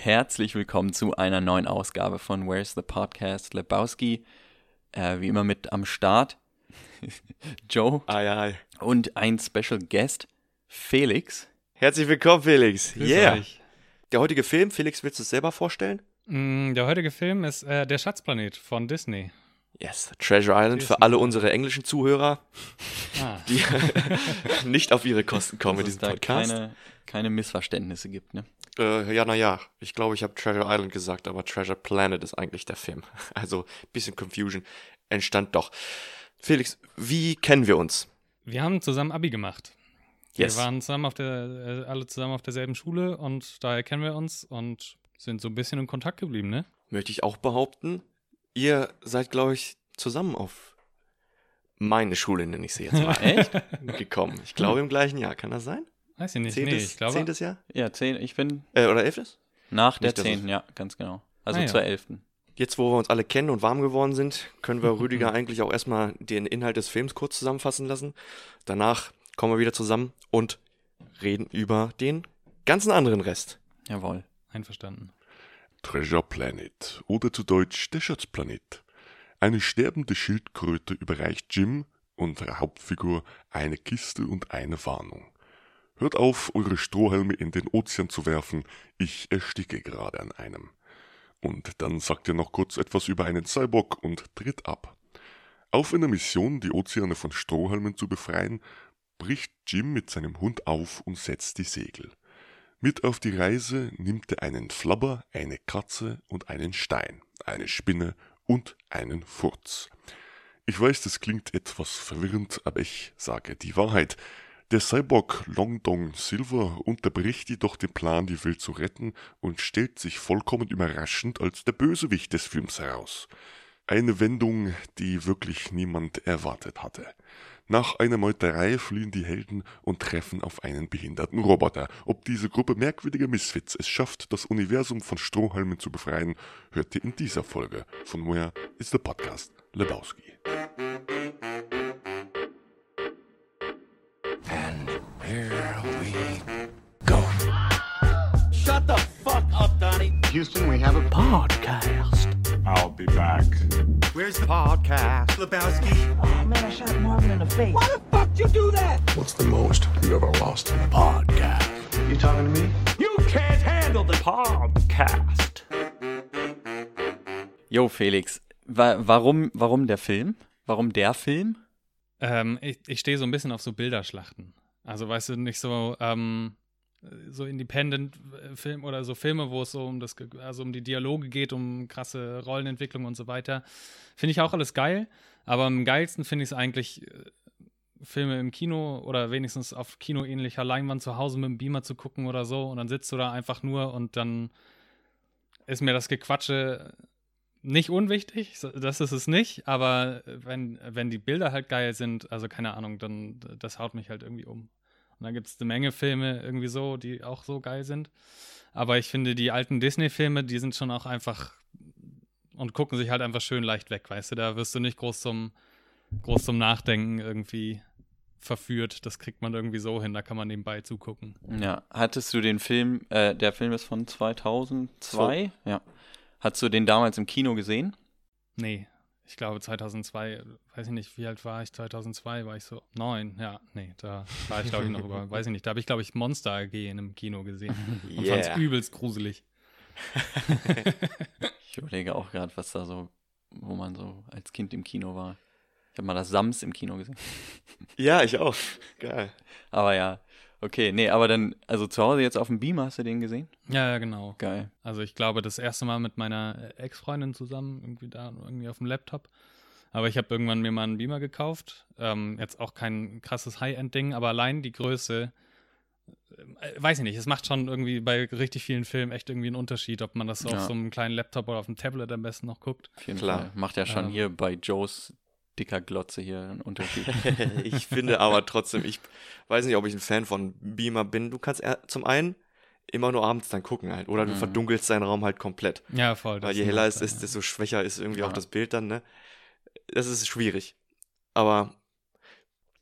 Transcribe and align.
Herzlich 0.00 0.54
willkommen 0.54 0.92
zu 0.92 1.16
einer 1.16 1.40
neuen 1.40 1.66
Ausgabe 1.66 2.20
von 2.20 2.46
Where's 2.48 2.74
the 2.74 2.82
Podcast 2.82 3.52
Lebowski. 3.52 4.24
Äh, 4.92 5.18
wie 5.18 5.26
immer 5.26 5.42
mit 5.42 5.72
am 5.72 5.84
Start 5.84 6.38
Joe 7.68 8.02
Ei, 8.06 8.30
ei. 8.30 8.54
und 8.78 9.16
ein 9.16 9.40
Special 9.40 9.80
Guest 9.80 10.28
Felix. 10.68 11.48
Herzlich 11.72 12.06
willkommen, 12.06 12.44
Felix. 12.44 12.94
Grüß 12.94 13.08
yeah. 13.10 13.32
euch. 13.34 13.60
Der 14.12 14.20
heutige 14.20 14.44
Film, 14.44 14.70
Felix, 14.70 15.02
willst 15.02 15.18
du 15.18 15.24
es 15.24 15.30
selber 15.30 15.50
vorstellen? 15.50 16.00
Mm, 16.26 16.74
Der 16.74 16.86
heutige 16.86 17.10
Film 17.10 17.42
ist 17.42 17.64
äh, 17.64 17.84
Der 17.84 17.98
Schatzplanet 17.98 18.56
von 18.56 18.86
Disney. 18.86 19.32
Yes, 19.80 20.10
Treasure 20.18 20.56
Island 20.60 20.82
für 20.82 21.00
alle 21.02 21.18
unsere 21.18 21.52
englischen 21.52 21.84
Zuhörer, 21.84 22.40
Ah, 23.22 23.38
die 23.48 23.62
nicht 24.68 24.92
auf 24.92 25.04
ihre 25.04 25.22
Kosten 25.24 25.58
kommen 25.58 25.78
Dass 25.78 25.86
mit 25.86 25.94
es 25.94 25.98
diesem 25.98 26.08
da 26.08 26.14
Podcast. 26.14 26.50
keine, 26.50 26.76
keine 27.06 27.30
Missverständnisse 27.30 28.08
gibt, 28.08 28.34
ne? 28.34 28.44
Äh, 28.78 29.12
ja, 29.14 29.24
naja, 29.24 29.60
ich 29.80 29.94
glaube, 29.94 30.14
ich 30.14 30.22
habe 30.22 30.34
Treasure 30.34 30.64
Island 30.72 30.92
gesagt, 30.92 31.28
aber 31.28 31.44
Treasure 31.44 31.76
Planet 31.76 32.22
ist 32.24 32.34
eigentlich 32.34 32.64
der 32.64 32.76
Film. 32.76 33.02
Also, 33.34 33.66
bisschen 33.92 34.16
Confusion 34.16 34.64
entstand 35.10 35.54
doch. 35.54 35.70
Felix, 36.38 36.78
wie 36.96 37.34
kennen 37.36 37.66
wir 37.66 37.76
uns? 37.76 38.08
wir 38.44 38.62
haben 38.62 38.80
zusammen 38.80 39.12
Abi 39.12 39.28
gemacht. 39.30 39.72
Yes. 40.34 40.56
Wir 40.56 40.62
waren 40.64 40.80
zusammen 40.80 41.04
auf 41.04 41.14
der, 41.14 41.84
äh, 41.86 41.88
alle 41.88 42.06
zusammen 42.06 42.32
auf 42.34 42.42
derselben 42.42 42.74
Schule 42.74 43.16
und 43.18 43.62
daher 43.62 43.82
kennen 43.82 44.02
wir 44.02 44.14
uns 44.14 44.44
und 44.44 44.96
sind 45.18 45.40
so 45.40 45.48
ein 45.48 45.54
bisschen 45.54 45.78
in 45.80 45.86
Kontakt 45.86 46.20
geblieben, 46.20 46.48
ne? 46.48 46.64
Möchte 46.90 47.12
ich 47.12 47.22
auch 47.22 47.36
behaupten. 47.36 48.02
Ihr 48.54 48.88
seid, 49.02 49.30
glaube 49.30 49.54
ich, 49.54 49.76
zusammen 49.96 50.34
auf 50.34 50.76
meine 51.78 52.16
Schule, 52.16 52.46
nenne 52.46 52.66
ich 52.66 52.74
sie 52.74 52.84
jetzt 52.84 52.94
mal, 52.94 53.14
Echt? 53.22 53.52
gekommen. 53.98 54.40
Ich 54.44 54.54
glaube 54.54 54.80
im 54.80 54.88
gleichen 54.88 55.18
Jahr. 55.18 55.34
Kann 55.36 55.50
das 55.50 55.64
sein? 55.64 55.84
Weiß 56.16 56.34
ich 56.34 56.40
nicht. 56.40 56.54
Zehntes, 56.54 56.74
nee, 56.74 56.84
ich 56.84 56.96
glaube. 56.96 57.12
zehntes 57.12 57.38
Jahr? 57.38 57.58
Ja, 57.72 57.92
zehn, 57.92 58.16
ich 58.16 58.34
bin 58.34 58.64
Äh, 58.74 58.86
oder 58.86 59.04
elftes? 59.04 59.38
nach 59.70 59.98
der 59.98 60.08
Nicht, 60.08 60.18
10. 60.22 60.48
Ja, 60.48 60.64
ganz 60.74 60.96
genau. 60.96 61.22
Also 61.44 61.60
Ah, 61.60 61.62
ja. 61.62 61.68
zur 61.68 61.82
11. 61.82 62.06
Jetzt, 62.56 62.76
wo 62.78 62.90
wir 62.92 62.98
uns 62.98 63.08
alle 63.10 63.22
kennen 63.22 63.50
und 63.50 63.62
warm 63.62 63.80
geworden 63.80 64.14
sind, 64.14 64.50
können 64.62 64.82
wir 64.82 64.90
Rüdiger 64.98 65.32
eigentlich 65.32 65.62
auch 65.62 65.72
erstmal 65.72 66.14
den 66.18 66.46
Inhalt 66.46 66.76
des 66.76 66.88
Films 66.88 67.14
kurz 67.14 67.38
zusammenfassen 67.38 67.86
lassen. 67.86 68.14
Danach 68.64 69.12
kommen 69.36 69.52
wir 69.52 69.58
wieder 69.60 69.72
zusammen 69.72 70.12
und 70.32 70.58
reden 71.22 71.46
über 71.52 71.90
den 72.00 72.26
ganzen 72.66 72.90
anderen 72.90 73.20
Rest. 73.20 73.60
Jawohl. 73.88 74.24
Einverstanden. 74.50 75.10
Treasure 75.82 76.22
Planet 76.22 77.02
oder 77.06 77.32
zu 77.32 77.44
Deutsch 77.44 77.90
der 77.90 78.00
Schatzplanet. 78.00 78.84
Eine 79.40 79.60
sterbende 79.60 80.14
Schildkröte 80.14 80.94
überreicht 80.94 81.54
Jim, 81.56 81.86
unserer 82.16 82.58
Hauptfigur, 82.60 83.22
eine 83.50 83.76
Kiste 83.76 84.26
und 84.26 84.50
eine 84.50 84.84
Warnung. 84.84 85.32
Hört 85.96 86.16
auf, 86.16 86.52
eure 86.54 86.76
Strohhalme 86.76 87.34
in 87.34 87.52
den 87.52 87.68
Ozean 87.68 88.08
zu 88.08 88.26
werfen, 88.26 88.64
ich 88.98 89.30
ersticke 89.30 89.80
gerade 89.80 90.20
an 90.20 90.32
einem. 90.32 90.70
Und 91.40 91.80
dann 91.80 92.00
sagt 92.00 92.28
er 92.28 92.34
noch 92.34 92.52
kurz 92.52 92.76
etwas 92.76 93.08
über 93.08 93.24
einen 93.24 93.46
Cyborg 93.46 94.02
und 94.02 94.24
tritt 94.34 94.66
ab. 94.66 94.96
Auf 95.70 95.94
einer 95.94 96.08
Mission, 96.08 96.60
die 96.60 96.72
Ozeane 96.72 97.14
von 97.14 97.30
Strohhalmen 97.30 97.96
zu 97.96 98.08
befreien, 98.08 98.60
bricht 99.18 99.52
Jim 99.66 99.92
mit 99.92 100.10
seinem 100.10 100.40
Hund 100.40 100.66
auf 100.66 101.00
und 101.02 101.18
setzt 101.18 101.58
die 101.58 101.64
Segel. 101.64 102.10
Mit 102.80 103.02
auf 103.02 103.18
die 103.18 103.36
Reise 103.36 103.90
nimmt 103.96 104.30
er 104.30 104.44
einen 104.44 104.70
Flabber, 104.70 105.24
eine 105.32 105.58
Katze 105.58 106.22
und 106.28 106.48
einen 106.48 106.72
Stein, 106.72 107.22
eine 107.44 107.66
Spinne 107.66 108.14
und 108.46 108.76
einen 108.88 109.24
Furz. 109.24 109.90
Ich 110.64 110.78
weiß, 110.78 111.02
das 111.02 111.18
klingt 111.18 111.54
etwas 111.54 111.96
verwirrend, 111.96 112.60
aber 112.64 112.78
ich 112.78 113.14
sage 113.16 113.56
die 113.56 113.76
Wahrheit. 113.76 114.16
Der 114.70 114.78
Cyborg 114.78 115.42
Long 115.46 115.82
Dong 115.82 116.14
Silver 116.14 116.80
unterbricht 116.84 117.50
jedoch 117.50 117.74
den 117.74 117.92
Plan, 117.92 118.28
die 118.28 118.44
Welt 118.44 118.60
zu 118.60 118.70
retten 118.70 119.12
und 119.40 119.60
stellt 119.60 119.98
sich 119.98 120.20
vollkommen 120.20 120.68
überraschend 120.68 121.40
als 121.40 121.64
der 121.64 121.72
Bösewicht 121.72 122.32
des 122.32 122.46
Films 122.46 122.78
heraus. 122.78 123.26
Eine 123.88 124.20
Wendung, 124.20 124.72
die 124.98 125.26
wirklich 125.26 125.72
niemand 125.72 126.24
erwartet 126.28 126.80
hatte. 126.80 127.06
Nach 127.70 127.96
einer 127.96 128.16
Meuterei 128.16 128.78
fliehen 128.78 129.10
die 129.10 129.26
Helden 129.26 129.62
und 129.82 130.00
treffen 130.00 130.42
auf 130.42 130.64
einen 130.64 130.88
behinderten 130.88 131.38
Roboter. 131.38 131.88
Ob 132.06 132.24
diese 132.24 132.48
Gruppe 132.48 132.74
merkwürdiger 132.74 133.28
Misfits 133.28 133.76
es 133.78 133.86
schafft, 133.86 134.32
das 134.32 134.46
Universum 134.46 135.02
von 135.02 135.18
Strohhalmen 135.18 135.78
zu 135.78 135.90
befreien, 135.90 136.34
hört 136.72 136.94
ihr 136.94 137.04
in 137.04 137.14
dieser 137.14 137.44
Folge 137.44 137.84
von 138.06 138.26
Where 138.26 138.54
is 138.78 138.90
the 138.90 138.96
Podcast 138.96 139.52
Lebowski. 139.74 140.22
Houston, 150.32 150.68
we 150.68 150.78
have 150.78 150.96
a 150.96 151.08
I'll 152.64 152.90
be 152.90 153.04
back. 153.06 153.44
Where's 154.18 154.36
the 154.36 154.46
podcast? 154.46 155.38
Lebowski. 155.38 155.94
Oh 156.24 156.44
man, 156.44 156.64
I 156.64 156.70
shot 156.70 157.00
Marvin 157.00 157.30
in 157.30 157.38
the 157.38 157.46
face. 157.46 157.72
Why 157.72 157.86
the 157.86 158.00
fuck 158.10 158.28
you 158.36 158.48
do 158.48 158.72
that? 158.72 158.98
What's 159.16 159.32
the 159.32 159.44
most 159.44 159.86
you 160.02 160.16
ever 160.16 160.32
lost? 160.40 160.74
You 162.08 162.16
talking 162.16 162.52
to 162.52 162.60
me? 162.60 162.68
You 162.98 163.16
can't 163.28 163.62
handle 163.62 164.02
the 164.02 164.14
podcast. 164.14 165.62
Jo, 167.70 167.86
Felix, 167.86 168.40
wa 168.66 168.96
warum, 168.98 169.52
warum 169.54 169.86
der 169.86 169.98
Film? 169.98 170.34
Warum 170.66 170.92
der 170.92 171.14
Film? 171.14 171.56
Ähm, 172.20 172.58
ich 172.60 172.78
ich 172.88 172.98
stehe 172.98 173.18
so 173.18 173.24
ein 173.24 173.30
bisschen 173.30 173.52
auf 173.52 173.62
so 173.62 173.72
Bilderschlachten. 173.72 174.52
Also, 174.82 175.08
weißt 175.08 175.28
du, 175.28 175.36
nicht 175.36 175.60
so, 175.60 175.94
ähm, 176.00 176.56
so 177.30 177.44
Independent-Film 177.44 178.84
oder 178.84 179.04
so 179.04 179.14
Filme, 179.14 179.50
wo 179.50 179.62
es 179.62 179.72
so 179.72 179.86
um 179.86 180.00
das, 180.00 180.16
also 180.40 180.62
um 180.62 180.72
die 180.72 180.82
Dialoge 180.82 181.28
geht, 181.28 181.52
um 181.52 181.88
krasse 181.88 182.42
Rollenentwicklung 182.44 183.04
und 183.04 183.16
so 183.16 183.26
weiter. 183.26 183.62
Finde 184.16 184.32
ich 184.32 184.40
auch 184.40 184.52
alles 184.52 184.74
geil, 184.74 185.08
aber 185.46 185.64
am 185.64 185.84
geilsten 185.84 186.24
finde 186.24 186.42
ich 186.42 186.50
es 186.50 186.52
eigentlich, 186.52 187.02
äh, 187.06 187.30
Filme 188.02 188.38
im 188.38 188.50
Kino 188.50 188.98
oder 189.04 189.30
wenigstens 189.30 189.72
auf 189.72 189.98
kinoähnlicher 189.98 190.64
Leinwand 190.64 191.02
zu 191.02 191.16
Hause 191.16 191.38
mit 191.38 191.48
dem 191.48 191.58
Beamer 191.58 191.82
zu 191.82 191.94
gucken 191.94 192.26
oder 192.26 192.44
so 192.44 192.68
und 192.70 192.76
dann 192.76 192.88
sitzt 192.88 193.10
du 193.10 193.16
da 193.16 193.32
einfach 193.32 193.62
nur 193.62 193.92
und 193.92 194.16
dann 194.16 194.50
ist 195.66 195.82
mir 195.82 195.92
das 195.92 196.08
Gequatsche 196.08 196.92
nicht 197.62 197.90
unwichtig, 197.90 198.54
das 198.60 199.00
ist 199.00 199.12
es 199.12 199.26
nicht, 199.26 199.66
aber 199.66 200.22
wenn, 200.26 200.78
wenn 200.82 201.10
die 201.10 201.18
Bilder 201.18 201.50
halt 201.50 201.68
geil 201.68 201.92
sind, 201.92 202.30
also 202.30 202.48
keine 202.48 202.74
Ahnung, 202.74 202.98
dann 202.98 203.40
das 203.58 203.78
haut 203.78 203.94
mich 203.94 204.10
halt 204.10 204.22
irgendwie 204.22 204.46
um. 204.46 204.68
Und 205.18 205.24
dann 205.24 205.34
gibt 205.34 205.46
es 205.46 205.56
eine 205.60 205.66
Menge 205.66 205.92
Filme 205.92 206.40
irgendwie 206.42 206.68
so, 206.68 206.96
die 206.96 207.24
auch 207.24 207.44
so 207.44 207.60
geil 207.60 207.84
sind. 207.84 208.10
Aber 208.72 208.98
ich 208.98 209.08
finde, 209.08 209.34
die 209.34 209.50
alten 209.50 209.80
Disney-Filme, 209.80 210.44
die 210.44 210.58
sind 210.58 210.74
schon 210.74 210.90
auch 210.90 211.06
einfach 211.06 211.52
und 212.54 212.72
gucken 212.72 212.98
sich 212.98 213.10
halt 213.10 213.22
einfach 213.22 213.40
schön 213.40 213.62
leicht 213.62 213.90
weg, 213.90 214.10
weißt 214.10 214.32
du? 214.32 214.34
Da 214.34 214.56
wirst 214.56 214.74
du 214.74 214.80
nicht 214.80 214.96
groß 214.96 215.20
zum, 215.20 215.52
groß 216.22 216.44
zum 216.44 216.58
Nachdenken 216.58 217.18
irgendwie 217.18 217.80
verführt. 218.40 219.06
Das 219.06 219.18
kriegt 219.18 219.42
man 219.42 219.54
irgendwie 219.54 219.78
so 219.78 220.02
hin, 220.02 220.12
da 220.12 220.22
kann 220.22 220.36
man 220.36 220.48
nebenbei 220.48 220.80
zugucken. 220.80 221.36
Ja, 221.60 221.82
hattest 221.90 222.34
du 222.34 222.40
den 222.40 222.58
Film, 222.58 223.00
äh, 223.10 223.34
der 223.34 223.52
Film 223.52 223.72
ist 223.72 223.84
von 223.84 224.06
2002? 224.06 225.52
Ja. 225.64 225.80
Hattest 226.40 226.62
du 226.62 226.68
den 226.68 226.86
damals 226.86 227.18
im 227.18 227.26
Kino 227.26 227.54
gesehen? 227.54 227.96
Nee, 228.56 228.86
ich 229.28 229.36
glaube 229.36 229.60
2002, 229.60 230.42
weiß 230.74 230.86
ich 230.86 230.92
nicht, 230.92 231.16
wie 231.18 231.26
alt 231.26 231.44
war 231.44 231.62
ich? 231.62 231.72
2002 231.72 232.46
war 232.46 232.56
ich 232.56 232.64
so 232.64 232.82
neun. 232.94 233.36
Ja, 233.38 233.60
nee, 233.74 233.94
da 233.98 234.24
war 234.48 234.64
ich 234.64 234.70
glaube 234.70 234.86
ich 234.86 234.90
noch 234.90 235.04
über, 235.04 235.30
weiß 235.30 235.46
ich 235.46 235.52
nicht. 235.52 235.66
Da 235.66 235.70
habe 235.70 235.80
ich 235.80 235.86
glaube 235.86 236.02
ich 236.02 236.14
Monster 236.14 236.52
AG 236.52 236.72
in 236.72 236.98
einem 236.98 237.14
Kino 237.14 237.44
gesehen 237.44 238.00
und 238.16 238.24
Yeah. 238.24 238.42
fand's 238.42 238.58
übelst 238.58 238.92
gruselig. 238.92 239.44
Ich 241.70 241.76
überlege 241.78 242.14
auch 242.14 242.30
gerade, 242.32 242.50
was 242.56 242.72
da 242.72 242.84
so, 242.84 243.08
wo 243.50 243.74
man 243.76 243.94
so 243.94 244.24
als 244.32 244.52
Kind 244.52 244.72
im 244.74 244.82
Kino 244.82 245.14
war. 245.14 245.36
Ich 245.92 245.98
habe 245.98 246.06
mal 246.06 246.14
das 246.14 246.28
Sams 246.28 246.62
im 246.62 246.72
Kino 246.72 246.96
gesehen. 246.96 247.16
Ja, 247.96 248.22
ich 248.22 248.36
auch. 248.38 248.54
Geil. 248.98 249.32
Aber 249.70 249.94
ja, 249.94 250.20
okay, 250.60 250.92
nee, 250.92 251.08
aber 251.10 251.28
dann, 251.28 251.54
also 251.66 251.86
zu 251.86 252.02
Hause 252.02 252.22
jetzt 252.22 252.36
auf 252.36 252.46
dem 252.48 252.60
Beamer, 252.60 252.84
hast 252.86 252.98
du 252.98 253.02
den 253.02 253.20
gesehen? 253.20 253.48
Ja, 253.68 253.88
ja, 253.90 253.98
genau. 253.98 254.34
Geil. 254.38 254.70
Also 254.82 255.02
ich 255.02 255.14
glaube, 255.14 255.42
das 255.42 255.58
erste 255.58 255.84
Mal 255.84 255.98
mit 256.00 256.16
meiner 256.18 256.72
äh, 256.78 256.82
Ex-Freundin 256.82 257.34
zusammen, 257.34 257.80
irgendwie 257.82 258.08
da, 258.08 258.32
irgendwie 258.44 258.68
auf 258.68 258.78
dem 258.78 258.86
Laptop. 258.86 259.28
Aber 259.90 260.08
ich 260.08 260.18
habe 260.18 260.28
irgendwann 260.30 260.60
mir 260.60 260.70
mal 260.70 260.84
einen 260.84 260.98
Beamer 260.98 261.18
gekauft. 261.20 261.86
Ähm, 261.98 262.36
jetzt 262.38 262.60
auch 262.60 262.74
kein 262.74 263.22
krasses 263.22 263.60
High-End-Ding, 263.60 264.12
aber 264.14 264.28
allein 264.28 264.62
die 264.62 264.72
Größe, 264.72 265.32
äh, 266.36 266.72
weiß 266.82 266.98
ich 266.98 267.04
nicht, 267.04 267.16
es 267.16 267.26
macht 267.26 267.46
schon 267.46 267.68
irgendwie 267.68 268.00
bei 268.00 268.24
richtig 268.26 268.64
vielen 268.64 268.84
Filmen 268.84 269.12
echt 269.12 269.30
irgendwie 269.30 269.46
einen 269.48 269.56
Unterschied, 269.56 270.02
ob 270.02 270.14
man 270.14 270.26
das 270.26 270.42
Ja. 270.42 270.50
auf 270.50 270.60
so 270.60 270.72
einem 270.72 270.90
kleinen 270.90 271.14
Laptop 271.14 271.48
oder 271.48 271.58
auf 271.58 271.66
dem 271.66 271.76
Tablet 271.76 272.12
am 272.12 272.22
besten 272.22 272.46
noch 272.46 272.60
guckt. 272.60 272.90
Klar. 272.96 273.50
Macht 273.54 273.76
ja 273.78 273.86
schon 273.86 274.06
Ähm. 274.06 274.10
hier 274.10 274.28
bei 274.28 274.52
Joes 274.54 275.14
dicker 275.58 275.80
Glotze 275.80 276.20
hier 276.22 276.40
einen 276.40 276.60
Unterschied. 276.60 277.06
ich 277.64 277.86
finde 277.86 278.20
aber 278.20 278.46
trotzdem, 278.46 278.84
ich 278.84 279.00
weiß 279.48 279.66
nicht, 279.66 279.76
ob 279.76 279.86
ich 279.86 279.94
ein 279.94 280.00
Fan 280.00 280.24
von 280.26 280.54
Beamer 280.60 281.04
bin. 281.04 281.30
Du 281.30 281.38
kannst 281.38 281.62
zum 281.86 282.04
einen 282.04 282.34
immer 282.90 283.12
nur 283.12 283.24
abends 283.24 283.48
dann 283.50 283.62
gucken 283.62 283.92
halt. 283.92 284.08
Oder 284.08 284.24
du 284.24 284.32
Mhm. 284.32 284.36
verdunkelst 284.36 284.88
deinen 284.88 285.02
Raum 285.02 285.24
halt 285.24 285.38
komplett. 285.38 285.82
Ja, 285.92 286.14
voll. 286.14 286.40
Weil 286.42 286.56
je 286.56 286.64
heller 286.64 286.86
es 286.86 287.00
ist, 287.02 287.22
desto 287.22 287.42
schwächer 287.42 287.82
ist 287.82 287.98
irgendwie 287.98 288.20
Ja. 288.20 288.26
auch 288.26 288.32
das 288.32 288.46
Bild 288.46 288.72
dann, 288.72 288.86
ne? 288.86 289.02
Das 289.88 290.06
ist 290.06 290.26
schwierig. 290.26 290.74
Aber 291.34 291.74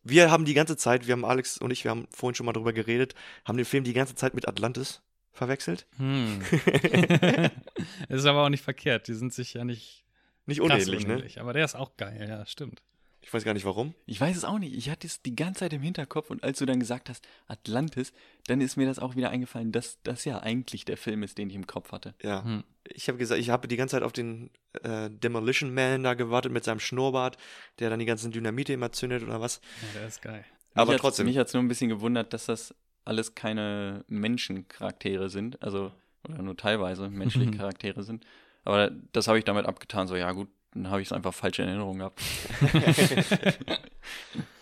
wir 0.05 0.31
haben 0.31 0.45
die 0.45 0.55
ganze 0.55 0.77
Zeit, 0.77 1.07
wir 1.09 1.13
haben 1.13 1.25
Alex 1.25 1.59
und 1.59 1.73
ich, 1.73 1.83
wir 1.83 1.91
haben 1.91 2.07
vorhin 2.11 2.37
schon 2.37 2.47
mal 2.47 2.53
drüber 2.53 2.73
geredet, 2.73 3.15
haben 3.45 3.57
den 3.57 3.67
Film 3.67 3.83
die 3.83 3.93
ganze 3.93 4.15
Zeit 4.15 4.35
mit 4.35 4.47
Atlantis 4.47 5.03
verwechselt. 5.33 5.87
Hm. 5.97 6.41
ist 8.09 8.25
aber 8.27 8.45
auch 8.45 8.49
nicht 8.49 8.63
verkehrt. 8.65 9.09
Die 9.09 9.15
sind 9.15 9.35
sich 9.35 9.55
ja 9.55 9.65
nicht 9.65 10.05
Nicht 10.47 10.61
krass 10.61 10.85
unähnlich, 10.87 11.07
ne? 11.07 11.15
unähnlich. 11.15 11.41
Aber 11.41 11.53
der 11.53 11.65
ist 11.65 11.75
auch 11.75 11.97
geil, 11.97 12.27
ja, 12.29 12.47
stimmt. 12.47 12.83
Ich 13.27 13.35
weiß 13.35 13.43
gar 13.43 13.55
nicht 13.55 13.65
warum. 13.65 13.93
Ich 14.07 14.21
weiß 14.21 14.37
es 14.37 14.45
auch 14.45 14.61
nicht. 14.61 14.77
Ich 14.77 14.89
hatte 14.89 15.05
es 15.05 15.21
die 15.21 15.35
ganze 15.35 15.61
Zeit 15.61 15.73
im 15.73 15.83
Hinterkopf 15.83 16.31
und 16.31 16.45
als 16.45 16.61
du 16.61 16.67
dann 16.67 16.79
gesagt 16.79 17.09
hast, 17.09 17.27
Atlantis, 17.49 18.13
dann 18.47 18.61
ist 18.61 18.77
mir 18.77 18.87
das 18.87 19.01
auch 19.01 19.17
wieder 19.17 19.31
eingefallen, 19.31 19.73
dass 19.73 19.99
das 20.05 20.25
ja 20.25 20.39
eigentlich 20.39 20.85
der 20.85 20.97
Film 20.97 21.25
ist, 21.25 21.37
den 21.37 21.51
ich 21.51 21.57
im 21.57 21.67
Kopf 21.67 21.91
hatte. 21.91 22.15
Ja. 22.23 22.45
Hm. 22.45 22.63
Ich 22.85 23.09
habe 23.09 23.19
gesagt, 23.19 23.41
ich 23.41 23.51
habe 23.51 23.67
die 23.67 23.77
ganze 23.77 23.97
Zeit 23.97 24.05
auf 24.05 24.13
den 24.13 24.51
äh, 24.85 25.11
Demolition 25.11 25.75
Man 25.75 26.05
da 26.05 26.15
gewartet 26.15 26.53
mit 26.53 26.63
seinem 26.63 26.79
Schnurrbart, 26.79 27.37
der 27.81 27.91
dann 27.91 27.99
die 27.99 28.05
ganzen 28.05 28.31
Dynamite 28.31 28.75
immer 28.75 28.93
zündet 28.93 29.25
oder 29.25 29.41
was. 29.41 29.61
Ja, 29.83 29.99
der 29.99 30.09
ist 30.09 30.23
geil. 30.23 30.45
Aber 30.75 30.93
mich 30.93 31.01
trotzdem. 31.01 31.27
Mich 31.27 31.37
hat 31.37 31.49
es 31.49 31.55
nur 31.55 31.65
ein 31.65 31.69
bisschen 31.69 31.89
gewundert, 31.89 32.33
dass 32.33 32.47
das 32.47 32.77
alles 33.05 33.35
keine 33.35 34.05
Menschencharaktere 34.07 35.31
sind. 35.31 35.61
Also, 35.65 35.91
oder 36.29 36.43
nur 36.43 36.57
teilweise 36.57 37.11
menschliche 37.11 37.51
Charaktere 37.57 38.05
sind. 38.05 38.25
Aber 38.67 38.91
das 39.13 39.29
habe 39.29 39.39
ich 39.39 39.45
damit 39.45 39.65
abgetan. 39.65 40.07
So, 40.09 40.17
ja, 40.17 40.31
gut, 40.33 40.49
dann 40.75 40.91
habe 40.91 41.01
ich 41.01 41.09
es 41.09 41.13
einfach 41.13 41.33
falsch 41.33 41.59
in 41.61 41.69
Erinnerung 41.69 41.99
gehabt. 41.99 42.21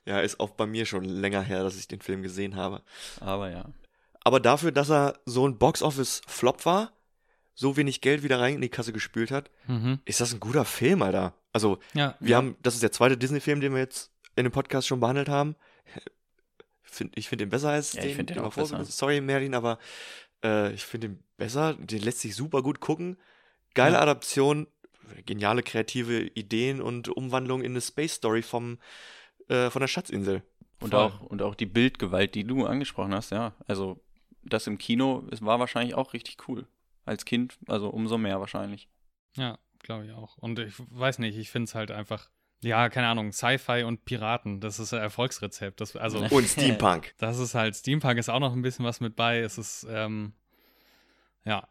Ja, 0.06 0.21
ist 0.21 0.39
auch 0.39 0.51
bei 0.51 0.67
mir 0.67 0.85
schon 0.85 1.05
länger 1.05 1.41
her, 1.41 1.62
dass 1.62 1.79
ich 1.79 1.89
den 1.89 2.03
Film 2.03 2.23
gesehen 2.23 2.56
habe. 2.56 2.83
Aber 3.21 3.51
ja. 3.51 3.65
Aber 4.23 4.39
dafür, 4.39 4.71
dass 4.71 4.91
er 4.91 5.19
so 5.25 5.49
ein 5.49 5.56
Box-Office-Flop 5.59 6.67
war, 6.67 6.93
so 7.55 7.79
wenig 7.79 8.03
Geld 8.03 8.23
wieder 8.23 8.39
rein 8.39 8.56
in 8.56 8.61
die 8.61 8.69
Kasse 8.69 8.93
gespült 8.93 9.31
hat, 9.31 9.51
Mhm. 9.67 10.01
ist 10.05 10.21
das 10.21 10.35
ein 10.35 10.41
guter 10.41 10.67
Film, 10.67 11.01
Alter. 11.01 11.33
Also, 11.55 11.79
Ja, 11.95 12.17
wir 12.21 12.37
haben, 12.37 12.56
das 12.62 12.75
ist 12.75 12.83
der 12.83 12.93
zweite 12.93 13.17
Disney-Film, 13.17 13.61
den 13.62 13.73
wir 13.73 13.81
jetzt 13.81 14.11
in 14.37 14.45
dem 14.45 14.53
Podcast 14.53 14.87
schon 14.89 15.01
behandelt 15.01 15.31
haben. 15.31 15.56
Find, 16.83 17.17
ich 17.17 17.29
finde 17.31 17.47
den 17.47 17.51
besser 17.51 17.71
als 17.71 17.95
Ja, 17.95 18.03
den, 18.03 18.11
ich 18.11 18.17
den 18.27 18.37
wir 18.37 18.45
auch 18.45 18.55
besser. 18.55 18.85
Sorry, 18.85 19.23
Merlin, 19.23 19.55
aber 19.55 19.79
äh, 20.45 20.71
ich 20.75 20.85
finde 20.85 21.09
den 21.09 21.25
besser. 21.39 21.75
Den 21.75 22.03
lässt 22.03 22.21
sich 22.21 22.37
super 22.37 22.62
gut 22.62 22.81
gucken. 22.81 23.17
Geile 23.75 23.94
Ja. 23.97 24.00
Adaption, 24.03 24.67
geniale 25.26 25.62
kreative 25.62 26.23
Ideen 26.23 26.81
und 26.81 27.09
Umwandlung 27.09 27.62
in 27.62 27.73
eine 27.73 27.81
Space-Story 27.81 28.43
vom, 28.43 28.79
äh, 29.49 29.71
von 29.71 29.81
der 29.81 29.88
Schatzinsel. 29.88 30.43
Und 30.81 30.91
Voll. 30.91 31.00
auch, 31.00 31.21
und 31.21 31.43
auch 31.43 31.55
die 31.55 31.67
Bildgewalt, 31.67 32.35
die 32.35 32.44
du 32.44 32.67
angesprochen 32.67 33.15
hast, 33.15 33.31
ja. 33.31 33.55
Also, 33.67 34.00
das 34.43 34.67
im 34.67 34.76
Kino, 34.79 35.26
es 35.31 35.43
war 35.43 35.59
wahrscheinlich 35.61 35.94
auch 35.94 36.12
richtig 36.12 36.49
cool. 36.49 36.67
Als 37.06 37.25
Kind, 37.25 37.59
also 37.67 37.88
umso 37.91 38.19
mehr 38.19 38.41
wahrscheinlich. 38.41 38.88
Ja, 39.37 39.59
glaube 39.81 40.06
ich 40.06 40.12
auch. 40.12 40.37
Und 40.38 40.59
ich 40.59 40.75
weiß 40.91 41.19
nicht, 41.19 41.37
ich 41.37 41.50
finde 41.50 41.65
es 41.65 41.75
halt 41.75 41.91
einfach, 41.91 42.31
ja, 42.62 42.88
keine 42.88 43.09
Ahnung, 43.09 43.32
Sci-Fi 43.32 43.85
und 43.85 44.05
Piraten, 44.05 44.61
das 44.61 44.79
ist 44.79 44.93
ein 44.94 45.00
Erfolgsrezept. 45.00 45.81
Das, 45.81 45.97
also, 45.97 46.19
Und 46.19 46.44
Steampunk. 46.49 47.15
das 47.19 47.38
ist 47.38 47.55
halt, 47.55 47.77
Steampunk 47.77 48.19
ist 48.19 48.29
auch 48.31 48.41
noch 48.41 48.53
ein 48.53 48.62
bisschen 48.62 48.85
was 48.85 49.00
mit 49.00 49.17
bei. 49.17 49.38
Es 49.41 49.59
ist, 49.59 49.87
ähm, 49.88 50.32
ja. 51.44 51.67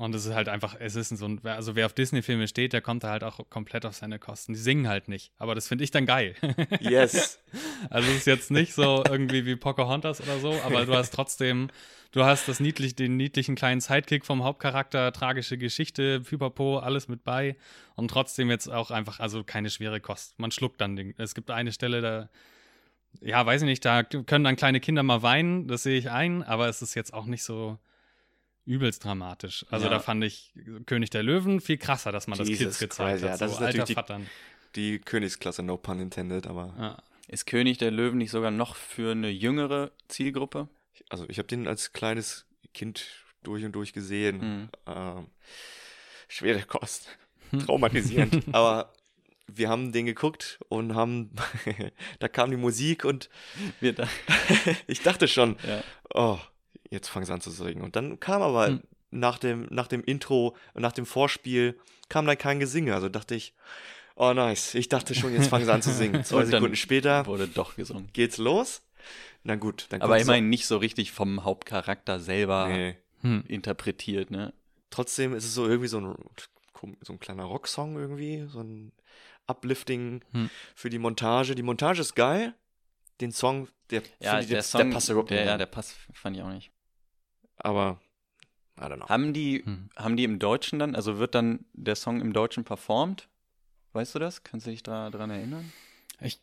Und 0.00 0.14
es 0.14 0.24
ist 0.24 0.32
halt 0.32 0.48
einfach, 0.48 0.76
es 0.78 0.96
ist 0.96 1.10
so 1.10 1.26
ein, 1.26 1.44
also 1.44 1.76
wer 1.76 1.84
auf 1.84 1.92
Disney-Filme 1.92 2.48
steht, 2.48 2.72
der 2.72 2.80
kommt 2.80 3.04
da 3.04 3.10
halt 3.10 3.22
auch 3.22 3.38
komplett 3.50 3.84
auf 3.84 3.94
seine 3.94 4.18
Kosten. 4.18 4.54
Die 4.54 4.58
singen 4.58 4.88
halt 4.88 5.08
nicht. 5.08 5.30
Aber 5.36 5.54
das 5.54 5.68
finde 5.68 5.84
ich 5.84 5.90
dann 5.90 6.06
geil. 6.06 6.34
Yes. 6.80 7.38
Also 7.90 8.08
es 8.10 8.16
ist 8.16 8.26
jetzt 8.26 8.50
nicht 8.50 8.72
so 8.72 9.04
irgendwie 9.06 9.44
wie 9.44 9.56
Pocahontas 9.56 10.22
oder 10.22 10.38
so, 10.38 10.58
aber 10.64 10.86
du 10.86 10.94
hast 10.94 11.12
trotzdem, 11.12 11.68
du 12.12 12.24
hast 12.24 12.48
das 12.48 12.60
niedlich, 12.60 12.96
den 12.96 13.18
niedlichen 13.18 13.56
kleinen 13.56 13.82
Sidekick 13.82 14.24
vom 14.24 14.42
Hauptcharakter, 14.42 15.12
tragische 15.12 15.58
Geschichte, 15.58 16.20
Pipapo, 16.20 16.78
alles 16.78 17.08
mit 17.08 17.22
bei 17.22 17.56
und 17.94 18.08
trotzdem 18.08 18.48
jetzt 18.48 18.68
auch 18.72 18.90
einfach, 18.90 19.20
also 19.20 19.44
keine 19.44 19.68
schwere 19.68 20.00
Kost. 20.00 20.38
Man 20.38 20.50
schluckt 20.50 20.80
dann 20.80 20.96
den. 20.96 21.12
Es 21.18 21.34
gibt 21.34 21.50
eine 21.50 21.72
Stelle, 21.72 22.00
da, 22.00 22.30
ja, 23.20 23.44
weiß 23.44 23.60
ich 23.60 23.66
nicht, 23.66 23.84
da 23.84 24.02
können 24.02 24.44
dann 24.44 24.56
kleine 24.56 24.80
Kinder 24.80 25.02
mal 25.02 25.20
weinen, 25.20 25.68
das 25.68 25.82
sehe 25.82 25.98
ich 25.98 26.10
ein, 26.10 26.42
aber 26.42 26.70
es 26.70 26.80
ist 26.80 26.94
jetzt 26.94 27.12
auch 27.12 27.26
nicht 27.26 27.42
so 27.42 27.78
übelst 28.70 29.04
dramatisch. 29.04 29.66
Also 29.70 29.86
Ja. 29.86 29.90
da 29.90 29.98
fand 30.00 30.22
ich 30.24 30.52
König 30.86 31.10
der 31.10 31.22
Löwen 31.22 31.60
viel 31.60 31.76
krasser, 31.78 32.12
dass 32.12 32.26
man 32.26 32.38
das 32.38 32.48
Jesus 32.48 32.66
Kids 32.66 32.78
gezeigt 32.78 33.10
Christ, 33.10 33.24
ja, 33.24 33.32
hat. 33.32 33.40
das 33.40 33.50
so 33.50 33.56
ist 33.56 33.60
natürlich 33.62 33.84
die- 33.86 33.96
Vattern. 33.96 34.26
Die 34.76 34.98
Königsklasse, 35.00 35.62
no 35.62 35.76
pun 35.76 35.98
intended, 36.00 36.46
aber 36.46 36.74
Ja. 36.78 37.02
Ist 37.28 37.46
König 37.46 37.78
der 37.78 37.90
Löwen 37.92 38.18
nicht 38.18 38.30
sogar 38.32 38.50
noch 38.50 38.74
für 38.76 39.12
eine 39.12 39.28
jüngere 39.30 39.90
Zielgruppe? 40.08 40.68
also 41.08 41.24
ich 41.28 41.38
habe 41.38 41.48
den 41.48 41.66
als 41.66 41.92
kleines 41.92 42.46
Kind 42.74 43.06
durch 43.42 43.64
und 43.64 43.72
durch 43.72 43.92
gesehen. 43.92 44.38
Mhm. 44.38 44.68
Ähm, 44.86 45.26
schwere 46.28 46.62
Kost. 46.62 47.08
Traumatisierend. 47.66 48.44
Aber 48.54 48.92
wir 49.48 49.68
haben 49.68 49.90
den 49.92 50.06
geguckt 50.06 50.60
und 50.68 50.94
haben, 50.94 51.30
da 52.20 52.28
kam 52.28 52.50
die 52.52 52.56
Musik 52.56 53.04
und 53.04 53.28
Wir 53.80 53.92
da, 53.94 54.08
ich 54.86 55.02
dachte 55.02 55.26
schon, 55.26 55.56
ja. 55.66 55.82
oh, 56.14 56.38
jetzt 56.90 57.08
fangen 57.08 57.26
sie 57.26 57.32
an 57.32 57.40
zu 57.40 57.50
singen. 57.50 57.82
Und 57.82 57.96
dann 57.96 58.20
kam 58.20 58.42
aber 58.42 58.66
Hm. 58.68 58.82
nach, 59.10 59.38
dem, 59.38 59.66
nach 59.70 59.86
dem 59.88 60.04
Intro, 60.04 60.56
nach 60.74 60.92
dem 60.92 61.06
Vorspiel, 61.06 61.78
kam 62.08 62.26
dann 62.26 62.36
kein 62.38 62.60
Gesinge. 62.60 62.94
Also 62.94 63.08
dachte 63.08 63.34
ich, 63.34 63.54
oh 64.16 64.32
nice, 64.32 64.74
ich 64.74 64.88
dachte 64.88 65.14
schon, 65.14 65.32
jetzt 65.32 65.48
fangen 65.48 65.64
sie 65.64 65.72
an 65.72 65.82
zu 65.82 65.92
singen. 65.92 66.24
Zwei 66.24 66.44
Sekunden 66.44 66.76
später 66.76 67.26
wurde 67.26 67.48
doch 67.48 67.76
gesungen. 67.76 68.08
geht's 68.12 68.36
los. 68.38 68.82
Na 69.44 69.54
gut, 69.56 69.86
dann 69.88 70.02
Aber 70.02 70.18
immerhin 70.20 70.50
nicht 70.50 70.66
so 70.66 70.76
richtig 70.76 71.12
vom 71.12 71.44
Hauptcharakter 71.44 72.20
selber 72.20 72.66
so- 72.66 72.72
Nee. 72.72 72.96
Hm. 73.22 73.44
interpretiert, 73.48 74.30
ne? 74.30 74.52
trotzdem 74.90 75.34
ist 75.34 75.44
es 75.44 75.54
so 75.54 75.66
irgendwie 75.68 75.88
so 75.88 75.98
ein, 76.00 76.14
so 77.02 77.12
ein 77.12 77.20
kleiner 77.20 77.44
Rocksong 77.44 77.96
irgendwie, 77.96 78.46
so 78.48 78.60
ein 78.60 78.92
Uplifting 79.46 80.22
Hm. 80.32 80.50
für 80.74 80.90
die 80.90 80.98
Montage. 80.98 81.54
Die 81.54 81.62
Montage 81.62 82.00
ist 82.00 82.14
geil. 82.14 82.54
Den 83.20 83.32
Song, 83.32 83.68
der, 83.90 84.02
Ja, 84.20 84.40
ich, 84.40 84.46
der 84.46 84.56
der, 84.56 84.62
Song, 84.62 84.86
der 84.88 84.94
passt 84.94 85.08
überhaupt 85.10 85.30
der, 85.30 85.36
nicht. 85.38 85.44
ja, 85.46 85.50
rein. 85.52 85.58
der 85.58 85.66
passt, 85.66 85.96
fand 86.14 86.36
ich 86.36 86.42
auch 86.42 86.50
nicht. 86.50 86.70
Aber, 87.60 88.00
I 88.78 88.84
don't 88.84 88.96
know. 88.96 89.08
Haben 89.08 89.32
die, 89.32 89.62
Hm. 89.64 89.90
haben 89.96 90.16
die 90.16 90.24
im 90.24 90.38
Deutschen 90.38 90.78
dann, 90.78 90.94
also 90.94 91.18
wird 91.18 91.34
dann 91.34 91.64
der 91.72 91.96
Song 91.96 92.20
im 92.20 92.32
Deutschen 92.32 92.64
performt? 92.64 93.28
Weißt 93.92 94.14
du 94.14 94.18
das? 94.18 94.42
Kannst 94.44 94.66
du 94.66 94.70
dich 94.70 94.82
da 94.82 95.10
dran 95.10 95.30
erinnern? 95.30 95.72
Ich, 96.20 96.38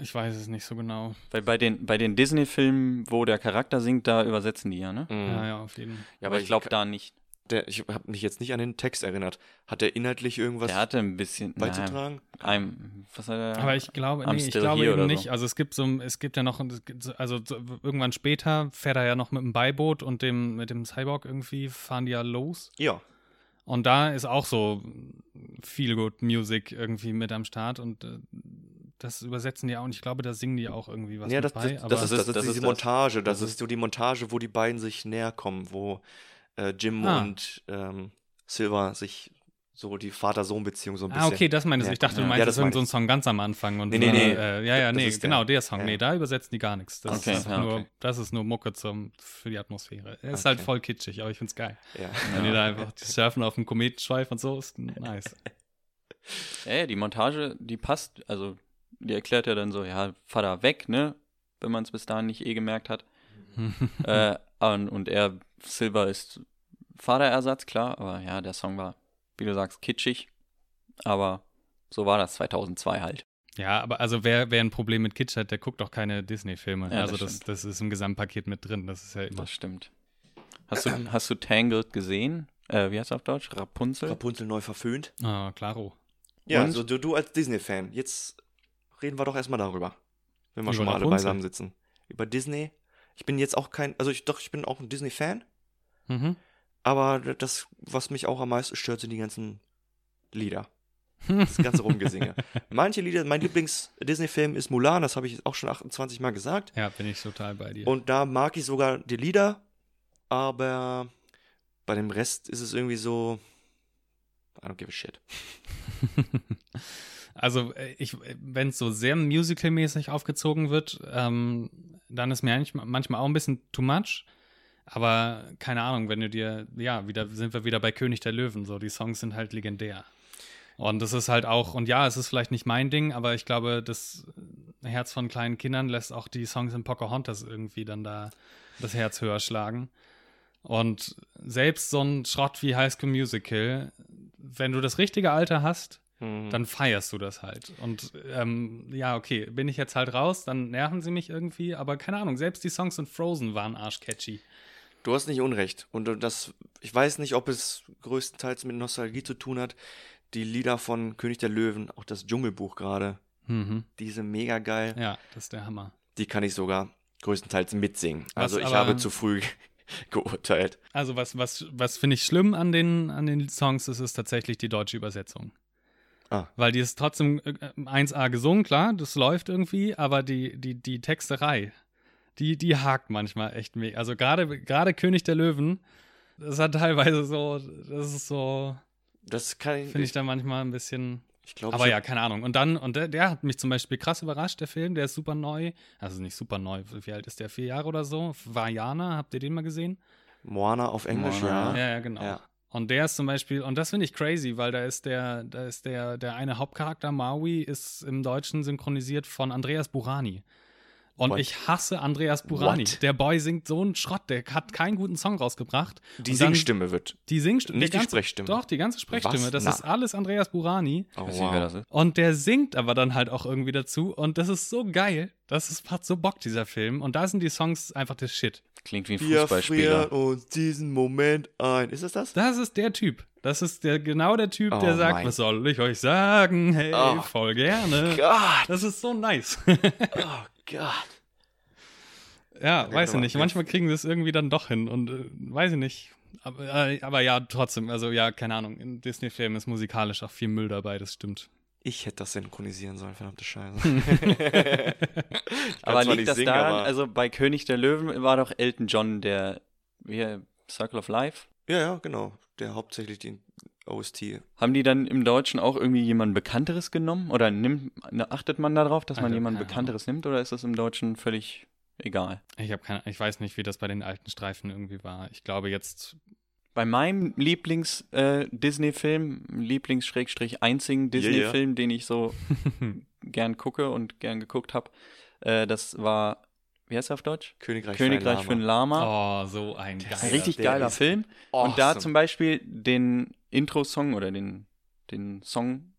ich 0.00 0.14
weiß 0.14 0.34
es 0.34 0.48
nicht 0.48 0.64
so 0.64 0.74
genau. 0.76 1.14
Weil 1.30 1.42
bei 1.42 1.56
den, 1.56 1.86
bei 1.86 1.98
den 1.98 2.16
Disney-Filmen, 2.16 3.04
wo 3.08 3.24
der 3.24 3.38
Charakter 3.38 3.80
singt, 3.80 4.06
da 4.06 4.24
übersetzen 4.24 4.70
die 4.70 4.78
ja, 4.78 4.92
ne? 4.92 5.06
Mhm. 5.08 5.28
Ja, 5.28 5.46
ja, 5.46 5.58
auf 5.60 5.76
jeden 5.78 5.96
Fall. 5.96 6.04
Ja, 6.20 6.28
aber 6.28 6.40
ich 6.40 6.46
glaube 6.46 6.68
da 6.68 6.84
nicht. 6.84 7.14
Der, 7.52 7.68
ich 7.68 7.80
habe 7.88 8.10
mich 8.10 8.22
jetzt 8.22 8.40
nicht 8.40 8.52
an 8.52 8.58
den 8.58 8.76
Text 8.76 9.04
erinnert. 9.04 9.38
Hat 9.66 9.80
der 9.82 9.94
inhaltlich 9.94 10.38
irgendwas 10.38 10.68
Der 10.68 10.76
hatte 10.76 10.98
ein 10.98 11.16
bisschen. 11.16 11.54
beizutragen? 11.54 12.20
I'm, 12.40 12.72
was 13.14 13.28
hat 13.28 13.36
er? 13.38 13.58
Aber 13.62 13.76
ich 13.76 13.92
glaube, 13.92 14.24
nee, 14.26 14.36
ich 14.36 14.50
glaube 14.50 14.84
eben 14.84 15.06
nicht. 15.06 15.24
so. 15.24 15.30
Also 15.30 15.44
es 15.44 15.54
gibt 15.54 15.74
so, 15.74 15.84
es 16.00 16.18
gibt 16.18 16.36
ja 16.36 16.42
noch, 16.42 16.60
also 17.18 17.38
so- 17.46 17.56
irgendwann 17.82 18.12
später 18.12 18.70
fährt 18.72 18.96
er 18.96 19.04
ja 19.04 19.14
noch 19.14 19.30
mit 19.30 19.42
dem 19.42 19.52
Beiboot 19.52 20.02
und 20.02 20.22
dem, 20.22 20.56
mit 20.56 20.70
dem 20.70 20.84
Cyborg 20.84 21.24
irgendwie 21.26 21.68
fahren 21.68 22.06
die 22.06 22.12
ja 22.12 22.22
los. 22.22 22.72
Ja. 22.78 23.00
Und 23.64 23.84
da 23.86 24.10
ist 24.12 24.24
auch 24.24 24.44
so 24.46 24.82
viel 25.62 25.94
Good 25.94 26.20
Music 26.22 26.72
irgendwie 26.72 27.12
mit 27.12 27.30
am 27.30 27.44
Start 27.44 27.78
und 27.78 28.02
äh, 28.02 28.18
das 28.98 29.22
übersetzen 29.22 29.68
die 29.68 29.76
auch 29.76 29.84
und 29.84 29.94
ich 29.94 30.00
glaube, 30.00 30.22
da 30.22 30.32
singen 30.34 30.56
die 30.56 30.68
auch 30.68 30.88
irgendwie 30.88 31.20
was 31.20 31.30
ja, 31.30 31.38
mit 31.38 31.44
das, 31.44 31.52
bei. 31.52 31.72
das, 31.72 31.82
aber 31.82 31.90
das, 31.90 32.02
ist, 32.04 32.10
das 32.12 32.26
Das 32.26 32.28
ist 32.28 32.36
ist 32.36 32.48
diese 32.54 32.60
das. 32.60 32.68
Montage. 32.68 33.22
Das, 33.22 33.40
Das 33.40 33.50
ist 33.50 33.58
so 33.58 33.66
die 33.66 33.76
Montage, 33.76 34.30
wo 34.32 34.38
die 34.38 34.48
beiden 34.48 34.78
sich 34.80 35.04
näher 35.04 35.32
kommen, 35.32 35.70
wo 35.70 36.00
äh, 36.56 36.70
Jim 36.78 37.04
Ah. 37.06 37.22
und 37.22 37.62
ähm, 37.68 38.12
Silver 38.46 38.94
sich 38.94 39.30
so 39.74 39.96
die 39.96 40.10
Vater-Sohn-Beziehung 40.10 40.96
so 40.98 41.06
ein 41.06 41.08
bisschen. 41.08 41.24
Ah, 41.24 41.28
okay, 41.28 41.48
das 41.48 41.64
meinst 41.64 41.88
du. 41.88 41.92
Ich 41.92 41.98
dachte, 41.98 42.16
du 42.16 42.20
Ja, 42.22 42.26
meinst 42.28 42.40
das 42.46 42.54
das 42.56 42.58
irgend 42.58 42.74
so 42.74 42.78
meine 42.78 42.84
ein 42.84 42.86
Song 42.86 43.06
ganz 43.08 43.26
am 43.26 43.40
Anfang. 43.40 43.80
Und 43.80 43.88
Nee, 43.88 43.98
nee, 43.98 44.12
nee. 44.12 44.32
Äh, 44.32 44.64
ja, 44.66 44.76
ja, 44.76 44.92
Das 44.92 44.96
nee, 45.02 45.10
genau, 45.18 45.44
der 45.44 45.62
Song. 45.62 45.80
ja. 45.80 45.84
Nee, 45.86 45.96
da 45.96 46.14
übersetzen 46.14 46.50
die 46.52 46.58
gar 46.58 46.76
nichts. 46.76 47.00
Das, 47.00 47.18
Okay, 47.20 47.36
ist, 47.38 47.46
ja, 47.48 47.58
nur, 47.58 47.74
okay. 47.76 47.86
das 47.98 48.18
ist 48.18 48.32
nur 48.32 48.44
Mucke 48.44 48.74
zum, 48.74 49.12
für 49.18 49.48
die 49.50 49.58
Atmosphäre. 49.58 50.18
Ist 50.22 50.44
halt 50.44 50.58
Okay. 50.58 50.64
voll 50.64 50.80
kitschig, 50.80 51.20
aber 51.22 51.30
ich 51.30 51.38
find's 51.38 51.54
geil. 51.54 51.78
Ja. 51.98 52.10
Wenn 52.34 52.44
die 52.44 52.50
da 52.52 52.66
einfach 52.66 52.92
die 52.92 53.04
surfen 53.06 53.42
auf 53.42 53.54
dem 53.54 53.64
Kometenschweif 53.66 54.30
und 54.30 54.38
so, 54.40 54.58
ist 54.58 54.78
nice. 54.78 55.34
Ja, 56.66 56.74
ja, 56.74 56.86
die 56.86 56.94
Montage, 56.96 57.56
die 57.58 57.76
passt. 57.76 58.22
Also, 58.28 58.56
die 59.00 59.12
erklärt 59.14 59.48
ja 59.48 59.54
dann 59.56 59.72
so: 59.72 59.84
ja, 59.84 60.12
Vater 60.26 60.62
weg, 60.62 60.88
ne? 60.88 61.16
Wenn 61.60 61.72
man 61.72 61.82
es 61.82 61.90
bis 61.90 62.06
dahin 62.06 62.26
nicht 62.26 62.46
eh 62.46 62.54
gemerkt 62.54 62.88
hat. 62.88 63.04
äh, 64.04 64.36
und, 64.70 64.88
und 64.88 65.08
er, 65.08 65.38
Silver 65.62 66.08
ist 66.08 66.40
Vaterersatz, 66.96 67.66
klar. 67.66 67.98
Aber 67.98 68.20
ja, 68.20 68.40
der 68.40 68.52
Song 68.52 68.76
war, 68.78 68.96
wie 69.38 69.44
du 69.44 69.54
sagst, 69.54 69.82
kitschig. 69.82 70.28
Aber 71.04 71.42
so 71.90 72.06
war 72.06 72.18
das 72.18 72.34
2002 72.34 73.00
halt. 73.00 73.26
Ja, 73.56 73.80
aber 73.80 74.00
also 74.00 74.24
wer, 74.24 74.50
wer 74.50 74.60
ein 74.60 74.70
Problem 74.70 75.02
mit 75.02 75.14
Kitsch 75.14 75.36
hat, 75.36 75.50
der 75.50 75.58
guckt 75.58 75.80
doch 75.80 75.90
keine 75.90 76.22
Disney-Filme. 76.22 76.86
Ja, 76.86 77.02
das 77.02 77.12
also 77.12 77.24
das, 77.24 77.36
stimmt. 77.36 77.48
das 77.48 77.64
ist 77.64 77.80
im 77.80 77.90
Gesamtpaket 77.90 78.46
mit 78.46 78.66
drin. 78.66 78.86
Das 78.86 79.02
ist 79.02 79.14
ja 79.14 79.22
immer. 79.24 79.42
Das 79.42 79.50
stimmt. 79.50 79.90
Hast 80.68 80.86
du, 80.86 81.12
hast 81.12 81.28
du 81.28 81.34
Tangled 81.34 81.92
gesehen? 81.92 82.48
Äh, 82.68 82.90
wie 82.90 82.98
heißt 82.98 83.10
es 83.10 83.14
auf 83.14 83.22
Deutsch? 83.22 83.50
Rapunzel? 83.54 84.08
Rapunzel 84.08 84.46
neu 84.46 84.62
verföhnt. 84.62 85.12
Ah, 85.22 85.52
klaro. 85.54 85.92
Ja, 86.46 86.64
Und? 86.64 86.72
so 86.72 86.82
du, 86.82 86.98
du 86.98 87.14
als 87.14 87.32
Disney-Fan. 87.32 87.92
Jetzt 87.92 88.42
reden 89.02 89.18
wir 89.18 89.24
doch 89.26 89.36
erstmal 89.36 89.58
darüber. 89.58 89.94
Wenn 90.54 90.64
wir 90.64 90.70
Über 90.70 90.76
schon 90.76 90.86
mal 90.86 90.92
alle 90.94 91.04
Rapunzel? 91.04 91.16
beisammen 91.16 91.42
sitzen. 91.42 91.74
Über 92.08 92.24
Disney. 92.24 92.70
Ich 93.22 93.26
bin 93.26 93.38
jetzt 93.38 93.56
auch 93.56 93.70
kein, 93.70 93.94
also 93.98 94.10
ich 94.10 94.24
doch, 94.24 94.40
ich 94.40 94.50
bin 94.50 94.64
auch 94.64 94.80
ein 94.80 94.88
Disney-Fan. 94.88 95.44
Mhm. 96.08 96.34
Aber 96.82 97.20
das, 97.20 97.68
was 97.78 98.10
mich 98.10 98.26
auch 98.26 98.40
am 98.40 98.48
meisten 98.48 98.74
stört, 98.74 98.98
sind 98.98 99.10
die 99.10 99.16
ganzen 99.16 99.60
Lieder. 100.32 100.68
Das 101.28 101.56
ganze 101.56 101.82
Rumgesinge. 101.82 102.34
Manche 102.70 103.00
Lieder, 103.00 103.22
mein 103.22 103.40
Lieblings-Disney-Film 103.40 104.56
ist 104.56 104.70
Mulan, 104.70 105.02
das 105.02 105.14
habe 105.14 105.28
ich 105.28 105.46
auch 105.46 105.54
schon 105.54 105.68
28 105.68 106.18
Mal 106.18 106.32
gesagt. 106.32 106.72
Ja, 106.74 106.88
bin 106.88 107.06
ich 107.06 107.22
total 107.22 107.54
bei 107.54 107.72
dir. 107.72 107.86
Und 107.86 108.08
da 108.08 108.24
mag 108.24 108.56
ich 108.56 108.64
sogar 108.64 108.98
die 108.98 109.18
Lieder, 109.18 109.62
aber 110.28 111.06
bei 111.86 111.94
dem 111.94 112.10
Rest 112.10 112.48
ist 112.48 112.60
es 112.60 112.74
irgendwie 112.74 112.96
so. 112.96 113.38
I 114.64 114.66
don't 114.66 114.74
give 114.74 114.88
a 114.88 114.92
shit. 114.92 115.20
Also, 117.34 117.72
äh, 117.74 117.94
ich, 117.98 118.16
wenn 118.40 118.68
es 118.68 118.78
so 118.78 118.90
sehr 118.90 119.16
musical-mäßig 119.16 120.10
aufgezogen 120.10 120.70
wird, 120.70 121.00
ähm, 121.12 121.70
dann 122.08 122.30
ist 122.30 122.42
mir 122.42 122.54
eigentlich 122.54 122.74
manchmal 122.74 123.20
auch 123.20 123.26
ein 123.26 123.32
bisschen 123.32 123.60
too 123.72 123.82
much. 123.82 124.24
Aber 124.84 125.44
keine 125.58 125.82
Ahnung, 125.82 126.08
wenn 126.08 126.20
du 126.20 126.28
dir, 126.28 126.66
ja, 126.76 127.06
wieder 127.06 127.28
sind 127.28 127.54
wir 127.54 127.64
wieder 127.64 127.80
bei 127.80 127.92
König 127.92 128.20
der 128.20 128.32
Löwen, 128.32 128.64
so 128.64 128.78
die 128.78 128.90
Songs 128.90 129.20
sind 129.20 129.34
halt 129.34 129.52
legendär. 129.52 130.04
Und 130.76 131.00
das 131.00 131.12
ist 131.12 131.28
halt 131.28 131.46
auch, 131.46 131.74
und 131.74 131.88
ja, 131.88 132.06
es 132.06 132.16
ist 132.16 132.28
vielleicht 132.28 132.50
nicht 132.50 132.66
mein 132.66 132.90
Ding, 132.90 133.12
aber 133.12 133.34
ich 133.34 133.44
glaube, 133.44 133.82
das 133.82 134.26
Herz 134.82 135.12
von 135.12 135.28
kleinen 135.28 135.56
Kindern 135.56 135.88
lässt 135.88 136.12
auch 136.12 136.28
die 136.28 136.46
Songs 136.46 136.74
in 136.74 136.84
Pocahontas 136.84 137.42
irgendwie 137.42 137.84
dann 137.84 138.02
da 138.02 138.30
das 138.80 138.94
Herz 138.94 139.20
höher 139.20 139.38
schlagen. 139.38 139.88
Und 140.62 141.16
selbst 141.44 141.90
so 141.90 142.02
ein 142.02 142.24
Schrott 142.24 142.62
wie 142.62 142.76
High 142.76 142.92
School 142.92 143.10
Musical, 143.10 143.92
wenn 144.38 144.72
du 144.72 144.80
das 144.80 144.98
richtige 144.98 145.30
Alter 145.30 145.62
hast, 145.62 146.00
Mhm. 146.22 146.50
dann 146.50 146.64
feierst 146.66 147.12
du 147.12 147.18
das 147.18 147.42
halt. 147.42 147.72
Und 147.80 148.12
ähm, 148.32 148.86
ja, 148.92 149.16
okay, 149.16 149.46
bin 149.50 149.68
ich 149.68 149.76
jetzt 149.76 149.96
halt 149.96 150.14
raus, 150.14 150.44
dann 150.44 150.70
nerven 150.70 151.02
sie 151.02 151.10
mich 151.10 151.28
irgendwie, 151.28 151.74
aber 151.74 151.96
keine 151.96 152.18
Ahnung, 152.18 152.36
selbst 152.36 152.64
die 152.64 152.68
Songs 152.70 152.96
in 152.98 153.06
Frozen 153.06 153.54
waren 153.54 153.76
arschcatchy. 153.76 154.40
Du 155.02 155.14
hast 155.14 155.26
nicht 155.26 155.40
Unrecht. 155.40 155.88
Und 155.90 156.04
das, 156.22 156.54
ich 156.80 156.94
weiß 156.94 157.18
nicht, 157.18 157.34
ob 157.34 157.48
es 157.48 157.82
größtenteils 158.02 158.64
mit 158.64 158.76
Nostalgie 158.76 159.24
zu 159.24 159.34
tun 159.34 159.58
hat. 159.58 159.74
Die 160.34 160.44
Lieder 160.44 160.78
von 160.78 161.16
König 161.16 161.38
der 161.38 161.48
Löwen, 161.48 161.90
auch 161.90 162.04
das 162.04 162.24
Dschungelbuch 162.26 162.76
gerade, 162.76 163.18
Mhm. 163.48 163.82
diese 163.98 164.22
mega 164.22 164.60
geil. 164.60 164.94
Ja, 164.96 165.18
das 165.34 165.44
ist 165.44 165.52
der 165.52 165.66
Hammer. 165.66 165.92
Die 166.18 166.26
kann 166.26 166.44
ich 166.44 166.54
sogar 166.54 166.88
größtenteils 167.22 167.74
mitsingen. 167.74 168.26
Was 168.36 168.44
Also 168.44 168.60
ich 168.60 168.66
aber- 168.66 168.76
habe 168.76 168.96
zu 168.96 169.10
früh 169.10 169.40
geurteilt. 170.10 170.78
Also 170.92 171.16
was, 171.16 171.36
was, 171.36 171.66
was 171.72 171.96
finde 171.96 172.14
ich 172.14 172.22
schlimm 172.22 172.54
an 172.54 172.70
den, 172.72 173.10
an 173.10 173.26
den 173.26 173.48
Songs, 173.48 173.86
das 173.86 174.00
ist 174.00 174.12
tatsächlich 174.14 174.58
die 174.58 174.68
deutsche 174.68 174.96
Übersetzung. 174.96 175.52
Ah. 176.32 176.48
Weil 176.56 176.72
die 176.72 176.80
ist 176.80 176.98
trotzdem 176.98 177.40
äh, 177.44 177.52
1A 177.76 178.30
gesungen, 178.30 178.64
klar, 178.64 178.92
das 178.94 179.14
läuft 179.14 179.48
irgendwie, 179.48 179.94
aber 179.96 180.22
die, 180.22 180.56
die, 180.56 180.74
die 180.74 181.00
Texterei, 181.00 181.72
die, 182.38 182.56
die 182.56 182.76
hakt 182.76 183.10
manchmal 183.10 183.54
echt 183.56 183.76
mega. 183.76 183.98
Also 183.98 184.16
gerade 184.16 184.60
gerade 184.60 184.94
König 184.94 185.24
der 185.24 185.34
Löwen, 185.34 185.80
das 186.38 186.58
hat 186.58 186.72
teilweise 186.72 187.24
so, 187.24 187.58
das 187.58 188.14
ist 188.14 188.26
so, 188.28 188.76
Das 189.24 189.58
kann 189.58 189.76
ich. 189.78 189.90
finde 189.90 190.04
ich 190.04 190.12
da 190.12 190.22
manchmal 190.22 190.62
ein 190.64 190.70
bisschen. 190.70 191.20
ich 191.44 191.54
glaube, 191.54 191.74
Aber 191.74 191.86
ja, 191.86 192.00
keine 192.00 192.20
Ahnung. 192.22 192.42
Und 192.42 192.56
dann, 192.56 192.76
und 192.78 192.96
der, 192.96 193.08
der 193.08 193.30
hat 193.30 193.44
mich 193.44 193.58
zum 193.58 193.68
Beispiel 193.70 193.98
krass 193.98 194.22
überrascht, 194.22 194.60
der 194.60 194.68
Film, 194.68 194.94
der 194.94 195.04
ist 195.04 195.14
super 195.14 195.34
neu. 195.34 195.72
Also 195.98 196.22
nicht 196.22 196.34
super 196.34 196.58
neu, 196.58 196.82
wie 197.04 197.12
alt 197.12 197.26
ist 197.26 197.38
der? 197.40 197.50
Vier 197.50 197.66
Jahre 197.66 197.86
oder 197.88 198.04
so? 198.04 198.32
Vajana, 198.46 199.16
habt 199.16 199.34
ihr 199.34 199.40
den 199.40 199.52
mal 199.52 199.62
gesehen? 199.62 199.98
Moana 200.42 200.88
auf 200.88 201.04
Englisch, 201.04 201.40
Moana. 201.42 201.72
ja. 201.72 201.78
Ja, 201.78 201.88
ja, 201.90 202.00
genau. 202.00 202.22
Ja. 202.22 202.40
Und 202.72 202.90
der 202.90 203.04
ist 203.04 203.16
zum 203.16 203.26
Beispiel, 203.26 203.60
und 203.62 203.76
das 203.76 203.90
finde 203.90 204.04
ich 204.04 204.14
crazy, 204.14 204.56
weil 204.56 204.72
da 204.72 204.84
ist 204.84 205.04
der, 205.04 205.44
da 205.44 205.66
ist 205.66 205.84
der, 205.84 206.16
der 206.16 206.34
eine 206.36 206.56
Hauptcharakter, 206.58 207.12
Maui, 207.12 207.60
ist 207.62 208.02
im 208.02 208.22
Deutschen 208.22 208.64
synchronisiert 208.64 209.26
von 209.26 209.52
Andreas 209.52 209.88
Burani. 209.88 210.42
Und 211.14 211.30
What? 211.30 211.40
ich 211.40 211.68
hasse 211.68 212.00
Andreas 212.00 212.46
Burani. 212.46 212.84
What? 212.84 213.02
Der 213.02 213.12
Boy 213.12 213.38
singt 213.38 213.68
so 213.68 213.82
einen 213.82 213.94
Schrott, 213.94 214.22
der 214.30 214.42
hat 214.50 214.72
keinen 214.72 214.96
guten 214.96 215.16
Song 215.16 215.36
rausgebracht. 215.36 216.00
Die 216.18 216.30
dann- 216.30 216.38
Singstimme 216.38 216.90
wird. 216.90 217.18
Die 217.28 217.38
Singstimme. 217.38 217.78
Nicht 217.78 217.92
die 217.92 217.98
ganze, 217.98 218.16
Sprechstimme. 218.16 218.46
Doch, 218.46 218.64
die 218.64 218.78
ganze 218.78 218.98
Sprechstimme. 218.98 219.44
Was? 219.44 219.50
Das 219.50 219.64
Na. 219.64 219.70
ist 219.72 219.82
alles 219.84 220.14
Andreas 220.14 220.50
Burani. 220.50 221.04
Oh, 221.18 221.26
ist. 221.26 221.84
Und 221.90 222.16
der 222.16 222.34
singt 222.34 222.74
aber 222.76 222.94
dann 222.94 223.12
halt 223.12 223.28
auch 223.28 223.44
irgendwie 223.44 223.72
dazu. 223.72 224.14
Und 224.14 224.38
das 224.38 224.48
ist 224.48 224.70
so 224.70 224.86
geil. 224.90 225.30
Das 225.46 225.70
ist, 225.70 225.90
hat 225.90 226.06
so 226.06 226.16
Bock, 226.16 226.40
dieser 226.40 226.64
Film. 226.64 227.02
Und 227.02 227.14
da 227.14 227.28
sind 227.28 227.42
die 227.42 227.50
Songs 227.50 227.92
einfach 227.92 228.14
der 228.14 228.28
Shit. 228.28 228.62
Klingt 228.84 229.08
wie 229.08 229.14
ein 229.14 229.20
Wir 229.20 229.40
Fußballspieler. 229.42 230.08
frieren 230.08 230.22
uns 230.26 230.46
diesen 230.46 230.92
Moment 230.92 231.48
ein. 231.58 231.90
Ist 231.90 232.02
es 232.02 232.12
das? 232.12 232.32
Das 232.32 232.56
ist 232.58 232.76
der 232.76 232.92
Typ. 232.92 233.24
Das 233.42 233.60
ist 233.62 233.84
der, 233.84 233.98
genau 233.98 234.36
der 234.36 234.50
Typ, 234.50 234.70
der 234.80 234.94
Oh 234.94 234.96
sagt, 234.96 235.14
mein- 235.14 235.26
was 235.26 235.36
soll 235.36 235.66
ich 235.68 235.78
euch 235.80 235.98
sagen? 236.00 236.72
Hey, 236.74 236.92
Oh 236.94 237.20
voll 237.22 237.54
gerne. 237.54 238.14
Gott! 238.16 238.68
Das 238.68 238.82
ist 238.82 239.00
so 239.00 239.14
nice. 239.14 239.58
Oh 239.66 239.74
Gott! 240.70 241.08
ja, 242.62 242.92
weiß 242.92 243.14
ich 243.14 243.20
nicht. 243.20 243.34
jetzt- 243.34 243.40
Manchmal 243.40 243.64
kriegen 243.64 243.88
sie 243.88 243.94
es 243.94 244.04
irgendwie 244.04 244.32
dann 244.32 244.50
doch 244.50 244.68
hin 244.68 244.88
und 244.88 245.10
äh, 245.10 245.24
weiß 245.52 245.72
ich 245.72 245.78
nicht. 245.78 246.10
Aber, 246.44 246.88
äh, 246.88 247.00
aber 247.02 247.20
ja, 247.20 247.40
trotzdem, 247.40 247.90
also 247.90 248.10
ja, 248.10 248.32
keine 248.32 248.54
Ahnung. 248.54 248.76
In 248.78 249.00
Disney-Filmen 249.00 249.56
ist 249.56 249.66
musikalisch 249.66 250.22
auch 250.22 250.30
viel 250.30 250.48
Müll 250.48 250.68
dabei, 250.68 250.98
das 250.98 251.12
stimmt. 251.12 251.48
Ich 251.84 252.06
hätte 252.06 252.16
das 252.16 252.32
synchronisieren 252.32 252.96
sollen, 252.96 253.14
verdammte 253.14 253.44
Scheiße. 253.44 253.80
Aber 255.82 256.04
liegt 256.04 256.28
das 256.28 256.36
singen, 256.36 256.46
daran, 256.46 256.72
aber- 256.74 256.82
also 256.84 257.06
bei 257.06 257.28
König 257.28 257.64
der 257.64 257.76
Löwen 257.76 258.22
war 258.22 258.36
doch 258.36 258.52
Elton 258.56 258.86
John 258.86 259.20
der, 259.20 259.60
wie, 260.00 260.38
Circle 260.70 260.98
of 260.98 261.08
Life? 261.08 261.48
Ja, 261.68 261.78
ja, 261.78 261.94
genau. 261.96 262.32
Der 262.58 262.74
hauptsächlich 262.74 263.18
den 263.18 263.42
OST. 263.86 264.40
Haben 264.56 264.74
die 264.74 264.82
dann 264.82 265.06
im 265.06 265.24
Deutschen 265.24 265.58
auch 265.58 265.76
irgendwie 265.76 266.02
jemand 266.02 266.34
Bekannteres 266.34 266.90
genommen? 266.90 267.30
Oder 267.30 267.50
nimmt, 267.50 267.92
achtet 268.30 268.58
man 268.58 268.74
darauf, 268.74 269.04
dass 269.04 269.16
man 269.16 269.26
Alter, 269.26 269.34
jemand 269.34 269.58
Bekannteres 269.58 270.06
nimmt? 270.06 270.26
Oder 270.26 270.40
ist 270.40 270.52
das 270.52 270.62
im 270.64 270.76
Deutschen 270.76 271.16
völlig 271.16 271.66
egal? 271.98 272.40
Ich 272.58 272.70
habe 272.70 272.82
keine, 272.82 273.02
ich 273.06 273.18
weiß 273.18 273.40
nicht, 273.40 273.56
wie 273.56 273.62
das 273.64 273.78
bei 273.78 273.88
den 273.88 274.02
alten 274.02 274.30
Streifen 274.30 274.70
irgendwie 274.70 275.02
war. 275.02 275.28
Ich 275.32 275.42
glaube 275.42 275.68
jetzt, 275.68 276.16
Bei 276.74 276.84
meinem 276.84 277.34
Lieblings-Disney-Film, 277.36 279.44
Lieblings-einzigen 279.48 281.10
Disney-Film, 281.10 281.74
den 281.74 281.90
ich 281.90 282.06
so 282.06 282.32
gern 283.22 283.56
gucke 283.56 283.90
und 283.90 284.20
gern 284.20 284.38
geguckt 284.40 284.74
habe, 284.74 284.90
äh, 285.40 285.66
das 285.66 285.98
war, 285.98 286.42
wie 286.86 286.96
heißt 286.96 287.10
er 287.10 287.14
auf 287.14 287.22
Deutsch? 287.22 287.56
Königreich, 287.58 287.96
Königreich 287.96 288.44
für 288.44 288.52
ein 288.52 288.60
Lama. 288.60 289.42
oh, 289.42 289.46
so 289.46 289.76
ein 289.76 289.98
ist 289.98 290.08
geiler. 290.08 290.32
Richtig 290.32 290.56
geiler 290.56 290.90
Film. 290.90 291.24
Und 291.50 291.78
da 291.78 291.88
awesome. 291.88 292.02
zum 292.02 292.12
Beispiel 292.12 292.60
den 292.64 293.34
Intro-Song 293.50 294.14
oder 294.14 294.30
den, 294.30 294.66
den 295.10 295.42
Song, 295.42 295.92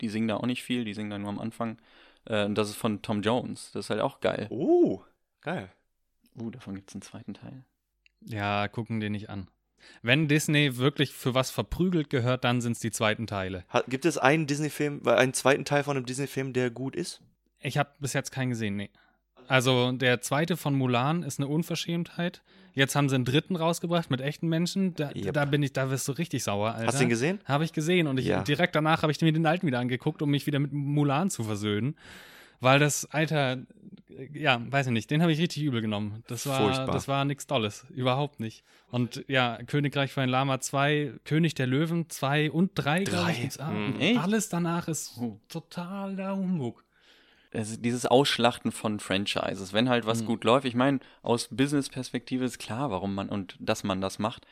die 0.00 0.08
singen 0.08 0.28
da 0.28 0.36
auch 0.36 0.46
nicht 0.46 0.62
viel, 0.62 0.84
die 0.84 0.94
singen 0.94 1.10
da 1.10 1.18
nur 1.18 1.28
am 1.28 1.38
Anfang. 1.38 1.78
Äh, 2.24 2.46
und 2.46 2.56
das 2.56 2.70
ist 2.70 2.76
von 2.76 3.02
Tom 3.02 3.22
Jones. 3.22 3.70
Das 3.72 3.86
ist 3.86 3.90
halt 3.90 4.00
auch 4.00 4.20
geil. 4.20 4.46
Oh, 4.50 5.02
geil. 5.42 5.70
Uh, 6.36 6.50
davon 6.50 6.74
gibt 6.74 6.90
es 6.90 6.94
einen 6.94 7.02
zweiten 7.02 7.34
Teil. 7.34 7.64
Ja, 8.22 8.68
gucken 8.68 9.00
den 9.00 9.12
nicht 9.12 9.30
an. 9.30 9.48
Wenn 10.02 10.28
Disney 10.28 10.76
wirklich 10.76 11.12
für 11.12 11.34
was 11.34 11.50
verprügelt 11.50 12.10
gehört, 12.10 12.44
dann 12.44 12.60
sind 12.60 12.72
es 12.72 12.80
die 12.80 12.90
zweiten 12.90 13.26
Teile. 13.26 13.64
Hat, 13.68 13.86
gibt 13.88 14.04
es 14.04 14.18
einen 14.18 14.46
Disney-Film, 14.46 15.00
weil 15.02 15.16
einen 15.16 15.32
zweiten 15.34 15.64
Teil 15.64 15.82
von 15.84 15.96
einem 15.96 16.06
Disney-Film, 16.06 16.52
der 16.52 16.70
gut 16.70 16.94
ist? 16.96 17.20
Ich 17.60 17.78
habe 17.78 17.90
bis 18.00 18.12
jetzt 18.12 18.30
keinen 18.32 18.50
gesehen, 18.50 18.76
nee. 18.76 18.90
Also 19.48 19.92
der 19.92 20.20
zweite 20.20 20.56
von 20.56 20.74
Mulan 20.74 21.22
ist 21.22 21.38
eine 21.38 21.48
Unverschämtheit. 21.48 22.42
Jetzt 22.72 22.96
haben 22.96 23.08
sie 23.08 23.14
einen 23.14 23.24
dritten 23.24 23.56
rausgebracht 23.56 24.10
mit 24.10 24.20
echten 24.20 24.48
Menschen. 24.48 24.94
Da, 24.94 25.10
Yep. 25.14 25.32
da 25.34 25.44
bin 25.44 25.62
ich, 25.62 25.72
da 25.72 25.90
wirst 25.90 26.08
du 26.08 26.12
richtig 26.12 26.42
sauer, 26.42 26.72
Alter. 26.74 26.86
Hast 26.88 26.98
du 26.98 27.04
ihn 27.04 27.08
gesehen? 27.10 27.38
Habe 27.44 27.64
ich 27.64 27.72
gesehen 27.72 28.06
und 28.06 28.18
ich, 28.18 28.26
Ja. 28.26 28.42
direkt 28.42 28.74
danach 28.74 29.02
habe 29.02 29.12
ich 29.12 29.20
mir 29.20 29.32
den 29.32 29.46
alten 29.46 29.66
wieder 29.66 29.78
angeguckt, 29.78 30.22
um 30.22 30.30
mich 30.30 30.46
wieder 30.46 30.58
mit 30.58 30.72
Mulan 30.72 31.30
zu 31.30 31.44
versöhnen. 31.44 31.94
Weil 32.60 32.78
das, 32.78 33.04
Alter, 33.10 33.52
äh, 33.52 33.56
ja, 34.32 34.60
weiß 34.70 34.86
ich 34.86 34.92
nicht, 34.92 35.10
den 35.10 35.22
habe 35.22 35.32
ich 35.32 35.38
richtig 35.40 35.62
übel 35.62 35.80
genommen. 35.80 36.22
Das 36.26 36.46
war, 36.46 36.60
Furchtbar. 36.60 36.92
das 36.94 37.08
war 37.08 37.24
nichts 37.24 37.46
Dolles, 37.46 37.86
überhaupt 37.90 38.40
nicht. 38.40 38.64
Und 38.90 39.24
ja, 39.28 39.58
Königreich 39.66 40.12
für 40.12 40.20
ein 40.22 40.28
Lama 40.28 40.60
2, 40.60 41.14
König 41.24 41.54
der 41.54 41.66
Löwen 41.66 42.08
2 42.10 42.50
und 42.50 42.72
3, 42.74 43.04
glaube 43.04 43.30
ich. 43.32 43.56
Drei. 43.56 43.64
auch. 43.64 43.70
Mhm. 43.72 44.18
Alles 44.18 44.48
danach 44.48 44.88
ist 44.88 45.18
totaler 45.48 46.36
Humbug. 46.36 46.84
Also 47.52 47.76
dieses 47.76 48.04
Ausschlachten 48.06 48.72
von 48.72 48.98
Franchises, 48.98 49.72
wenn 49.72 49.88
halt 49.88 50.06
was 50.06 50.22
Mhm. 50.22 50.26
gut 50.26 50.44
läuft. 50.44 50.66
Ich 50.66 50.74
meine, 50.74 50.98
aus 51.22 51.48
Business-Perspektive 51.52 52.44
ist 52.44 52.58
klar, 52.58 52.90
warum 52.90 53.14
man 53.14 53.28
und 53.28 53.56
dass 53.60 53.84
man 53.84 54.00
das 54.00 54.18
macht. 54.18 54.44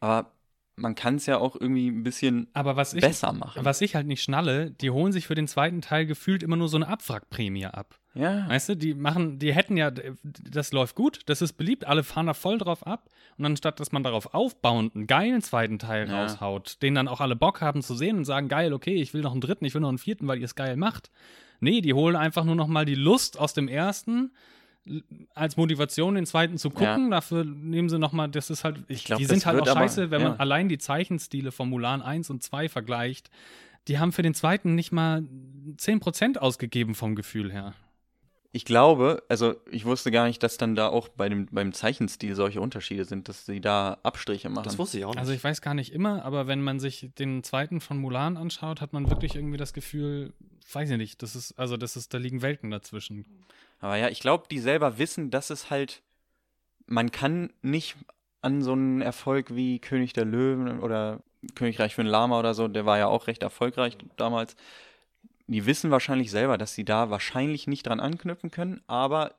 Aber 0.00 0.32
man 0.80 0.94
kann 0.94 1.16
es 1.16 1.26
ja 1.26 1.38
auch 1.38 1.54
irgendwie 1.54 1.88
ein 1.88 2.02
bisschen 2.02 2.48
Aber 2.54 2.76
was 2.76 2.94
ich, 2.94 3.00
besser 3.02 3.32
machen. 3.32 3.64
was 3.64 3.80
ich 3.80 3.94
halt 3.94 4.06
nicht 4.06 4.22
schnalle, 4.22 4.70
die 4.70 4.90
holen 4.90 5.12
sich 5.12 5.26
für 5.26 5.34
den 5.34 5.46
zweiten 5.48 5.80
Teil 5.80 6.06
gefühlt 6.06 6.42
immer 6.42 6.56
nur 6.56 6.68
so 6.68 6.76
eine 6.76 6.88
Abwrackprämie 6.88 7.66
ab. 7.66 7.96
Ja. 8.14 8.48
Weißt 8.48 8.70
du, 8.70 8.76
die 8.76 8.94
machen, 8.94 9.38
die 9.38 9.54
hätten 9.54 9.76
ja, 9.76 9.92
das 10.24 10.72
läuft 10.72 10.96
gut, 10.96 11.20
das 11.26 11.42
ist 11.42 11.52
beliebt, 11.52 11.86
alle 11.86 12.02
fahren 12.02 12.26
da 12.26 12.34
voll 12.34 12.58
drauf 12.58 12.84
ab. 12.86 13.08
Und 13.38 13.46
anstatt, 13.46 13.78
dass 13.78 13.92
man 13.92 14.02
darauf 14.02 14.34
aufbauend 14.34 14.96
einen 14.96 15.06
geilen 15.06 15.42
zweiten 15.42 15.78
Teil 15.78 16.08
Ja. 16.08 16.22
raushaut, 16.22 16.82
den 16.82 16.94
dann 16.96 17.06
auch 17.08 17.20
alle 17.20 17.36
Bock 17.36 17.60
haben 17.60 17.82
zu 17.82 17.94
sehen 17.94 18.16
und 18.16 18.24
sagen, 18.24 18.48
geil, 18.48 18.72
okay, 18.72 18.94
ich 19.00 19.14
will 19.14 19.22
noch 19.22 19.32
einen 19.32 19.40
dritten, 19.40 19.64
ich 19.64 19.74
will 19.74 19.80
noch 19.80 19.88
einen 19.90 19.98
vierten, 19.98 20.26
weil 20.26 20.38
ihr 20.38 20.44
es 20.44 20.56
geil 20.56 20.76
macht. 20.76 21.10
Nee, 21.60 21.82
die 21.82 21.94
holen 21.94 22.16
einfach 22.16 22.44
nur 22.44 22.56
noch 22.56 22.66
mal 22.66 22.84
die 22.84 22.94
Lust 22.96 23.38
aus 23.38 23.54
dem 23.54 23.68
ersten 23.68 24.32
als 25.34 25.56
Motivation, 25.56 26.14
den 26.14 26.26
zweiten 26.26 26.58
zu 26.58 26.70
gucken. 26.70 27.10
Dafür 27.10 27.44
nehmen 27.44 27.88
sie 27.88 27.98
noch 27.98 28.12
mal, 28.12 28.28
das 28.28 28.50
ist 28.50 28.64
halt, 28.64 28.82
ich, 28.88 29.04
glaub, 29.04 29.18
die 29.18 29.26
sind 29.26 29.46
halt 29.46 29.60
auch 29.60 29.66
aber- 29.66 29.80
scheiße, 29.80 30.10
wenn 30.10 30.20
ja. 30.22 30.28
man 30.30 30.40
allein 30.40 30.68
die 30.68 30.78
Zeichenstile 30.78 31.52
von 31.52 31.68
Mulan 31.68 32.02
1 32.02 32.30
und 32.30 32.42
2 32.42 32.68
vergleicht. 32.68 33.30
Die 33.88 33.98
haben 33.98 34.12
für 34.12 34.22
den 34.22 34.34
zweiten 34.34 34.74
nicht 34.74 34.92
mal 34.92 35.24
10% 35.76 36.38
ausgegeben 36.38 36.94
vom 36.94 37.14
Gefühl 37.14 37.52
her. 37.52 37.74
Ich 38.52 38.64
glaube, 38.64 39.22
also 39.28 39.54
ich 39.70 39.84
wusste 39.84 40.10
gar 40.10 40.26
nicht, 40.26 40.42
dass 40.42 40.56
dann 40.56 40.74
da 40.74 40.88
auch 40.88 41.08
bei 41.08 41.28
dem, 41.28 41.46
beim 41.46 41.72
Zeichenstil 41.72 42.34
solche 42.34 42.60
Unterschiede 42.60 43.04
sind, 43.04 43.28
dass 43.28 43.46
sie 43.46 43.60
da 43.60 43.98
Abstriche 44.02 44.48
machen. 44.48 44.64
Das 44.64 44.76
wusste 44.76 44.98
ich 44.98 45.04
auch 45.04 45.10
nicht. 45.10 45.20
Also 45.20 45.32
ich 45.32 45.42
weiß 45.42 45.62
gar 45.62 45.74
nicht 45.74 45.92
immer, 45.92 46.24
aber 46.24 46.48
wenn 46.48 46.60
man 46.60 46.80
sich 46.80 47.10
den 47.16 47.44
zweiten 47.44 47.80
von 47.80 47.98
Mulan 47.98 48.36
anschaut, 48.36 48.80
hat 48.80 48.92
man 48.92 49.08
wirklich 49.08 49.36
irgendwie 49.36 49.56
das 49.56 49.72
Gefühl, 49.72 50.32
weiß 50.72 50.90
ich 50.90 50.96
nicht, 50.96 51.22
das 51.22 51.36
ist, 51.36 51.58
also 51.58 51.76
das 51.76 51.96
ist, 51.96 52.12
da 52.14 52.18
liegen 52.18 52.42
Welten 52.42 52.70
dazwischen. 52.70 53.24
Aber 53.80 53.96
ja, 53.96 54.08
ich 54.08 54.20
glaube, 54.20 54.44
die 54.50 54.58
selber 54.58 54.98
wissen, 54.98 55.30
dass 55.30 55.50
es 55.50 55.70
halt, 55.70 56.02
man 56.86 57.10
kann 57.10 57.52
nicht 57.62 57.96
an 58.42 58.62
so 58.62 58.72
einen 58.72 59.02
Erfolg 59.02 59.54
wie 59.54 59.78
König 59.78 60.12
der 60.12 60.24
Löwen 60.24 60.80
oder 60.80 61.22
Königreich 61.54 61.94
für 61.94 62.02
ein 62.02 62.06
Lama 62.06 62.38
oder 62.38 62.54
so, 62.54 62.68
der 62.68 62.86
war 62.86 62.98
ja 62.98 63.06
auch 63.06 63.26
recht 63.26 63.42
erfolgreich 63.42 63.96
damals. 64.16 64.56
Die 65.46 65.66
wissen 65.66 65.90
wahrscheinlich 65.90 66.30
selber, 66.30 66.58
dass 66.58 66.74
sie 66.74 66.84
da 66.84 67.10
wahrscheinlich 67.10 67.66
nicht 67.66 67.86
dran 67.86 68.00
anknüpfen 68.00 68.50
können, 68.50 68.82
aber 68.86 69.34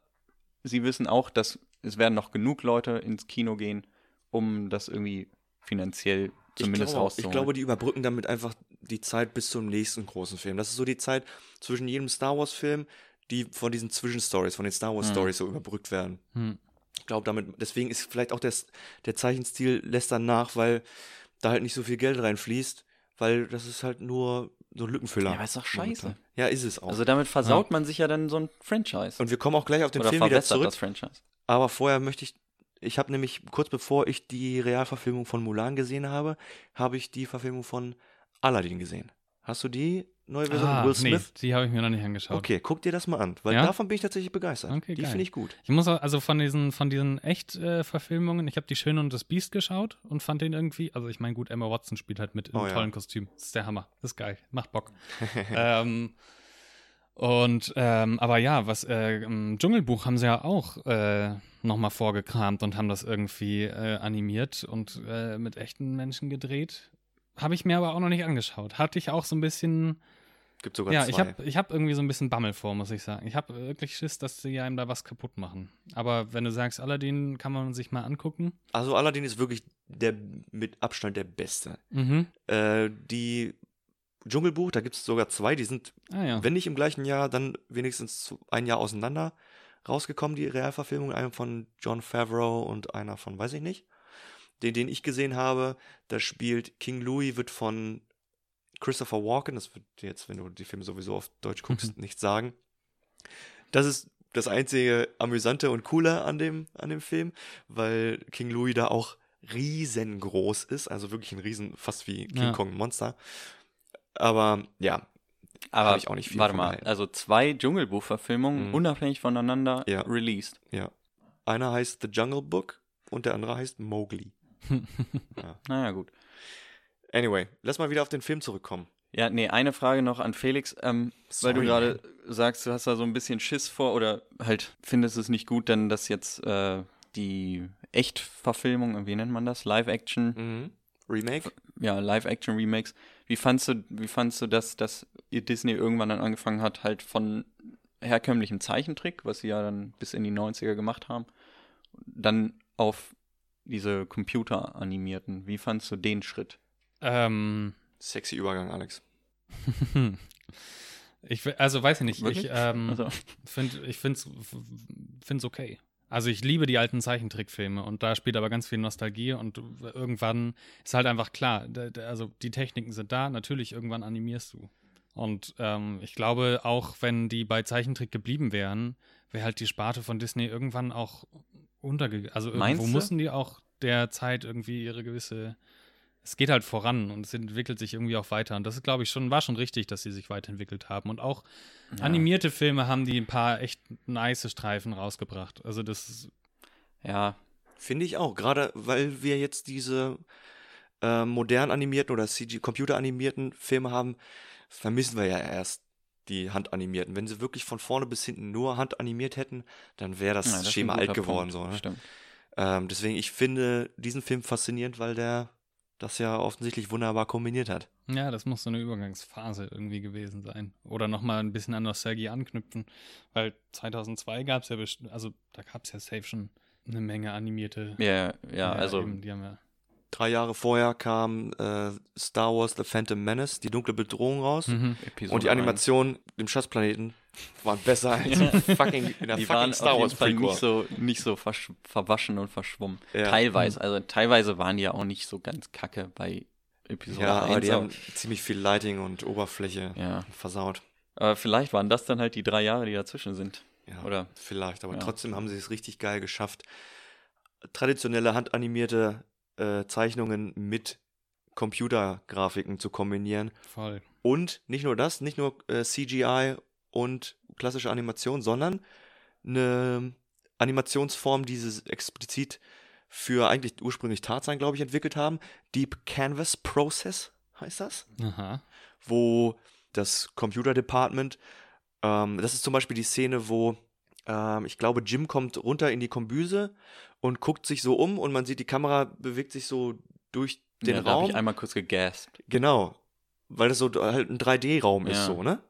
sie 0.63 0.83
wissen 0.83 1.07
auch, 1.07 1.29
dass 1.29 1.59
es 1.83 1.97
werden 1.97 2.13
noch 2.13 2.31
genug 2.31 2.63
Leute 2.63 2.91
ins 2.91 3.27
Kino 3.27 3.55
gehen, 3.55 3.87
um 4.29 4.69
das 4.69 4.87
irgendwie 4.87 5.27
finanziell 5.61 6.31
zumindest 6.61 6.91
ich 6.93 6.95
glaube, 6.95 7.13
ich 7.17 7.29
glaube, 7.31 7.53
die 7.53 7.61
überbrücken 7.61 8.03
damit 8.03 8.27
einfach 8.27 8.53
die 8.81 9.01
Zeit 9.01 9.33
bis 9.33 9.49
zum 9.49 9.67
nächsten 9.67 10.05
großen 10.05 10.37
Film. 10.37 10.57
Das 10.57 10.69
ist 10.69 10.75
so 10.75 10.85
die 10.85 10.97
Zeit 10.97 11.23
zwischen 11.59 11.87
jedem 11.87 12.09
Star 12.09 12.37
Wars 12.37 12.51
Film, 12.53 12.87
die 13.29 13.45
von 13.51 13.71
diesen 13.71 13.89
Zwischenstories, 13.89 14.55
von 14.55 14.63
den 14.65 14.71
Star 14.71 14.95
Wars 14.95 15.07
Hm. 15.07 15.13
Stories 15.13 15.37
so 15.37 15.47
überbrückt 15.47 15.91
werden. 15.91 16.19
Hm. 16.33 16.57
Ich 16.99 17.05
glaube, 17.05 17.25
damit, 17.25 17.47
deswegen 17.59 17.89
ist 17.89 18.11
vielleicht 18.11 18.31
auch 18.31 18.39
der, 18.39 18.53
der 19.05 19.15
Zeichenstil 19.15 19.81
lässt 19.83 20.11
dann 20.11 20.25
nach, 20.25 20.55
weil 20.55 20.81
da 21.41 21.49
halt 21.51 21.63
nicht 21.63 21.73
so 21.73 21.83
viel 21.83 21.97
Geld 21.97 22.19
reinfließt, 22.19 22.85
weil 23.17 23.47
das 23.47 23.65
ist 23.65 23.83
halt 23.83 24.01
nur 24.01 24.51
so 24.75 24.85
ein 24.85 24.89
Lückenfüller. 24.91 25.31
Ja, 25.31 25.35
aber 25.35 25.43
ist 25.43 25.55
doch 25.55 25.65
scheiße. 25.65 26.03
momentan. 26.03 26.23
Ja, 26.35 26.47
ist 26.47 26.63
es 26.63 26.79
auch. 26.79 26.89
also 26.89 27.03
damit 27.03 27.27
versaut 27.27 27.71
man 27.71 27.83
sich 27.85 27.97
ja 27.97 28.07
dann 28.07 28.29
so 28.29 28.37
ein 28.37 28.49
Franchise. 28.61 29.15
und 29.21 29.29
wir 29.29 29.37
kommen 29.37 29.55
auch 29.55 29.65
gleich 29.65 29.83
auf 29.83 29.91
den 29.91 30.01
oder 30.01 30.09
Film 30.11 30.23
wieder 30.25 30.41
zurück. 30.41 30.65
das 30.65 30.75
Franchise. 30.75 31.21
Aber 31.47 31.67
vorher 31.69 31.99
möchte 31.99 32.23
ich, 32.23 32.35
ich 32.81 32.99
habe 32.99 33.11
nämlich 33.11 33.41
kurz 33.51 33.69
bevor 33.69 34.07
ich 34.07 34.27
die 34.27 34.59
Realverfilmung 34.59 35.25
von 35.25 35.41
Mulan 35.43 35.75
gesehen 35.75 36.07
habe, 36.09 36.35
habe 36.73 36.97
ich 36.97 37.11
die 37.11 37.25
Verfilmung 37.25 37.63
von 37.63 37.95
Aladdin 38.41 38.79
gesehen. 38.79 39.11
Hast 39.43 39.63
du 39.63 39.69
die 39.69 40.05
neue 40.27 40.45
Version 40.47 40.69
Ah, 40.69 40.83
Will 40.83 40.91
nee, 40.91 41.09
Smith? 41.17 41.33
die 41.35 41.53
habe 41.55 41.65
ich 41.65 41.71
mir 41.71 41.81
noch 41.81 41.89
nicht 41.89 42.03
angeschaut. 42.03 42.37
Okay, 42.37 42.59
guck 42.59 42.81
dir 42.83 42.91
das 42.91 43.07
mal 43.07 43.17
an, 43.19 43.35
weil 43.43 43.53
Ja? 43.55 43.63
davon 43.65 43.87
bin 43.87 43.95
ich 43.95 44.01
tatsächlich 44.01 44.31
begeistert. 44.31 44.71
Okay, 44.71 44.93
die 44.95 45.03
finde 45.05 45.23
ich 45.23 45.31
gut. 45.31 45.55
Ich 45.63 45.69
muss 45.69 45.87
auch, 45.87 46.01
also 46.01 46.19
von 46.19 46.37
diesen, 46.37 46.71
von 46.71 46.89
diesen 46.89 47.17
Echt-Verfilmungen, 47.19 48.47
ich 48.47 48.55
habe 48.55 48.67
die 48.67 48.75
Schöne 48.75 48.99
und 48.99 49.11
das 49.13 49.23
Biest 49.23 49.51
geschaut 49.51 49.97
und 50.03 50.21
fand 50.21 50.41
den 50.41 50.53
irgendwie, 50.53 50.93
also 50.93 51.07
ich 51.07 51.19
meine, 51.19 51.33
gut, 51.33 51.49
Emma 51.49 51.69
Watson 51.69 51.97
spielt 51.97 52.19
halt 52.19 52.35
mit 52.35 52.53
Oh 52.53 52.65
ja. 52.67 52.73
tollen 52.73 52.91
Kostüm. 52.91 53.27
Das 53.33 53.45
ist 53.45 53.55
der 53.55 53.65
Hammer. 53.65 53.87
Das 54.01 54.11
ist 54.11 54.15
geil. 54.17 54.37
Macht 54.51 54.71
Bock. 54.71 54.91
ähm, 55.55 56.13
und, 57.13 57.73
ähm, 57.75 58.19
aber 58.19 58.37
ja, 58.37 58.67
was, 58.67 58.83
äh, 58.83 59.17
im 59.23 59.57
Dschungelbuch 59.59 60.05
haben 60.05 60.17
sie 60.17 60.25
ja 60.25 60.43
auch 60.43 60.83
äh, 60.85 61.35
nochmal 61.61 61.91
vorgekramt 61.91 62.63
und 62.63 62.75
haben 62.75 62.89
das 62.89 63.03
irgendwie 63.03 63.63
äh, 63.63 63.97
animiert 63.97 64.63
und 64.63 65.01
äh, 65.07 65.37
mit 65.37 65.57
echten 65.57 65.95
Menschen 65.95 66.29
gedreht. 66.29 66.89
Habe 67.37 67.53
ich 67.53 67.65
mir 67.65 67.77
aber 67.77 67.93
auch 67.93 67.99
noch 67.99 68.09
nicht 68.09 68.23
angeschaut. 68.23 68.77
Hatte 68.77 68.99
ich 68.99 69.09
auch 69.09 69.25
so 69.25 69.35
ein 69.35 69.41
bisschen, 69.41 69.99
Gibt 70.61 70.77
sogar 70.77 70.93
ja, 70.93 71.03
zwei. 71.03 71.09
ich 71.09 71.19
habe 71.19 71.43
ich 71.43 71.57
hab 71.57 71.71
irgendwie 71.71 71.93
so 71.93 72.01
ein 72.01 72.07
bisschen 72.07 72.29
Bammel 72.29 72.53
vor, 72.53 72.75
muss 72.75 72.91
ich 72.91 73.03
sagen. 73.03 73.25
Ich 73.25 73.35
habe 73.35 73.55
wirklich 73.55 73.97
Schiss, 73.97 74.17
dass 74.17 74.41
sie 74.41 74.59
einem 74.59 74.77
da 74.77 74.87
was 74.87 75.03
kaputt 75.03 75.37
machen. 75.37 75.71
Aber 75.93 76.33
wenn 76.33 76.43
du 76.43 76.51
sagst, 76.51 76.79
Aladdin 76.79 77.37
kann 77.37 77.51
man 77.51 77.73
sich 77.73 77.91
mal 77.91 78.03
angucken. 78.03 78.53
also 78.71 78.95
Aladdin 78.95 79.23
ist 79.23 79.37
wirklich 79.37 79.63
der 79.87 80.15
mit 80.51 80.77
Abstand 80.81 81.17
der 81.17 81.23
beste. 81.23 81.77
Mhm. 81.89 82.27
Äh, 82.47 82.89
die 83.09 83.53
Dschungelbuch, 84.27 84.71
da 84.71 84.81
gibt 84.81 84.95
es 84.95 85.03
sogar 85.05 85.29
zwei, 85.29 85.55
die 85.55 85.63
sind, 85.65 85.93
Ah 86.11 86.23
ja. 86.23 86.43
wenn 86.43 86.53
nicht 86.53 86.67
im 86.67 86.75
gleichen 86.75 87.05
Jahr, 87.05 87.27
dann 87.29 87.57
wenigstens 87.69 88.33
ein 88.49 88.65
Jahr 88.67 88.77
auseinander 88.77 89.33
rausgekommen, 89.87 90.35
die 90.35 90.45
Realverfilmung. 90.47 91.11
Einer 91.11 91.31
von 91.31 91.67
John 91.79 92.01
Favreau 92.01 92.61
und 92.61 92.93
einer 92.93 93.17
von, 93.17 93.37
weiß 93.39 93.53
ich 93.53 93.61
nicht. 93.61 93.85
Den, 94.61 94.75
den 94.75 94.87
ich 94.89 95.01
gesehen 95.01 95.35
habe, 95.35 95.75
da 96.07 96.19
spielt 96.19 96.79
King 96.79 97.01
Louis, 97.01 97.35
wird 97.35 97.49
von 97.49 98.01
Christopher 98.79 99.23
Walken, 99.23 99.55
das 99.55 99.73
wird 99.73 99.85
jetzt, 100.01 100.29
wenn 100.29 100.37
du 100.37 100.49
die 100.49 100.65
Filme 100.65 100.85
sowieso 100.85 101.15
auf 101.15 101.29
Deutsch 101.41 101.63
guckst, 101.63 101.97
nichts 101.97 102.21
sagen. 102.21 102.53
Das 103.71 103.85
ist 103.87 104.07
das 104.33 104.47
einzige 104.47 105.09
Amüsante 105.17 105.71
und 105.71 105.83
Coole 105.83 106.23
an 106.23 106.37
dem, 106.37 106.67
an 106.75 106.89
dem 106.89 107.01
Film, 107.01 107.31
weil 107.67 108.19
King 108.31 108.49
Louis 108.51 108.73
da 108.75 108.87
auch 108.87 109.17
riesengroß 109.53 110.65
ist, 110.65 110.87
also 110.87 111.11
wirklich 111.11 111.31
ein 111.31 111.39
riesen, 111.39 111.75
fast 111.75 112.07
wie 112.07 112.27
King 112.27 112.43
Ja. 112.43 112.51
Kong 112.51 112.73
Monster. 112.75 113.15
Aber 114.15 114.63
ja, 114.79 115.05
Aber 115.71 115.95
ich 115.97 116.07
auch 116.07 116.15
nicht 116.15 116.29
viel 116.29 116.39
warte 116.39 116.55
mal, 116.55 116.65
gehalten. 116.71 116.87
also 116.87 117.07
zwei 117.07 117.53
Dschungelbuch-Verfilmungen 117.53 118.69
Mhm. 118.69 118.73
unabhängig 118.73 119.19
voneinander 119.19 119.83
Ja. 119.87 120.01
released. 120.01 120.59
ja. 120.71 120.89
Einer 121.45 121.71
heißt 121.71 122.01
The 122.03 122.07
Jungle 122.09 122.41
Book 122.43 122.79
und 123.09 123.25
der 123.25 123.33
andere 123.33 123.55
heißt 123.55 123.79
Mowgli. 123.79 124.31
Naja, 125.67 125.91
gut. 125.91 126.11
Anyway, 127.13 127.47
lass 127.63 127.79
mal 127.79 127.89
wieder 127.89 128.01
auf 128.03 128.09
den 128.09 128.21
Film 128.21 128.41
zurückkommen. 128.41 128.87
Ja, 129.13 129.29
nee, 129.29 129.49
eine 129.49 129.73
Frage 129.73 130.01
noch 130.01 130.19
an 130.19 130.33
Felix, 130.33 130.75
ähm, 130.83 131.11
weil 131.41 131.53
du 131.53 131.61
gerade 131.61 131.99
sagst, 132.25 132.65
du 132.65 132.71
hast 132.71 132.87
da 132.87 132.95
so 132.95 133.03
ein 133.03 133.11
bisschen 133.11 133.39
Schiss 133.41 133.67
vor 133.67 133.93
oder 133.93 134.21
halt 134.41 134.77
findest 134.83 135.17
es 135.17 135.27
nicht 135.27 135.47
gut, 135.47 135.67
denn 135.67 135.89
dass 135.89 136.07
jetzt 136.07 136.45
äh, 136.45 136.83
die 137.17 137.67
Echtverfilmung, 137.91 139.05
wie 139.05 139.15
nennt 139.17 139.31
man 139.31 139.45
das? 139.45 139.65
Live-Action, 139.65 140.33
Mhm. 140.37 140.71
Remake? 141.09 141.51
ja, 141.81 141.99
Live-Action-Remakes. 141.99 142.93
Wie 143.31 143.37
fandst 143.37 143.69
du, 143.69 143.85
wie 143.87 144.09
fandst 144.09 144.41
du 144.41 144.47
das, 144.47 144.75
dass 144.75 145.07
ihr 145.29 145.39
Disney 145.39 145.71
irgendwann 145.71 146.09
dann 146.09 146.19
angefangen 146.19 146.61
hat, 146.61 146.83
halt 146.83 147.01
von 147.01 147.45
herkömmlichem 148.01 148.59
Zeichentrick, 148.59 149.23
was 149.23 149.39
sie 149.39 149.47
ja 149.47 149.61
dann 149.61 149.91
bis 149.99 150.13
in 150.13 150.25
die 150.25 150.31
90er 150.31 150.75
gemacht 150.75 151.07
haben, 151.07 151.25
dann 151.93 152.59
auf 152.75 153.15
diese 153.63 154.05
computeranimierten. 154.05 155.47
Wie 155.47 155.57
fandst 155.57 155.89
du 155.91 155.95
den 155.95 156.23
Schritt? 156.23 156.59
Ähm, 156.99 157.73
Sexy 158.01 158.35
Übergang, 158.35 158.69
Alex. 158.69 159.01
ich, 161.21 161.57
also 161.57 161.81
weiß 161.81 162.01
ich 162.01 162.05
nicht. 162.05 162.21
Wirklich? 162.23 162.47
Ich 162.47 162.51
ähm, 162.53 162.89
Also, 162.89 163.07
finde 163.45 163.87
es 163.87 163.95
find's 163.95 165.45
okay. 165.45 165.79
Also 166.11 166.29
ich 166.29 166.43
liebe 166.43 166.65
die 166.65 166.77
alten 166.77 166.99
Zeichentrickfilme 166.99 167.81
und 167.81 168.03
da 168.03 168.15
spielt 168.15 168.35
aber 168.35 168.49
ganz 168.49 168.67
viel 168.67 168.79
Nostalgie 168.79 169.31
und 169.31 169.57
irgendwann 169.81 170.55
ist 170.83 170.93
halt 170.93 171.07
einfach 171.07 171.31
klar, 171.31 171.67
also 172.05 172.31
die 172.41 172.51
Techniken 172.51 172.91
sind 172.91 173.13
da, 173.13 173.29
natürlich 173.29 173.71
irgendwann 173.71 174.03
animierst 174.03 174.53
du. 174.53 174.69
Und 175.13 175.55
ähm, 175.57 175.99
ich 176.01 176.13
glaube, 176.13 176.61
auch 176.63 176.97
wenn 176.99 177.29
die 177.29 177.45
bei 177.45 177.63
Zeichentrick 177.63 178.11
geblieben 178.11 178.51
wären, 178.51 178.97
wäre 179.31 179.45
halt 179.45 179.61
die 179.61 179.67
Sparte 179.67 180.03
von 180.03 180.19
Disney 180.19 180.47
irgendwann 180.47 180.91
auch 180.91 181.23
untergegangen. 181.79 182.35
Also 182.35 182.51
irgendwo 182.51 182.87
mussten 182.87 183.17
die 183.17 183.29
auch 183.29 183.61
der 183.81 184.11
Zeit 184.11 184.43
irgendwie 184.43 184.83
ihre 184.83 185.05
gewisse. 185.05 185.55
Es 186.23 186.37
geht 186.37 186.49
halt 186.49 186.63
voran 186.63 187.09
und 187.09 187.25
es 187.25 187.33
entwickelt 187.33 187.79
sich 187.79 187.93
irgendwie 187.93 188.15
auch 188.15 188.29
weiter. 188.29 188.55
Und 188.55 188.63
das 188.63 188.75
ist, 188.75 188.83
glaube 188.83 189.03
ich, 189.03 189.09
schon, 189.09 189.31
war 189.31 189.41
schon 189.41 189.55
richtig, 189.55 189.87
dass 189.87 190.03
sie 190.03 190.11
sich 190.11 190.29
weiterentwickelt 190.29 190.87
haben. 190.89 191.09
Und 191.09 191.19
auch 191.19 191.43
Ja. 191.97 192.03
animierte 192.05 192.51
Filme 192.51 192.87
haben 192.87 193.05
die 193.05 193.17
ein 193.19 193.25
paar 193.25 193.59
echt 193.61 193.81
nice 194.05 194.49
Streifen 194.49 194.93
rausgebracht. 194.93 195.65
Also 195.65 195.81
das 195.83 196.09
ist, 196.09 196.29
ja, 197.03 197.35
Finde 197.77 198.05
ich 198.05 198.17
auch, 198.17 198.35
gerade 198.35 198.71
weil 198.75 199.23
wir 199.23 199.39
jetzt 199.39 199.65
diese 199.65 200.19
äh, 201.01 201.25
modern 201.25 201.71
animierten 201.71 202.13
oder 202.13 202.27
CG 202.27 202.59
computeranimierten 202.59 203.53
Filme 203.53 203.89
haben, 203.89 204.17
vermissen 204.69 205.17
wir 205.17 205.25
ja 205.25 205.39
erst 205.39 205.81
die 206.29 206.51
handanimierten. 206.51 207.15
Wenn 207.15 207.25
sie 207.25 207.41
wirklich 207.41 207.65
von 207.65 207.79
vorne 207.79 208.05
bis 208.05 208.23
hinten 208.23 208.51
nur 208.51 208.77
handanimiert 208.77 209.35
hätten, 209.35 209.63
dann 209.97 210.19
wäre 210.19 210.35
das, 210.35 210.51
ja, 210.51 210.59
ein 210.59 210.65
Schema 210.65 210.93
alt 210.93 211.15
geworden. 211.15 211.49
Punkt. 211.49 211.53
So, 211.53 211.65
ne? 211.65 211.75
Stimmt. 211.75 211.97
ähm, 212.55 212.87
deswegen, 212.87 213.15
ich 213.15 213.31
finde 213.31 213.89
diesen 213.97 214.21
Film 214.21 214.43
faszinierend, 214.43 214.99
weil 214.99 215.15
der 215.15 215.49
das 216.01 216.17
ja 216.17 216.37
offensichtlich 216.37 216.91
wunderbar 216.91 217.25
kombiniert 217.25 217.69
hat. 217.69 217.87
ja, 218.07 218.31
das 218.31 218.45
muss 218.45 218.63
so 218.63 218.69
eine 218.69 218.79
Übergangsphase 218.79 219.67
irgendwie 219.71 220.01
gewesen 220.01 220.41
sein. 220.43 220.73
Oder 220.83 221.07
nochmal 221.07 221.39
ein 221.39 221.53
bisschen 221.53 221.73
an 221.73 221.83
Nostalgie 221.83 222.29
anknüpfen. 222.29 222.85
Weil 223.33 223.53
2002 223.71 224.43
gab 224.43 224.63
es 224.63 224.69
ja, 224.69 224.75
best- 224.77 225.07
also 225.11 225.33
da 225.53 225.61
gab 225.63 225.83
es 225.85 225.91
ja 225.91 225.99
safe 225.99 226.23
schon 226.23 226.49
eine 226.87 227.01
Menge 227.01 227.31
animierte. 227.33 227.95
Ja, 227.99 228.33
ja, 228.51 228.71
also 228.73 229.01
eben, 229.01 229.21
die 229.21 229.31
haben 229.31 229.43
ja. 229.43 229.57
Drei 230.11 230.29
Jahre 230.29 230.53
vorher 230.53 230.93
kam 230.93 231.51
äh, 231.57 231.91
Star 232.19 232.53
Wars 232.53 232.73
The 232.75 232.83
Phantom 232.83 233.23
Menace, 233.23 233.59
die 233.61 233.69
dunkle 233.71 233.93
Bedrohung 233.93 234.41
raus. 234.41 234.67
Mhm. 234.67 234.97
Und 235.29 235.43
die 235.43 235.49
Animationen 235.49 236.19
im 236.37 236.47
Schatzplaneten 236.49 237.13
waren 237.63 237.79
besser 237.79 238.11
als 238.23 238.39
Ja. 238.39 238.51
fucking, 238.75 239.13
in 239.21 239.27
der 239.27 239.37
die 239.37 239.45
fucking 239.45 239.59
waren 239.61 239.73
Star 239.73 239.97
Wars 239.99 240.11
Fall 240.13 240.33
nicht 240.33 240.55
so, 240.59 240.85
nicht 240.97 241.21
so 241.21 241.37
verwaschen 241.37 242.37
und 242.39 242.49
verschwommen. 242.49 242.99
Ja. 243.13 243.29
Teilweise, 243.29 243.79
also 243.79 243.99
teilweise 244.01 244.57
waren 244.57 244.75
die 244.77 244.83
ja 244.83 244.93
auch 244.93 245.05
nicht 245.05 245.27
so 245.27 245.39
ganz 245.39 245.71
kacke 245.71 246.11
bei 246.13 246.45
Episode 246.89 247.25
Ja, 247.25 247.41
1. 247.43 247.49
aber 247.51 247.61
die 247.61 247.71
haben 247.71 247.89
ziemlich 248.13 248.41
viel 248.41 248.57
Lighting 248.59 248.99
und 248.99 249.25
Oberfläche 249.25 249.93
ja. 249.95 250.25
versaut. 250.37 250.81
Aber 251.15 251.37
vielleicht 251.37 251.71
waren 251.71 251.87
das 251.89 252.03
dann 252.03 252.19
halt 252.19 252.35
die 252.35 252.43
drei 252.43 252.61
Jahre, 252.63 252.85
die 252.85 252.93
dazwischen 252.93 253.33
sind. 253.33 253.63
Ja, 253.87 254.01
Oder? 254.03 254.27
vielleicht, 254.35 254.83
aber 254.83 254.93
Ja. 254.95 254.99
trotzdem 254.99 255.35
haben 255.35 255.47
sie 255.47 255.55
es 255.55 255.69
richtig 255.69 255.99
geil 255.99 256.19
geschafft, 256.19 256.63
traditionelle 257.73 258.33
handanimierte 258.33 259.23
äh, 259.57 259.85
Zeichnungen 259.85 260.53
mit 260.55 260.99
Computergrafiken 261.55 262.79
zu 262.79 262.89
kombinieren. 262.89 263.51
Voll. 263.67 264.01
Und 264.21 264.61
nicht 264.67 264.83
nur 264.83 264.95
das, 264.95 265.21
nicht 265.21 265.37
nur 265.37 265.57
äh, 265.67 265.83
CGI 265.83 266.55
und 266.91 267.37
klassische 267.57 267.89
Animation, 267.89 268.41
sondern 268.41 268.81
eine 269.45 270.13
Animationsform, 270.57 271.45
die 271.45 271.57
sie 271.57 271.85
explizit 271.89 272.59
für 273.09 273.49
eigentlich 273.49 273.81
ursprünglich 273.81 274.21
Tarzan, 274.21 274.57
glaube 274.57 274.77
ich, 274.77 274.81
entwickelt 274.81 275.15
haben. 275.15 275.39
Deep 275.75 276.05
Canvas 276.05 276.55
Process 276.55 277.33
heißt 277.59 277.81
das 277.81 278.07
Aha. 278.21 278.63
wo 279.05 279.59
das 279.93 280.29
Computer 280.35 280.73
Department, 280.73 281.37
ähm, 282.03 282.37
das 282.37 282.53
ist 282.53 282.63
zum 282.63 282.73
Beispiel 282.73 282.95
die 282.95 283.03
Szene, 283.03 283.49
wo 283.49 283.77
ähm, 284.31 284.65
ich 284.65 284.77
glaube, 284.77 285.01
Jim 285.05 285.27
kommt 285.27 285.57
runter 285.61 285.91
in 285.91 285.99
die 285.99 286.07
Kombüse 286.07 286.73
und 287.19 287.39
guckt 287.41 287.65
sich 287.65 287.81
so 287.81 287.95
um 287.95 288.17
und 288.17 288.31
man 288.31 288.45
sieht, 288.45 288.59
die 288.59 288.65
Kamera 288.65 289.11
bewegt 289.19 289.51
sich 289.51 289.67
so 289.67 289.95
durch 290.31 290.61
den 290.81 290.95
ja, 290.95 291.01
Da 291.01 291.09
habe 291.11 291.19
Raum. 291.21 291.29
ich 291.29 291.35
einmal 291.35 291.53
kurz 291.53 291.73
gegaspt. 291.73 292.41
Genau. 292.47 292.95
Weil 293.49 293.69
das 293.69 293.77
so 293.79 293.91
halt 293.93 294.29
ein 294.29 294.37
3D-Raum 294.37 295.07
ist, 295.07 295.17
Ja. 295.17 295.25
so, 295.25 295.43
ne? 295.43 295.61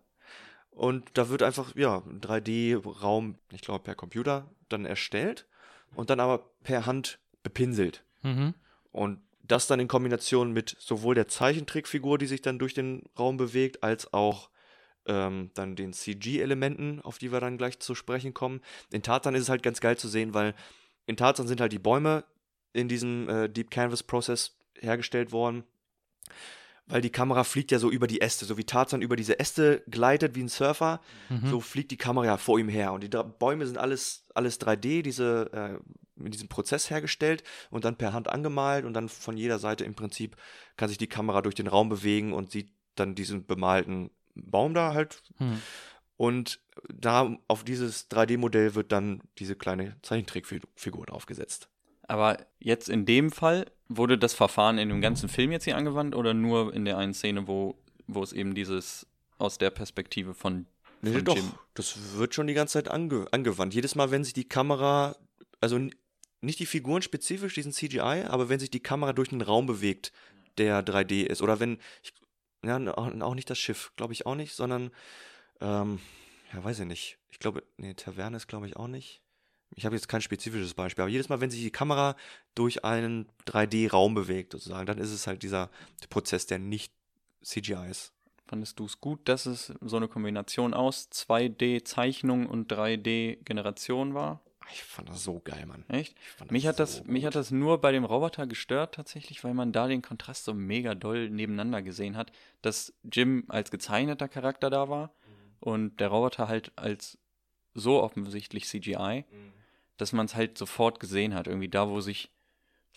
Und 0.70 1.10
da 1.16 1.28
wird 1.30 1.44
einfach, 1.44 1.76
ja, 1.76 1.98
ein 1.98 2.22
3D-Raum, 2.22 3.36
ich 3.52 3.62
glaube, 3.62 3.84
per 3.84 3.96
Computer 3.96 4.50
dann 4.70 4.86
erstellt 4.86 5.46
und 5.96 6.10
dann 6.10 6.20
aber 6.20 6.50
per 6.64 6.86
Hand 6.86 7.20
bepinselt. 7.44 8.04
Mhm. 8.22 8.54
Und 8.92 9.20
das 9.44 9.68
dann 9.68 9.80
in 9.82 9.88
Kombination 9.90 10.54
mit 10.54 10.76
sowohl 10.80 11.16
der 11.16 11.28
Zeichentrickfigur, 11.28 12.18
die 12.18 12.28
sich 12.28 12.42
dann 12.42 12.58
durch 12.60 12.74
den 12.74 13.04
Raum 13.20 13.36
bewegt, 13.38 13.84
als 13.84 14.14
auch 14.14 14.50
ähm, 15.06 15.52
dann 15.54 15.76
den 15.76 15.94
CG-Elementen, 15.94 17.02
auf 17.02 17.18
die 17.18 17.32
wir 17.32 17.40
dann 17.40 17.58
gleich 17.58 17.80
zu 17.80 17.96
sprechen 17.96 18.34
kommen. 18.34 18.62
In 18.92 19.02
Tarzan 19.04 19.36
ist 19.36 19.44
es 19.44 19.50
halt 19.50 19.64
ganz 19.64 19.82
geil 19.82 19.98
zu 19.98 20.08
sehen, 20.08 20.34
weil 20.34 20.54
in 21.06 21.18
Tarzan 21.18 21.48
sind 21.48 21.62
halt 21.62 21.72
die 21.72 21.80
Bäume 21.80 22.24
in 22.74 22.88
diesem 22.88 23.28
äh, 23.28 23.50
Deep 23.50 23.72
Canvas 23.72 24.04
Process 24.04 24.58
hergestellt 24.80 25.32
worden. 25.32 25.64
Weil 26.88 27.02
die 27.02 27.10
Kamera 27.10 27.44
fliegt 27.44 27.72
ja 27.72 27.80
so 27.80 27.90
über 27.90 28.08
die 28.08 28.22
Äste, 28.22 28.46
so 28.46 28.58
wie 28.58 28.64
Tarzan 28.66 29.02
über 29.02 29.16
diese 29.16 29.40
Äste 29.40 29.84
gleitet 29.90 30.36
wie 30.36 30.42
ein 30.44 30.50
Surfer, 30.50 31.00
Mhm. 31.30 31.48
so 31.48 31.60
fliegt 31.62 31.92
die 31.92 31.98
Kamera 31.98 32.26
ja 32.26 32.38
vor 32.38 32.60
ihm 32.60 32.70
her. 32.70 32.92
Und 32.92 33.04
die 33.04 33.10
Bäume 33.10 33.66
sind 33.66 33.78
alles, 33.78 34.26
alles 34.36 34.60
3D, 34.60 35.02
diese, 35.02 35.50
äh, 35.54 35.80
mit 36.16 36.34
diesem 36.34 36.50
Prozess 36.50 36.90
hergestellt 36.90 37.44
und 37.70 37.86
dann 37.86 37.98
per 37.98 38.14
Hand 38.14 38.28
angemalt 38.30 38.86
und 38.86 38.94
dann 38.94 39.10
von 39.10 39.38
jeder 39.38 39.58
Seite 39.58 39.86
im 39.86 39.96
Prinzip 39.96 40.36
kann 40.76 40.90
sich 40.90 40.98
die 40.98 41.08
Kamera 41.08 41.42
durch 41.42 41.56
den 41.56 41.68
Raum 41.68 41.90
bewegen 41.90 42.34
und 42.34 42.52
sieht 42.52 42.72
dann 42.96 43.16
diesen 43.16 43.46
bemalten 43.46 44.12
Baum 44.36 44.74
da 44.74 44.94
halt. 44.94 45.22
Mhm. 45.40 45.62
Und 46.18 46.60
da 46.94 47.36
auf 47.48 47.64
dieses 47.64 48.10
3D-Modell 48.12 48.76
wird 48.76 48.92
dann 48.92 49.22
diese 49.40 49.56
kleine 49.56 49.96
Zeichentrickfigur 50.04 51.06
draufgesetzt. 51.06 51.68
Aber 52.08 52.38
jetzt 52.60 52.90
in 52.90 53.06
dem 53.06 53.32
Fall, 53.32 53.66
wurde 53.96 54.18
das 54.18 54.34
Verfahren 54.34 54.78
in 54.78 54.90
dem 54.90 55.02
ganzen 55.02 55.30
Film 55.30 55.52
jetzt 55.52 55.66
hier 55.66 55.78
angewandt 55.78 56.16
oder 56.16 56.34
nur 56.34 56.74
in 56.74 56.86
der 56.86 56.98
einen 56.98 57.14
Szene, 57.14 57.48
wo, 57.48 57.76
wo 58.08 58.24
es 58.24 58.34
eben 58.34 58.56
dieses 58.56 59.08
aus 59.38 59.58
der 59.58 59.70
Perspektive 59.70 60.34
von, 60.34 60.68
Nee, 61.02 61.14
von 61.14 61.26
doch, 61.26 61.36
Jim. 61.36 61.52
das 61.74 62.18
wird 62.18 62.36
schon 62.36 62.48
die 62.48 62.54
ganze 62.54 62.74
Zeit 62.74 62.90
ange 62.90 63.26
angewandt. 63.32 63.74
Jedes 63.74 63.96
Mal, 63.96 64.12
wenn 64.12 64.24
sich 64.24 64.34
die 64.34 64.48
Kamera, 64.48 65.16
also 65.60 65.80
nicht 66.42 66.60
die 66.60 66.66
Figuren 66.66 67.02
spezifisch, 67.02 67.56
diesen 67.56 67.72
CGI, 67.72 68.26
aber 68.28 68.50
wenn 68.50 68.60
sich 68.60 68.70
die 68.70 68.84
Kamera 68.84 69.14
durch 69.14 69.32
einen 69.32 69.42
Raum 69.42 69.66
bewegt, 69.66 70.12
der 70.58 70.86
3D 70.86 71.24
ist. 71.24 71.42
Oder 71.42 71.60
wenn, 71.60 71.80
ich, 72.04 72.14
ja, 72.64 72.78
auch 72.96 73.36
nicht 73.36 73.50
das 73.50 73.58
Schiff, 73.58 73.92
glaube 73.96 74.14
ich 74.14 74.26
auch 74.26 74.36
nicht, 74.36 74.54
sondern, 74.54 74.92
ähm, 75.60 76.00
ja, 76.54 76.64
weiß 76.64 76.80
ich 76.80 76.86
nicht. 76.86 77.18
Ich 77.30 77.40
glaube, 77.40 77.64
nee, 77.78 77.94
Taverne 77.94 78.38
ist, 78.38 78.48
glaube 78.48 78.68
ich, 78.68 78.76
auch 78.76 78.88
nicht. 78.88 79.22
Ich 79.74 79.86
habe 79.86 79.96
jetzt 79.96 80.10
kein 80.10 80.22
spezifisches 80.22 80.74
Beispiel, 80.74 81.04
aber 81.04 81.12
jedes 81.12 81.30
Mal, 81.30 81.40
wenn 81.40 81.50
sich 81.50 81.62
die 81.62 81.72
Kamera 81.72 82.16
durch 82.56 82.84
einen 82.84 83.30
3D-Raum 83.46 84.14
bewegt, 84.14 84.52
sozusagen, 84.52 84.86
dann 84.86 84.98
ist 84.98 85.12
es 85.12 85.28
halt 85.28 85.44
dieser 85.44 85.70
Prozess, 86.10 86.46
der 86.46 86.60
nicht 86.60 86.92
CGI 87.42 87.90
ist. 87.90 88.12
Fandest 88.48 88.80
du 88.80 88.86
es 88.86 89.00
gut, 89.00 89.30
dass 89.30 89.46
es 89.46 89.74
so 89.80 89.96
eine 89.96 90.10
Kombination 90.10 90.74
aus 90.74 91.10
2D-Zeichnung 91.10 92.48
und 92.48 92.70
3D-Generation 92.70 94.14
war? 94.14 94.42
Ich 94.70 94.84
fand 94.84 95.10
das 95.10 95.24
so 95.24 95.40
geil, 95.40 95.66
Mann. 95.66 95.84
Echt? 95.90 96.16
Mich 96.50 96.68
hat, 96.68 96.80
das, 96.80 96.98
so 96.98 97.04
mich 97.04 97.24
gut. 97.24 97.28
hat 97.28 97.36
das 97.36 97.52
nur 97.52 97.82
bei 97.82 97.92
dem 97.92 98.06
Roboter 98.06 98.48
gestört 98.48 98.96
tatsächlich, 98.96 99.44
weil 99.44 99.54
man 99.54 99.72
da 99.72 99.88
den 99.88 100.02
Kontrast 100.02 100.46
so 100.46 100.54
mega 100.54 100.96
doll 100.96 101.30
nebeneinander 101.30 101.82
gesehen 101.82 102.16
hat, 102.16 102.32
dass 102.62 102.94
Jim 103.04 103.46
als 103.48 103.72
gezeichneter 103.72 104.28
Charakter 104.28 104.70
da 104.70 104.88
war 104.88 105.14
und 105.60 106.00
der 106.00 106.10
Roboter 106.10 106.48
halt 106.48 106.72
als 106.76 107.18
so 107.74 108.02
offensichtlich 108.02 108.66
CGI, 108.66 109.26
dass 109.98 110.14
man 110.14 110.26
es 110.26 110.36
halt 110.36 110.58
sofort 110.58 111.00
gesehen 111.00 111.34
hat. 111.34 111.48
Irgendwie 111.48 111.70
da, 111.70 111.90
wo 111.90 112.02
sich, 112.02 112.32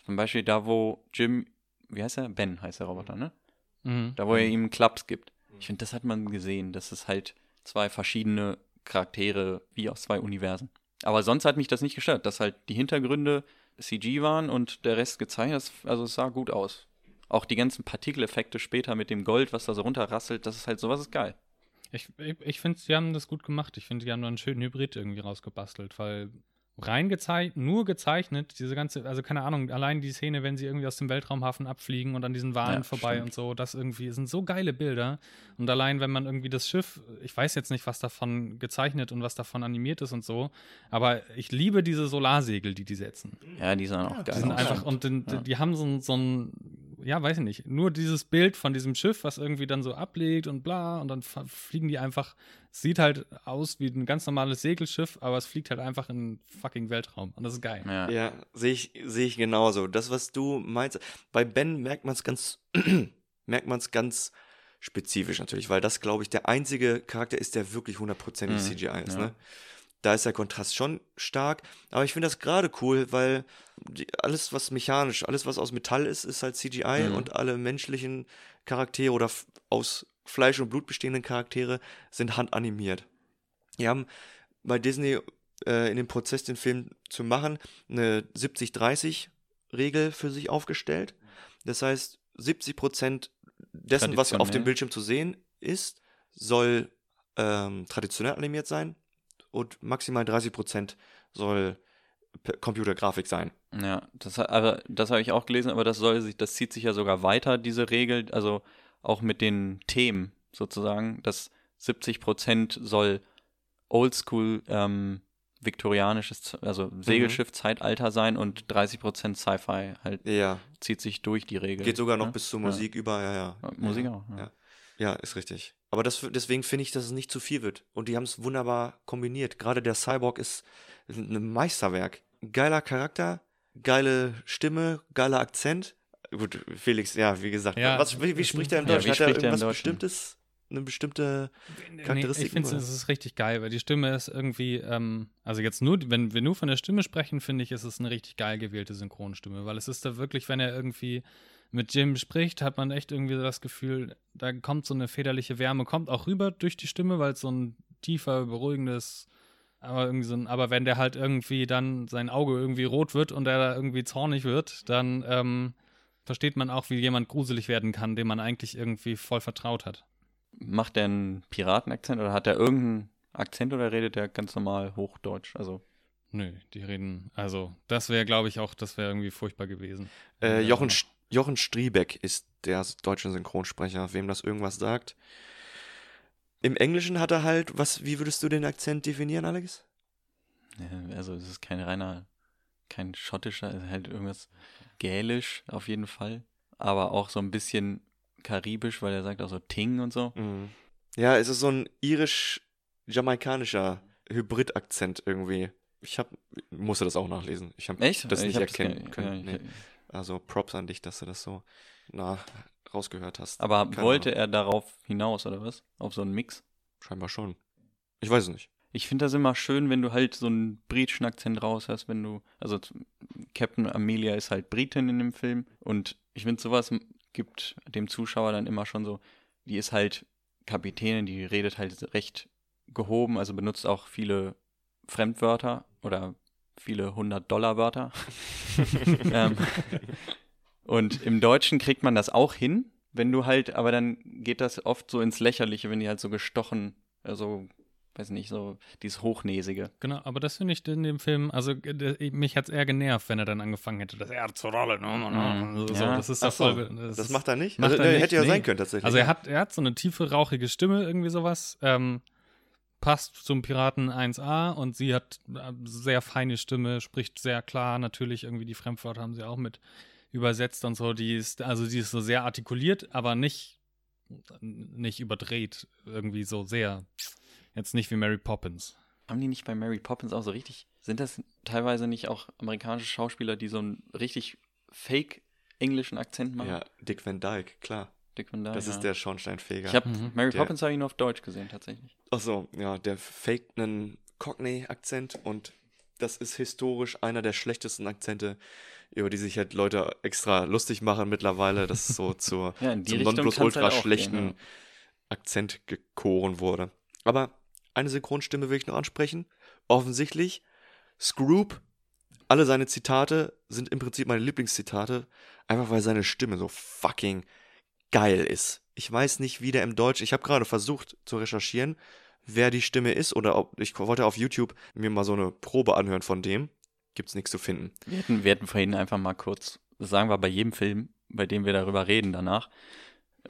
zum 0.05 0.17
Beispiel 0.17 0.43
da, 0.43 0.67
wo 0.67 1.05
Jim, 1.13 1.47
wie 1.89 2.03
heißt 2.03 2.19
er? 2.19 2.29
Ben 2.29 2.61
heißt 2.61 2.81
der 2.81 2.87
Roboter, 2.87 3.17
ne? 3.17 3.33
Mhm. 3.83 4.15
Da, 4.17 4.27
wo 4.27 4.35
er 4.35 4.47
ihm 4.47 4.71
Klaps 4.71 5.07
gibt. 5.07 5.33
Ich 5.59 5.67
finde, 5.67 5.81
das 5.81 5.93
hat 5.93 6.05
man 6.05 6.31
gesehen. 6.31 6.73
Das 6.73 6.93
ist 6.93 7.07
halt 7.07 7.35
zwei 7.63 7.89
verschiedene 7.89 8.59
Charaktere 8.85 9.63
wie 9.75 9.89
aus 9.89 10.03
zwei 10.03 10.21
Universen. 10.21 10.71
Aber 11.05 11.23
sonst 11.23 11.45
hat 11.45 11.57
mich 11.57 11.69
das 11.69 11.83
nicht 11.83 11.95
gestört, 11.95 12.27
dass 12.27 12.41
halt 12.41 12.55
die 12.69 12.75
Hintergründe 12.75 13.45
CG 13.79 14.23
waren 14.23 14.51
und 14.51 14.85
der 14.85 14.97
Rest 14.97 15.19
gezeichnet. 15.19 15.71
Also 15.85 16.05
es 16.05 16.15
sah 16.15 16.29
gut 16.29 16.51
aus. 16.51 16.87
Auch 17.29 17.45
die 17.45 17.57
ganzen 17.57 17.85
Partikeleffekte 17.85 18.59
später 18.59 18.95
mit 18.95 19.11
dem 19.11 19.25
Gold, 19.25 19.53
was 19.53 19.67
da 19.67 19.75
so 19.75 19.83
runterrasselt, 19.83 20.47
das 20.47 20.57
ist 20.57 20.67
halt 20.67 20.81
sowas 20.81 21.01
ist 21.01 21.13
geil. 21.13 21.35
Ich, 21.93 22.09
ich, 22.19 22.37
ich 22.41 22.61
finde, 22.61 22.79
sie 22.79 22.95
haben 22.95 23.13
das 23.13 23.29
gut 23.29 23.43
gemacht. 23.43 23.77
Ich 23.77 23.87
finde, 23.87 24.05
die 24.05 24.13
haben 24.13 24.23
da 24.23 24.29
einen 24.29 24.39
schönen 24.39 24.63
Hybrid 24.63 24.97
irgendwie 24.97 25.21
rausgebastelt, 25.21 25.99
weil 25.99 26.31
rein 26.77 27.09
gezeichnet, 27.09 27.57
nur 27.57 27.85
gezeichnet, 27.85 28.59
diese 28.59 28.75
ganze, 28.75 29.07
also 29.07 29.23
keine 29.23 29.43
Ahnung, 29.43 29.71
allein 29.71 30.01
die 30.01 30.11
Szene, 30.11 30.43
wenn 30.43 30.57
sie 30.57 30.67
irgendwie 30.67 30.87
aus 30.89 30.97
dem 30.97 31.09
Weltraumhafen 31.09 31.67
abfliegen 31.69 32.17
und 32.17 32.25
an 32.25 32.33
diesen 32.35 32.55
Walen 32.57 32.79
Ja, 32.79 32.83
vorbei 32.83 33.15
stimmt. 33.15 33.27
und 33.27 33.35
so, 33.35 33.55
das 33.55 33.75
irgendwie 33.75 34.11
sind 34.11 34.29
so 34.29 34.43
geile 34.43 34.73
Bilder. 34.73 35.21
Und 35.57 35.71
allein, 35.71 36.01
wenn 36.01 36.11
man 36.11 36.27
irgendwie 36.27 36.49
das 36.49 36.69
Schiff, 36.69 37.01
ich 37.23 37.37
weiß 37.37 37.55
jetzt 37.55 37.71
nicht, 37.71 37.87
was 37.87 38.01
davon 38.01 38.59
gezeichnet 38.59 39.13
und 39.13 39.23
was 39.23 39.37
davon 39.37 39.63
animiert 39.63 40.01
ist 40.03 40.13
und 40.13 40.25
so, 40.25 40.51
aber 40.91 41.23
ich 41.37 41.53
liebe 41.53 41.83
diese 41.85 42.09
Solarsegel, 42.09 42.75
die 42.75 42.85
die 42.85 42.97
setzen. 42.97 43.39
Ja, 43.61 43.77
die 43.77 43.87
sahen 43.87 44.07
auch 44.09 44.25
geil 44.25 44.35
Die 44.35 44.41
sind 44.41 44.51
einfach, 44.53 44.83
und 44.85 45.05
den, 45.05 45.25
Ja. 45.31 45.37
die 45.37 45.57
haben 45.59 45.77
so 45.77 45.85
ein, 45.85 46.01
so 46.01 46.17
ein, 46.17 46.53
ja, 47.05 47.23
weiß 47.23 47.39
ich 47.39 47.45
nicht, 47.45 47.67
nur 47.67 47.91
dieses 47.91 48.25
Bild 48.25 48.57
von 48.57 48.73
diesem 48.73 48.95
Schiff, 48.95 49.25
was 49.25 49.39
irgendwie 49.39 49.67
dann 49.67 49.83
so 49.83 49.95
ablegt 49.95 50.47
und 50.47 50.63
bla, 50.63 51.01
und 51.01 51.09
dann 51.09 51.23
fliegen 51.23 51.89
die 51.89 51.99
einfach, 51.99 52.35
sieht 52.71 52.99
halt 52.99 53.27
aus 53.45 53.79
wie 53.79 53.87
ein 53.89 54.07
ganz 54.07 54.27
normales 54.27 54.63
Segelschiff, 54.63 55.19
aber 55.21 55.37
es 55.37 55.47
fliegt 55.47 55.71
halt 55.71 55.81
einfach 55.81 56.09
in 56.09 56.17
den 56.17 56.41
fucking 56.61 56.91
Weltraum. 56.91 57.33
Und 57.37 57.45
das 57.45 57.55
ist 57.55 57.61
geil. 57.61 57.83
Ja. 57.87 58.09
Ja, 58.11 58.33
sehe 58.55 58.73
ich, 58.73 58.93
sehe 59.05 59.27
ich 59.27 59.37
genauso. 59.37 59.87
Das, 59.87 60.11
was 60.11 60.33
du 60.33 60.59
meinst, 60.59 60.99
bei 61.33 61.45
Ben 61.45 61.83
merkt 61.83 62.05
man 62.05 62.15
es 62.15 62.25
ganz, 62.25 62.59
merkt 63.47 63.67
man 63.67 63.79
es 63.79 63.91
ganz 63.91 64.33
spezifisch 64.81 65.39
natürlich, 65.39 65.71
weil 65.71 65.81
das, 65.81 66.01
glaube 66.01 66.23
ich, 66.23 66.31
der 66.31 66.49
einzige 66.49 67.01
Charakter 67.01 67.39
ist, 67.39 67.55
der 67.55 67.73
wirklich 67.73 67.99
hundertprozentig 67.99 68.59
Mhm, 68.59 68.63
CGI 68.63 69.03
ist. 69.07 69.15
ja. 69.17 69.27
Ne? 69.27 69.35
Da 70.03 70.13
ist 70.13 70.27
der 70.27 70.35
Kontrast 70.35 70.75
schon 70.77 71.01
stark, 71.17 71.63
aber 71.91 72.05
ich 72.05 72.13
finde 72.13 72.27
das 72.27 72.39
gerade 72.39 72.71
cool, 72.83 73.07
weil 73.11 73.45
die, 73.89 74.07
alles, 74.23 74.53
was 74.53 74.71
mechanisch, 74.71 75.25
alles, 75.27 75.47
was 75.47 75.59
aus 75.59 75.73
Metall 75.73 76.07
ist, 76.07 76.25
ist 76.25 76.43
halt 76.43 76.57
CGI 76.57 77.09
Mhm. 77.09 77.15
und 77.15 77.37
alle 77.37 77.57
menschlichen 77.59 78.27
Charaktere 78.65 79.13
oder 79.13 79.31
aus 79.71 80.07
Fleisch 80.25 80.59
und 80.61 80.71
Blut 80.71 80.87
bestehenden 80.87 81.23
Charaktere 81.23 81.81
sind 82.11 82.37
handanimiert. 82.37 83.07
Die 83.79 83.89
haben 83.89 84.07
bei 84.63 84.79
Disney 84.79 85.19
äh, 85.67 85.91
in 85.91 85.97
dem 85.97 86.07
Prozess, 86.09 86.45
den 86.45 86.57
Film 86.57 86.91
zu 87.11 87.25
machen, 87.25 87.59
eine 87.91 88.23
70-30-Regel 88.35 90.13
für 90.13 90.31
sich 90.31 90.49
aufgestellt. 90.51 91.15
Das 91.65 91.83
heißt, 91.83 92.19
70 92.37 92.77
Prozent 92.77 93.31
dessen, 93.73 94.17
was 94.17 94.33
auf 94.33 94.51
dem. 94.51 94.65
Bildschirm 94.65 94.91
zu 94.91 95.01
sehen 95.01 95.37
ist, 95.61 96.01
soll 96.33 96.91
ähm, 97.37 97.87
traditionell 97.89 98.35
animiert 98.35 98.67
sein 98.67 98.97
und 99.51 99.83
maximal 99.83 100.25
30 100.25 100.53
Prozent 100.53 100.97
soll 101.33 101.79
Computergrafik 102.61 103.27
sein. 103.27 103.51
Ja, 103.73 104.09
das, 104.15 104.39
aber 104.39 104.83
das 104.89 105.11
habe 105.11 105.21
ich 105.21 105.33
auch 105.33 105.47
gelesen, 105.47 105.71
aber 105.71 105.85
das 105.85 105.99
soll 105.99 106.21
sich, 106.21 106.37
das 106.37 106.55
zieht 106.55 106.73
sich 106.73 106.85
ja 106.85 106.93
sogar 106.93 107.23
weiter, 107.23 107.59
diese 107.59 107.91
Regel, 107.91 108.27
also 108.33 108.63
auch 109.03 109.21
mit 109.23 109.41
den 109.41 109.81
Themen 109.87 110.33
sozusagen, 110.53 111.23
dass 111.23 111.51
70 111.79 112.21
Prozent 112.21 112.79
soll 112.81 113.21
Oldschool 113.89 114.63
ähm, 114.69 115.21
viktorianisches, 115.61 116.57
also 116.63 116.91
Segelschiff-Zeitalter 117.01 118.11
sein 118.11 118.37
und 118.37 118.65
30 118.69 119.01
Prozent 119.01 119.37
Sci-Fi 119.39 119.95
halt 120.03 120.27
Ja, 120.27 120.59
zieht 120.81 121.01
sich 121.01 121.23
durch 121.23 121.47
die 121.47 121.57
Regel. 121.57 121.85
geht 121.85 121.97
sogar 121.97 122.17
noch 122.17 122.27
ne? 122.27 122.33
bis 122.33 122.49
zur 122.49 122.61
Ja. 122.61 122.67
Musik 122.67 122.95
über, 122.95 123.23
ja, 123.23 123.35
ja. 123.35 123.57
Ja, 123.63 123.71
Musik 123.77 124.05
ja. 124.05 124.13
auch. 124.13 124.25
Ja. 124.31 124.39
Ja. 124.39 124.51
Ja, 124.97 125.13
ist 125.15 125.35
richtig. 125.35 125.75
Aber 125.91 126.03
das, 126.03 126.27
deswegen 126.31 126.63
finde 126.63 126.83
ich, 126.83 126.93
dass 126.93 127.05
es 127.05 127.11
nicht 127.11 127.31
zu 127.31 127.41
viel 127.41 127.63
wird. 127.63 127.85
Und 127.95 128.09
die 128.09 128.17
haben 128.17 128.23
es 128.23 128.43
wunderbar 128.43 129.01
kombiniert. 129.07 129.59
Gerade 129.59 129.83
der 129.83 129.95
Cyborg 129.95 130.39
ist 130.39 130.65
ein 131.09 131.53
Meisterwerk. 131.53 132.23
Geiler 132.53 132.83
Charakter, 132.83 133.41
geile 133.83 134.35
Stimme, 134.45 135.01
geiler 135.15 135.41
Akzent. 135.41 135.95
Gut, 136.31 136.65
Felix, 136.77 137.15
ja, 137.15 137.41
wie 137.43 137.51
gesagt. 137.51 137.79
Ja, 137.79 137.99
was, 137.99 138.21
wie, 138.21 138.37
wie 138.37 138.45
spricht 138.45 138.73
er 138.73 138.81
in 138.81 138.87
Ja, 138.87 138.95
Deutsch? 138.95 139.07
wie 139.07 139.11
Hat 139.11 139.21
er 139.21 139.29
er 139.29 139.35
irgendwas 139.37 139.61
Deutsch? 139.61 139.77
Bestimmtes? 139.79 140.37
Eine 140.71 140.81
bestimmte 140.81 141.51
Nee, 141.93 142.03
Charakteristik? 142.03 142.47
ich 142.47 142.53
finde, 142.53 142.75
es 142.77 142.89
ist 142.89 143.09
richtig 143.09 143.35
geil, 143.37 143.63
weil 143.63 143.71
die 143.71 143.79
Stimme 143.79 144.15
ist 144.15 144.29
irgendwie, 144.29 144.77
ähm, 144.77 145.29
also 145.45 145.61
jetzt 145.63 145.83
nur, 145.83 145.99
wenn 146.11 146.33
wir 146.33 146.41
nur 146.41 146.55
von 146.57 146.69
der 146.69 146.77
Stimme 146.77 147.03
sprechen, 147.03 147.41
finde 147.41 147.63
ich, 147.63 147.71
ist 147.71 147.85
es 147.85 148.01
eine 148.01 148.11
richtig 148.11 148.37
geil 148.37 148.59
gewählte 148.59 148.95
Synchronstimme, 148.95 149.67
weil 149.67 149.77
es 149.77 149.89
ist 149.89 150.05
da 150.05 150.17
wirklich, 150.17 150.49
wenn 150.49 150.61
er 150.61 150.75
irgendwie 150.75 151.23
mit 151.71 151.95
Jim 151.95 152.17
spricht, 152.17 152.63
hat 152.63 152.77
man 152.79 152.91
echt 152.91 153.13
irgendwie 153.13 153.35
das 153.37 153.61
Gefühl, 153.61 154.17
da 154.33 154.53
kommt 154.53 154.87
so 154.87 154.95
eine 154.95 155.07
federliche 155.07 155.59
Wärme, 155.59 155.85
kommt 155.85 156.09
auch 156.09 156.27
rüber 156.27 156.51
durch 156.51 156.77
die 156.77 156.87
Stimme, 156.87 157.19
weil 157.19 157.33
es 157.33 157.41
so 157.41 157.51
ein 157.51 157.77
tiefer, 158.01 158.47
beruhigendes, 158.47 159.29
aber 159.85 160.07
irgendwie 160.07 160.27
so 160.27 160.35
ein, 160.35 160.47
aber 160.47 160.71
wenn 160.71 160.85
der 160.85 160.97
halt 160.97 161.17
irgendwie 161.17 161.67
dann 161.67 162.09
sein 162.09 162.29
Auge 162.29 162.55
irgendwie 162.55 162.85
rot 162.85 163.15
wird 163.15 163.33
und 163.33 163.47
er 163.47 163.59
da 163.59 163.75
irgendwie 163.75 164.05
zornig 164.05 164.45
wird, 164.45 164.89
dann 164.89 165.25
ähm, 165.29 165.75
versteht 166.25 166.57
man 166.57 166.71
auch, 166.71 166.91
wie 166.91 166.99
jemand 166.99 167.29
gruselig 167.29 167.69
werden 167.69 167.93
kann, 167.93 168.17
dem 168.17 168.27
man 168.27 168.41
eigentlich 168.41 168.77
irgendwie 168.77 169.17
voll 169.17 169.41
vertraut 169.41 169.87
hat. 169.87 170.05
Macht 170.59 170.97
der 170.97 171.05
einen 171.05 171.43
Piratenakzent 171.51 172.21
oder 172.21 172.33
hat 172.33 172.47
er 172.47 172.57
irgendeinen 172.57 173.11
Akzent 173.33 173.73
oder 173.73 173.93
redet 173.93 174.17
der 174.17 174.29
ganz 174.29 174.55
normal 174.55 174.95
Hochdeutsch? 174.97 175.57
Also, 175.57 175.83
Nö, 176.35 176.53
die 176.73 176.83
reden, 176.83 177.31
also 177.35 177.73
das 177.87 178.09
wäre, 178.09 178.25
glaube 178.25 178.49
ich, 178.49 178.59
auch, 178.59 178.75
das 178.75 178.97
wäre 178.97 179.09
irgendwie 179.09 179.31
furchtbar 179.31 179.69
gewesen. 179.69 180.11
Äh. 180.43 180.63
Jochen, 180.63 180.91
Jochen 181.31 181.57
Striebeck 181.57 182.17
ist 182.23 182.47
der 182.65 182.85
deutsche 183.03 183.31
Synchronsprecher, 183.31 184.13
wem 184.13 184.27
das 184.27 184.41
irgendwas 184.41 184.77
sagt. 184.77 185.15
Im 186.65 186.77
Englischen 186.77 187.21
hat 187.21 187.31
er 187.31 187.43
halt, 187.43 187.77
was, 187.77 188.05
wie 188.05 188.19
würdest 188.19 188.43
du 188.43 188.49
den 188.49 188.65
Akzent 188.65 189.05
definieren, 189.05 189.45
Alex? 189.45 189.85
ja, 190.79 191.15
also 191.17 191.35
es 191.35 191.47
ist 191.49 191.61
kein 191.61 191.81
reiner, 191.81 192.27
kein 192.89 193.15
schottischer, 193.15 193.69
es 193.69 193.83
ist 193.85 193.91
halt 193.91 194.09
irgendwas 194.09 194.49
gälisch 194.99 195.63
auf 195.69 195.89
jeden 195.89 196.07
Fall. 196.07 196.43
Aber 196.79 197.13
auch 197.13 197.29
so 197.29 197.39
ein 197.39 197.51
bisschen 197.51 198.01
karibisch, 198.43 199.03
weil 199.03 199.13
er 199.13 199.23
sagt 199.23 199.43
auch 199.43 199.51
so 199.51 199.59
Ting 199.59 200.01
und 200.01 200.13
so. 200.13 200.33
Mhm. 200.37 200.71
Ja, 201.17 201.37
es 201.37 201.49
ist 201.49 201.61
so 201.61 201.69
ein 201.71 201.87
irisch-jamaikanischer 202.01 204.01
Hybrid-Akzent 204.31 205.23
irgendwie. 205.27 205.71
Ich 206.01 206.19
hab, 206.19 206.29
musste 206.71 207.05
das 207.05 207.15
auch 207.17 207.29
nachlesen. 207.29 207.75
Ich 207.77 207.91
habe 207.91 208.01
Echt? 208.03 208.31
das 208.33 208.41
Ich 208.41 208.47
nicht 208.49 208.57
erkennen 208.61 209.05
ge- 209.05 209.11
können. 209.11 209.47
ja, 209.47 209.53
nee. 209.53 209.61
Also 210.09 210.39
Props 210.39 210.75
an 210.75 210.87
dich, 210.87 211.03
dass 211.03 211.19
du 211.19 211.27
das 211.27 211.43
so 211.43 211.63
nah 212.13 212.39
rausgehört 212.93 213.39
hast. 213.39 213.61
Aber 213.61 213.87
Keine 213.87 214.03
wollte 214.03 214.31
Ahnung. 214.31 214.41
er 214.41 214.47
darauf 214.49 214.99
hinaus, 215.05 215.47
oder 215.47 215.61
was? 215.63 215.83
Auf 215.99 216.15
so 216.15 216.23
einen 216.23 216.33
Mix? 216.33 216.63
Scheinbar 217.01 217.29
schon. 217.29 217.57
Ich 218.21 218.31
weiß 218.31 218.45
es 218.45 218.49
nicht. 218.49 218.71
Ich 218.93 219.09
finde 219.09 219.25
das 219.25 219.35
immer 219.35 219.57
schön, 219.57 219.91
wenn 219.91 220.03
du 220.03 220.13
halt 220.13 220.35
so 220.35 220.47
einen 220.47 220.81
britischen 220.89 221.27
Akzent 221.27 221.61
raus 221.63 221.89
hast, 221.89 222.07
wenn 222.07 222.23
du, 222.23 222.43
also 222.61 222.79
Captain 223.53 223.89
Amelia 223.91 224.37
ist 224.37 224.53
halt 224.53 224.71
Britin 224.71 225.09
in 225.09 225.19
dem 225.19 225.33
Film 225.33 225.67
und 225.81 226.17
ich 226.33 226.45
finde 226.45 226.63
sowas 226.63 226.93
gibt 227.33 227.75
dem 227.89 228.07
Zuschauer 228.07 228.53
dann 228.53 228.69
immer 228.69 228.87
schon 228.87 229.05
so, 229.05 229.19
die 229.65 229.79
ist 229.79 229.91
halt 229.91 230.27
Kapitänin, 230.67 231.27
die 231.27 231.45
redet 231.45 231.77
halt 231.79 232.15
recht 232.15 232.49
gehoben, 232.87 233.37
also 233.37 233.53
benutzt 233.53 233.87
auch 233.87 234.07
viele 234.07 234.55
Fremdwörter 235.09 235.85
oder 236.03 236.35
viele 236.79 237.09
100-Dollar-Wörter. 237.09 238.13
ähm, 239.33 239.57
und 240.85 241.23
im 241.25 241.41
Deutschen 241.41 241.79
kriegt 241.79 242.03
man 242.03 242.15
das 242.15 242.29
auch 242.31 242.55
hin, 242.55 242.87
wenn 243.13 243.31
du 243.33 243.47
halt, 243.47 243.75
aber 243.75 243.93
dann 243.93 244.19
geht 244.25 244.61
das 244.61 244.85
oft 244.85 245.11
so 245.11 245.21
ins 245.21 245.41
Lächerliche, 245.41 245.91
wenn 245.91 246.01
die 246.01 246.09
halt 246.09 246.21
so 246.21 246.31
gestochen, 246.31 246.95
also, 247.23 247.67
weiß 248.17 248.31
nicht, 248.31 248.49
so 248.49 248.77
dieses 249.03 249.23
Hochnäsige. 249.23 249.91
Genau, 250.01 250.21
aber 250.25 250.41
das 250.41 250.57
finde 250.59 250.73
ich 250.73 250.87
in 250.87 251.03
dem 251.03 251.19
Film, 251.19 251.51
also 251.51 251.73
äh, 251.73 252.31
mich 252.33 252.57
hat 252.57 252.69
es 252.69 252.75
eher 252.75 252.87
genervt, 252.87 253.29
wenn 253.29 253.39
er 253.39 253.45
dann 253.45 253.61
angefangen 253.61 254.01
hätte, 254.01 254.17
das 254.17 254.31
er 254.31 254.53
zur 254.55 254.73
Rolle. 254.73 255.01
Ne, 255.01 255.19
ne, 255.19 255.31
ne, 255.31 255.89
so, 255.89 255.95
Ja. 255.95 256.17
das 256.17 256.29
ist 256.29 256.43
doch 256.43 256.53
so, 256.53 256.65
voll. 256.73 256.91
das, 256.97 257.19
ist- 257.19 257.31
macht 257.31 257.49
er 257.49 257.57
nicht? 257.57 257.79
macht 257.79 257.93
also, 257.93 258.03
er 258.03 258.13
nicht, 258.13 258.23
hätte 258.23 258.37
ja 258.37 258.43
nee. 258.43 258.49
sein 258.49 258.63
können 258.63 258.79
tatsächlich. 258.79 259.05
Also 259.05 259.19
er 259.19 259.27
hat, 259.27 259.47
er 259.47 259.61
hat 259.61 259.73
so 259.73 259.81
eine 259.81 259.95
tiefe, 259.95 260.31
rauchige 260.31 260.69
Stimme, 260.69 261.03
irgendwie 261.05 261.31
sowas. 261.31 261.79
Ähm, 261.83 262.21
passt 263.01 263.37
zum 263.37 263.61
Piraten 263.63 264.11
1a 264.11 264.73
und 264.73 264.97
sie 264.97 265.15
hat 265.15 265.39
äh, 265.55 265.73
sehr 265.85 266.23
feine 266.23 266.57
Stimme, 266.57 267.01
spricht 267.01 267.39
sehr 267.39 267.63
klar. 267.63 267.99
Natürlich 267.99 268.45
irgendwie 268.45 268.65
die 268.65 268.75
Fremdwörter 268.75 269.21
haben 269.23 269.35
sie 269.35 269.43
auch 269.43 269.59
mit 269.59 269.79
übersetzt 270.35 270.85
und 270.85 270.95
so. 270.97 271.13
Die 271.15 271.35
ist, 271.35 271.63
also 271.63 271.87
die 271.87 271.99
ist 271.99 272.11
so 272.11 272.21
sehr 272.21 272.43
artikuliert, 272.45 273.15
aber 273.15 273.35
nicht, 273.35 273.81
nicht 274.61 275.21
überdreht. 275.21 275.87
Irgendwie 276.05 276.45
so 276.45 276.65
sehr. 276.65 277.05
Jetzt 277.75 277.95
nicht 277.95 278.11
wie 278.11 278.17
Mary 278.17 278.39
Poppins. 278.39 278.97
Haben 279.29 279.41
die 279.41 279.49
nicht 279.49 279.65
bei 279.65 279.75
Mary 279.75 279.99
Poppins 279.99 280.33
auch 280.33 280.43
so 280.43 280.51
richtig, 280.51 280.87
sind 281.01 281.19
das 281.19 281.43
teilweise 281.65 282.07
nicht 282.07 282.29
auch 282.29 282.49
amerikanische 282.59 283.07
Schauspieler, 283.07 283.57
die 283.57 283.69
so 283.69 283.79
einen 283.79 284.03
richtig 284.13 284.59
fake 284.91 285.43
englischen 285.79 286.19
Akzent 286.19 286.55
machen? 286.55 286.69
ja, 286.69 286.85
Dick 287.01 287.25
Van 287.25 287.41
Dyke, 287.41 287.73
klar. 287.81 288.13
Dick 288.37 288.53
Van 288.53 288.63
Dyke, 288.65 288.75
Das 288.75 288.87
ist 288.87 288.97
ja. 288.97 289.01
der 289.03 289.15
Schornsteinfeger. 289.15 289.89
Ich 289.89 289.95
habe 289.95 290.09
Mhm. 290.11 290.33
Mary 290.35 290.51
Der- 290.51 290.59
Poppins 290.59 290.83
habe 290.83 290.93
ich 290.93 290.99
nur 290.99 291.07
auf 291.07 291.15
Deutsch 291.15 291.41
gesehen 291.43 291.69
tatsächlich. 291.71 292.17
Ach 292.31 292.41
so, 292.41 292.69
ja, 292.77 292.99
der 292.99 293.17
faked 293.17 293.79
einen 293.79 294.19
Cockney-Akzent 294.39 295.41
und 295.45 295.73
das 296.19 296.37
ist 296.37 296.57
historisch 296.57 297.19
einer 297.23 297.43
der 297.43 297.53
schlechtesten 297.53 298.07
Akzente, 298.07 298.57
über 299.11 299.31
die 299.31 299.37
sich 299.37 299.59
halt 299.59 299.75
Leute 299.75 300.17
extra 300.23 300.65
lustig 300.65 301.03
machen 301.03 301.29
mittlerweile, 301.29 301.87
dass 301.87 302.09
es 302.09 302.17
so 302.17 302.35
zur, 302.35 302.75
Ja, 302.81 303.01
zum 303.03 303.23
Nonplusultra 303.23 303.83
halt 303.83 303.93
schlechten 303.95 304.33
gehen, 304.33 304.49
ja. 304.49 304.55
Akzent 305.31 305.81
gekoren 305.87 306.61
wurde. 306.61 306.91
Aber 307.25 307.51
eine 307.95 308.09
Synchronstimme 308.09 308.71
will 308.71 308.77
ich 308.77 308.87
noch 308.87 308.97
ansprechen. 308.97 309.47
Offensichtlich, 309.89 310.63
Scroop, 311.19 311.81
alle 312.49 312.67
seine 312.67 312.87
Zitate 312.87 313.57
sind 313.69 313.89
im 313.89 313.99
Prinzip 313.99 314.29
meine 314.29 314.43
Lieblingszitate, 314.43 315.27
einfach 315.67 315.91
weil 315.91 316.03
seine 316.03 316.25
Stimme 316.25 316.59
so 316.59 316.69
fucking 316.69 317.45
geil 318.11 318.45
ist. 318.45 318.83
Ich 318.95 319.11
weiß 319.11 319.41
nicht, 319.41 319.61
wie 319.61 319.73
der 319.73 319.83
im 319.83 319.97
Deutsch, 319.97 320.21
ich 320.21 320.33
habe 320.33 320.43
gerade 320.43 320.65
versucht 320.65 321.17
zu 321.25 321.39
recherchieren, 321.39 321.97
wer 322.47 322.71
die 322.71 322.83
Stimme 322.83 323.13
ist 323.13 323.35
oder 323.35 323.57
ob 323.57 323.79
ich 323.81 323.99
wollte 323.99 324.25
auf 324.25 324.37
YouTube 324.37 324.75
mir 324.95 325.11
mal 325.11 325.25
so 325.25 325.33
eine 325.35 325.51
Probe 325.51 325.97
anhören 325.97 326.23
von 326.23 326.43
dem. 326.43 326.69
Gibt's 327.15 327.35
nichts 327.35 327.51
zu 327.51 327.59
finden. 327.59 327.93
Wir 328.07 328.19
hätten, 328.19 328.45
wir 328.45 328.51
hätten 328.51 328.67
vorhin 328.67 328.95
einfach 328.95 329.19
mal 329.19 329.35
kurz, 329.35 329.79
das 329.99 330.11
sagen 330.11 330.29
wir 330.29 330.39
bei 330.39 330.49
jedem 330.49 330.73
Film, 330.73 331.11
bei 331.29 331.47
dem 331.47 331.65
wir 331.65 331.73
darüber 331.73 332.09
reden 332.09 332.33
danach, 332.33 332.69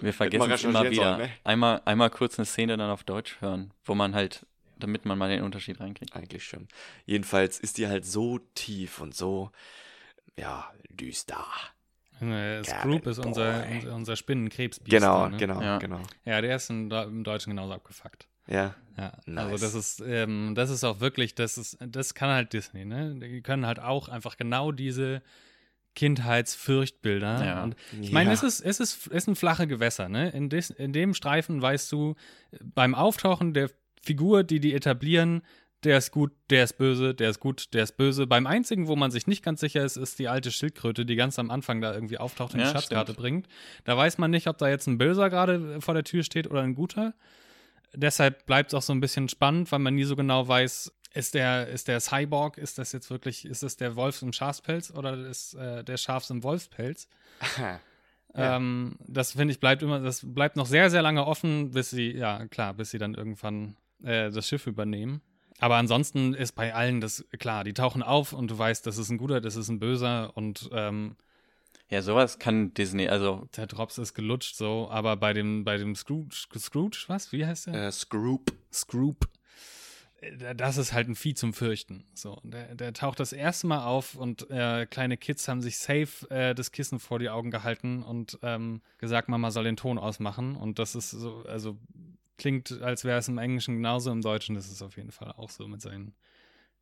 wir 0.01 0.13
vergessen 0.13 0.51
es 0.51 0.65
immer 0.65 0.91
wieder. 0.91 1.17
sollen, 1.17 1.29
ne? 1.29 1.31
Einmal, 1.45 1.83
einmal 1.85 2.11
kurz 2.11 2.39
eine 2.39 2.47
Szene 2.47 2.77
dann 2.77 2.91
auf 2.91 3.05
Deutsch 3.05 3.41
hören, 3.41 3.73
wo 3.85 3.95
man 3.95 4.15
halt, 4.15 4.47
damit 4.77 5.05
man 5.05 5.17
mal 5.17 5.31
den 5.31 5.43
Unterschied 5.43 5.81
reinkriegt. 5.81 6.15
Eigentlich 6.15 6.45
schon. 6.45 6.69
Jedenfalls 7.07 7.59
ist 7.61 7.79
die 7.79 7.87
halt 7.87 8.05
so 8.05 8.41
tief 8.55 9.01
und 9.01 9.15
so, 9.15 9.51
ja, 10.37 10.71
düster. 10.91 11.47
Scroop 12.65 13.07
ist 13.07 13.19
unser, 13.19 13.65
unser, 13.93 14.17
Spinnenkrebsbiest. 14.17 14.91
Genau, 14.91 15.29
ne? 15.29 15.37
genau, 15.37 15.61
Ja. 15.61 15.79
genau. 15.79 16.01
Ja, 16.25 16.41
der 16.41 16.57
ist 16.57 16.71
im 16.71 16.89
Deutschen 17.25 17.51
genauso 17.51 17.75
abgefuckt. 17.75 18.29
Ja. 18.47 18.75
Ja, 18.97 19.13
Nice. 19.27 19.45
also 19.53 19.65
das 19.67 19.75
ist, 19.75 20.03
ähm, 20.07 20.55
das 20.55 20.71
ist 20.71 20.85
auch 20.85 21.01
wirklich, 21.01 21.35
das 21.35 21.59
ist, 21.59 21.77
das 21.81 22.15
kann 22.15 22.31
halt 22.31 22.53
Disney, 22.53 22.85
ne? 22.85 23.17
Die 23.21 23.43
können 23.43 23.67
halt 23.67 23.81
auch 23.81 24.09
einfach 24.09 24.37
genau 24.37 24.71
diese 24.71 25.21
Kindheitsfürchtbilder. 25.97 27.45
Ja. 27.45 27.63
Und 27.65 27.77
ich 28.01 28.13
meine, 28.13 28.31
Ja. 28.31 28.35
es 28.35 28.43
ist, 28.43 28.61
es 28.61 28.81
ist, 28.81 29.09
es 29.11 29.25
sind 29.25 29.37
flache 29.37 29.67
Gewässer, 29.67 30.09
ne? 30.09 30.31
In, 30.31 30.49
des, 30.49 30.71
in 30.71 30.93
dem 30.93 31.15
Streifen 31.15 31.61
weißt 31.61 31.91
du, 31.93 32.15
beim 32.63 32.95
Auftauchen 32.95 33.53
der 33.55 33.71
Figur, 34.03 34.45
die 34.45 34.61
die 34.61 34.75
etablieren, 34.75 35.43
der 35.83 35.99
ist 35.99 36.13
gut, 36.13 36.33
der 36.51 36.65
ist 36.65 36.79
böse, 36.79 37.15
der 37.15 37.31
ist 37.31 37.41
gut, 37.41 37.75
der 37.75 37.83
ist 37.85 37.97
böse. 37.97 38.27
Beim 38.27 38.47
einzigen, 38.47 38.87
wo 38.87 38.97
man 38.97 39.11
sich 39.11 39.27
nicht 39.27 39.43
ganz 39.45 39.61
sicher 39.61 39.85
ist, 39.85 39.97
ist 39.97 40.19
die 40.19 40.29
alte 40.29 40.51
Schildkröte, 40.51 41.05
die 41.05 41.17
ganz 41.17 41.39
am 41.39 41.51
Anfang 41.51 41.81
da 41.81 41.93
irgendwie 41.95 42.19
auftaucht 42.19 42.55
und 42.55 42.61
Ja, 42.61 42.67
die 42.67 42.73
Schatzkarte 42.73 43.13
stimmt. 43.13 43.19
bringt. 43.23 43.49
Da 43.85 43.97
weiß 43.97 44.19
man 44.19 44.31
nicht, 44.31 44.47
ob 44.47 44.57
da 44.59 44.69
jetzt 44.69 44.87
ein 44.87 44.99
Böser 44.99 45.29
gerade 45.31 45.81
vor 45.81 45.95
der 45.95 46.05
Tür 46.05 46.23
steht 46.23 46.51
oder 46.51 46.63
ein 46.63 46.75
Guter 46.75 47.15
deshalb 47.95 48.47
bleibt 48.47 48.71
es 48.71 48.75
auch 48.75 48.83
so 48.83 48.93
ein 48.93 49.01
bisschen 49.01 49.29
spannend, 49.29 49.71
weil 49.73 49.79
man 49.79 49.95
nie 49.95 50.05
so 50.05 50.17
genau 50.17 50.47
weiß, 50.47 50.93
ist 51.15 51.35
der, 51.35 51.69
ist 51.69 51.89
der 51.89 52.01
Cyborg, 52.01 52.59
ist 52.59 52.79
das 52.79 52.93
jetzt 52.93 53.11
wirklich, 53.11 53.45
ist 53.45 53.63
das 53.63 53.77
der 53.77 53.95
Wolf 53.97 54.21
im 54.23 54.33
Schafspelz 54.33 54.91
oder 54.91 55.17
ist 55.27 55.55
äh, 55.55 55.85
der 55.85 55.97
Schafs 55.97 56.31
im 56.31 56.43
Wolfspelz? 56.43 57.09
Ähm, 58.37 58.97
das 59.07 59.33
finde 59.33 59.53
ich 59.53 59.61
bleibt 59.61 59.83
immer, 59.83 60.01
das 60.01 60.23
bleibt 60.25 60.57
noch 60.57 60.67
sehr, 60.67 60.91
sehr 60.91 61.03
lange 61.03 61.25
offen, 61.25 61.71
bis 61.71 61.91
sie, 61.91 62.11
ja 62.11 62.47
klar, 62.49 62.75
bis 62.75 62.91
sie 62.91 62.99
dann 62.99 63.15
irgendwann 63.15 63.77
äh, 64.03 64.31
das 64.31 64.49
Schiff 64.49 64.67
übernehmen. 64.67 65.23
Aber 65.61 65.77
ansonsten 65.77 66.35
ist 66.35 66.53
bei 66.53 66.75
allen 66.75 67.01
das 67.01 67.25
klar, 67.39 67.63
die 67.63 67.75
tauchen 67.75 68.03
auf 68.03 68.33
und 68.33 68.51
du 68.51 68.59
weißt, 68.59 68.87
das 68.87 68.99
ist 68.99 69.11
ein 69.11 69.19
guter, 69.19 69.41
das 69.41 69.55
ist 69.55 69.69
ein 69.69 69.79
böser 69.79 70.37
und 70.37 70.69
ähm, 70.73 71.17
Ja, 71.91 72.03
sowas 72.03 72.39
kann 72.39 72.73
Disney, 72.75 73.09
also 73.09 73.47
der 73.57 73.67
Drops 73.67 73.99
ist 73.99 74.15
gelutscht 74.15 74.57
so, 74.57 74.89
aber 74.91 75.17
bei 75.17 75.33
dem, 75.33 75.65
bei 75.65 75.77
dem 75.77 75.95
Scrooge, 75.95 76.35
Scrooge, 76.59 77.05
was? 77.09 77.31
Wie 77.33 77.45
heißt 77.45 77.67
der? 77.67 77.75
Äh, 77.89 77.93
Scroop. 77.93 78.53
Scroop. 78.73 79.29
Äh, 80.21 80.55
Das 80.55 80.79
ist 80.79 80.93
halt 80.93 81.09
ein 81.09 81.15
Vieh 81.15 81.35
zum 81.35 81.53
Fürchten. 81.53 82.05
So, 82.15 82.41
der, 82.43 82.75
der 82.75 82.93
taucht 82.95 83.21
das 83.21 83.33
erste 83.33 83.67
Mal 83.67 83.85
auf 83.85 84.15
und 84.15 84.51
äh, 84.51 84.87
kleine 84.87 85.17
Kids 85.19 85.47
haben 85.47 85.61
sich 85.61 85.79
safe 85.79 86.29
äh, 86.31 86.55
das 86.55 86.73
Kissen 86.73 86.99
vor 86.99 87.19
die 87.19 87.29
Augen 87.29 87.51
gehalten 87.51 88.03
und 88.03 88.39
ähm, 88.43 88.81
gesagt, 88.99 89.29
Mama 89.29 89.51
soll 89.51 89.65
den 89.65 89.77
Ton 89.77 89.99
ausmachen. 89.99 90.57
Und 90.57 90.79
das 90.79 90.95
ist 90.95 91.11
so, 91.11 91.45
also 91.47 91.79
klingt, 92.39 92.81
als 92.83 93.05
wäre 93.05 93.19
es 93.19 93.29
im 93.29 93.39
Englischen 93.39 93.77
genauso, 93.77 94.11
im 94.11 94.23
Deutschen 94.23 94.57
ist 94.57 94.71
es 94.71 94.81
auf 94.83 94.97
jeden 94.97 95.13
Fall 95.13 95.33
auch 95.33 95.51
so 95.51 95.69
mit 95.69 95.83
seinen. 95.83 96.15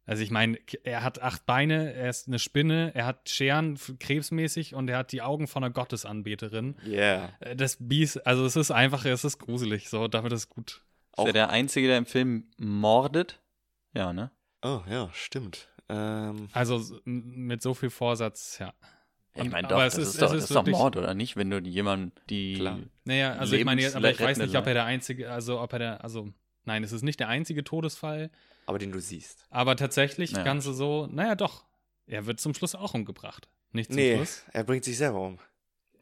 Also 0.05 0.23
ich 0.25 0.31
meine, 0.33 0.59
er 0.83 1.05
hat 1.05 1.23
acht 1.23 1.47
Beine, 1.47 1.93
er 1.95 2.11
ist 2.11 2.27
eine 2.27 2.39
Spinne, 2.41 2.91
er 2.95 3.07
hat 3.07 3.29
Scheren 3.29 3.79
krebsmäßig 4.01 4.75
und 4.75 4.89
er 4.91 4.99
hat 4.99 5.13
die 5.13 5.23
Augen 5.23 5.47
von 5.47 5.63
einer 5.63 5.73
Gottesanbeterin. 5.73 6.77
Yeah. 6.85 7.31
Äh, 7.41 7.55
Das 7.57 7.77
Biest, 7.81 8.27
also 8.27 8.45
es 8.45 8.57
ist 8.57 8.71
einfach, 8.73 9.05
es 9.05 9.25
ist 9.25 9.39
gruselig, 9.39 9.89
so, 9.89 10.09
damit 10.09 10.33
ist 10.33 10.49
gut. 10.49 10.83
ist 11.13 11.19
Auch- 11.19 11.27
er 11.27 11.33
der 11.33 11.51
Einzige, 11.51 11.87
der 11.87 11.99
im 11.99 12.07
Film 12.07 12.49
mordet? 12.59 13.41
Ja, 13.95 14.13
ne? 14.13 14.31
Oh, 14.63 14.81
ja, 14.91 15.09
stimmt. 15.13 15.69
Ähm, 15.89 16.49
Also 16.53 16.99
mit 17.05 17.63
so 17.63 17.75
viel 17.75 17.91
Vorsatz, 17.91 18.59
ja. 18.59 18.73
Ich 19.35 19.51
meine 19.51 19.69
doch, 19.69 19.81
es 19.83 19.95
das 19.95 20.03
ist- 20.03 20.09
ist, 20.09 20.15
es 20.15 20.21
doch, 20.21 20.35
ist 20.35 20.45
ist 20.45 20.55
doch 20.55 20.67
Mord, 20.67 20.97
oder 20.97 21.15
nicht? 21.15 21.37
Wenn 21.37 21.49
du 21.51 21.59
jemanden, 21.61 22.13
die 22.29 22.55
Klar. 22.57 22.79
Naja, 23.05 23.35
also 23.35 23.55
ich 23.57 23.65
meine, 23.65 23.87
aber 23.95 24.11
ich 24.11 24.21
weiß 24.21 24.39
nicht, 24.39 24.57
ob 24.57 24.67
er 24.67 24.75
der 24.75 24.85
einzige, 24.85 25.31
also 25.31 25.61
ob 25.61 25.73
er 25.73 25.79
der, 25.79 26.05
also 26.05 26.29
nein, 26.65 26.83
es 26.85 26.93
ist 26.93 27.03
nicht 27.03 27.19
der 27.21 27.29
einzige 27.29 27.65
Todesfall, 27.65 28.31
aber 28.67 28.79
den 28.79 28.93
du 28.93 29.01
siehst. 29.01 29.45
aber 29.51 29.77
tatsächlich 29.77 30.33
Ja. 30.33 30.43
Ganze 30.43 30.73
so, 30.75 31.07
naja 31.11 31.35
doch, 31.35 31.65
er 32.07 32.27
wird 32.27 32.41
zum 32.41 32.55
Schluss 32.55 32.75
auch 32.75 32.95
umgebracht. 32.95 33.49
Nicht 33.73 33.89
zum 33.91 33.97
Nee, 33.97 34.17
Schluss. 34.17 34.43
er 34.53 34.65
bringt 34.65 34.85
sich 34.85 34.97
selber 34.99 35.21
um. 35.21 35.39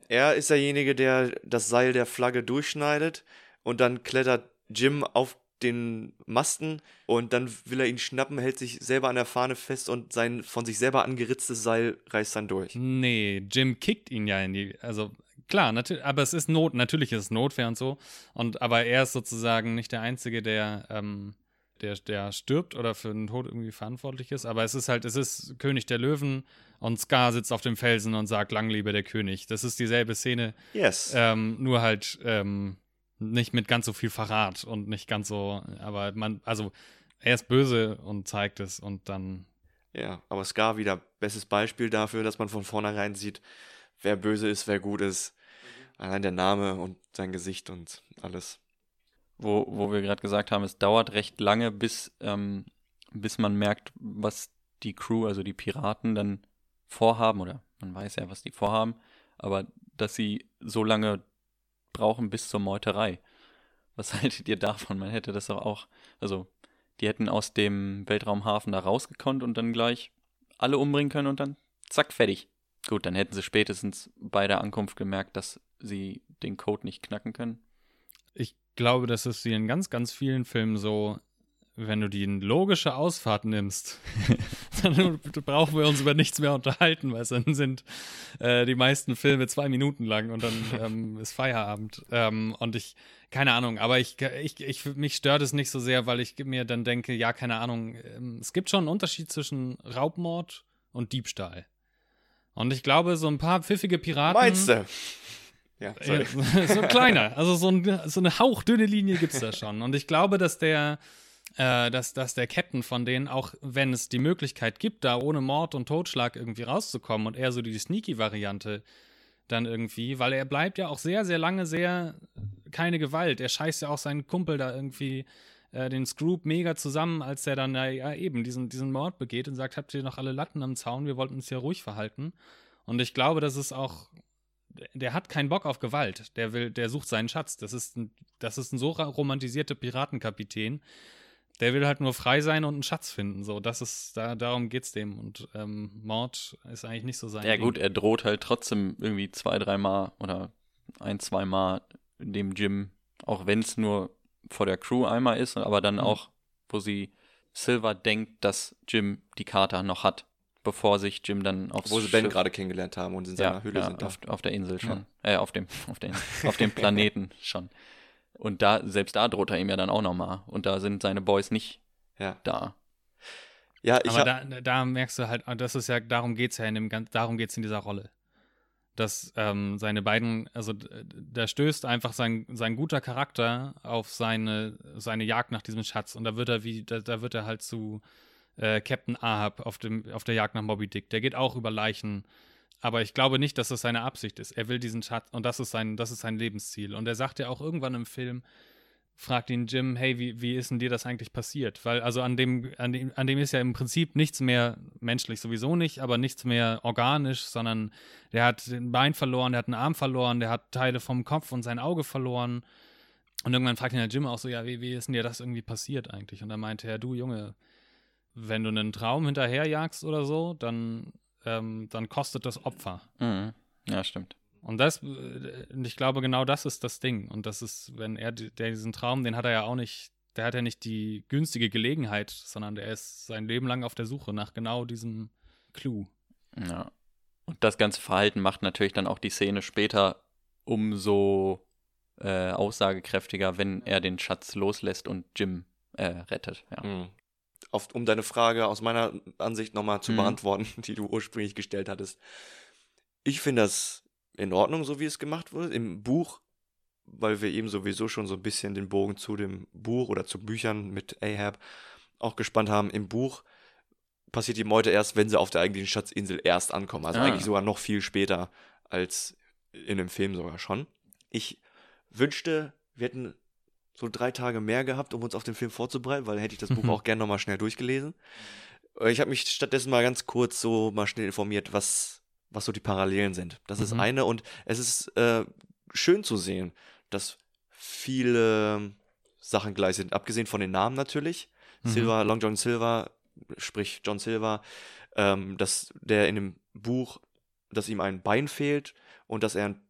Er 0.09 0.35
ist 0.35 0.51
derjenige, 0.51 0.95
der 0.95 1.31
das 1.45 1.69
Seil 1.69 1.93
der 1.93 2.05
Flagge 2.07 2.43
durchschneidet 2.43 3.25
und 3.63 3.81
dann 3.81 4.03
klettert 4.03 4.51
Jim 4.69 5.05
auf 5.05 5.37
den 5.63 6.15
Masten 6.27 6.81
und 7.07 7.33
dann 7.35 7.53
will 7.67 7.81
er 7.81 7.87
ihn 7.87 7.99
schnappen, 7.99 8.39
hält 8.39 8.59
sich 8.59 8.79
selber 8.81 9.09
an 9.11 9.15
der 9.17 9.27
Fahne 9.27 9.55
fest 9.57 9.89
und 9.91 10.13
sein 10.13 10.43
von 10.43 10.65
sich 10.65 10.79
selber 10.79 11.05
angeritztes 11.05 11.63
Seil 11.63 11.99
reißt 12.09 12.35
dann 12.35 12.49
durch. 12.49 12.75
Nee, 12.75 13.47
Jim 13.53 13.79
kickt 13.79 14.11
ihn 14.11 14.27
ja 14.27 14.41
in 14.43 14.55
die, 14.55 14.75
also 14.81 15.11
klar, 15.49 15.71
natürlich, 15.73 16.03
aber 16.05 16.23
es 16.23 16.33
ist 16.33 16.49
Not, 16.49 16.73
natürlich 16.75 17.13
ist 17.13 17.25
es 17.25 17.31
Notwehr 17.31 17.69
und 17.69 17.77
so. 17.77 17.99
Und 18.33 18.63
aber 18.63 18.85
er 18.87 19.03
ist 19.03 19.13
sozusagen 19.13 19.75
nicht 19.75 19.93
der 19.93 20.01
Einzige, 20.01 20.41
der, 20.43 20.87
ähm, 20.89 21.35
der, 21.83 21.95
der 21.97 22.33
stirbt 22.33 22.75
oder 22.75 22.95
für 22.95 23.09
den 23.13 23.27
Tod 23.27 23.47
irgendwie 23.47 23.73
verantwortlich 23.73 24.33
ist. 24.33 24.47
Aber 24.47 24.65
es 24.65 24.75
ist 24.75 24.89
halt, 24.89 25.05
es 25.05 25.17
ist 25.17 25.59
König 25.59 25.87
der 25.87 25.99
Löwen 25.99 26.45
und 26.79 26.99
Scar 26.99 27.33
sitzt 27.33 27.53
auf 27.53 27.61
dem 27.61 27.77
Felsen 27.77 28.15
und 28.15 28.27
sagt, 28.27 28.53
lang 28.53 28.71
lebe 28.71 28.93
der 28.93 29.03
König. 29.03 29.47
Das 29.47 29.65
ist 29.65 29.79
dieselbe 29.79 30.15
Szene, 30.15 30.55
Yes. 30.73 31.13
ähm, 31.15 31.57
nur 31.59 31.83
halt 31.83 32.19
ähm, 32.25 32.77
nicht 33.19 33.53
mit 33.53 33.69
ganz 33.69 33.87
so 33.87 33.93
viel 33.93 34.11
Verrat 34.11 34.65
und 34.65 34.89
nicht 34.89 35.07
ganz 35.09 35.29
so, 35.29 35.63
aber 35.81 36.13
man, 36.13 36.41
also 36.45 36.73
er 37.19 37.35
ist 37.35 37.49
böse 37.49 37.97
und 37.97 38.27
zeigt 38.29 38.61
es 38.61 38.81
und 38.81 39.09
dann 39.09 39.45
Ja, 39.93 40.23
aber 40.29 40.45
Scar 40.45 40.77
wieder 40.79 41.01
bestes 41.21 41.45
Beispiel 41.45 41.91
dafür, 41.91 42.23
dass 42.23 42.39
man 42.39 42.49
von 42.49 42.65
vornherein 42.65 43.15
sieht, 43.15 43.43
wer 44.01 44.17
böse 44.17 44.49
ist, 44.49 44.67
wer 44.69 44.81
gut 44.81 45.01
ist. 45.03 45.35
Allein 45.99 46.23
der 46.23 46.31
Name 46.31 46.77
und 46.77 46.97
sein 47.15 47.31
Gesicht 47.31 47.69
und 47.69 48.03
alles. 48.23 48.59
Wo, 49.41 49.67
wo 49.69 49.91
wir 49.93 50.03
gerade 50.03 50.21
gesagt 50.21 50.51
haben, 50.51 50.65
es 50.65 50.79
dauert 50.79 51.13
recht 51.13 51.41
lange, 51.41 51.71
bis, 51.71 52.13
ähm, 52.21 52.67
bis 53.13 53.39
man 53.39 53.57
merkt, 53.57 53.93
was 53.95 54.51
die 54.83 54.95
Crew, 54.95 55.27
also 55.27 55.43
die 55.43 55.53
Piraten, 55.53 56.15
dann 56.15 56.41
vorhaben, 56.87 57.41
oder 57.41 57.63
man 57.81 57.95
weiß 57.95 58.17
ja, 58.17 58.29
was 58.29 58.43
die 58.43 58.53
vorhaben, 58.53 58.95
aber 59.39 59.67
dass 59.97 60.15
sie 60.15 60.47
so 60.61 60.85
lange 60.85 61.23
brauchen 61.93 62.31
bis 62.31 62.49
zur 62.49 62.61
Meuterei. 62.61 63.21
Was 63.97 64.15
haltet 64.23 64.49
ihr 64.49 64.59
davon? 64.59 64.99
Man 64.99 65.11
hätte 65.11 65.33
das 65.33 65.47
doch 65.47 65.59
auch, 65.59 65.89
also 66.21 66.47
die 67.01 67.09
hätten 67.09 67.29
aus 67.29 67.55
dem 67.55 68.07
Weltraumhafen 68.09 68.73
da 68.73 68.81
rausgekonnt 68.81 69.43
und 69.43 69.57
dann 69.57 69.73
gleich 69.73 70.13
alle 70.59 70.77
umbringen 70.77 71.11
können 71.11 71.29
und 71.29 71.41
dann 71.41 71.57
zack, 71.89 72.13
fertig. 72.13 72.49
Gut, 72.89 73.07
dann 73.07 73.15
hätten 73.15 73.35
sie 73.35 73.43
spätestens 73.43 74.11
bei 74.17 74.47
der 74.47 74.61
Ankunft 74.61 74.97
gemerkt, 74.97 75.37
dass 75.37 75.61
sie 75.79 76.23
den 76.43 76.57
Code 76.57 76.87
nicht 76.87 77.03
knacken 77.03 77.33
können. 77.33 77.63
Ich 78.35 78.55
glaube, 78.81 79.07
das 79.07 79.27
ist 79.27 79.45
wie 79.45 79.53
in 79.53 79.69
ganz, 79.69 79.91
ganz 79.91 80.11
vielen 80.11 80.47
Filmen 80.47 80.79
so, 80.79 81.21
wenn 81.77 82.01
du 82.01 82.09
die 82.09 82.25
logische 82.25 82.95
Ausfahrt 82.95 83.45
nimmst, 83.45 84.01
dann 84.83 85.21
brauchen 85.45 85.77
wir 85.77 85.87
uns 85.87 86.01
über 86.01 86.15
nichts 86.15 86.39
mehr 86.39 86.55
unterhalten, 86.55 87.13
weil 87.13 87.25
dann 87.27 87.55
sind 87.55 87.85
äh, 88.39 88.65
die 88.65 88.75
meisten 88.75 89.17
Filme 89.17 89.47
zwei 89.49 89.69
Minuten 89.69 90.07
lang 90.07 90.31
und 90.31 90.43
dann 90.43 90.55
ähm, 90.81 91.19
ist 91.19 91.33
Feierabend. 91.33 92.07
Ähm, 92.11 92.57
und 92.59 92.75
ich, 92.75 92.97
keine 93.31 93.53
Ahnung, 93.53 93.79
aber 93.79 93.99
ich, 93.99 94.17
ich, 94.43 94.59
ich, 94.61 94.87
mich 94.97 95.15
stört 95.15 95.43
es 95.43 95.53
nicht 95.53 95.71
so 95.71 95.79
sehr, 95.79 96.07
weil 96.07 96.19
ich 96.19 96.35
mir 96.43 96.65
dann 96.65 96.83
denke, 96.83 97.13
ja, 97.13 97.35
keine 97.35 97.57
Ahnung, 97.57 97.97
ähm, 98.17 98.39
es 98.41 98.55
gibt 98.55 98.71
schon 98.71 98.81
einen 98.81 98.89
Unterschied 98.89 99.31
zwischen 99.31 99.77
Raubmord 99.85 100.65
und 100.93 101.13
Diebstahl. 101.13 101.67
Und 102.55 102.73
ich 102.73 102.83
glaube, 102.83 103.19
so 103.19 103.29
ein 103.29 103.37
paar 103.37 103.63
pfiffige 103.63 103.99
Piraten. 103.99 104.41
Meinst 104.41 104.71
du? 104.71 104.87
Ja, 105.81 105.95
Ja, 105.99 106.05
sorry. 106.05 106.27
so 106.69 106.81
ein 106.81 106.89
kleiner. 106.89 107.37
Also 107.37 107.55
so, 107.57 107.71
ein, 107.71 108.01
so 108.07 108.21
eine 108.21 108.39
hauchdünne 108.39 108.87
Linie 108.87 109.17
gibt 109.17 109.33
es 109.33 109.41
da 109.41 109.53
schon. 109.53 109.83
Und 109.83 109.95
ich 109.95 110.07
glaube, 110.07 110.39
dass 110.39 110.59
der, 110.59 110.99
äh, 111.57 111.91
dass, 111.91 112.13
dass 112.13 112.35
der 112.35 112.47
Captain 112.47 112.83
von 112.83 113.05
denen, 113.05 113.27
auch 113.27 113.55
wenn 113.63 113.93
es 113.93 114.09
die 114.09 114.19
Möglichkeit 114.19 114.79
gibt, 114.79 115.05
da 115.05 115.17
ohne 115.17 115.41
Mord 115.41 115.75
und 115.75 115.89
Totschlag 115.89 116.37
irgendwie 116.37 116.63
rauszukommen 116.63 117.27
und 117.27 117.37
eher 117.37 117.51
so 117.51 117.63
die 117.63 117.77
Sneaky-Variante 117.77 118.83
dann 119.49 119.67
irgendwie, 119.67 120.19
weil 120.19 120.33
er 120.33 120.45
bleibt 120.45 120.79
ja 120.79 120.89
auch 120.89 120.99
sehr, 120.99 121.25
sehr 121.25 121.39
lange 121.39 121.67
sehr 121.67 122.15
keine 122.71 122.99
Gewalt. 122.99 123.41
Er 123.41 123.49
scheißt 123.49 123.83
ja 123.83 123.89
auch 123.89 123.99
seinen 123.99 124.27
Kumpel 124.27 124.59
da 124.59 124.75
irgendwie 124.75 125.25
äh, 125.73 125.89
den 125.89 126.07
Scroop 126.07 126.45
mega 126.45 126.77
zusammen, 126.77 127.23
als 127.23 127.47
er 127.47 127.57
dann 127.57 127.75
äh, 127.75 127.93
ja 127.93 128.15
eben 128.15 128.45
diesen, 128.45 128.69
diesen 128.69 128.93
Mord 128.93 129.19
begeht 129.19 129.49
und 129.49 129.57
sagt, 129.57 129.77
habt 129.77 129.93
ihr 129.95 130.03
noch 130.03 130.19
alle 130.19 130.33
Latten 130.33 130.63
am 130.63 130.77
Zaun, 130.77 131.07
wir 131.07 131.17
wollten 131.17 131.35
uns 131.35 131.49
hier 131.49 131.59
ruhig 131.59 131.83
verhalten. 131.83 132.33
Und 132.85 133.01
ich 133.01 133.15
glaube, 133.15 133.41
das 133.41 133.57
ist 133.57 133.73
auch 133.73 134.09
der 134.95 135.13
hat 135.13 135.29
keinen 135.29 135.49
Bock 135.49 135.67
auf 135.67 135.79
Gewalt. 135.79 136.37
Der 136.37 136.53
will, 136.53 136.71
der 136.71 136.89
sucht 136.89 137.09
seinen 137.09 137.29
Schatz. 137.29 137.57
Das 137.57 137.73
ist 137.73 137.97
ein, 137.97 138.11
das 138.39 138.59
ist 138.59 138.73
ein 138.73 138.79
so 138.79 138.91
romantisierter 138.91 139.75
Piratenkapitän. 139.75 140.81
Der 141.61 141.75
will 141.75 141.87
halt 141.87 142.01
nur 142.01 142.15
frei 142.15 142.41
sein 142.41 142.65
und 142.65 142.75
einen 142.75 142.83
Schatz 142.83 143.11
finden. 143.13 143.45
So, 143.45 143.61
das 143.61 143.83
ist, 143.83 144.17
da, 144.17 144.35
darum 144.35 144.69
geht's 144.71 144.93
dem. 144.93 145.19
Und 145.19 145.49
ähm, 145.55 145.91
Mord 146.03 146.59
ist 146.73 146.85
eigentlich 146.85 147.05
nicht 147.05 147.19
so 147.19 147.29
sein. 147.29 147.45
Ja 147.45 147.53
Ding. 147.53 147.61
gut, 147.63 147.77
er 147.79 147.91
droht 147.91 148.25
halt 148.25 148.41
trotzdem 148.41 148.97
irgendwie 148.99 149.31
zwei, 149.31 149.59
dreimal 149.59 150.13
oder 150.19 150.53
ein, 151.01 151.19
zweimal 151.21 151.83
dem 152.19 152.53
Jim, 152.53 152.91
auch 153.27 153.47
wenn 153.47 153.61
es 153.61 153.77
nur 153.77 154.11
vor 154.51 154.67
der 154.67 154.79
Crew 154.79 155.05
einmal 155.05 155.39
ist, 155.39 155.57
aber 155.57 155.81
dann 155.81 155.97
Mhm. 155.97 156.01
auch, 156.01 156.31
wo 156.69 156.81
sie 156.81 157.13
Silver 157.53 157.95
denkt, 157.95 158.43
dass 158.45 158.75
Jim 158.89 159.23
die 159.39 159.45
Karte 159.45 159.83
noch 159.83 160.03
hat, 160.05 160.25
bevor 160.63 160.99
sich 160.99 161.23
Jim 161.25 161.43
dann 161.43 161.73
aufs 161.73 161.91
Wo 161.91 162.01
sie 162.01 162.09
Ben 162.09 162.25
Schiff- 162.25 162.33
gerade 162.33 162.51
kennengelernt 162.51 162.97
haben 162.97 163.15
und 163.15 163.27
in 163.29 163.37
seiner 163.37 163.57
ja, 163.59 163.63
Höhle 163.63 163.81
ja, 163.81 163.87
sind. 163.87 164.03
Auf, 164.03 164.19
auf 164.27 164.43
der 164.43 164.53
Insel 164.53 164.81
schon. 164.81 165.07
Äh, 165.23 165.37
auf 165.37 165.53
dem, 165.53 165.67
auf, 165.89 165.99
den, 165.99 166.13
auf 166.45 166.57
dem 166.57 166.71
Planeten 166.75 167.31
schon. 167.41 167.71
Und 168.33 168.63
da, 168.63 168.81
selbst 168.87 169.17
da 169.17 169.29
droht 169.29 169.51
er 169.51 169.59
ihm 169.59 169.69
ja 169.69 169.77
dann 169.77 169.91
auch 169.91 170.03
nochmal. 170.03 170.43
Und 170.47 170.67
da 170.67 170.81
sind 170.81 171.03
seine 171.03 171.21
Boys 171.21 171.51
nicht 171.51 171.81
Ja, 172.19 172.37
da. 172.45 172.75
ja 173.83 174.01
ich 174.03 174.11
Aber 174.11 174.21
hab, 174.21 174.51
da, 174.51 174.61
da 174.61 174.85
merkst 174.85 175.19
du 175.19 175.29
halt, 175.29 175.45
das 175.57 175.75
ist 175.75 175.89
ja, 175.89 176.01
darum 176.01 176.35
geht's 176.35 176.59
ja 176.59 176.65
in 176.67 176.75
dem 176.75 176.89
darum 177.11 177.37
geht's 177.39 177.57
in 177.57 177.63
dieser 177.63 177.79
Rolle. 177.79 178.11
Dass 178.97 179.33
ähm, 179.37 179.79
seine 179.79 180.03
beiden, 180.03 180.49
also 180.53 180.73
da 180.75 181.47
stößt 181.47 181.85
einfach 181.85 182.13
sein, 182.13 182.45
sein 182.49 182.77
guter 182.77 183.01
Charakter 183.01 183.75
auf 183.83 184.13
seine, 184.13 184.77
seine 184.97 185.25
Jagd 185.25 185.53
nach 185.53 185.63
diesem 185.63 185.85
Schatz 185.85 186.17
und 186.17 186.25
da 186.25 186.37
wird 186.37 186.49
er 186.49 186.65
wie, 186.65 186.83
da, 186.85 186.99
da 186.99 187.23
wird 187.23 187.35
er 187.35 187.47
halt 187.47 187.63
zu 187.63 188.01
äh, 188.57 188.81
Captain 188.81 189.17
Ahab 189.17 189.61
auf, 189.61 189.79
dem, 189.79 190.11
auf 190.13 190.25
der 190.25 190.35
Jagd 190.35 190.55
nach 190.55 190.63
Moby 190.63 190.89
Dick. 190.89 191.11
Der 191.11 191.21
geht 191.21 191.35
auch 191.35 191.57
über 191.57 191.71
Leichen. 191.71 192.25
Aber 192.81 193.03
ich 193.03 193.15
glaube 193.15 193.39
nicht, 193.39 193.59
dass 193.59 193.69
das 193.69 193.83
seine 193.83 194.03
Absicht 194.03 194.39
ist. 194.39 194.53
Er 194.53 194.69
will 194.69 194.79
diesen 194.79 195.03
Schatz 195.03 195.29
und 195.33 195.45
das 195.45 195.61
ist 195.61 195.71
sein, 195.71 195.97
das 195.97 196.11
ist 196.11 196.21
sein 196.21 196.39
Lebensziel. 196.39 196.95
Und 196.95 197.07
er 197.07 197.15
sagt 197.15 197.39
ja 197.39 197.49
auch 197.49 197.61
irgendwann 197.61 197.95
im 197.95 198.07
Film, 198.07 198.43
fragt 199.21 199.51
ihn 199.51 199.67
Jim, 199.67 199.97
hey, 199.97 200.19
wie, 200.19 200.41
wie 200.41 200.57
ist 200.57 200.71
denn 200.71 200.79
dir 200.79 200.89
das 200.89 201.05
eigentlich 201.05 201.31
passiert? 201.35 201.85
Weil, 201.85 202.01
also 202.01 202.23
an 202.23 202.39
dem, 202.39 202.73
an 202.79 202.95
dem, 202.95 203.13
an 203.17 203.27
dem 203.27 203.39
ist 203.39 203.53
ja 203.53 203.61
im 203.61 203.75
Prinzip 203.75 204.17
nichts 204.17 204.41
mehr 204.41 204.79
menschlich 205.01 205.43
sowieso 205.43 205.77
nicht, 205.77 205.99
aber 205.99 206.17
nichts 206.17 206.47
mehr 206.47 206.81
organisch, 206.85 207.43
sondern 207.43 207.93
der 208.33 208.47
hat 208.47 208.67
ein 208.69 208.93
Bein 208.93 209.13
verloren, 209.13 209.53
der 209.53 209.59
hat 209.59 209.67
einen 209.67 209.75
Arm 209.75 209.95
verloren, 209.95 210.41
der 210.41 210.49
hat 210.49 210.73
Teile 210.73 211.01
vom 211.01 211.25
Kopf 211.25 211.53
und 211.53 211.63
sein 211.63 211.79
Auge 211.79 212.03
verloren. 212.03 212.63
Und 213.45 213.53
irgendwann 213.53 213.77
fragt 213.77 213.93
ihn 213.93 213.99
der 213.99 214.09
Jim 214.09 214.27
auch 214.27 214.39
so, 214.39 214.49
ja, 214.49 214.65
wie, 214.65 214.81
wie 214.81 214.95
ist 214.95 215.09
denn 215.09 215.13
dir 215.13 215.23
das 215.23 215.41
irgendwie 215.41 215.63
passiert 215.63 216.11
eigentlich? 216.11 216.43
Und 216.43 216.49
dann 216.49 216.61
meinte 216.61 216.89
er, 216.89 216.99
du 216.99 217.13
Junge, 217.13 217.55
wenn 218.35 218.63
du 218.63 218.69
einen 218.71 218.93
Traum 218.93 219.27
hinterherjagst 219.27 220.05
oder 220.05 220.25
so, 220.25 220.55
dann, 220.55 221.13
ähm, 221.45 221.89
dann 221.91 222.09
kostet 222.09 222.47
das 222.47 222.65
Opfer. 222.65 223.03
Mhm. 223.19 223.53
Ja, 223.89 224.05
stimmt. 224.05 224.37
Und 224.63 224.79
das, 224.79 225.03
äh, 225.03 225.67
und 225.73 225.87
ich 225.87 225.97
glaube, 225.97 226.21
genau 226.21 226.45
das 226.45 226.67
ist 226.67 226.85
das 226.85 227.01
Ding. 227.01 227.29
Und 227.29 227.47
das 227.47 227.63
ist, 227.63 227.93
wenn 227.97 228.17
er 228.17 228.31
die- 228.33 228.51
der 228.51 228.71
diesen 228.71 228.93
Traum, 228.93 229.25
den 229.25 229.37
hat 229.37 229.45
er 229.47 229.51
ja 229.53 229.63
auch 229.63 229.75
nicht, 229.75 230.13
der 230.37 230.45
hat 230.45 230.55
ja 230.55 230.63
nicht 230.63 230.85
die 230.85 231.25
günstige 231.29 231.71
Gelegenheit, 231.71 232.31
sondern 232.31 232.75
der 232.75 232.87
ist 232.89 233.27
sein 233.27 233.49
Leben 233.49 233.67
lang 233.67 233.83
auf 233.85 233.95
der 233.95 234.07
Suche 234.07 234.33
nach 234.33 234.53
genau 234.55 234.85
diesem 234.85 235.31
Clou. 235.73 236.07
Ja. 236.69 236.91
Und 237.47 237.65
das 237.65 237.79
ganze 237.79 238.01
Verhalten 238.01 238.41
macht 238.41 238.63
natürlich 238.63 238.93
dann 238.93 239.07
auch 239.07 239.19
die 239.19 239.31
Szene 239.31 239.63
später 239.63 240.23
umso 240.65 241.67
äh, 242.21 242.51
aussagekräftiger, 242.51 243.57
wenn 243.59 243.83
er 243.87 244.01
den 244.01 244.19
Schatz 244.19 244.55
loslässt 244.55 245.09
und 245.09 245.25
Jim 245.37 245.65
äh, 245.95 246.05
rettet. 246.05 246.65
Ja. 246.71 246.87
Mhm. 246.87 247.09
Auf, 247.71 247.89
um 247.95 248.05
deine 248.07 248.23
Frage 248.23 248.67
aus 248.67 248.81
meiner 248.81 249.13
Ansicht 249.39 249.75
nochmal 249.75 250.03
zu 250.03 250.13
Mhm. 250.13 250.17
beantworten, 250.17 250.67
die 250.83 250.95
du 250.95 251.07
ursprünglich 251.07 251.55
gestellt 251.55 251.89
hattest. 251.89 252.19
Ich 253.25 253.41
finde 253.41 253.63
das 253.63 254.03
in 254.37 254.53
Ordnung, 254.53 254.85
so 254.85 254.99
wie 254.99 255.05
es 255.05 255.19
gemacht 255.19 255.53
wurde. 255.53 255.75
Im 255.75 256.03
Buch, 256.03 256.41
weil 257.07 257.41
wir 257.43 257.51
eben 257.51 257.69
sowieso 257.69 258.09
schon 258.09 258.27
so 258.27 258.35
ein 258.35 258.43
bisschen 258.43 258.75
den 258.75 258.89
Bogen 258.89 259.17
zu 259.17 259.37
dem 259.37 259.67
Buch 259.73 260.09
oder 260.09 260.25
zu 260.25 260.39
Büchern 260.39 260.91
mit 260.91 261.23
Ahab 261.23 261.59
auch 262.19 262.37
gespannt 262.37 262.69
haben. 262.69 262.91
Im 262.91 263.09
Buch 263.09 263.43
passiert 264.33 264.57
die 264.57 264.65
Meute 264.65 264.91
erst, 264.91 265.17
wenn 265.17 265.29
sie 265.29 265.39
auf 265.39 265.51
der 265.51 265.61
eigentlichen 265.61 265.89
Schatzinsel 265.89 266.41
erst 266.45 266.73
ankommen. 266.73 267.05
Also 267.07 267.21
Ah. 267.21 267.25
eigentlich 267.25 267.45
sogar 267.45 267.63
noch 267.63 267.79
viel 267.79 268.01
später 268.01 268.51
als 268.85 269.37
in 269.73 269.99
dem 269.99 270.09
Film 270.09 270.35
sogar 270.35 270.59
schon. 270.59 270.87
Ich 271.31 271.61
wünschte, 272.11 272.73
wir 272.95 273.07
hätten 273.07 273.35
so 274.01 274.09
drei 274.11 274.31
Tage 274.31 274.61
mehr 274.61 274.83
gehabt, 274.85 275.15
um 275.15 275.23
uns 275.23 275.35
auf 275.35 275.45
den 275.45 275.55
Film 275.55 275.71
vorzubereiten, 275.71 276.27
weil 276.27 276.41
hätte 276.41 276.55
ich 276.55 276.59
das 276.59 276.71
Buch 276.71 276.89
auch 276.89 277.05
gerne 277.05 277.21
nochmal 277.21 277.39
schnell 277.39 277.59
durchgelesen. 277.59 278.15
Äh, 278.99 279.11
Ich 279.13 279.21
habe 279.21 279.31
mich 279.31 279.43
stattdessen 279.43 279.91
mal 279.91 280.03
ganz 280.03 280.27
kurz 280.27 280.61
so 280.61 280.91
mal 280.91 281.07
schnell 281.07 281.27
informiert, 281.27 281.73
was, 281.73 282.23
was 282.51 282.65
so 282.65 282.73
die 282.73 282.81
Parallelen 282.81 283.35
sind. 283.35 283.61
Das 283.67 283.79
ist 283.81 283.93
Mhm. 283.95 284.01
eine 284.01 284.25
und 284.25 284.43
es 284.65 284.79
ist 284.79 285.09
äh, 285.17 285.45
schön 285.93 286.25
zu 286.25 286.37
sehen, 286.37 286.73
dass 287.11 287.37
viele 287.71 288.93
Sachen 289.39 289.75
gleich 289.75 289.97
sind, 289.97 290.13
abgesehen 290.13 290.47
von 290.47 290.61
den 290.61 290.71
Namen 290.71 290.97
natürlich. 290.97 291.49
Mhm. 291.83 291.89
Silver, 291.91 292.25
Long 292.25 292.41
John 292.41 292.57
Silver, 292.57 293.11
sprich 293.57 294.01
John 294.05 294.19
Silver, 294.19 294.63
ähm, 295.17 295.57
dass 295.57 295.93
der 296.01 296.29
in 296.29 296.35
dem 296.37 296.57
Buch, 296.75 297.19
dass 297.73 297.89
ihm 297.89 298.01
ein 298.01 298.23
Bein 298.23 298.49
fehlt 298.49 298.95
und 299.27 299.43
dass 299.43 299.55
er 299.55 299.65
einen 299.67 299.81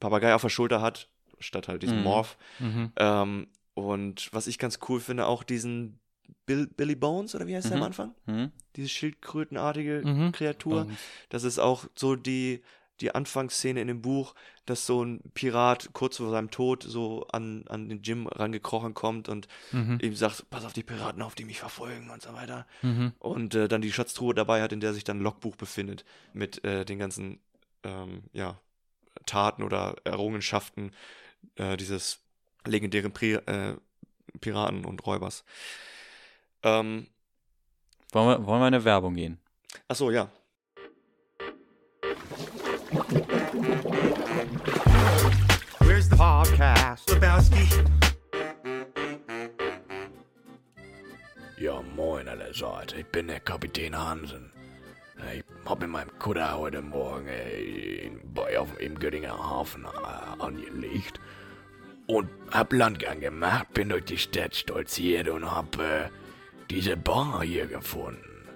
Papagei 0.00 0.34
auf 0.34 0.42
der 0.42 0.48
Schulter 0.50 0.80
hat, 0.82 1.08
statt 1.38 1.68
halt 1.68 1.82
diesem 1.82 1.98
Mhm. 1.98 2.04
Morph. 2.04 2.36
Mhm. 2.58 2.92
Ähm, 2.96 3.46
Und 3.76 4.30
was 4.32 4.46
ich 4.46 4.58
ganz 4.58 4.78
cool 4.88 5.00
finde, 5.00 5.26
auch 5.26 5.42
diesen 5.42 5.98
Bill, 6.46 6.66
Billy 6.66 6.94
Bones, 6.94 7.34
oder 7.34 7.46
wie 7.46 7.54
heißt 7.54 7.68
Mhm. 7.70 7.76
am 7.76 7.82
Anfang? 7.82 8.14
Hm? 8.24 8.50
Diese 8.74 8.88
schildkrötenartige 8.88 10.02
Mhm. 10.02 10.32
Kreatur. 10.32 10.82
Und- 10.82 10.98
Das 11.28 11.44
ist 11.44 11.58
auch 11.58 11.86
so 11.94 12.16
die, 12.16 12.62
die 13.00 13.14
Anfangsszene 13.14 13.78
in 13.82 13.88
dem 13.88 14.00
Buch, 14.00 14.34
dass 14.64 14.86
so 14.86 15.04
ein 15.04 15.20
Pirat 15.34 15.90
kurz 15.92 16.16
vor 16.16 16.30
seinem 16.30 16.50
Tod 16.50 16.82
so 16.84 17.26
an, 17.26 17.64
an 17.68 17.90
den 17.90 18.00
Jim 18.00 18.26
rangekrochen 18.28 18.94
kommt 18.94 19.28
und 19.28 19.46
Mhm. 19.72 19.98
ihm 20.00 20.14
sagt, 20.14 20.48
pass 20.48 20.64
auf 20.64 20.72
die 20.72 20.82
Piraten 20.82 21.20
auf, 21.20 21.34
die 21.34 21.44
mich 21.44 21.60
verfolgen 21.60 22.08
und 22.08 22.22
so 22.22 22.32
weiter. 22.32 22.66
Mhm. 22.80 23.12
Und 23.18 23.54
äh, 23.54 23.68
dann 23.68 23.82
die 23.82 23.92
Schatztruhe 23.92 24.32
dabei 24.32 24.62
hat, 24.62 24.72
in 24.72 24.80
der 24.80 24.94
sich 24.94 25.04
dann 25.04 25.18
ein 25.18 25.22
Logbuch 25.22 25.56
befindet 25.56 26.06
mit 26.32 26.64
äh, 26.64 26.86
den 26.86 26.98
ganzen 26.98 27.40
ähm, 27.82 28.22
ja, 28.32 28.58
Taten 29.26 29.62
oder 29.62 29.96
Errungenschaften 30.04 30.92
äh, 31.56 31.76
dieses 31.76 32.22
legendären 32.66 33.12
Pri 33.12 33.34
äh, 33.34 33.76
Piraten 34.40 34.84
und 34.84 35.06
Räubers. 35.06 35.44
Ähm, 36.62 37.06
Wollen, 38.12 38.28
wir, 38.28 38.46
wollen 38.46 38.60
wir 38.60 38.68
in 38.68 38.74
eine 38.74 38.84
Werbung 38.84 39.14
gehen? 39.14 39.38
achso, 39.88 40.10
ja. 40.10 40.30
Where's 45.80 46.08
the 46.08 46.16
podcast? 46.16 47.10
Lebowski. 47.10 47.68
Ja, 51.58 51.82
moin 51.94 52.28
allerseits. 52.28 52.92
Ich 52.94 53.06
bin 53.06 53.28
der 53.28 53.40
Kapitän 53.40 53.94
Hansen. 53.96 54.52
Ich 55.34 55.44
hab 55.64 55.82
in 55.82 55.90
meinem 55.90 56.16
Kutter 56.18 56.56
heute 56.56 56.82
Morgen 56.82 57.26
äh, 57.28 58.06
in, 58.06 58.20
bei, 58.32 58.58
auf, 58.58 58.78
im 58.78 58.98
Göttinger 58.98 59.36
Hafen 59.36 59.84
äh, 59.84 60.42
angelegt 60.42 61.20
und 62.06 62.28
hab 62.50 62.72
Landgang 62.72 63.20
gemacht, 63.20 63.72
bin 63.74 63.88
durch 63.88 64.04
die 64.04 64.18
Stadt 64.18 64.54
stolziert 64.54 65.28
und 65.28 65.50
hab 65.50 65.78
äh, 65.78 66.08
diese 66.70 66.96
Bar 66.96 67.42
hier 67.42 67.66
gefunden. 67.66 68.48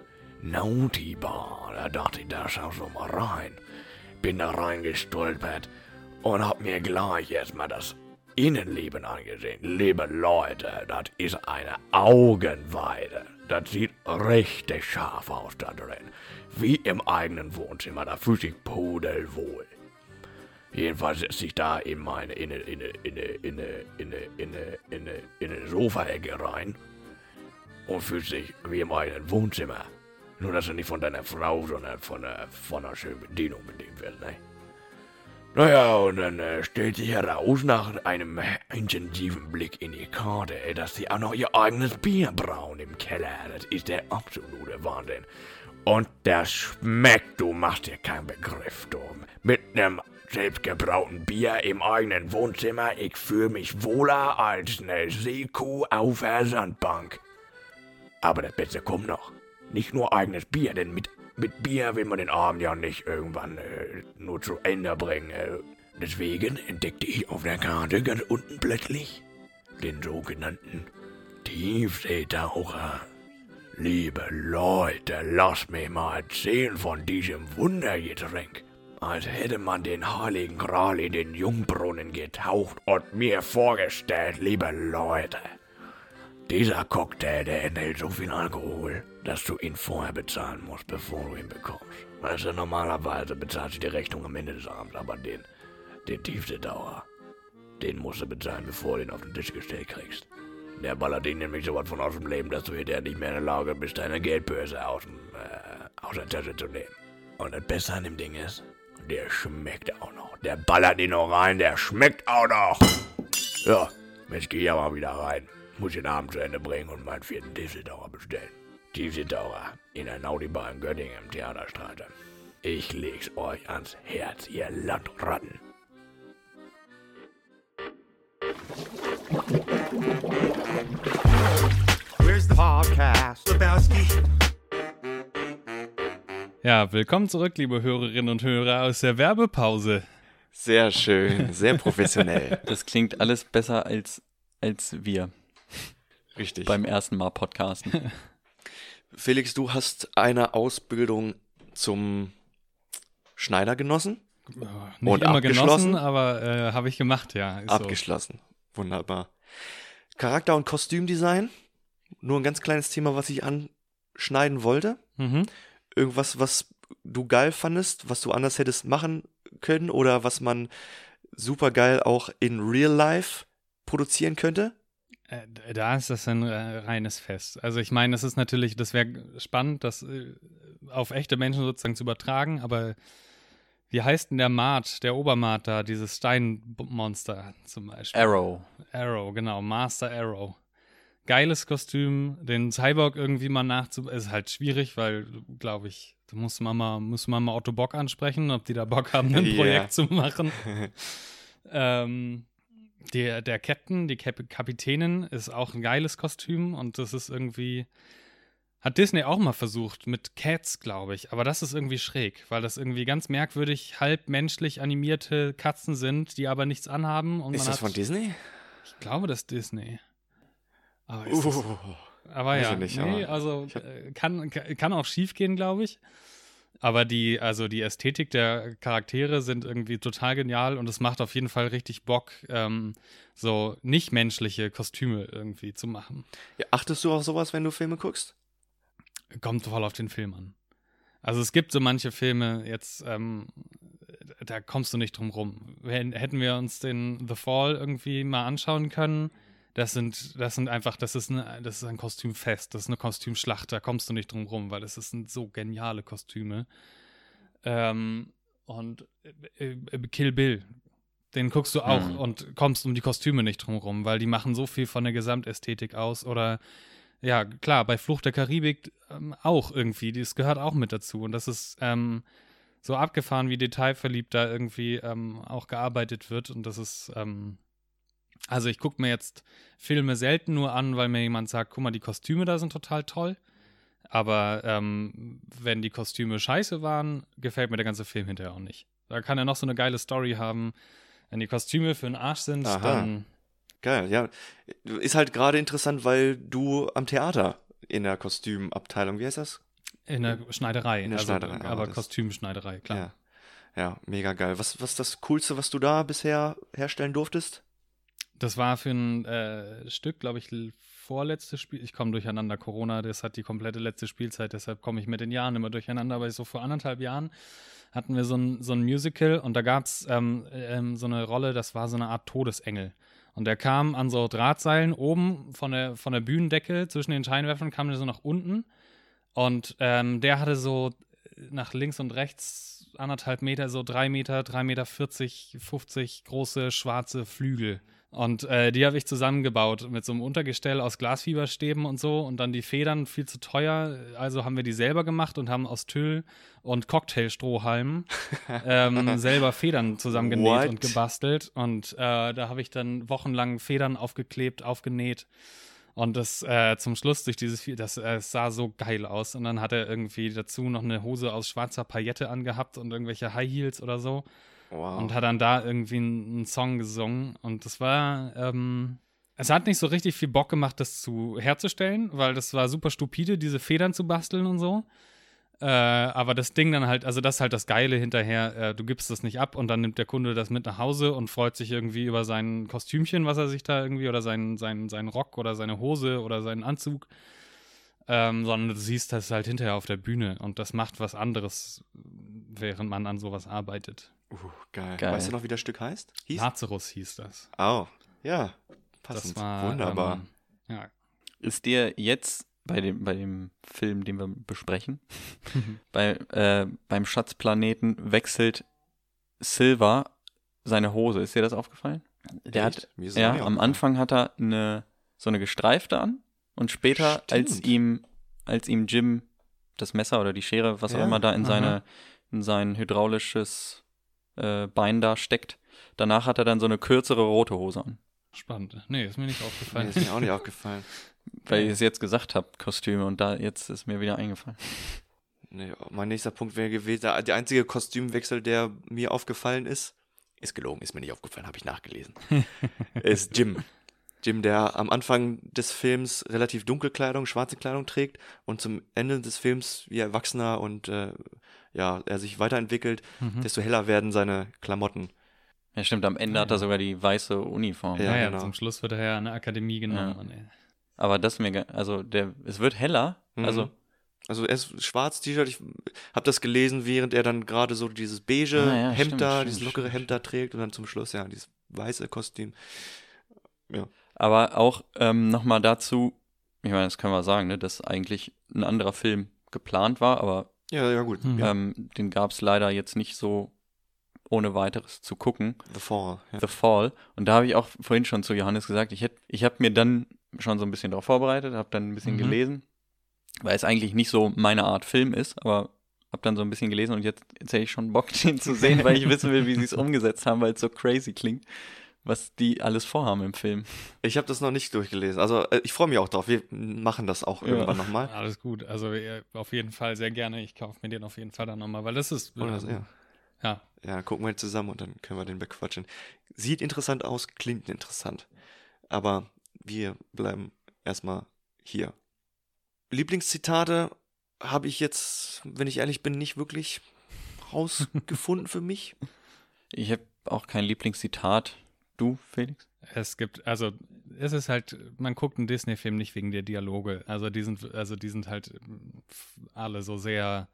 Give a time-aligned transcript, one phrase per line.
[0.42, 1.72] Naughty Bar.
[1.74, 3.53] Da dachte ich, da schaust du mal rein.
[4.22, 5.68] Bin da reingestolpert
[6.22, 7.96] und hab mir gleich erstmal das
[8.36, 9.59] Innenleben angesehen.
[9.62, 13.26] Liebe Leute, das ist eine Augenweide.
[13.48, 16.11] Das sieht richtig scharf aus da drin.
[16.57, 19.66] Wie im eigenen Wohnzimmer, da fühlt sich pudelwohl.
[20.73, 24.55] Jedenfalls sitze ich da in meine in eine, in eine, in eine, in eine, in
[24.55, 25.07] eine, in
[25.41, 26.75] in in rein
[27.89, 29.85] und fühlt sich wie im eigenen Wohnzimmer.
[30.39, 34.01] Nur, dass er nicht von deiner Frau, sondern von, einer- von einer schönen Bedienung bedient
[34.01, 34.37] wird, ne?
[35.55, 38.41] Naja, und dann äh, stellt sich heraus, nach einem
[38.73, 43.35] intensiven Blick in die Karte, dass sie auch noch ihr eigenes Bier brauen im Keller.
[43.53, 45.25] Das ist der absolute Wahnsinn.
[45.85, 49.01] Und das schmeckt, du machst dir keinen Begriff, du.
[49.43, 50.01] Mit einem
[50.31, 57.20] selbstgebrauten Bier im eigenen Wohnzimmer, ich fühle mich wohler als eine Seekuh auf der Sandbank.
[58.20, 59.33] Aber das Beste kommt noch.
[59.72, 63.59] Nicht nur eigenes Bier, denn mit, mit Bier will man den Abend ja nicht irgendwann
[63.59, 65.31] äh, nur zu Ende bringen.
[65.31, 65.59] Äh.
[66.01, 69.22] Deswegen entdeckte ich auf der Karte ganz unten plötzlich
[69.83, 70.87] den sogenannten
[71.45, 73.01] Tiefseetaucher.
[73.76, 78.64] Liebe Leute, lasst mich mal erzählen von diesem Wundergetränk.
[79.03, 85.38] Als hätte man den heiligen Gral in den Jungbrunnen getaucht und mir vorgestellt, liebe Leute.
[86.51, 91.36] Dieser Cocktail, der enthält so viel Alkohol, dass du ihn vorher bezahlen musst, bevor du
[91.36, 92.07] ihn bekommst.
[92.20, 95.42] Weißt du, normalerweise bezahlst du die Rechnung am Ende des Abends, aber den,
[96.07, 97.03] den Tiefseedauer,
[97.80, 100.26] den musst du bezahlen, bevor du ihn auf den Tisch gestellt kriegst.
[100.82, 103.34] Der ballert dich nämlich sowas von aus dem Leben, dass du hinterher nicht mehr in
[103.36, 106.94] der Lage bist, deine Geldbörse aus, dem, äh, aus der Tasche zu nehmen.
[107.38, 108.62] Und das Beste an dem Ding ist,
[109.11, 110.38] der schmeckt auch noch.
[110.38, 112.78] Der ballert ihn noch rein, der schmeckt auch noch.
[113.64, 113.88] Ja,
[114.30, 115.48] jetzt geh ich aber wieder rein.
[115.78, 118.48] Muss den Abend zu Ende bringen und meinen vierten Tiefseetaucher bestellen.
[118.92, 122.06] Tiefseetaucher in der Naudibar in Göttingen im Theaterstraße.
[122.62, 125.58] Ich leg's euch ans Herz, ihr Landratten.
[132.18, 133.48] Where's the podcast?
[133.48, 134.49] Lebowski.
[136.62, 140.02] Ja, willkommen zurück, liebe Hörerinnen und Hörer aus der Werbepause.
[140.52, 142.61] Sehr schön, sehr professionell.
[142.66, 144.22] Das klingt alles besser als,
[144.61, 145.30] als wir
[146.36, 146.66] Richtig.
[146.66, 148.12] beim ersten Mal podcasten.
[149.16, 151.34] Felix, du hast eine Ausbildung
[151.72, 152.32] zum
[153.34, 154.20] Schneider genossen?
[154.48, 154.61] Nicht
[155.00, 155.92] Und immer abgeschlossen?
[155.92, 157.61] genossen, aber äh, habe ich gemacht, ja.
[157.61, 157.74] Ist so.
[157.76, 158.40] Abgeschlossen.
[158.74, 159.30] Wunderbar.
[160.18, 161.48] Charakter- und Kostümdesign.
[162.20, 164.98] Nur ein ganz kleines Thema, was ich anschneiden wollte.
[165.16, 165.46] Mhm.
[166.01, 166.74] Irgendwas, was
[167.05, 169.24] du geil fandest, was du anders hättest machen
[169.61, 170.68] können oder was man
[171.36, 173.44] super geil auch in Real Life
[173.86, 174.72] produzieren könnte?
[175.28, 177.62] Äh, Da ist das ein äh, reines Fest.
[177.62, 180.34] Also ich meine, das ist natürlich, das wäre spannend, das äh,
[180.90, 182.94] auf echte Menschen sozusagen zu übertragen, aber
[183.90, 188.22] wie heißt denn der Mart, der Obermart da, dieses Steinmonster zum Beispiel?
[188.22, 188.61] Arrow.
[188.92, 190.55] Arrow, genau, Master Arrow.
[191.31, 194.09] Geiles Kostüm, den Cyborg irgendwie mal nachzu...
[194.09, 195.28] Ist halt schwierig, weil,
[195.61, 198.85] glaube ich, da muss man mal, muss man mal Otto Bock ansprechen, ob die da
[198.85, 199.45] Bock haben, ein.
[199.57, 200.51] Projekt zu machen.
[201.70, 202.47] ähm,
[203.14, 207.87] der, der Captain, die Kap Kapitänin, ist auch ein geiles Kostüm und das ist irgendwie.
[208.81, 211.31] Hat Disney auch mal versucht, mit Cats, glaube ich.
[211.31, 216.39] Aber das ist irgendwie schräg, weil das irgendwie ganz merkwürdig halb menschlich animierte Katzen sind,
[216.39, 217.41] die aber nichts anhaben.
[217.41, 218.35] Und Ist das von Disney?
[218.85, 220.01] Ich glaube, das ist Disney.
[221.11, 221.74] Aber, ist das, Uh,
[222.32, 225.98] aber ja, ich nicht, nee, aber also äh, kann, kann auch schief gehen, glaube ich.
[226.78, 231.34] Aber die, also die Ästhetik der Charaktere sind irgendwie total genial und es macht auf
[231.34, 232.94] jeden Fall richtig Bock, ähm,
[233.34, 236.24] so nicht-menschliche Kostüme irgendwie zu machen.
[236.58, 238.36] Ja, achtest du auf sowas, wenn du Filme guckst?
[239.40, 240.54] Kommt voll auf den Film an.
[241.22, 243.48] Also es gibt so manche Filme, jetzt, ähm,
[244.46, 245.76] da kommst du nicht drum rum.
[245.84, 249.30] Hätten wir uns den The Fall irgendwie mal anschauen können,
[249.75, 252.97] das sind, das sind einfach, das ist, eine, das ist ein Kostümfest, das ist eine
[252.97, 256.66] Kostümschlacht, da kommst du nicht drum rum, weil das sind so geniale Kostüme.
[257.62, 258.33] Ähm,
[258.64, 259.07] und
[259.57, 260.64] äh, äh, Kill Bill,
[261.35, 262.18] den guckst du auch Mhm.
[262.18, 265.12] und kommst um die Kostüme nicht drum rum, weil die machen so viel von der
[265.12, 266.25] Gesamtästhetik aus.
[266.25, 266.59] Oder
[267.21, 271.23] ja, klar, bei Fluch der Karibik ähm, auch irgendwie, das gehört auch mit dazu.
[271.23, 272.23] Und das ist ähm,
[272.81, 276.51] so abgefahren, wie detailverliebt da irgendwie ähm, auch gearbeitet wird.
[276.51, 277.59] Und das ist, ähm,
[278.49, 279.43] also ich gucke mir jetzt
[279.78, 283.05] Filme selten nur an, weil mir jemand sagt, guck mal, die Kostüme da sind total
[283.05, 283.36] toll.
[284.09, 288.86] Aber ähm, wenn die Kostüme scheiße waren, gefällt mir der ganze Film hinterher auch nicht.
[289.09, 290.72] Da kann er noch so eine geile Story haben.
[291.30, 292.78] Wenn die Kostüme für den Arsch sind, Aha.
[292.80, 293.24] dann
[293.82, 294.28] Geil, ja.
[294.84, 299.61] Ist halt gerade interessant, weil du am Theater in der Kostümabteilung, wie heißt das?
[300.07, 301.05] in der Schneiderei.
[301.05, 302.99] In der also, Schneiderei, aber aber das- Kostümschneiderei, klar.
[302.99, 303.14] Ja.
[303.76, 304.59] Ja, mega geil.
[304.59, 307.62] Was, was ist das Coolste, was du da bisher herstellen durftest?
[308.41, 310.49] Das war für ein äh, Stück, glaube ich,
[310.80, 311.84] vorletztes Spiel.
[311.84, 312.57] Ich komme durcheinander.
[312.57, 316.16] Corona, das hat die komplette letzte Spielzeit, deshalb komme ich mit den Jahren immer durcheinander.
[316.16, 317.30] Aber so vor anderthalb Jahren
[317.93, 321.24] hatten wir so ein, so ein Musical und da gab es ähm, ähm, so eine
[321.24, 322.95] Rolle, das war so eine Art Todesengel.
[323.34, 327.70] Und der kam an so Drahtseilen oben von der, von der Bühnendecke zwischen den Scheinwerfern,
[327.70, 328.64] kam der so nach unten.
[329.34, 330.91] Und ähm, der hatte so
[331.51, 337.26] nach links und rechts anderthalb Meter, so drei Meter, drei Meter 40, 50 große schwarze
[337.26, 337.82] Flügel.
[338.12, 342.20] Und äh, die habe ich zusammengebaut mit so einem Untergestell aus Glasfieberstäben und so.
[342.20, 343.98] Und dann die Federn viel zu teuer.
[344.18, 346.24] Also haben wir die selber gemacht und haben aus Tüll
[346.62, 348.06] und Cocktailstrohhalmen
[348.66, 350.68] ähm, selber Federn zusammengenäht What?
[350.68, 351.52] und gebastelt.
[351.54, 355.28] Und äh, da habe ich dann wochenlang Federn aufgeklebt, aufgenäht.
[355.94, 359.36] Und das äh, zum Schluss durch dieses, Vi- das äh, sah so geil aus.
[359.36, 363.34] Und dann hat er irgendwie dazu noch eine Hose aus schwarzer Paillette angehabt und irgendwelche
[363.34, 364.24] High Heels oder so.
[364.71, 365.01] Wow.
[365.01, 367.37] Und hat dann da irgendwie einen, Song gesungen.
[367.43, 368.99] Und das war, ähm,
[369.37, 372.91] es hat nicht so richtig viel Bock gemacht, das zu herzustellen, weil das war super
[372.91, 374.85] stupide, diese Federn zu basteln und so.
[375.61, 378.83] Äh, aber das Ding dann halt, also das ist halt das Geile hinterher, äh, du
[378.83, 381.55] gibst das nicht ab und dann nimmt der Kunde das mit nach Hause und freut
[381.55, 385.37] sich irgendwie über sein Kostümchen, was er sich da irgendwie, oder seinen, seinen, seinen Rock
[385.37, 387.09] oder seine Hose oder seinen Anzug.
[388.09, 391.85] Ähm, sondern du siehst das halt hinterher auf der Bühne und das macht was anderes,
[391.93, 394.11] während man an sowas arbeitet.
[394.33, 394.37] Uh,
[394.72, 394.97] geil.
[394.97, 395.12] Geil.
[395.12, 396.12] Weißt du noch, wie das Stück heißt?
[396.26, 396.41] Hieß?
[396.41, 397.51] Lazarus hieß das.
[397.59, 397.87] Oh,
[398.22, 398.53] ja.
[399.03, 399.37] Passend.
[399.37, 400.20] Das war Wunderbar.
[400.68, 400.89] Ähm, ja.
[401.41, 405.01] Ist dir jetzt bei dem, bei dem Film, den wir besprechen,
[405.93, 408.64] bei, äh, beim Schatzplaneten wechselt
[409.41, 410.11] Silver
[410.64, 411.20] seine Hose.
[411.20, 412.03] Ist dir das aufgefallen?
[412.45, 412.76] Der Echt?
[412.83, 413.59] hat, Mir ist das auch ja, am.
[413.59, 414.85] Anfang hat er eine,
[415.16, 416.18] so eine gestreifte an
[416.55, 417.66] und später, als Stimmt.
[417.66, 418.07] ihm,
[418.45, 419.22] als ihm Jim
[419.78, 421.49] das Messer oder die Schere, was auch Ja, immer da in aha.
[421.49, 421.83] seine,
[422.31, 423.83] in sein hydraulisches
[424.37, 425.59] äh, Bein da steckt,
[425.97, 427.99] danach hat er dann so eine kürzere rote Hose an.
[428.33, 428.76] Spannend.
[428.89, 429.89] Nee, ist mir nicht aufgefallen.
[429.89, 430.85] ist mir auch nicht aufgefallen.
[431.45, 434.57] Weil ich es jetzt gesagt habe, Kostüme, und da jetzt ist mir wieder eingefallen.
[435.53, 439.97] Nee, mein nächster Punkt wäre gewesen, der, der einzige Kostümwechsel, der mir aufgefallen ist,
[440.41, 442.14] ist gelogen, ist mir nicht aufgefallen, habe ich nachgelesen,
[443.03, 443.57] ist Jim.
[444.25, 449.21] Jim, der am Anfang des Films relativ dunkle Kleidung, schwarze Kleidung trägt und zum Ende
[449.21, 451.12] des Films, wie erwachsener und äh,
[451.73, 453.41] ja, er sich weiterentwickelt, Mhm.
[453.43, 455.11] desto heller werden seine Klamotten.
[455.77, 456.59] Ja, stimmt, am Ende Ah, hat er ja.
[456.59, 457.99] sogar die weiße Uniform.
[457.99, 458.41] Ja, Ja, ja, genau.
[458.41, 460.29] zum Schluss wird er ja an der Akademie genommen.
[460.31, 460.37] Ja.
[460.97, 463.45] Aber das ist mir, also der, es wird heller, Mhm.
[463.45, 463.71] also
[464.29, 465.59] Also er ist schwarz T-Shirt, ich
[466.12, 469.37] habe das gelesen, während er dann gerade so dieses beige Ah, ja, Hemd stimmt, da,
[469.41, 472.53] stimmt, dieses lockere stimmt, Hemd da trägt und dann zum Schluss ja dieses weiße Kostüm.
[474.21, 476.12] Aber auch ähm, nochmal dazu,
[476.62, 480.51] ich meine, das können wir sagen, ne, dass eigentlich ein anderer Film geplant war, aber
[480.71, 481.25] Ja, ja gut.
[481.25, 481.39] Mhm.
[481.39, 481.51] Ja.
[481.53, 483.51] ähm, den gab es leider jetzt nicht so
[484.29, 485.55] ohne weiteres zu gucken.
[485.75, 486.18] The Fall.
[486.33, 486.41] Ja.
[486.41, 486.93] The Fall.
[487.16, 489.71] Und da habe ich auch vorhin schon zu Johannes gesagt, ich, hätt- ich habe mir
[489.73, 490.07] dann
[490.39, 492.18] schon so ein bisschen darauf vorbereitet, habe dann ein bisschen Mhm.
[492.18, 492.62] gelesen,
[493.43, 495.71] weil es eigentlich nicht so meine Art Film ist, aber
[496.12, 498.55] habe dann so ein bisschen gelesen und jetzt, jetzt hätte ich schon Bock, den zu
[498.55, 501.45] sehen, weil ich wissen will, wie sie es umgesetzt haben, weil es so crazy klingt,
[502.05, 503.64] was die alles vorhaben im Film.
[504.03, 505.20] Ich habe das noch nicht durchgelesen.
[505.20, 506.28] Also äh, ich freue mich auch drauf.
[506.28, 507.48] Wir machen das auch Ja.
[507.48, 508.09] irgendwann nochmal.
[508.09, 508.64] Alles gut.
[508.64, 510.42] Also äh, auf jeden Fall sehr gerne.
[510.42, 512.36] Ich kaufe mir den auf jeden Fall dann nochmal, weil das ist.
[512.36, 512.86] Oder ja.
[513.42, 513.61] ja.
[513.84, 515.84] ja, gucken wir zusammen und dann können wir den bequatschen.
[516.34, 518.26] Sieht interessant aus, klingt interessant.
[518.88, 519.28] Aber
[519.62, 520.53] wir bleiben
[520.84, 521.26] erstmal
[521.64, 521.92] hier.
[522.90, 523.90] Lieblingszitate
[524.42, 526.80] habe ich jetzt, wenn ich ehrlich bin, nicht wirklich
[527.53, 528.96] rausgefunden für mich.
[529.72, 531.57] Ich habe auch kein Lieblingszitat.
[532.01, 532.66] Du, Felix?
[532.94, 533.72] Es gibt, also
[534.18, 537.05] es ist halt, man guckt einen Disney-Film nicht wegen der Dialoge.
[537.07, 538.53] Also die sind, also die sind halt
[539.55, 540.48] alle so sehr.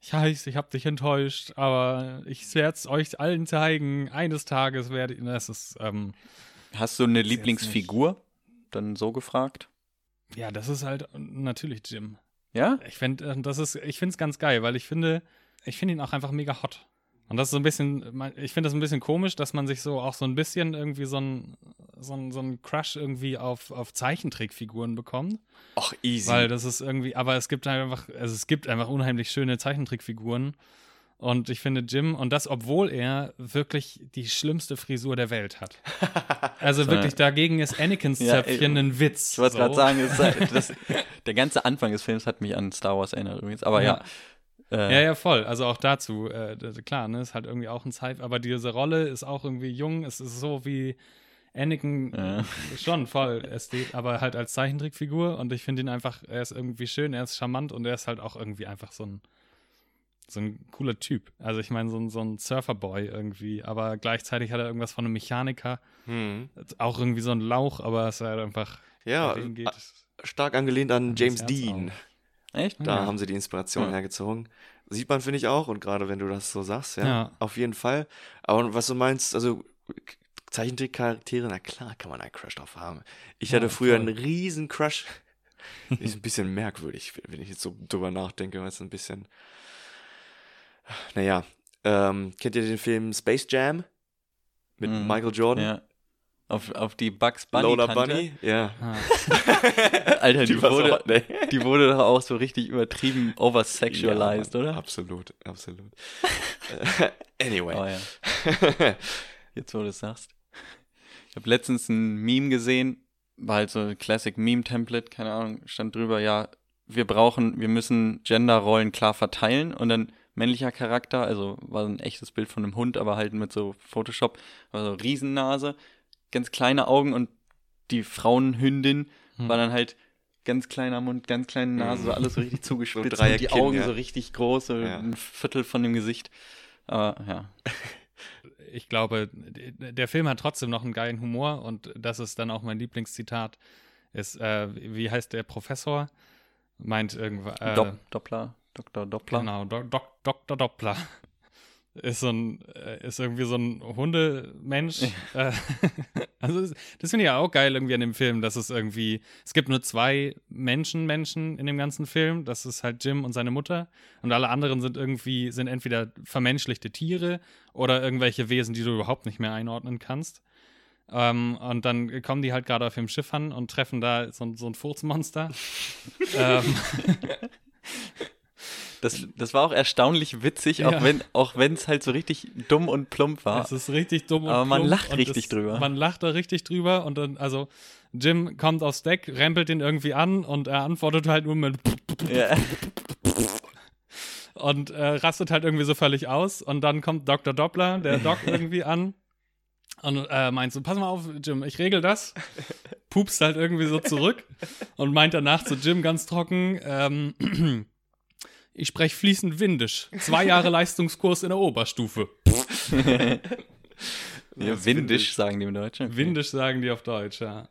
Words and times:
Ich 0.00 0.12
weiß, 0.12 0.46
ich 0.46 0.56
habe 0.56 0.70
dich 0.70 0.86
enttäuscht, 0.86 1.52
aber 1.56 2.22
ich 2.24 2.54
werde 2.54 2.76
es 2.76 2.86
euch 2.86 3.20
allen 3.20 3.46
zeigen. 3.46 4.08
Eines 4.08 4.44
Tages 4.46 4.90
werde 4.90 5.14
ich. 5.14 5.24
Das 5.24 5.48
ist, 5.48 5.76
ähm, 5.80 6.14
Hast 6.74 6.98
du 6.98 7.04
eine 7.04 7.22
Lieblingsfigur? 7.22 8.20
Dann 8.70 8.96
so 8.96 9.12
gefragt. 9.12 9.68
ja, 10.34 10.50
das 10.50 10.68
ist 10.68 10.82
halt 10.82 11.08
natürlich 11.14 11.82
Jim. 11.90 12.16
Ja? 12.52 12.78
Ich 12.86 12.96
finde, 12.96 13.36
das 13.42 13.58
ist, 13.58 13.76
ich 13.76 13.98
finde 13.98 14.12
es 14.12 14.18
ganz 14.18 14.38
geil, 14.38 14.62
weil 14.62 14.76
ich 14.76 14.86
finde, 14.86 15.22
ich 15.64 15.76
finde 15.76 15.92
ihn 15.92 16.00
auch 16.00 16.12
einfach 16.12 16.30
mega 16.30 16.62
hot. 16.62 16.86
Und 17.28 17.36
das 17.36 17.48
ist 17.48 17.50
so 17.52 17.58
ein 17.58 17.62
bisschen, 17.62 18.32
ich 18.36 18.52
finde 18.52 18.68
das 18.68 18.74
ein 18.74 18.80
bisschen 18.80 19.00
komisch, 19.00 19.36
dass 19.36 19.52
man 19.52 19.66
sich 19.66 19.82
so 19.82 20.00
auch 20.00 20.14
so 20.14 20.24
ein 20.24 20.34
bisschen 20.34 20.74
irgendwie 20.74 21.04
so 21.04 21.18
ein, 21.18 21.56
so 22.00 22.14
ein, 22.14 22.32
so 22.32 22.40
ein 22.40 22.62
Crush 22.62 22.96
irgendwie 22.96 23.36
auf, 23.36 23.70
auf 23.70 23.92
Zeichentrickfiguren 23.92 24.94
bekommt. 24.94 25.38
Ach, 25.76 25.92
easy. 26.02 26.30
Weil 26.30 26.48
das 26.48 26.64
ist 26.64 26.80
irgendwie, 26.80 27.14
aber 27.16 27.36
es 27.36 27.48
gibt 27.48 27.66
halt 27.66 27.82
einfach, 27.82 28.08
also 28.18 28.34
es 28.34 28.46
gibt 28.46 28.66
einfach 28.66 28.88
unheimlich 28.88 29.30
schöne 29.30 29.58
Zeichentrickfiguren. 29.58 30.54
Und 31.18 31.50
ich 31.50 31.58
finde 31.58 31.80
Jim, 31.80 32.14
und 32.14 32.30
das, 32.30 32.46
obwohl 32.46 32.92
er 32.92 33.34
wirklich 33.38 34.00
die 34.14 34.28
schlimmste 34.28 34.76
Frisur 34.76 35.16
der 35.16 35.30
Welt 35.30 35.60
hat. 35.60 35.76
Also 36.60 36.88
wirklich, 36.88 37.14
dagegen 37.14 37.60
ist 37.60 37.78
Anakins 37.78 38.18
Ja, 38.18 38.42
Zöpfchen 38.42 38.76
ey, 38.76 38.82
ein 38.82 38.98
Witz. 38.98 39.32
Ich 39.32 39.38
wollte 39.38 39.52
so. 39.52 39.58
gerade 39.58 39.74
sagen, 39.76 40.00
ist, 40.00 40.18
halt- 40.18 40.52
das, 40.52 40.72
der 41.24 41.34
ganze 41.34 41.64
Anfang 41.64 41.92
des 41.92 42.02
Films 42.02 42.26
hat 42.26 42.40
mich 42.40 42.56
an 42.56 42.72
Star 42.72 42.98
Wars 42.98 43.12
erinnert 43.12 43.40
übrigens. 43.40 43.62
Aber 43.62 43.80
ja. 43.80 44.02
Äh, 44.70 44.92
Ja, 44.92 45.00
ja, 45.00 45.14
voll. 45.14 45.44
Also 45.44 45.64
auch 45.66 45.76
dazu, 45.78 46.28
äh, 46.30 46.56
klar, 46.84 47.08
ne, 47.08 47.20
ist 47.20 47.34
halt 47.34 47.46
irgendwie 47.46 47.68
auch 47.68 47.84
ein 47.84 47.92
Zeit, 47.92 48.20
aber 48.20 48.38
diese 48.38 48.70
Rolle 48.70 49.08
ist 49.08 49.24
auch 49.24 49.44
irgendwie 49.44 49.70
jung, 49.70 50.04
es 50.04 50.20
ist 50.20 50.38
so 50.40 50.64
wie 50.64 50.96
Anakin 51.54 52.12
Ja. 52.14 52.44
schon 52.76 53.06
voll 53.06 53.44
ästhet, 53.44 53.94
aber 53.94 54.20
halt 54.20 54.36
als 54.36 54.52
Zeichentrickfigur 54.52 55.38
und 55.38 55.52
ich 55.52 55.62
finde 55.64 55.82
ihn 55.82 55.88
einfach, 55.88 56.22
er 56.28 56.42
ist 56.42 56.52
irgendwie 56.52 56.86
schön, 56.86 57.14
er 57.14 57.22
ist 57.24 57.36
charmant 57.36 57.72
und 57.72 57.86
er 57.86 57.94
ist 57.94 58.06
halt 58.06 58.20
auch 58.20 58.36
irgendwie 58.36 58.66
einfach 58.66 58.92
so 58.92 59.04
ein 59.06 59.20
so 60.30 60.40
ein 60.40 60.66
cooler 60.72 60.98
Typ. 60.98 61.32
Also 61.38 61.58
ich 61.58 61.70
meine, 61.70 61.88
so 61.88 61.96
ein, 61.98 62.10
so 62.10 62.20
ein 62.20 62.36
Surferboy 62.36 63.06
irgendwie, 63.06 63.64
aber 63.64 63.96
gleichzeitig 63.96 64.52
hat 64.52 64.60
er 64.60 64.66
irgendwas 64.66 64.92
von 64.92 65.06
einem 65.06 65.14
Mechaniker, 65.14 65.80
Hm. 66.04 66.50
auch 66.76 66.98
irgendwie 66.98 67.22
so 67.22 67.30
ein 67.30 67.40
Lauch, 67.40 67.80
aber 67.80 68.08
es 68.08 68.20
ist 68.20 68.26
halt 68.26 68.38
einfach, 68.38 68.78
Ja, 69.06 69.32
a- 69.34 69.72
stark 70.24 70.54
angelehnt 70.54 70.92
an 70.92 71.14
das 71.14 71.20
James 71.20 71.46
Dean. 71.46 71.90
Echt? 72.52 72.76
Da 72.80 72.96
Ja. 73.00 73.06
haben 73.06 73.18
sie 73.18 73.26
die 73.26 73.34
Inspiration 73.34 73.84
Ja. 73.84 73.90
hergezogen. 73.90 74.48
Sieht 74.90 75.08
man, 75.08 75.20
finde 75.20 75.36
ich 75.36 75.46
auch. 75.46 75.68
Und 75.68 75.80
gerade 75.80 76.08
wenn 76.08 76.18
du 76.18 76.28
das 76.28 76.50
so 76.50 76.62
sagst, 76.62 76.96
ja, 76.96 77.04
Ja. 77.06 77.32
auf 77.40 77.56
jeden 77.56 77.74
Fall. 77.74 78.06
Aber 78.42 78.72
was 78.74 78.86
du 78.86 78.94
meinst, 78.94 79.34
also 79.34 79.62
Zeichentrickcharaktere, 80.50 81.46
na 81.48 81.58
klar 81.58 81.94
kann 81.96 82.10
man 82.10 82.20
einen 82.22 82.32
Crush 82.32 82.54
drauf 82.54 82.76
haben. 82.76 83.02
Ich 83.38 83.54
hatte 83.54 83.68
früher 83.68 83.98
voll. 83.98 84.08
einen 84.08 84.16
riesen 84.18 84.68
Crush. 84.68 85.04
Ist 86.00 86.14
ein 86.14 86.22
bisschen 86.22 86.54
merkwürdig, 86.54 87.12
wenn 87.28 87.42
ich 87.42 87.50
jetzt 87.50 87.60
so 87.60 87.76
drüber 87.88 88.10
nachdenke, 88.10 88.60
weil 88.60 88.68
es 88.68 88.80
ein 88.80 88.88
bisschen. 88.88 89.26
Naja, 91.14 91.44
ähm, 91.84 92.32
kennt 92.40 92.56
ihr 92.56 92.62
den 92.62 92.78
Film 92.78 93.12
Space 93.12 93.46
Jam? 93.50 93.84
Mit 94.78 94.90
Mhm. 94.90 95.06
Michael 95.06 95.32
Jordan? 95.34 95.64
Ja. 95.64 95.82
Auf, 96.50 96.74
auf 96.74 96.94
die 96.94 97.10
Bugs 97.10 97.44
Bunny. 97.44 97.62
Lola 97.62 97.86
Tante. 97.86 98.14
Bunny? 98.14 98.32
Ja. 98.40 98.74
ah, 98.80 98.96
Alter, 100.20 100.46
die, 100.46 100.62
war 100.62 100.70
so 100.70 100.76
wurde, 100.76 100.92
hot, 100.92 101.06
ne? 101.06 101.22
die 101.52 101.62
wurde 101.62 101.88
doch 101.88 101.98
auch 101.98 102.22
so 102.22 102.36
richtig 102.36 102.68
übertrieben 102.68 103.34
oversexualized, 103.36 104.54
Ja, 104.54 104.60
oder? 104.60 104.76
Absolut, 104.76 105.34
absolut. 105.44 105.92
Anyway. 107.40 107.74
Oh 107.76 107.84
ja. 107.84 108.96
Jetzt, 109.54 109.74
wo 109.74 109.78
du 109.80 109.88
es 109.88 109.98
sagst. 109.98 110.30
Ich 111.28 111.36
habe 111.36 111.48
letztens 111.48 111.88
ein 111.88 112.16
Meme 112.16 112.48
gesehen, 112.48 113.06
war 113.36 113.56
halt 113.56 113.70
so 113.70 113.80
ein 113.80 113.98
Classic 113.98 114.36
Meme-Template, 114.36 115.10
keine 115.10 115.32
Ahnung, 115.32 115.60
stand 115.66 115.94
drüber, 115.94 116.18
ja, 116.18 116.48
wir 116.86 117.06
brauchen, 117.06 117.60
wir 117.60 117.68
müssen 117.68 118.22
Genderrollen 118.24 118.90
klar 118.90 119.14
verteilen 119.14 119.72
und 119.74 119.88
dann 119.90 120.12
männlicher 120.34 120.72
Charakter, 120.72 121.22
also 121.22 121.58
war 121.60 121.84
so 121.84 121.90
ein 121.90 122.00
echtes 122.00 122.32
Bild 122.32 122.48
von 122.48 122.64
einem 122.64 122.74
Hund, 122.74 122.96
aber 122.96 123.16
halt 123.16 123.34
mit 123.34 123.52
so 123.52 123.74
Photoshop, 123.78 124.38
also 124.72 124.92
Riesennase, 124.94 125.76
ganz 126.30 126.50
kleine 126.50 126.88
Augen 126.88 127.12
und 127.12 127.28
die 127.90 128.02
Frauenhündin 128.02 129.08
Hm. 129.36 129.48
war 129.48 129.56
dann 129.56 129.72
halt 129.72 129.96
ganz 130.44 130.68
kleiner 130.68 131.00
Mund, 131.00 131.28
ganz 131.28 131.46
kleine 131.46 131.72
Nase, 131.72 132.04
so 132.04 132.12
alles 132.12 132.34
so 132.34 132.40
richtig 132.40 132.60
So 132.64 132.74
zugespitzt 132.74 133.20
und 133.20 133.40
die 133.40 133.50
Augen 133.50 133.76
ja. 133.76 133.84
so 133.84 133.92
richtig 133.92 134.32
groß, 134.32 134.66
so 134.66 134.76
Ja. 134.78 134.98
ein 134.98 135.14
Viertel 135.14 135.62
von 135.64 135.82
dem 135.82 135.92
Gesicht. 135.92 136.30
Aber 136.86 137.22
ja. 137.26 137.50
ich 138.72 138.88
glaube, 138.88 139.30
der 139.32 140.08
Film 140.08 140.28
hat 140.28 140.40
trotzdem 140.40 140.70
noch 140.70 140.82
einen 140.84 140.92
geilen 140.92 141.20
Humor 141.20 141.62
und 141.62 141.92
das 141.96 142.18
ist 142.18 142.38
dann 142.38 142.50
auch 142.50 142.62
mein 142.62 142.78
Lieblingszitat. 142.78 143.58
Ist, 144.12 144.40
äh, 144.40 144.68
wie 144.94 145.10
heißt 145.10 145.32
der 145.34 145.42
Professor? 145.42 146.08
Meint 146.78 147.14
irgendwas. 147.14 147.60
Äh, 147.60 147.74
Dop 147.74 147.98
Doppler, 148.10 148.54
Dr. 148.74 149.04
Doppler. 149.06 149.40
Genau, 149.40 149.64
Do 149.66 149.82
Dok 149.82 150.22
Dr. 150.22 150.56
Doppler. 150.56 150.96
Ist 152.02 152.20
so 152.20 152.28
ein, 152.30 152.60
äh, 152.74 153.06
ist 153.06 153.18
irgendwie 153.18 153.44
so 153.44 153.56
ein 153.56 153.82
Hundemensch. 153.82 155.02
Äh, 155.34 155.52
also 156.40 156.60
das, 156.60 156.74
das 156.98 157.10
finde 157.10 157.24
ich 157.24 157.26
ja 157.26 157.36
auch 157.38 157.50
geil 157.50 157.74
irgendwie 157.74 157.94
an 157.94 158.00
dem 158.00 158.14
Film, 158.14 158.40
dass 158.40 158.56
es 158.56 158.70
irgendwie, 158.70 159.20
es 159.44 159.52
gibt 159.52 159.68
nur 159.68 159.82
zwei 159.82 160.34
Menschen, 160.48 161.06
Menschen 161.06 161.58
in 161.58 161.66
dem 161.66 161.76
ganzen 161.78 162.06
Film. 162.06 162.44
Das 162.44 162.64
ist 162.66 162.82
halt 162.84 163.04
Jim 163.04 163.24
und 163.24 163.32
seine 163.32 163.50
Mutter. 163.50 163.88
Und 164.22 164.32
alle 164.32 164.48
anderen 164.48 164.80
sind 164.80 164.96
irgendwie, 164.96 165.50
sind 165.52 165.66
entweder 165.66 166.12
vermenschlichte 166.24 166.90
Tiere 166.90 167.40
oder 167.72 168.02
irgendwelche 168.02 168.48
Wesen, 168.48 168.74
die 168.74 168.82
du 168.84 168.94
überhaupt 168.94 169.26
nicht 169.26 169.38
mehr 169.40 169.52
einordnen 169.52 169.98
kannst. 169.98 170.42
Ähm, 171.10 171.56
und 171.56 171.84
dann 171.84 172.20
kommen 172.22 172.42
die 172.42 172.52
halt 172.52 172.66
gerade 172.66 172.86
auf 172.86 172.94
dem 172.94 173.08
Schiff 173.08 173.32
an 173.32 173.52
und 173.52 173.70
treffen 173.70 174.00
da 174.00 174.30
so, 174.32 174.44
ein- 174.44 174.56
so 174.56 174.66
ein 174.68 174.74
Furzmonster. 174.74 175.50
ähm, 176.36 176.64
Das, 179.00 179.26
das 179.36 179.54
war 179.54 179.64
auch 179.64 179.72
erstaunlich 179.72 180.42
witzig, 180.42 180.78
Ja. 180.78 180.88
auch 180.88 181.02
wenn 181.02 181.22
auch 181.32 181.54
es 181.56 181.88
halt 181.88 182.02
so 182.02 182.10
richtig 182.10 182.50
dumm 182.68 182.88
und 182.88 183.10
plump 183.10 183.44
war. 183.44 183.64
Es 183.64 183.72
ist 183.72 183.90
richtig 183.90 184.26
dumm 184.26 184.44
und 184.44 184.50
Aber 184.50 184.64
man 184.64 184.80
plump 184.80 184.90
lacht 184.90 185.10
und 185.10 185.18
richtig 185.18 185.44
es, 185.44 185.48
drüber. 185.50 185.78
Man 185.78 185.94
lacht 185.96 186.22
da 186.22 186.28
richtig 186.28 186.64
drüber 186.64 187.04
und 187.04 187.16
dann, 187.18 187.36
also 187.36 187.68
Jim 188.12 188.56
kommt 188.56 188.82
aufs 188.82 189.02
Deck, 189.02 189.28
rempelt 189.28 189.68
ihn 189.70 189.80
irgendwie 189.80 190.14
an 190.14 190.44
und 190.44 190.66
er 190.66 190.82
antwortet 190.82 191.26
halt 191.28 191.44
nur 191.44 191.54
mit 191.54 191.76
ja. 192.30 192.56
und 194.54 194.90
äh, 194.90 195.06
rastet 195.06 195.50
halt 195.50 195.64
irgendwie 195.64 195.84
so 195.84 195.94
völlig 195.94 196.26
aus 196.28 196.62
und 196.62 196.80
dann 196.80 197.00
kommt 197.00 197.28
Dr. 197.28 197.54
Doppler, 197.54 197.98
der 197.98 198.18
Doc 198.18 198.38
irgendwie 198.46 198.82
an 198.84 199.14
und 200.02 200.26
äh, 200.30 200.50
meint 200.50 200.72
so, 200.72 200.80
pass 200.80 200.96
mal 200.98 201.08
auf, 201.08 201.28
Jim, 201.44 201.62
ich 201.64 201.78
regel 201.78 202.00
das. 202.00 202.34
Pupst 203.10 203.40
halt 203.40 203.56
irgendwie 203.56 203.86
so 203.86 204.00
zurück 204.00 204.44
und 204.96 205.12
meint 205.12 205.34
danach 205.34 205.64
zu 205.64 205.74
Jim 205.74 206.02
ganz 206.02 206.26
trocken, 206.26 206.78
ähm, 206.84 207.86
ich 208.78 208.88
spreche 208.88 209.14
fließend 209.16 209.60
Windisch. 209.60 210.08
Zwei 210.18 210.44
Jahre 210.44 210.68
Leistungskurs 210.70 211.42
in 211.42 211.50
der 211.50 211.58
Oberstufe. 211.58 212.28
ja 214.56 214.84
windisch 214.84 215.34
sagen 215.34 215.60
die 215.60 215.66
im 215.66 215.74
Deutschen. 215.74 216.16
Windisch 216.16 216.50
sagen 216.50 216.80
die 216.82 216.90
auf 216.90 217.02
Deutsch, 217.02 217.40
ja. 217.40 217.68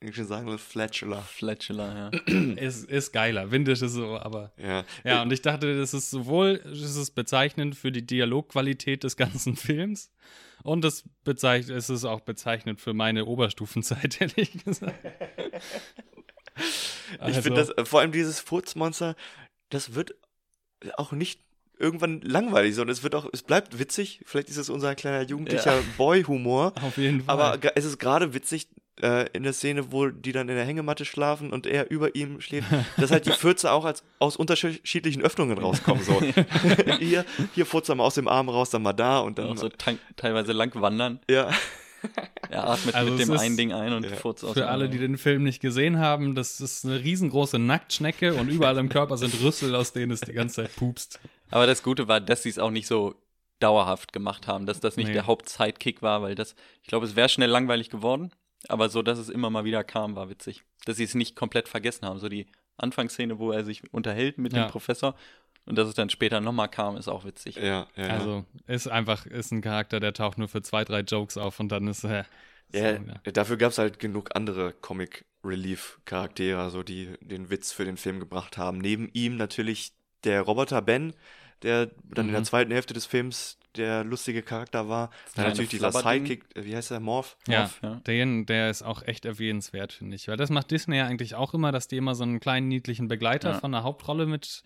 Ich 0.00 0.14
schon 0.14 0.26
sagen 0.26 0.58
Fletchler. 0.58 1.22
Fletchler, 1.22 2.12
ja. 2.28 2.34
Ist, 2.56 2.88
ist 2.90 3.12
geiler. 3.12 3.50
Windisch 3.50 3.80
ist 3.80 3.92
so, 3.92 4.18
aber. 4.18 4.52
Ja. 4.62 4.84
Ja, 5.04 5.22
und 5.22 5.32
ich 5.32 5.40
dachte, 5.40 5.76
das 5.78 5.94
ist 5.94 6.10
sowohl 6.10 6.60
es 6.70 6.96
ist 6.96 7.12
bezeichnend 7.12 7.76
für 7.76 7.90
die 7.90 8.06
Dialogqualität 8.06 9.04
des 9.04 9.16
ganzen 9.16 9.56
Films 9.56 10.12
und 10.62 10.84
es 10.84 11.08
bezeichnet, 11.24 11.76
es 11.76 11.88
ist 11.88 12.04
auch 12.04 12.20
bezeichnend 12.20 12.80
für 12.80 12.92
meine 12.92 13.24
Oberstufenzeit, 13.24 14.20
ehrlich 14.20 14.64
gesagt. 14.64 14.94
Ich 17.14 17.20
Also- 17.20 17.42
finde 17.42 17.64
das, 17.74 17.88
vor 17.88 18.00
allem 18.00 18.12
dieses 18.12 18.40
Furzmonster, 18.40 19.16
das 19.70 19.94
wird 19.94 20.14
auch 20.96 21.12
nicht 21.12 21.40
irgendwann 21.78 22.20
langweilig, 22.22 22.74
sondern 22.74 22.92
es 22.92 23.02
wird 23.02 23.14
auch, 23.14 23.28
es 23.32 23.42
bleibt 23.42 23.78
witzig. 23.78 24.20
Vielleicht 24.24 24.48
ist 24.48 24.56
es 24.56 24.70
unser 24.70 24.94
kleiner 24.94 25.22
jugendlicher 25.22 25.82
Boy-Humor. 25.96 26.72
Auf 26.82 26.96
jeden 26.96 27.22
Fall. 27.22 27.34
Aber 27.34 27.58
es 27.74 27.84
ist 27.84 27.98
gerade 27.98 28.34
witzig 28.34 28.68
äh, 29.02 29.28
in 29.32 29.42
der 29.42 29.52
Szene, 29.52 29.92
wo 29.92 30.08
die 30.08 30.32
dann 30.32 30.48
in 30.48 30.56
der 30.56 30.64
Hängematte 30.64 31.04
schlafen 31.04 31.52
und 31.52 31.66
er 31.66 31.90
über 31.90 32.14
ihm 32.14 32.40
schläft, 32.40 32.68
dass 32.96 33.10
halt 33.10 33.26
die 33.26 33.32
Fürze 33.32 33.72
auch 33.72 33.84
als, 33.84 34.02
aus 34.18 34.36
unterschiedlichen 34.36 35.22
Öffnungen 35.22 35.58
rauskommen. 35.58 36.02
So. 36.02 36.20
hier, 36.98 37.24
hier 37.54 37.66
Furze 37.66 37.94
mal 37.94 38.04
aus 38.04 38.14
dem 38.14 38.28
Arm 38.28 38.48
raus, 38.48 38.70
dann 38.70 38.82
mal 38.82 38.92
da 38.92 39.18
und 39.18 39.38
dann. 39.38 39.48
Auch 39.48 39.56
so 39.56 39.68
teilweise 40.16 40.52
lang 40.52 40.74
wandern. 40.80 41.20
ja. 41.28 41.50
Er 42.48 42.68
atmet 42.68 42.94
Also 42.94 43.12
mit 43.12 43.20
dem 43.20 43.30
einen 43.36 43.56
Ding 43.56 43.72
ein 43.72 43.92
und 43.92 44.04
Ja. 44.08 44.16
furzt 44.16 44.44
aus 44.44 44.52
für 44.54 44.68
alle, 44.68 44.88
die 44.88 44.98
den 44.98 45.18
Film 45.18 45.42
nicht 45.42 45.60
gesehen 45.60 45.98
haben, 45.98 46.34
das 46.34 46.60
ist 46.60 46.84
eine 46.84 47.02
riesengroße 47.02 47.58
Nacktschnecke 47.58 48.34
und 48.34 48.48
überall 48.48 48.78
im 48.78 48.88
Körper 48.88 49.16
sind 49.16 49.34
Rüssel, 49.42 49.74
aus 49.74 49.92
denen 49.92 50.12
es 50.12 50.20
die 50.20 50.32
ganze 50.32 50.56
Zeit 50.62 50.76
pupst. 50.76 51.18
Aber 51.50 51.66
das 51.66 51.82
Gute 51.82 52.08
war, 52.08 52.20
dass 52.20 52.42
sie 52.42 52.48
es 52.50 52.58
auch 52.58 52.70
nicht 52.70 52.86
so 52.86 53.14
dauerhaft 53.58 54.12
gemacht 54.12 54.46
haben, 54.46 54.66
dass 54.66 54.80
das 54.80 54.96
nicht 54.96 55.08
Nee. 55.08 55.12
der 55.14 55.26
Hauptsidekick 55.26 56.02
war, 56.02 56.22
weil 56.22 56.34
das, 56.34 56.54
ich 56.82 56.88
glaube, 56.88 57.06
es 57.06 57.16
wäre 57.16 57.28
schnell 57.28 57.48
langweilig 57.50 57.88
geworden, 57.90 58.30
aber 58.68 58.88
so, 58.88 59.02
dass 59.02 59.18
es 59.18 59.28
immer 59.28 59.50
mal 59.50 59.64
wieder 59.64 59.82
kam, 59.84 60.14
war 60.16 60.28
witzig. 60.28 60.62
Dass 60.84 60.96
sie 60.98 61.04
es 61.04 61.14
nicht 61.14 61.36
komplett 61.36 61.68
vergessen 61.68 62.06
haben, 62.06 62.18
so 62.18 62.28
die 62.28 62.46
Anfangsszene, 62.76 63.38
wo 63.38 63.52
er 63.52 63.64
sich 63.64 63.92
unterhält 63.94 64.38
mit 64.38 64.52
Ja. 64.52 64.64
dem 64.66 64.70
Professor. 64.70 65.14
Und 65.66 65.76
dass 65.76 65.88
es 65.88 65.94
dann 65.94 66.10
später 66.10 66.40
nochmal 66.40 66.68
kam, 66.68 66.96
ist 66.96 67.08
auch 67.08 67.24
witzig. 67.24 67.56
Ja, 67.56 67.86
ja, 67.96 68.06
ja. 68.06 68.08
Also 68.08 68.44
ist 68.66 68.86
einfach, 68.88 69.26
ist 69.26 69.50
ein 69.52 69.60
Charakter, 69.62 69.98
der 70.00 70.12
taucht 70.12 70.38
nur 70.38 70.48
für 70.48 70.62
zwei, 70.62 70.84
drei 70.84 71.00
Jokes 71.00 71.36
auf 71.36 71.58
und 71.60 71.70
dann 71.70 71.86
ist 71.88 72.04
er. 72.04 72.24
Ja, 72.72 72.96
so, 72.96 73.02
ja. 73.04 73.32
dafür 73.32 73.56
gab 73.56 73.70
es 73.72 73.78
halt 73.78 73.98
genug 73.98 74.30
andere 74.34 74.72
Comic 74.72 75.24
Relief 75.44 76.00
Charaktere, 76.04 76.60
also 76.60 76.82
die 76.82 77.14
den 77.20 77.50
Witz 77.50 77.70
für 77.72 77.84
den 77.84 77.96
Film 77.96 78.18
gebracht 78.20 78.58
haben. 78.58 78.78
Neben 78.78 79.08
ihm 79.12 79.36
natürlich 79.36 79.92
der 80.24 80.42
Roboter 80.42 80.82
Ben, 80.82 81.14
der 81.62 81.86
dann 82.04 82.26
in 82.26 82.32
der 82.32 82.40
Mhm. 82.40 82.44
zweiten 82.44 82.72
Hälfte 82.72 82.94
des 82.94 83.06
Films 83.06 83.58
der 83.76 84.04
lustige 84.04 84.42
Charakter 84.42 84.88
war. 84.88 85.10
Dann 85.10 85.32
kleine 85.34 85.48
natürlich 85.50 85.70
dieser. 85.70 85.92
Sidekick, 85.92 86.44
äh, 86.56 86.64
wie 86.64 86.74
heißt 86.76 86.90
der, 86.90 87.00
Morph? 87.00 87.36
Ja, 87.46 87.60
Morph, 87.60 87.78
ja. 87.82 87.94
Den, 88.06 88.46
der 88.46 88.70
ist 88.70 88.82
auch 88.82 89.02
echt 89.02 89.24
erwähnenswert, 89.24 89.92
finde 89.92 90.16
ich. 90.16 90.28
Weil 90.28 90.36
das 90.36 90.50
macht 90.50 90.70
Disney 90.70 90.96
ja 90.96 91.06
eigentlich 91.06 91.34
auch 91.34 91.54
immer, 91.54 91.72
dass 91.72 91.86
die 91.88 91.96
immer 91.96 92.14
so 92.14 92.22
einen 92.24 92.40
kleinen 92.40 92.68
niedlichen 92.68 93.06
Begleiter 93.08 93.50
Ja. 93.52 93.60
von 93.60 93.72
der 93.72 93.82
Hauptrolle 93.84 94.26
mit, 94.26 94.62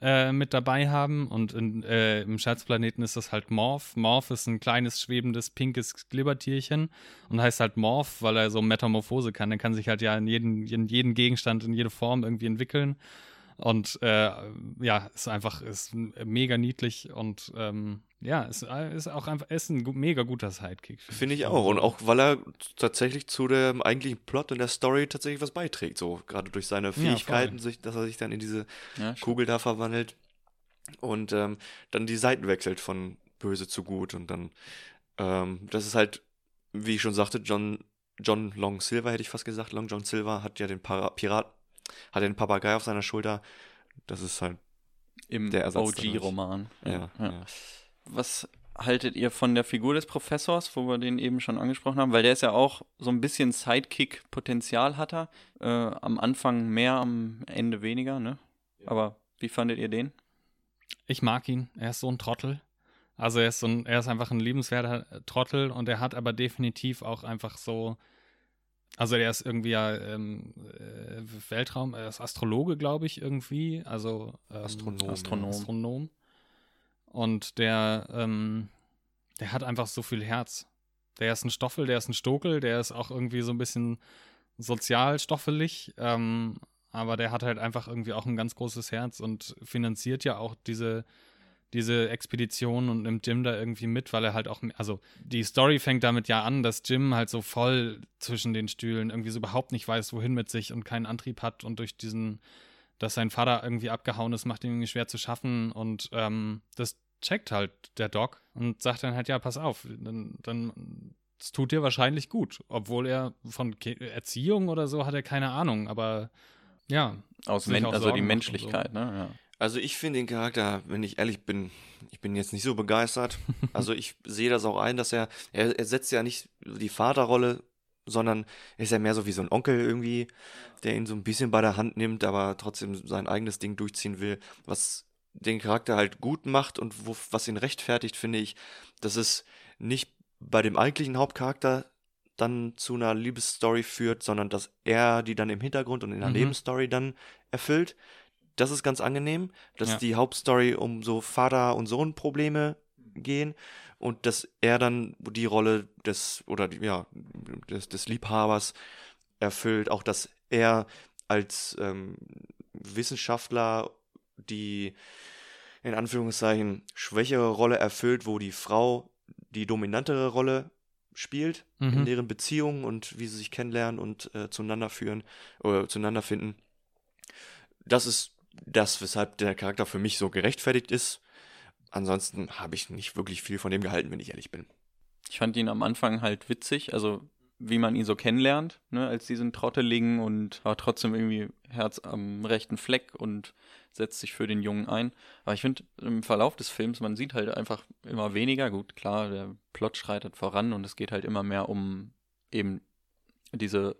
äh, 0.00 0.32
mit 0.32 0.54
dabei 0.54 0.88
haben. 0.88 1.28
Und 1.28 1.52
in, 1.52 1.82
äh, 1.84 2.22
im 2.22 2.38
Scherzplaneten 2.38 3.02
ist 3.04 3.16
das 3.16 3.32
halt 3.32 3.50
Morph. 3.50 3.96
Morph 3.96 4.30
ist 4.30 4.46
ein 4.46 4.60
kleines, 4.60 5.00
schwebendes, 5.00 5.50
pinkes 5.50 6.08
Glibbertierchen 6.08 6.90
und 7.28 7.40
heißt 7.40 7.60
halt 7.60 7.76
Morph, 7.76 8.20
weil 8.22 8.36
er 8.36 8.50
so 8.50 8.62
Metamorphose 8.62 9.32
kann. 9.32 9.50
Er 9.50 9.58
kann 9.58 9.74
sich 9.74 9.88
halt 9.88 10.02
ja 10.02 10.16
in 10.16 10.26
jeden, 10.26 10.66
in 10.66 10.86
jeden 10.86 11.14
Gegenstand, 11.14 11.64
in 11.64 11.72
jede 11.72 11.90
Form 11.90 12.24
irgendwie 12.24 12.46
entwickeln. 12.46 12.96
Und 13.56 13.98
äh, 14.02 14.30
ja, 14.80 15.06
ist 15.14 15.28
einfach 15.28 15.62
ist 15.62 15.94
mega 15.94 16.58
niedlich 16.58 17.12
und 17.12 17.52
ähm, 17.56 18.02
ja, 18.24 18.42
ist, 18.42 18.62
ist 18.62 19.06
auch 19.08 19.26
einfach 19.26 19.48
ist 19.50 19.68
ein 19.68 19.84
mega 19.94 20.22
guter 20.22 20.50
Sidekick. 20.50 21.00
Finde 21.02 21.34
ich 21.34 21.46
auch. 21.46 21.66
Und 21.66 21.78
auch, 21.78 21.98
weil 22.02 22.18
er 22.18 22.38
tatsächlich 22.76 23.26
zu 23.26 23.46
dem 23.48 23.82
eigentlichen 23.82 24.18
Plot 24.18 24.50
und 24.50 24.58
der 24.58 24.68
Story 24.68 25.06
tatsächlich 25.06 25.40
was 25.42 25.50
beiträgt. 25.50 25.98
So, 25.98 26.22
gerade 26.26 26.50
durch 26.50 26.66
seine. 26.66 26.92
Fähigkeiten, 26.92 27.58
sich, 27.58 27.78
dass 27.80 27.94
er 27.94 28.04
sich 28.06 28.16
dann 28.16 28.32
in 28.32 28.40
diese 28.40 28.66
Ja. 28.96 29.14
Kugel 29.20 29.44
da 29.46 29.58
verwandelt 29.58 30.16
und 31.00 31.32
ähm, 31.32 31.58
dann 31.90 32.06
die 32.06 32.16
Seiten 32.16 32.46
wechselt 32.46 32.80
von 32.80 33.16
böse 33.38 33.68
zu 33.68 33.84
gut 33.84 34.14
und 34.14 34.28
dann, 34.30 34.50
ähm, 35.18 35.60
das 35.70 35.86
ist 35.86 35.94
halt, 35.94 36.22
wie 36.72 36.94
ich 36.96 37.02
schon 37.02 37.14
sagte, 37.14 37.38
John, 37.38 37.78
John 38.18 38.52
Long 38.56 38.80
Silver, 38.80 39.12
hätte 39.12 39.22
ich 39.22 39.28
fast 39.28 39.44
gesagt, 39.44 39.72
Long 39.72 39.86
John 39.86 40.04
Silver 40.04 40.42
hat 40.42 40.58
ja 40.60 40.66
den 40.66 40.80
Para 40.80 41.10
Pirat, 41.10 41.52
hat 42.12 42.22
den 42.22 42.34
Papagei 42.36 42.74
auf 42.74 42.84
seiner 42.84 43.02
Schulter. 43.02 43.42
Das 44.06 44.22
ist 44.22 44.40
halt, 44.40 44.56
Im 45.28 45.52
OG-Roman. 45.54 46.68
ja, 46.84 47.10
ja. 47.18 47.44
Was 48.06 48.48
haltet 48.76 49.16
ihr 49.16 49.30
von 49.30 49.54
der 49.54 49.64
Figur 49.64 49.94
des 49.94 50.06
Professors, 50.06 50.74
wo 50.76 50.86
wir 50.88 50.98
den 50.98 51.18
eben 51.18 51.40
schon 51.40 51.58
angesprochen 51.58 51.98
haben? 51.98 52.12
Weil 52.12 52.22
der 52.22 52.32
ist 52.32 52.42
ja 52.42 52.50
auch 52.50 52.82
so 52.98 53.10
ein 53.10 53.20
bisschen 53.20 53.52
Sidekick-Potenzial 53.52 54.96
hat 54.96 55.14
er. 55.14 55.28
Äh, 55.60 55.66
am 55.68 56.18
Anfang 56.18 56.68
mehr, 56.68 56.94
am 56.94 57.42
Ende 57.46 57.82
weniger, 57.82 58.20
ne? 58.20 58.38
Aber 58.86 59.16
wie 59.38 59.48
fandet 59.48 59.78
ihr 59.78 59.88
den? 59.88 60.12
Ich 61.06 61.22
mag 61.22 61.48
ihn. 61.48 61.68
Er 61.76 61.90
ist 61.90 62.00
so 62.00 62.10
ein 62.10 62.18
Trottel. 62.18 62.60
Also 63.16 63.38
er 63.38 63.48
ist 63.48 63.60
so 63.60 63.66
ein, 63.66 63.86
er 63.86 64.00
ist 64.00 64.08
einfach 64.08 64.30
ein 64.30 64.40
liebenswerter 64.40 65.06
Trottel 65.26 65.70
und 65.70 65.88
er 65.88 66.00
hat 66.00 66.14
aber 66.14 66.32
definitiv 66.32 67.02
auch 67.02 67.22
einfach 67.22 67.56
so. 67.58 67.96
Also 68.96 69.16
er 69.16 69.30
ist 69.30 69.40
irgendwie 69.42 69.70
ja 69.70 69.96
ähm, 69.96 70.54
äh, 70.78 71.22
Weltraum, 71.50 71.94
er 71.94 72.08
ist 72.08 72.20
Astrologe, 72.20 72.76
glaube 72.76 73.06
ich, 73.06 73.20
irgendwie. 73.20 73.82
Also 73.84 74.34
ähm, 74.50 74.64
Astronom, 74.64 75.10
Astronom. 75.10 75.50
Astronom. 75.50 76.10
Und 77.14 77.58
der, 77.58 78.08
ähm, 78.12 78.68
der 79.38 79.52
hat 79.52 79.62
einfach 79.62 79.86
so 79.86 80.02
viel 80.02 80.22
Herz. 80.22 80.66
Der 81.20 81.32
ist 81.32 81.44
ein 81.44 81.50
Stoffel, 81.50 81.86
der 81.86 81.98
ist 81.98 82.08
ein 82.08 82.14
Stokel, 82.14 82.58
der 82.58 82.80
ist 82.80 82.90
auch 82.90 83.12
irgendwie 83.12 83.42
so 83.42 83.52
ein 83.52 83.58
bisschen 83.58 83.98
sozial 84.58 85.20
stoffelig, 85.20 85.94
ähm, 85.96 86.56
aber 86.90 87.16
der 87.16 87.30
hat 87.30 87.44
halt 87.44 87.58
einfach 87.58 87.86
irgendwie 87.86 88.12
auch 88.12 88.26
ein 88.26 88.36
ganz 88.36 88.56
großes 88.56 88.90
Herz 88.90 89.20
und 89.20 89.54
finanziert 89.62 90.24
ja 90.24 90.38
auch 90.38 90.56
diese, 90.66 91.04
diese 91.72 92.08
Expedition 92.08 92.88
und 92.88 93.02
nimmt 93.02 93.26
Jim 93.28 93.44
da 93.44 93.56
irgendwie 93.56 93.86
mit, 93.86 94.12
weil 94.12 94.24
er 94.24 94.34
halt 94.34 94.48
auch, 94.48 94.60
also 94.76 95.00
die 95.20 95.44
Story 95.44 95.78
fängt 95.78 96.02
damit 96.02 96.26
ja 96.26 96.42
an, 96.42 96.64
dass 96.64 96.82
Jim 96.84 97.14
halt 97.14 97.30
so 97.30 97.42
voll 97.42 98.00
zwischen 98.18 98.54
den 98.54 98.66
Stühlen 98.66 99.10
irgendwie 99.10 99.30
so 99.30 99.38
überhaupt 99.38 99.70
nicht 99.70 99.86
weiß, 99.86 100.12
wohin 100.12 100.34
mit 100.34 100.50
sich 100.50 100.72
und 100.72 100.84
keinen 100.84 101.06
Antrieb 101.06 101.42
hat 101.42 101.62
und 101.62 101.78
durch 101.78 101.96
diesen, 101.96 102.40
dass 102.98 103.14
sein 103.14 103.30
Vater 103.30 103.62
irgendwie 103.62 103.90
abgehauen 103.90 104.32
ist, 104.32 104.46
macht 104.46 104.64
ihn 104.64 104.70
irgendwie 104.70 104.88
schwer 104.88 105.06
zu 105.06 105.18
schaffen 105.18 105.70
und 105.70 106.08
ähm, 106.12 106.60
das 106.74 106.96
checkt 107.24 107.50
halt 107.50 107.72
der 107.98 108.08
Doc 108.08 108.40
und 108.54 108.82
sagt 108.82 109.02
dann 109.02 109.14
halt, 109.14 109.28
ja, 109.28 109.38
pass 109.38 109.56
auf, 109.56 109.86
dann, 109.98 110.36
dann 110.42 111.14
es 111.40 111.52
tut 111.52 111.72
dir 111.72 111.82
wahrscheinlich 111.82 112.28
gut, 112.28 112.60
obwohl 112.68 113.06
er 113.06 113.34
von 113.44 113.78
Ke 113.78 114.00
Erziehung 114.00 114.68
oder 114.68 114.86
so 114.86 115.04
hat 115.04 115.14
er 115.14 115.22
keine 115.22 115.50
Ahnung, 115.50 115.88
aber 115.88 116.30
ja, 116.88 117.16
Aus 117.46 117.66
Men 117.66 117.86
also 117.86 118.10
die 118.12 118.22
Menschlichkeit, 118.22 118.92
ne? 118.92 119.00
Ja. 119.00 119.38
Also 119.58 119.78
ich 119.78 119.96
finde 119.96 120.18
den 120.18 120.26
Charakter, 120.26 120.82
wenn 120.86 121.02
ich 121.02 121.18
ehrlich 121.18 121.44
bin, 121.44 121.70
ich 122.10 122.20
bin 122.20 122.36
jetzt 122.36 122.52
nicht 122.52 122.62
so 122.62 122.74
begeistert. 122.74 123.38
Also 123.72 123.92
ich 123.92 124.14
sehe 124.24 124.50
das 124.50 124.64
auch 124.64 124.78
ein, 124.78 124.96
dass 124.96 125.12
er, 125.12 125.28
er, 125.52 125.76
er 125.78 125.84
setzt 125.84 126.12
ja 126.12 126.22
nicht 126.22 126.48
die 126.64 126.88
Vaterrolle, 126.88 127.62
sondern 128.06 128.44
er 128.76 128.84
ist 128.84 128.92
ja 128.92 128.98
mehr 128.98 129.14
so 129.14 129.26
wie 129.26 129.32
so 129.32 129.42
ein 129.42 129.50
Onkel 129.50 129.80
irgendwie, 129.80 130.28
der 130.82 130.94
ihn 130.94 131.06
so 131.06 131.14
ein 131.14 131.24
bisschen 131.24 131.50
bei 131.50 131.60
der 131.60 131.76
Hand 131.76 131.96
nimmt, 131.96 132.22
aber 132.22 132.56
trotzdem 132.56 132.94
sein 133.06 133.26
eigenes 133.26 133.58
Ding 133.58 133.76
durchziehen 133.76 134.20
will, 134.20 134.38
was 134.64 135.06
den 135.34 135.58
Charakter 135.58 135.96
halt 135.96 136.20
gut 136.20 136.46
macht 136.46 136.78
und 136.78 137.06
wo, 137.06 137.16
was 137.30 137.48
ihn 137.48 137.56
rechtfertigt, 137.56 138.16
finde 138.16 138.38
ich, 138.38 138.56
dass 139.00 139.16
es 139.16 139.44
nicht 139.78 140.12
bei 140.40 140.62
dem 140.62 140.76
eigentlichen 140.76 141.16
Hauptcharakter 141.16 141.90
dann 142.36 142.72
zu 142.76 142.94
einer 142.94 143.14
Liebesstory 143.14 143.82
führt, 143.82 144.22
sondern 144.22 144.48
dass 144.48 144.70
er 144.84 145.22
die 145.22 145.34
dann 145.34 145.50
im 145.50 145.60
Hintergrund 145.60 146.02
und 146.04 146.12
in 146.12 146.20
der 146.20 146.30
Mhm. 146.30 146.36
Nebenstory 146.36 146.88
dann 146.88 147.14
erfüllt. 147.50 147.96
Das 148.56 148.70
ist 148.70 148.82
ganz 148.82 149.00
angenehm, 149.00 149.50
dass 149.76 149.90
Ja. 149.90 149.98
die 149.98 150.14
Hauptstory 150.14 150.74
um 150.74 151.02
so 151.02 151.20
Vater- 151.20 151.76
und 151.76 151.86
Sohn-Probleme 151.86 152.76
gehen 153.14 153.54
und 153.98 154.26
dass 154.26 154.48
er 154.60 154.78
dann 154.78 155.16
die 155.20 155.46
Rolle 155.46 155.88
des 156.04 156.42
oder 156.46 156.72
ja 156.72 157.06
des, 157.70 157.88
des 157.88 158.08
Liebhabers 158.08 158.74
erfüllt, 159.40 159.90
auch 159.90 160.02
dass 160.02 160.28
er 160.50 160.86
als 161.28 161.76
ähm, 161.80 162.16
Wissenschaftler 162.72 163.90
die 164.36 164.94
in 165.82 165.94
Anführungszeichen 165.94 166.82
schwächere 166.94 167.48
Rolle 167.50 167.76
erfüllt, 167.76 168.26
wo 168.26 168.38
die 168.38 168.52
Frau 168.52 169.10
die 169.50 169.66
dominantere 169.66 170.28
Rolle 170.28 170.70
spielt 171.12 171.64
in 171.78 172.00
Mhm. 172.00 172.04
deren 172.06 172.28
Beziehung 172.28 172.84
und 172.84 173.18
wie 173.18 173.26
sie 173.26 173.36
sich 173.36 173.50
kennenlernen 173.50 174.00
und 174.00 174.34
äh, 174.34 174.50
zueinander 174.50 174.90
führen 174.90 175.22
oder 175.60 175.88
zueinander 175.88 176.22
finden. 176.22 176.56
Das 177.84 178.06
ist 178.06 178.32
das, 178.66 179.00
weshalb 179.00 179.38
der 179.38 179.54
Charakter 179.54 179.86
für 179.86 179.98
mich 179.98 180.18
so 180.18 180.30
gerechtfertigt 180.30 180.90
ist. 180.90 181.20
Ansonsten 181.90 182.50
habe 182.52 182.74
ich 182.74 182.90
nicht 182.90 183.16
wirklich 183.16 183.42
viel 183.42 183.58
von 183.58 183.70
dem 183.70 183.82
gehalten, 183.82 184.10
wenn 184.10 184.20
ich 184.20 184.30
ehrlich 184.30 184.50
bin. 184.50 184.66
Ich 185.28 185.38
fand 185.38 185.56
ihn 185.56 185.68
am 185.68 185.82
Anfang 185.82 186.22
halt 186.22 186.48
witzig, 186.48 186.92
also 186.94 187.28
wie 187.58 187.78
man 187.78 187.94
ihn 187.94 188.04
so 188.04 188.16
kennenlernt, 188.16 188.80
ne, 188.90 189.06
als 189.06 189.26
diesen 189.26 189.52
Trotteligen 189.52 190.18
und 190.18 190.60
hat 190.64 190.80
trotzdem 190.80 191.14
irgendwie 191.14 191.48
Herz 191.68 192.00
am 192.00 192.44
rechten 192.44 192.76
Fleck 192.76 193.14
und 193.14 193.54
setzt 193.96 194.20
sich 194.20 194.32
für 194.32 194.46
den 194.46 194.62
Jungen 194.62 194.88
ein. 194.88 195.12
Aber 195.44 195.54
ich 195.54 195.60
finde, 195.60 195.84
im 196.00 196.22
Verlauf 196.22 196.56
des 196.56 196.68
Films, 196.68 197.00
man 197.00 197.16
sieht 197.16 197.34
halt 197.34 197.48
einfach 197.48 197.84
immer 198.04 198.34
weniger. 198.34 198.70
Gut, 198.70 198.96
klar, 198.96 199.30
der 199.30 199.54
Plot 199.72 199.96
schreitet 199.96 200.36
voran 200.36 200.72
und 200.72 200.84
es 200.84 200.96
geht 200.96 201.12
halt 201.12 201.24
immer 201.24 201.42
mehr 201.42 201.68
um 201.68 202.12
eben 202.50 202.80
diese 203.52 203.96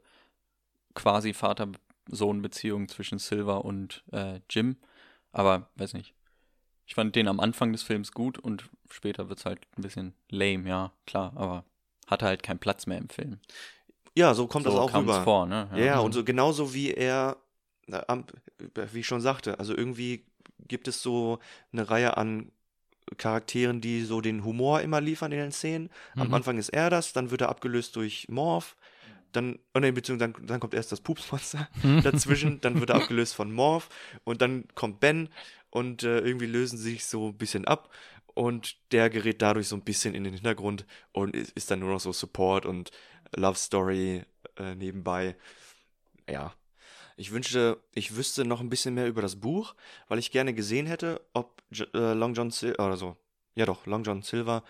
quasi 0.94 1.32
Vater-Sohn-Beziehung 1.32 2.88
zwischen 2.88 3.18
Silver 3.18 3.64
und 3.64 4.04
äh, 4.12 4.40
Jim. 4.50 4.76
Aber, 5.32 5.70
weiß 5.76 5.94
nicht. 5.94 6.14
Ich 6.86 6.94
fand 6.94 7.16
den 7.16 7.28
am 7.28 7.40
Anfang 7.40 7.72
des 7.72 7.82
Films 7.82 8.12
gut 8.12 8.38
und 8.38 8.68
später 8.90 9.28
wird 9.28 9.38
es 9.38 9.46
halt 9.46 9.60
ein 9.76 9.82
bisschen 9.82 10.14
lame, 10.28 10.68
ja, 10.68 10.92
klar, 11.06 11.32
aber 11.34 11.64
hatte 12.06 12.26
halt 12.26 12.42
keinen 12.42 12.58
Platz 12.58 12.86
mehr 12.86 12.98
im 12.98 13.08
Film. 13.08 13.40
Ja, 14.14 14.34
so 14.34 14.46
kommt 14.46 14.64
so 14.64 14.70
das 14.70 14.78
auch 14.78 14.94
rüber. 14.94 15.22
vor, 15.24 15.46
ne? 15.46 15.68
Ja, 15.72 15.78
ja, 15.78 15.98
und 15.98 16.12
so 16.12 16.22
genauso 16.24 16.74
wie 16.74 16.92
er, 16.92 17.36
wie 18.92 19.00
ich 19.00 19.06
schon 19.06 19.20
sagte, 19.20 19.58
also 19.58 19.76
irgendwie 19.76 20.24
gibt 20.66 20.88
es 20.88 21.02
so 21.02 21.38
eine 21.72 21.90
Reihe 21.90 22.16
an 22.16 22.50
Charakteren, 23.18 23.80
die 23.80 24.02
so 24.02 24.20
den 24.20 24.44
Humor 24.44 24.80
immer 24.80 25.00
liefern 25.00 25.32
in 25.32 25.38
den 25.38 25.52
Szenen. 25.52 25.90
Am 26.16 26.28
Mhm. 26.28 26.34
Anfang 26.34 26.58
ist 26.58 26.70
er 26.70 26.90
das, 26.90 27.12
dann 27.12 27.30
wird 27.30 27.42
er 27.42 27.50
abgelöst 27.50 27.96
durch 27.96 28.28
Morph, 28.28 28.76
dann, 29.32 29.58
oh 29.74 29.80
nee, 29.80 29.92
beziehungsweise 29.92 30.32
dann, 30.32 30.46
dann 30.46 30.60
kommt 30.60 30.74
erst 30.74 30.92
das 30.92 31.00
Pupsmonster 31.00 31.68
dazwischen, 32.02 32.60
dann 32.60 32.80
wird 32.80 32.90
er 32.90 32.96
abgelöst 32.96 33.34
von 33.34 33.52
Morph 33.52 33.88
und 34.24 34.42
dann 34.42 34.66
kommt 34.74 35.00
Ben 35.00 35.28
und 35.70 36.02
äh, 36.02 36.20
irgendwie 36.20 36.46
lösen 36.46 36.78
sie 36.78 36.92
sich 36.92 37.04
so 37.06 37.28
ein 37.28 37.38
bisschen 37.38 37.66
ab 37.66 37.90
und 38.34 38.76
der 38.92 39.10
gerät 39.10 39.42
dadurch 39.42 39.68
so 39.68 39.76
ein 39.76 39.84
bisschen 39.84 40.14
in 40.14 40.24
den 40.24 40.34
Hintergrund 40.34 40.86
und 41.12 41.34
ist, 41.36 41.52
ist 41.52 41.70
dann 41.70 41.80
nur 41.80 41.90
noch 41.90 42.00
so 42.00 42.12
Support 42.12 42.66
und 42.66 42.90
Love 43.36 43.56
Story 43.58 44.24
äh, 44.56 44.74
nebenbei. 44.74 45.36
Ja. 46.28 46.54
Ich 47.16 47.30
wünschte, 47.30 47.78
ich 47.94 48.16
wüsste 48.16 48.44
noch 48.44 48.60
ein 48.60 48.68
bisschen 48.68 48.94
mehr 48.94 49.06
über 49.06 49.22
das 49.22 49.36
Buch, 49.36 49.74
weil 50.08 50.18
ich 50.18 50.30
gerne 50.30 50.54
gesehen 50.54 50.86
hätte, 50.86 51.20
ob 51.32 51.62
äh, 51.72 52.12
Long 52.12 52.34
John 52.34 52.50
Silver, 52.50 52.86
oder 52.86 52.96
so, 52.96 53.16
ja 53.54 53.66
doch, 53.66 53.86
Long 53.86 54.02
John 54.02 54.22
Silver 54.22 54.64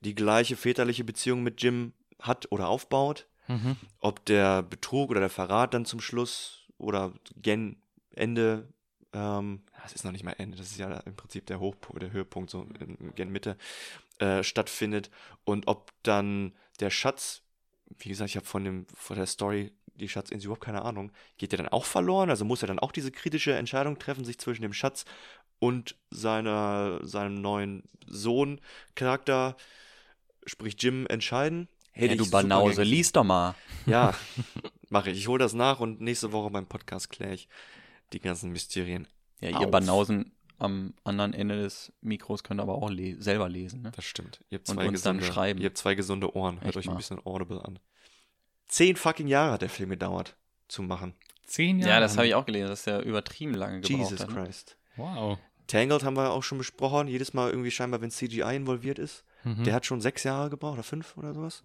die 0.00 0.14
gleiche 0.14 0.56
väterliche 0.56 1.04
Beziehung 1.04 1.42
mit 1.42 1.62
Jim 1.62 1.92
hat 2.20 2.50
oder 2.50 2.68
aufbaut. 2.68 3.26
Mhm. 3.48 3.76
Ob 4.00 4.24
der 4.24 4.62
Betrug 4.62 5.10
oder 5.10 5.20
der 5.20 5.30
Verrat 5.30 5.74
dann 5.74 5.84
zum 5.84 6.00
Schluss 6.00 6.66
oder 6.78 7.12
gen 7.36 7.76
Ende, 8.12 8.68
ähm, 9.12 9.62
das 9.82 9.92
ist 9.92 10.04
noch 10.04 10.12
nicht 10.12 10.24
mal 10.24 10.34
Ende, 10.38 10.56
das 10.56 10.70
ist 10.70 10.78
ja 10.78 10.98
im 11.00 11.14
Prinzip 11.14 11.46
der 11.46 11.60
Hochpunkt, 11.60 12.02
der 12.02 12.12
Höhepunkt, 12.12 12.50
so 12.50 12.66
in, 12.80 13.12
in 13.14 13.32
Mitte, 13.32 13.56
äh, 14.18 14.42
stattfindet 14.42 15.10
und 15.44 15.66
ob 15.66 15.92
dann 16.02 16.54
der 16.80 16.90
Schatz, 16.90 17.42
wie 17.98 18.08
gesagt, 18.08 18.30
ich 18.30 18.36
habe 18.36 18.46
von 18.46 18.64
dem, 18.64 18.86
von 18.94 19.16
der 19.16 19.26
Story 19.26 19.72
die 19.94 20.08
Schatzinsel 20.08 20.46
überhaupt 20.46 20.64
keine 20.64 20.82
Ahnung, 20.82 21.12
geht 21.38 21.52
der 21.52 21.58
dann 21.58 21.68
auch 21.68 21.84
verloren? 21.84 22.30
Also 22.30 22.44
muss 22.44 22.62
er 22.62 22.68
dann 22.68 22.78
auch 22.78 22.92
diese 22.92 23.10
kritische 23.12 23.54
Entscheidung 23.54 23.98
treffen, 23.98 24.24
sich 24.24 24.38
zwischen 24.38 24.62
dem 24.62 24.72
Schatz 24.72 25.04
und 25.58 25.96
seiner, 26.10 27.00
seinem 27.02 27.40
neuen 27.40 27.84
Sohn-Charakter, 28.06 29.56
sprich 30.46 30.76
Jim, 30.78 31.06
entscheiden? 31.08 31.68
Hey, 31.92 32.08
Hätte 32.08 32.24
du 32.24 32.30
Banause, 32.30 32.82
lies 32.82 33.12
doch 33.12 33.24
mal. 33.24 33.54
ja, 33.86 34.14
mache 34.88 35.10
ich. 35.10 35.18
Ich 35.18 35.28
hole 35.28 35.38
das 35.38 35.54
nach 35.54 35.80
und 35.80 36.00
nächste 36.00 36.32
Woche 36.32 36.50
beim 36.50 36.66
Podcast 36.66 37.08
kläre 37.08 37.34
ich 37.34 37.48
die 38.12 38.20
ganzen 38.20 38.50
Mysterien. 38.50 39.06
Ja, 39.40 39.50
ihr 39.50 39.58
Auf. 39.58 39.70
Banausen 39.70 40.32
am 40.58 40.94
anderen 41.04 41.34
Ende 41.34 41.56
des 41.56 41.92
Mikros 42.00 42.42
könnt 42.42 42.60
aber 42.60 42.74
auch 42.74 42.90
le 42.90 43.20
selber 43.20 43.48
lesen. 43.48 43.82
Ne? 43.82 43.92
Das 43.94 44.04
stimmt. 44.04 44.40
Ihr 44.50 44.58
habt 44.58 44.68
Und 44.68 44.76
zwei, 44.76 44.88
uns 44.88 45.02
dann 45.02 45.18
gesunde, 45.18 45.34
schreiben. 45.34 45.60
Ihr 45.60 45.66
habt 45.66 45.78
zwei 45.78 45.94
gesunde 45.94 46.34
Ohren. 46.34 46.56
Hört 46.56 46.66
Echt 46.68 46.76
euch 46.78 46.86
ein 46.86 46.92
mal. 46.94 46.98
bisschen 46.98 47.24
Audible 47.24 47.64
an. 47.64 47.78
Zehn 48.74 48.96
fucking 48.96 49.28
Jahre 49.28 49.52
hat 49.52 49.62
der 49.62 49.68
Film 49.68 49.90
gedauert 49.90 50.34
zu 50.66 50.82
machen. 50.82 51.14
Zehn 51.46 51.78
Jahre. 51.78 51.90
Ja, 51.92 52.00
das 52.00 52.16
habe 52.16 52.26
ich 52.26 52.34
auch 52.34 52.44
gelesen, 52.44 52.66
dass 52.66 52.82
der 52.82 53.04
übertrieben 53.04 53.54
lange 53.54 53.80
gebraucht 53.80 54.10
Jesus 54.10 54.22
hat. 54.22 54.30
ne? 54.30 54.34
Christ. 54.34 54.76
Wow. 54.96 55.38
Tangled 55.68 56.02
haben 56.02 56.16
wir 56.16 56.32
auch 56.32 56.42
schon 56.42 56.58
besprochen. 56.58 57.06
Jedes 57.06 57.34
Mal 57.34 57.50
irgendwie 57.50 57.70
scheinbar, 57.70 58.00
wenn 58.00 58.10
CGI 58.10 58.56
involviert 58.56 58.98
ist. 58.98 59.22
Mhm. 59.44 59.62
Der 59.62 59.74
hat 59.74 59.86
schon 59.86 60.00
sechs 60.00 60.24
Jahre 60.24 60.50
gebraucht 60.50 60.72
oder 60.72 60.82
fünf 60.82 61.16
oder 61.16 61.34
sowas. 61.34 61.62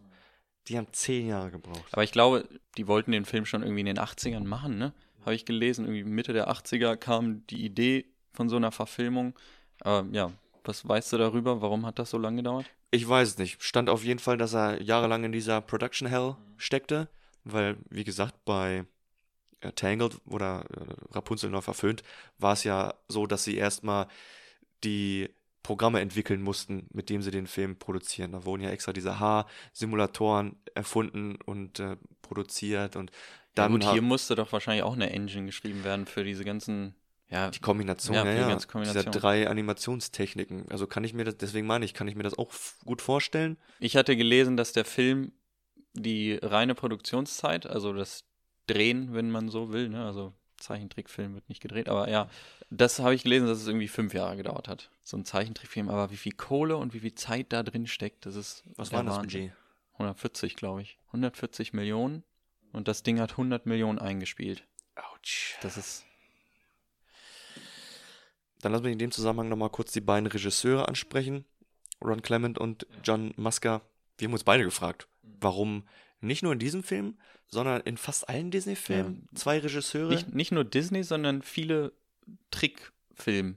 Die 0.67 0.77
haben 0.77 0.85
zehn 0.91 1.25
Jahre 1.25 1.49
gebraucht. 1.49 1.87
Aber 1.93 2.03
ich 2.03 2.11
glaube, 2.11 2.47
die 2.77 2.85
wollten 2.85 3.11
den 3.11 3.25
Film 3.25 3.47
schon 3.47 3.63
irgendwie 3.63 3.79
in 3.79 3.87
den 3.87 3.97
80ern 3.97 4.43
machen, 4.43 4.77
ne? 4.77 4.93
Habe 5.21 5.33
ich 5.33 5.45
gelesen, 5.45 5.85
irgendwie 5.85 6.03
Mitte 6.03 6.33
der 6.33 6.51
80er 6.51 6.95
kam 6.95 7.43
die 7.47 7.65
Idee 7.65 8.05
von 8.33 8.49
so 8.49 8.57
einer 8.57 8.71
Verfilmung. 8.71 9.33
Aber 9.81 10.07
ja, 10.11 10.31
was 10.63 10.87
weißt 10.87 11.11
du 11.13 11.17
darüber? 11.17 11.59
Warum 11.59 11.87
hat 11.87 11.97
das 11.97 12.11
so 12.11 12.19
lange 12.19 12.37
gedauert? 12.43 12.67
Ich 12.91 13.07
weiß 13.07 13.29
es 13.29 13.37
nicht. 13.37 13.61
Stand 13.63 13.89
auf 13.89 14.03
jeden 14.03 14.19
Fall, 14.19 14.37
dass 14.37 14.53
er 14.53 14.81
jahrelang 14.81 15.23
in 15.23 15.31
dieser 15.31 15.61
Production 15.61 16.07
Hell 16.07 16.35
steckte, 16.57 17.07
weil, 17.43 17.77
wie 17.89 18.03
gesagt, 18.03 18.45
bei 18.45 18.85
äh, 19.61 19.71
Tangled 19.73 20.19
oder 20.25 20.65
äh, 20.71 21.13
Rapunzel 21.13 21.49
noch 21.49 21.63
verföhnt, 21.63 22.03
war 22.37 22.53
es 22.53 22.63
ja 22.63 22.93
so, 23.07 23.27
dass 23.27 23.43
sie 23.43 23.57
erstmal 23.57 24.07
die 24.83 25.29
Programme 25.61 25.99
entwickeln 25.99 26.41
mussten, 26.41 26.87
mit 26.93 27.09
dem 27.09 27.21
sie 27.21 27.31
den 27.31 27.45
Film 27.45 27.77
produzieren. 27.77 28.31
Da 28.31 28.45
wurden 28.45 28.63
ja 28.63 28.71
extra 28.71 28.93
diese 28.93 29.19
Haarsimulatoren 29.19 30.55
erfunden 30.73 31.37
und 31.45 31.79
äh, 31.79 31.97
produziert 32.21 32.95
und 32.95 33.11
dann 33.55 33.73
ja, 33.73 33.77
gut, 33.77 33.91
hier 33.93 34.01
musste 34.01 34.35
doch 34.35 34.51
wahrscheinlich 34.51 34.83
auch 34.83 34.93
eine 34.93 35.09
Engine 35.11 35.45
geschrieben 35.45 35.83
werden 35.83 36.05
für 36.05 36.23
diese 36.23 36.45
ganzen, 36.45 36.95
ja, 37.29 37.49
die 37.51 37.59
Kombination, 37.59 38.15
Ja, 38.15 38.25
ja, 38.25 38.47
ganze 38.47 38.67
dieser 38.67 38.71
Kombination. 38.71 39.11
drei 39.11 39.47
Animationstechniken. 39.47 40.69
Also 40.71 40.87
kann 40.87 41.03
ich 41.03 41.13
mir 41.13 41.25
das, 41.25 41.37
deswegen 41.37 41.67
meine 41.67 41.85
ich, 41.85 41.93
kann 41.93 42.07
ich 42.07 42.15
mir 42.15 42.23
das 42.23 42.37
auch 42.37 42.51
gut 42.85 43.01
vorstellen. 43.01 43.57
Ich 43.79 43.95
hatte 43.95 44.15
gelesen, 44.15 44.57
dass 44.57 44.73
der 44.73 44.85
Film 44.85 45.31
die 45.93 46.39
reine 46.41 46.75
Produktionszeit, 46.75 47.65
also 47.65 47.93
das 47.93 48.25
Drehen, 48.67 49.13
wenn 49.13 49.31
man 49.31 49.49
so 49.49 49.71
will, 49.71 49.89
ne, 49.89 50.05
also 50.05 50.33
Zeichentrickfilm 50.57 51.33
wird 51.33 51.49
nicht 51.49 51.61
gedreht, 51.61 51.89
aber 51.89 52.09
ja, 52.09 52.29
das 52.69 52.99
habe 52.99 53.15
ich 53.15 53.23
gelesen, 53.23 53.47
dass 53.47 53.59
es 53.59 53.67
irgendwie 53.67 53.87
fünf 53.87 54.13
Jahre 54.13 54.35
gedauert 54.37 54.67
hat. 54.67 54.91
So 55.03 55.17
ein 55.17 55.25
Zeichentrickfilm, 55.25 55.89
aber 55.89 56.11
wie 56.11 56.17
viel 56.17 56.33
Kohle 56.33 56.77
und 56.77 56.93
wie 56.93 56.99
viel 56.99 57.15
Zeit 57.15 57.47
da 57.53 57.63
drin 57.63 57.87
steckt, 57.87 58.25
das 58.25 58.35
ist. 58.35 58.63
Was 58.75 58.91
war 58.91 59.03
das. 59.03 59.17
Budget? 59.17 59.51
140, 59.93 60.55
glaube 60.55 60.81
ich. 60.81 60.97
140 61.07 61.73
Millionen 61.73 62.23
und 62.71 62.87
das 62.87 63.03
Ding 63.03 63.19
hat 63.19 63.31
100 63.31 63.65
Millionen 63.65 63.99
eingespielt. 63.99 64.65
Autsch. 64.95 65.57
Das 65.61 65.77
ist. 65.77 66.05
Dann 68.61 68.71
lassen 68.71 68.83
wir 68.83 68.91
in 68.91 68.99
dem 68.99 69.11
Zusammenhang 69.11 69.49
nochmal 69.49 69.69
kurz 69.69 69.91
die 69.91 70.01
beiden 70.01 70.27
Regisseure 70.27 70.87
ansprechen. 70.87 71.45
Ron 72.03 72.21
Clement 72.21 72.57
und 72.57 72.87
John 73.03 73.33
Musker. 73.37 73.81
Wir 74.17 74.27
haben 74.27 74.33
uns 74.33 74.43
beide 74.43 74.63
gefragt, 74.63 75.07
warum 75.23 75.83
nicht 76.21 76.43
nur 76.43 76.53
in 76.53 76.59
diesem 76.59 76.83
Film, 76.83 77.17
sondern 77.47 77.81
in 77.81 77.97
fast 77.97 78.27
allen 78.29 78.51
Disney-Filmen 78.51 79.27
zwei 79.33 79.59
Regisseure. 79.59 80.09
Nicht, 80.09 80.33
nicht 80.33 80.51
nur 80.51 80.63
Disney, 80.63 81.03
sondern 81.03 81.41
viele 81.41 81.93
Trickfilme. 82.51 83.55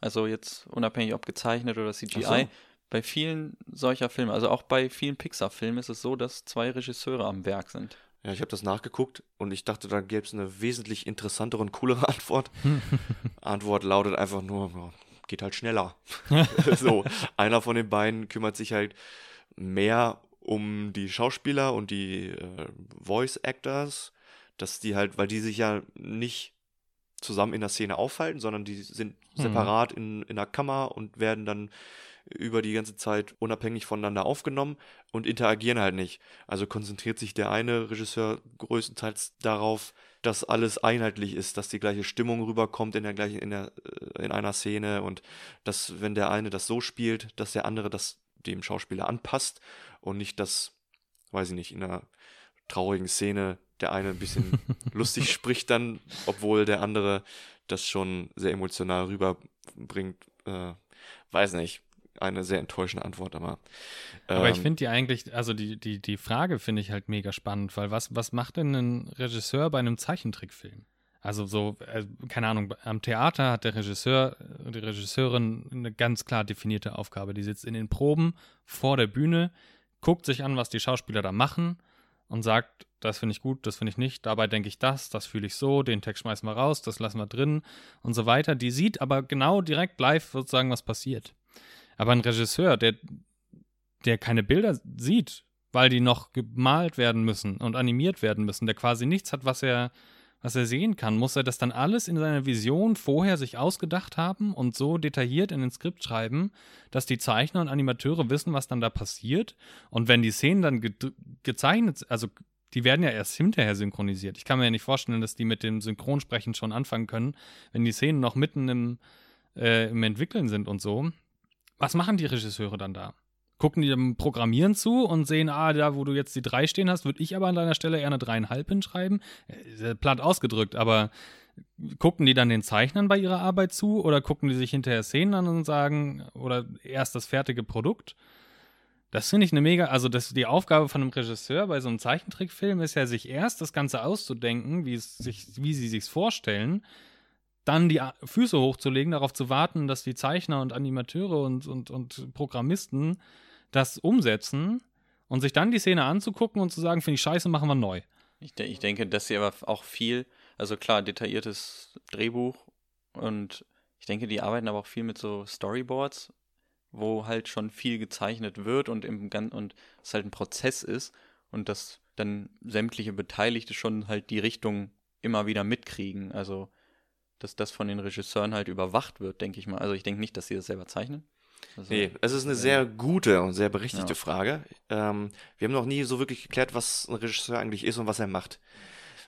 Also 0.00 0.26
jetzt 0.26 0.66
unabhängig 0.68 1.14
ob 1.14 1.26
gezeichnet 1.26 1.78
oder 1.78 1.92
CGI. 1.92 2.22
So. 2.22 2.48
Bei 2.90 3.02
vielen 3.02 3.56
solcher 3.66 4.08
Filme, 4.08 4.32
also 4.32 4.48
auch 4.48 4.62
bei 4.62 4.88
vielen 4.88 5.16
Pixar-Filmen 5.16 5.78
ist 5.78 5.88
es 5.88 6.00
so, 6.00 6.14
dass 6.14 6.44
zwei 6.44 6.70
Regisseure 6.70 7.24
am 7.24 7.44
Werk 7.44 7.70
sind. 7.70 7.96
Ja, 8.24 8.32
ich 8.32 8.40
habe 8.40 8.50
das 8.50 8.62
nachgeguckt 8.62 9.22
und 9.36 9.52
ich 9.52 9.64
dachte, 9.64 9.86
da 9.86 10.00
gäbe 10.00 10.26
es 10.26 10.32
eine 10.32 10.60
wesentlich 10.60 11.06
interessantere 11.06 11.60
und 11.60 11.72
coolere 11.72 12.08
Antwort. 12.08 12.50
Antwort 13.40 13.84
lautet 13.84 14.16
einfach 14.16 14.42
nur, 14.42 14.92
geht 15.26 15.42
halt 15.42 15.54
schneller. 15.54 15.94
so, 16.76 17.04
einer 17.36 17.60
von 17.60 17.76
den 17.76 17.88
beiden 17.88 18.28
kümmert 18.28 18.56
sich 18.56 18.72
halt 18.72 18.94
mehr 19.56 20.20
um 20.40 20.92
die 20.92 21.08
Schauspieler 21.08 21.72
und 21.74 21.90
die 21.90 22.28
äh, 22.30 22.68
Voice 23.02 23.36
Actors, 23.38 24.12
dass 24.56 24.80
die 24.80 24.94
halt, 24.94 25.16
weil 25.18 25.26
die 25.28 25.40
sich 25.40 25.56
ja 25.58 25.82
nicht 25.94 26.52
zusammen 27.20 27.54
in 27.54 27.60
der 27.60 27.70
Szene 27.70 27.96
aufhalten, 27.96 28.40
sondern 28.40 28.64
die 28.64 28.82
sind 28.82 29.16
Mhm. 29.36 29.42
separat 29.42 29.90
in, 29.92 30.22
in 30.22 30.36
der 30.36 30.46
Kammer 30.46 30.92
und 30.96 31.18
werden 31.18 31.44
dann 31.44 31.70
über 32.30 32.62
die 32.62 32.72
ganze 32.72 32.96
Zeit 32.96 33.34
unabhängig 33.38 33.86
voneinander 33.86 34.24
aufgenommen 34.26 34.76
und 35.12 35.26
interagieren 35.26 35.78
halt 35.78 35.94
nicht. 35.94 36.20
Also 36.46 36.66
konzentriert 36.66 37.18
sich 37.18 37.34
der 37.34 37.50
eine 37.50 37.90
Regisseur 37.90 38.40
größtenteils 38.58 39.36
darauf, 39.38 39.94
dass 40.22 40.44
alles 40.44 40.78
einheitlich 40.78 41.34
ist, 41.34 41.56
dass 41.58 41.68
die 41.68 41.80
gleiche 41.80 42.04
Stimmung 42.04 42.42
rüberkommt 42.42 42.96
in 42.96 43.02
der 43.02 43.14
gleichen, 43.14 43.38
in 43.38 43.50
der, 43.50 43.72
äh, 44.16 44.24
in 44.24 44.32
einer 44.32 44.52
Szene 44.52 45.02
und 45.02 45.22
dass, 45.64 46.00
wenn 46.00 46.14
der 46.14 46.30
eine 46.30 46.50
das 46.50 46.66
so 46.66 46.80
spielt, 46.80 47.28
dass 47.38 47.52
der 47.52 47.66
andere 47.66 47.90
das 47.90 48.20
dem 48.46 48.62
Schauspieler 48.62 49.08
anpasst 49.08 49.60
und 50.00 50.16
nicht 50.16 50.40
das, 50.40 50.72
weiß 51.32 51.50
ich 51.50 51.54
nicht, 51.54 51.72
in 51.72 51.82
einer 51.82 52.02
traurigen 52.68 53.08
Szene 53.08 53.58
der 53.80 53.92
eine 53.92 54.10
ein 54.10 54.18
bisschen 54.18 54.58
lustig 54.92 55.30
spricht 55.32 55.68
dann, 55.70 56.00
obwohl 56.26 56.64
der 56.64 56.80
andere 56.80 57.22
das 57.66 57.86
schon 57.86 58.30
sehr 58.36 58.52
emotional 58.52 59.06
rüberbringt. 59.06 60.24
Äh, 60.46 60.74
weiß 61.30 61.54
nicht. 61.54 61.82
Eine 62.20 62.44
sehr 62.44 62.60
enttäuschende 62.60 63.04
Antwort, 63.04 63.34
aber. 63.34 63.58
Aber 64.26 64.48
ich 64.48 64.58
ähm, 64.58 64.62
finde 64.62 64.76
die 64.76 64.88
eigentlich, 64.88 65.34
also 65.34 65.52
die, 65.52 65.76
die, 65.76 66.00
die 66.00 66.16
Frage 66.16 66.58
finde 66.58 66.80
ich 66.80 66.90
halt 66.90 67.08
mega 67.08 67.32
spannend, 67.32 67.76
weil 67.76 67.90
was, 67.90 68.14
was 68.14 68.32
macht 68.32 68.56
denn 68.56 68.74
ein 68.74 69.08
Regisseur 69.18 69.68
bei 69.70 69.80
einem 69.80 69.98
Zeichentrickfilm? 69.98 70.84
Also 71.24 71.46
so, 71.46 71.78
äh, 71.86 72.04
keine 72.28 72.48
Ahnung, 72.48 72.74
am 72.84 73.00
Theater 73.00 73.52
hat 73.52 73.64
der 73.64 73.74
Regisseur, 73.74 74.36
die 74.68 74.78
Regisseurin 74.78 75.66
eine 75.72 75.90
ganz 75.90 76.26
klar 76.26 76.44
definierte 76.44 76.98
Aufgabe. 76.98 77.32
Die 77.32 77.42
sitzt 77.42 77.64
in 77.64 77.74
den 77.74 77.88
Proben 77.88 78.34
vor 78.64 78.98
der 78.98 79.06
Bühne, 79.06 79.50
guckt 80.02 80.26
sich 80.26 80.44
an, 80.44 80.56
was 80.56 80.68
die 80.68 80.80
Schauspieler 80.80 81.22
da 81.22 81.32
machen 81.32 81.78
und 82.28 82.42
sagt, 82.42 82.86
das 83.00 83.18
finde 83.18 83.32
ich 83.32 83.40
gut, 83.40 83.66
das 83.66 83.76
finde 83.76 83.90
ich 83.90 83.98
nicht, 83.98 84.26
dabei 84.26 84.46
denke 84.46 84.68
ich 84.68 84.78
das, 84.78 85.08
das 85.08 85.24
fühle 85.24 85.46
ich 85.46 85.54
so, 85.54 85.82
den 85.82 86.02
Text 86.02 86.22
schmeißen 86.22 86.46
wir 86.46 86.52
raus, 86.52 86.82
das 86.82 86.98
lassen 86.98 87.18
wir 87.18 87.26
drin 87.26 87.62
und 88.02 88.14
so 88.14 88.26
weiter. 88.26 88.54
Die 88.54 88.70
sieht 88.70 89.00
aber 89.00 89.22
genau 89.22 89.62
direkt 89.62 89.98
live 90.00 90.24
sozusagen, 90.24 90.70
was 90.70 90.82
passiert. 90.82 91.34
Aber 91.96 92.12
ein 92.12 92.20
Regisseur, 92.20 92.76
der, 92.76 92.94
der 94.04 94.18
keine 94.18 94.42
Bilder 94.42 94.78
sieht, 94.96 95.44
weil 95.72 95.88
die 95.88 96.00
noch 96.00 96.32
gemalt 96.32 96.98
werden 96.98 97.24
müssen 97.24 97.56
und 97.56 97.76
animiert 97.76 98.22
werden 98.22 98.44
müssen, 98.44 98.66
der 98.66 98.74
quasi 98.74 99.06
nichts 99.06 99.32
hat, 99.32 99.44
was 99.44 99.62
er, 99.62 99.90
was 100.40 100.54
er 100.54 100.66
sehen 100.66 100.96
kann, 100.96 101.16
muss 101.16 101.36
er 101.36 101.42
das 101.42 101.58
dann 101.58 101.72
alles 101.72 102.06
in 102.06 102.16
seiner 102.16 102.46
Vision 102.46 102.96
vorher 102.96 103.36
sich 103.36 103.58
ausgedacht 103.58 104.16
haben 104.16 104.54
und 104.54 104.76
so 104.76 104.98
detailliert 104.98 105.52
in 105.52 105.60
den 105.60 105.70
Skript 105.70 106.04
schreiben, 106.04 106.52
dass 106.90 107.06
die 107.06 107.18
Zeichner 107.18 107.60
und 107.60 107.68
Animateure 107.68 108.30
wissen, 108.30 108.52
was 108.52 108.68
dann 108.68 108.80
da 108.80 108.90
passiert. 108.90 109.56
Und 109.90 110.06
wenn 110.06 110.22
die 110.22 110.30
Szenen 110.30 110.62
dann 110.62 110.80
ge 110.80 110.92
gezeichnet, 111.42 112.06
also 112.08 112.28
die 112.74 112.84
werden 112.84 113.02
ja 113.02 113.10
erst 113.10 113.36
hinterher 113.36 113.74
synchronisiert. 113.74 114.36
Ich 114.36 114.44
kann 114.44 114.58
mir 114.58 114.64
ja 114.64 114.70
nicht 114.70 114.82
vorstellen, 114.82 115.20
dass 115.20 115.36
die 115.36 115.44
mit 115.44 115.62
dem 115.62 115.80
Synchronsprechen 115.80 116.54
schon 116.54 116.72
anfangen 116.72 117.06
können, 117.06 117.36
wenn 117.72 117.84
die 117.84 117.92
Szenen 117.92 118.20
noch 118.20 118.34
mitten 118.34 118.68
im, 118.68 118.98
äh, 119.56 119.90
im 119.90 120.02
Entwickeln 120.02 120.48
sind 120.48 120.68
und 120.68 120.82
so. 120.82 121.10
Was 121.78 121.94
machen 121.94 122.16
die 122.16 122.26
Regisseure 122.26 122.78
dann 122.78 122.94
da? 122.94 123.14
Gucken 123.58 123.82
die 123.82 123.88
dem 123.88 124.16
Programmieren 124.16 124.74
zu 124.74 125.04
und 125.04 125.26
sehen, 125.26 125.48
ah, 125.48 125.72
da, 125.72 125.94
wo 125.94 126.04
du 126.04 126.12
jetzt 126.12 126.34
die 126.34 126.42
drei 126.42 126.66
stehen 126.66 126.90
hast, 126.90 127.04
würde 127.04 127.22
ich 127.22 127.36
aber 127.36 127.48
an 127.48 127.54
deiner 127.54 127.74
Stelle 127.74 127.98
eher 127.98 128.08
eine 128.08 128.18
dreieinhalb 128.18 128.68
hinschreiben. 128.68 129.22
Äh, 129.48 129.94
platt 129.94 130.20
ausgedrückt, 130.20 130.74
aber 130.74 131.10
gucken 131.98 132.26
die 132.26 132.34
dann 132.34 132.48
den 132.48 132.62
Zeichnern 132.62 133.08
bei 133.08 133.18
ihrer 133.18 133.40
Arbeit 133.40 133.72
zu 133.72 134.04
oder 134.04 134.20
gucken 134.20 134.48
die 134.48 134.54
sich 134.54 134.70
hinterher 134.70 135.02
Szenen 135.02 135.34
an 135.34 135.46
und 135.46 135.64
sagen, 135.64 136.26
oder 136.34 136.66
erst 136.82 137.14
das 137.14 137.26
fertige 137.26 137.62
Produkt? 137.62 138.16
Das 139.10 139.30
finde 139.30 139.44
ich 139.44 139.52
eine 139.52 139.60
mega, 139.60 139.86
also 139.86 140.08
das, 140.08 140.30
die 140.30 140.46
Aufgabe 140.46 140.88
von 140.88 141.00
einem 141.00 141.10
Regisseur 141.10 141.68
bei 141.68 141.80
so 141.80 141.88
einem 141.88 142.00
Zeichentrickfilm 142.00 142.80
ist 142.80 142.94
ja, 142.94 143.06
sich 143.06 143.28
erst 143.28 143.60
das 143.60 143.72
Ganze 143.72 144.02
auszudenken, 144.02 144.84
wie, 144.86 144.94
es 144.94 145.18
sich, 145.18 145.46
wie 145.56 145.72
sie 145.72 145.88
sich 145.88 146.04
vorstellen, 146.04 146.84
dann 147.64 147.88
die 147.88 148.00
Füße 148.24 148.58
hochzulegen, 148.58 149.12
darauf 149.12 149.32
zu 149.32 149.48
warten, 149.48 149.86
dass 149.86 150.02
die 150.02 150.14
Zeichner 150.14 150.60
und 150.60 150.72
Animateure 150.72 151.42
und, 151.42 151.66
und, 151.66 151.90
und 151.90 152.34
Programmisten 152.34 153.20
das 153.70 153.98
umsetzen 153.98 154.82
und 155.28 155.40
sich 155.40 155.52
dann 155.52 155.70
die 155.70 155.78
Szene 155.78 156.04
anzugucken 156.04 156.60
und 156.60 156.70
zu 156.70 156.80
sagen, 156.80 157.00
finde 157.00 157.16
ich 157.16 157.22
scheiße, 157.22 157.48
machen 157.48 157.68
wir 157.68 157.74
neu. 157.74 158.02
Ich, 158.40 158.54
de 158.54 158.66
ich 158.66 158.78
denke, 158.78 159.06
dass 159.06 159.26
sie 159.26 159.36
aber 159.36 159.54
auch 159.62 159.84
viel 159.84 160.26
Also 160.58 160.76
klar, 160.76 161.02
detailliertes 161.02 161.98
Drehbuch 162.10 162.66
und 163.12 163.64
ich 163.98 164.06
denke, 164.06 164.26
die 164.26 164.40
arbeiten 164.40 164.68
aber 164.68 164.80
auch 164.80 164.86
viel 164.86 165.02
mit 165.02 165.18
so 165.18 165.46
Storyboards, 165.46 166.32
wo 166.92 167.26
halt 167.26 167.48
schon 167.48 167.70
viel 167.70 167.98
gezeichnet 167.98 168.64
wird 168.64 168.88
und 168.88 169.04
im 169.04 169.30
und 169.50 169.74
es 170.02 170.14
halt 170.14 170.26
ein 170.26 170.30
Prozess 170.30 170.82
ist 170.82 171.14
und 171.50 171.68
dass 171.68 172.00
dann 172.16 172.50
sämtliche 172.62 173.12
Beteiligte 173.12 173.74
schon 173.74 174.06
halt 174.08 174.30
die 174.30 174.38
Richtung 174.38 174.90
immer 175.22 175.46
wieder 175.46 175.64
mitkriegen. 175.64 176.30
Also 176.32 176.68
dass 177.44 177.54
das 177.56 177.70
von 177.70 177.86
den 177.88 178.00
Regisseuren 178.00 178.54
halt 178.54 178.68
überwacht 178.68 179.20
wird, 179.20 179.40
denke 179.42 179.60
ich 179.60 179.66
mal. 179.66 179.78
Also 179.78 179.92
ich 179.94 180.02
denke 180.02 180.18
nicht, 180.18 180.36
dass 180.36 180.46
sie 180.48 180.54
das 180.56 180.66
selber 180.66 180.86
zeichnen. 180.86 181.22
Also, 181.76 181.92
Nee, 181.92 182.10
es 182.22 182.32
ist 182.32 182.44
eine 182.46 182.54
sehr 182.54 182.84
gute 182.86 183.42
und 183.42 183.52
sehr 183.52 183.68
berechtigte 183.68 184.08
Ja. 184.12 184.14
Frage. 184.14 184.64
Ähm, 184.88 185.30
wir 185.58 185.66
haben 185.68 185.72
noch 185.72 185.84
nie 185.86 186.02
so 186.04 186.18
wirklich 186.18 186.42
geklärt, 186.42 186.74
was 186.74 187.06
ein 187.08 187.14
Regisseur 187.16 187.58
eigentlich 187.58 187.84
ist 187.84 187.98
und 187.98 188.06
was 188.06 188.18
er 188.18 188.26
macht. 188.26 188.60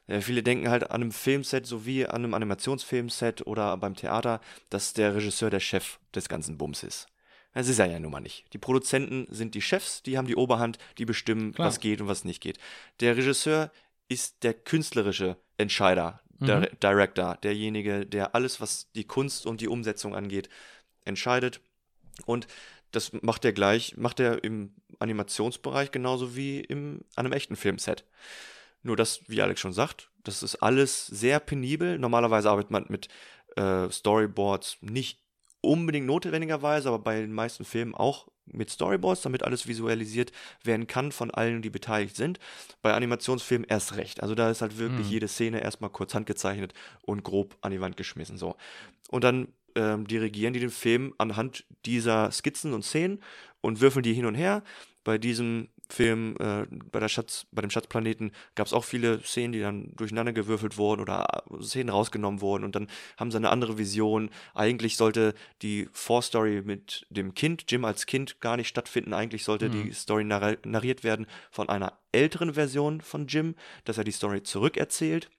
Äh, 0.07 0.21
viele 0.23 0.43
denken 0.43 0.71
halt 0.71 0.91
an 0.91 1.03
einem 1.03 1.13
Filmset 1.13 1.67
sowie 1.67 2.07
an 2.07 2.25
einem 2.25 2.35
Animationsfilmset 2.35 3.47
oder 3.47 3.77
beim 3.77 3.95
Theater, 3.97 4.41
dass 4.71 4.93
der 4.95 5.15
Regisseur 5.15 5.51
der 5.51 5.61
Chef 5.61 5.99
des 6.15 6.29
ganzen 6.29 6.57
Bums 6.59 6.83
ist. 6.83 7.07
Das 7.53 7.69
ist 7.69 7.79
er 7.79 7.87
ja 7.87 7.99
nun 7.99 8.13
mal 8.13 8.21
nicht. 8.21 8.45
Die 8.53 8.59
Produzenten 8.59 9.27
sind 9.31 9.55
die 9.55 9.63
Chefs, 9.63 10.03
die 10.03 10.19
haben 10.19 10.27
die 10.27 10.37
Oberhand, 10.37 10.79
die 10.99 11.05
bestimmen, 11.07 11.53
Klar. 11.53 11.69
was 11.69 11.81
geht 11.81 12.01
und 12.01 12.09
was 12.09 12.25
nicht 12.25 12.41
geht. 12.43 12.59
Der 13.01 13.17
Regisseur 13.17 13.71
ist 14.09 14.43
der 14.43 14.53
künstlerische 14.55 15.37
Entscheider, 15.57 16.21
der 16.26 16.26
Mhm. 16.39 16.67
Director, 16.83 17.37
derjenige, 17.43 18.07
der 18.07 18.35
alles, 18.35 18.61
was 18.61 18.91
die 18.93 19.05
Kunst 19.05 19.47
und 19.47 19.61
die 19.61 19.69
Umsetzung 19.69 20.15
angeht, 20.15 20.49
entscheidet. 21.05 21.61
Und 22.25 22.47
das 22.93 23.13
macht 23.23 23.45
er 23.45 23.53
gleich, 23.53 23.97
macht 23.97 24.21
er 24.21 24.43
im 24.45 24.75
Animationsbereich 24.99 25.91
genauso 25.91 26.37
wie 26.37 26.61
im, 26.61 27.01
an 27.15 27.27
einem 27.27 27.33
echten 27.33 27.57
Filmset. 27.57 28.05
Nur 28.83 28.97
das, 28.97 29.21
wie 29.29 29.43
Alex 29.43 29.61
schon 29.61 29.73
sagt, 29.73 30.11
das 30.25 30.43
ist 30.43 30.57
alles 30.57 31.07
sehr 31.07 31.41
penibel. 31.41 31.99
Normalerweise 31.99 32.51
arbeitet 32.51 32.71
man 32.71 32.87
mit 32.89 33.09
äh, 33.57 33.91
Storyboards 33.91 34.79
nicht 34.81 35.21
unbedingt 35.61 36.07
notwendigerweise, 36.07 36.89
aber 36.89 36.99
bei 37.01 37.21
den 37.21 37.33
meisten 37.33 37.65
Filmen 37.65 37.95
auch 37.95 38.29
mit 38.53 38.71
Storyboards, 38.71 39.23
damit 39.23 39.43
alles 39.43 39.67
visualisiert 39.67 40.33
werden 40.63 40.87
kann 40.87 41.13
von 41.13 41.31
allen, 41.31 41.63
die 41.63 41.71
beteiligt 41.71 42.17
sind. 42.17 42.39
Bei 42.83 42.95
Animationsfilmen 42.95 43.67
erst 43.69 43.97
recht. 43.97 44.23
Also 44.23 44.35
da 44.35 44.51
ist 44.51 44.63
halt 44.63 44.79
wirklich 44.79 45.07
Mhm. 45.07 45.13
jede 45.13 45.29
Szene 45.29 45.61
erstmal 45.61 45.91
kurz 45.91 46.15
handgezeichnet 46.15 46.73
und 47.03 47.23
grob 47.25 47.57
an 47.61 47.73
die 47.73 47.81
Wand 47.81 47.97
geschmissen. 47.97 48.39
So. 48.39 48.57
Und 49.11 49.25
dann 49.25 49.49
ähm, 49.75 50.07
dirigieren 50.07 50.55
die 50.55 50.61
den 50.61 50.71
Film 50.71 51.15
anhand 51.19 51.65
dieser 51.85 52.31
Skizzen 52.31 52.73
und 52.73 52.83
Szenen 52.83 53.21
und 53.61 53.81
würfeln 53.81 54.03
die 54.03 54.15
hin 54.15 54.27
und 54.27 54.35
her. 54.35 54.63
Bei 55.05 55.19
diesem 55.19 55.69
Film, 55.89 56.37
äh, 56.39 56.67
bei, 56.91 57.01
der 57.01 57.09
Schatz, 57.09 57.47
bei 57.53 57.63
dem 57.63 57.71
Schatzplaneten, 57.71 58.33
gab 58.55 58.67
es 58.67 58.73
auch 58.73 58.85
viele 58.85 59.21
Szenen, 59.23 59.53
die 59.53 59.61
dann 59.61 59.93
durcheinander 59.97 60.33
gewürfelt 60.33 60.77
wurden 60.77 61.01
oder 61.01 61.45
äh, 61.51 61.63
Szenen 61.63 61.91
rausgenommen 61.91 62.41
wurden 62.41 62.65
und 62.65 62.75
dann 62.75 62.89
haben 63.17 63.31
sie 63.31 63.37
eine 63.37 63.51
andere 63.51 63.79
Vision. 63.79 64.31
Eigentlich 64.55 64.97
sollte 64.97 65.35
die 65.63 65.89
Vorstory 65.93 66.63
mit 66.63 67.07
dem 67.11 67.35
Kind, 67.35 67.65
Jim 67.69 67.85
als 67.85 68.07
Kind, 68.07 68.41
gar 68.41 68.57
nicht 68.57 68.69
stattfinden. 68.69 69.13
Eigentlich 69.13 69.45
sollte 69.45 69.71
die 69.71 69.93
Story 69.93 70.25
narr 70.25 70.57
narriert 70.65 71.05
werden 71.05 71.27
von 71.51 71.69
einer 71.69 71.99
älteren 72.13 72.55
Version 72.55 73.01
von 73.01 73.27
Jim, 73.27 73.55
dass 73.85 73.99
er 73.99 74.05
die 74.05 74.13
Story 74.13 74.43
zurückerzählt. 74.43 75.31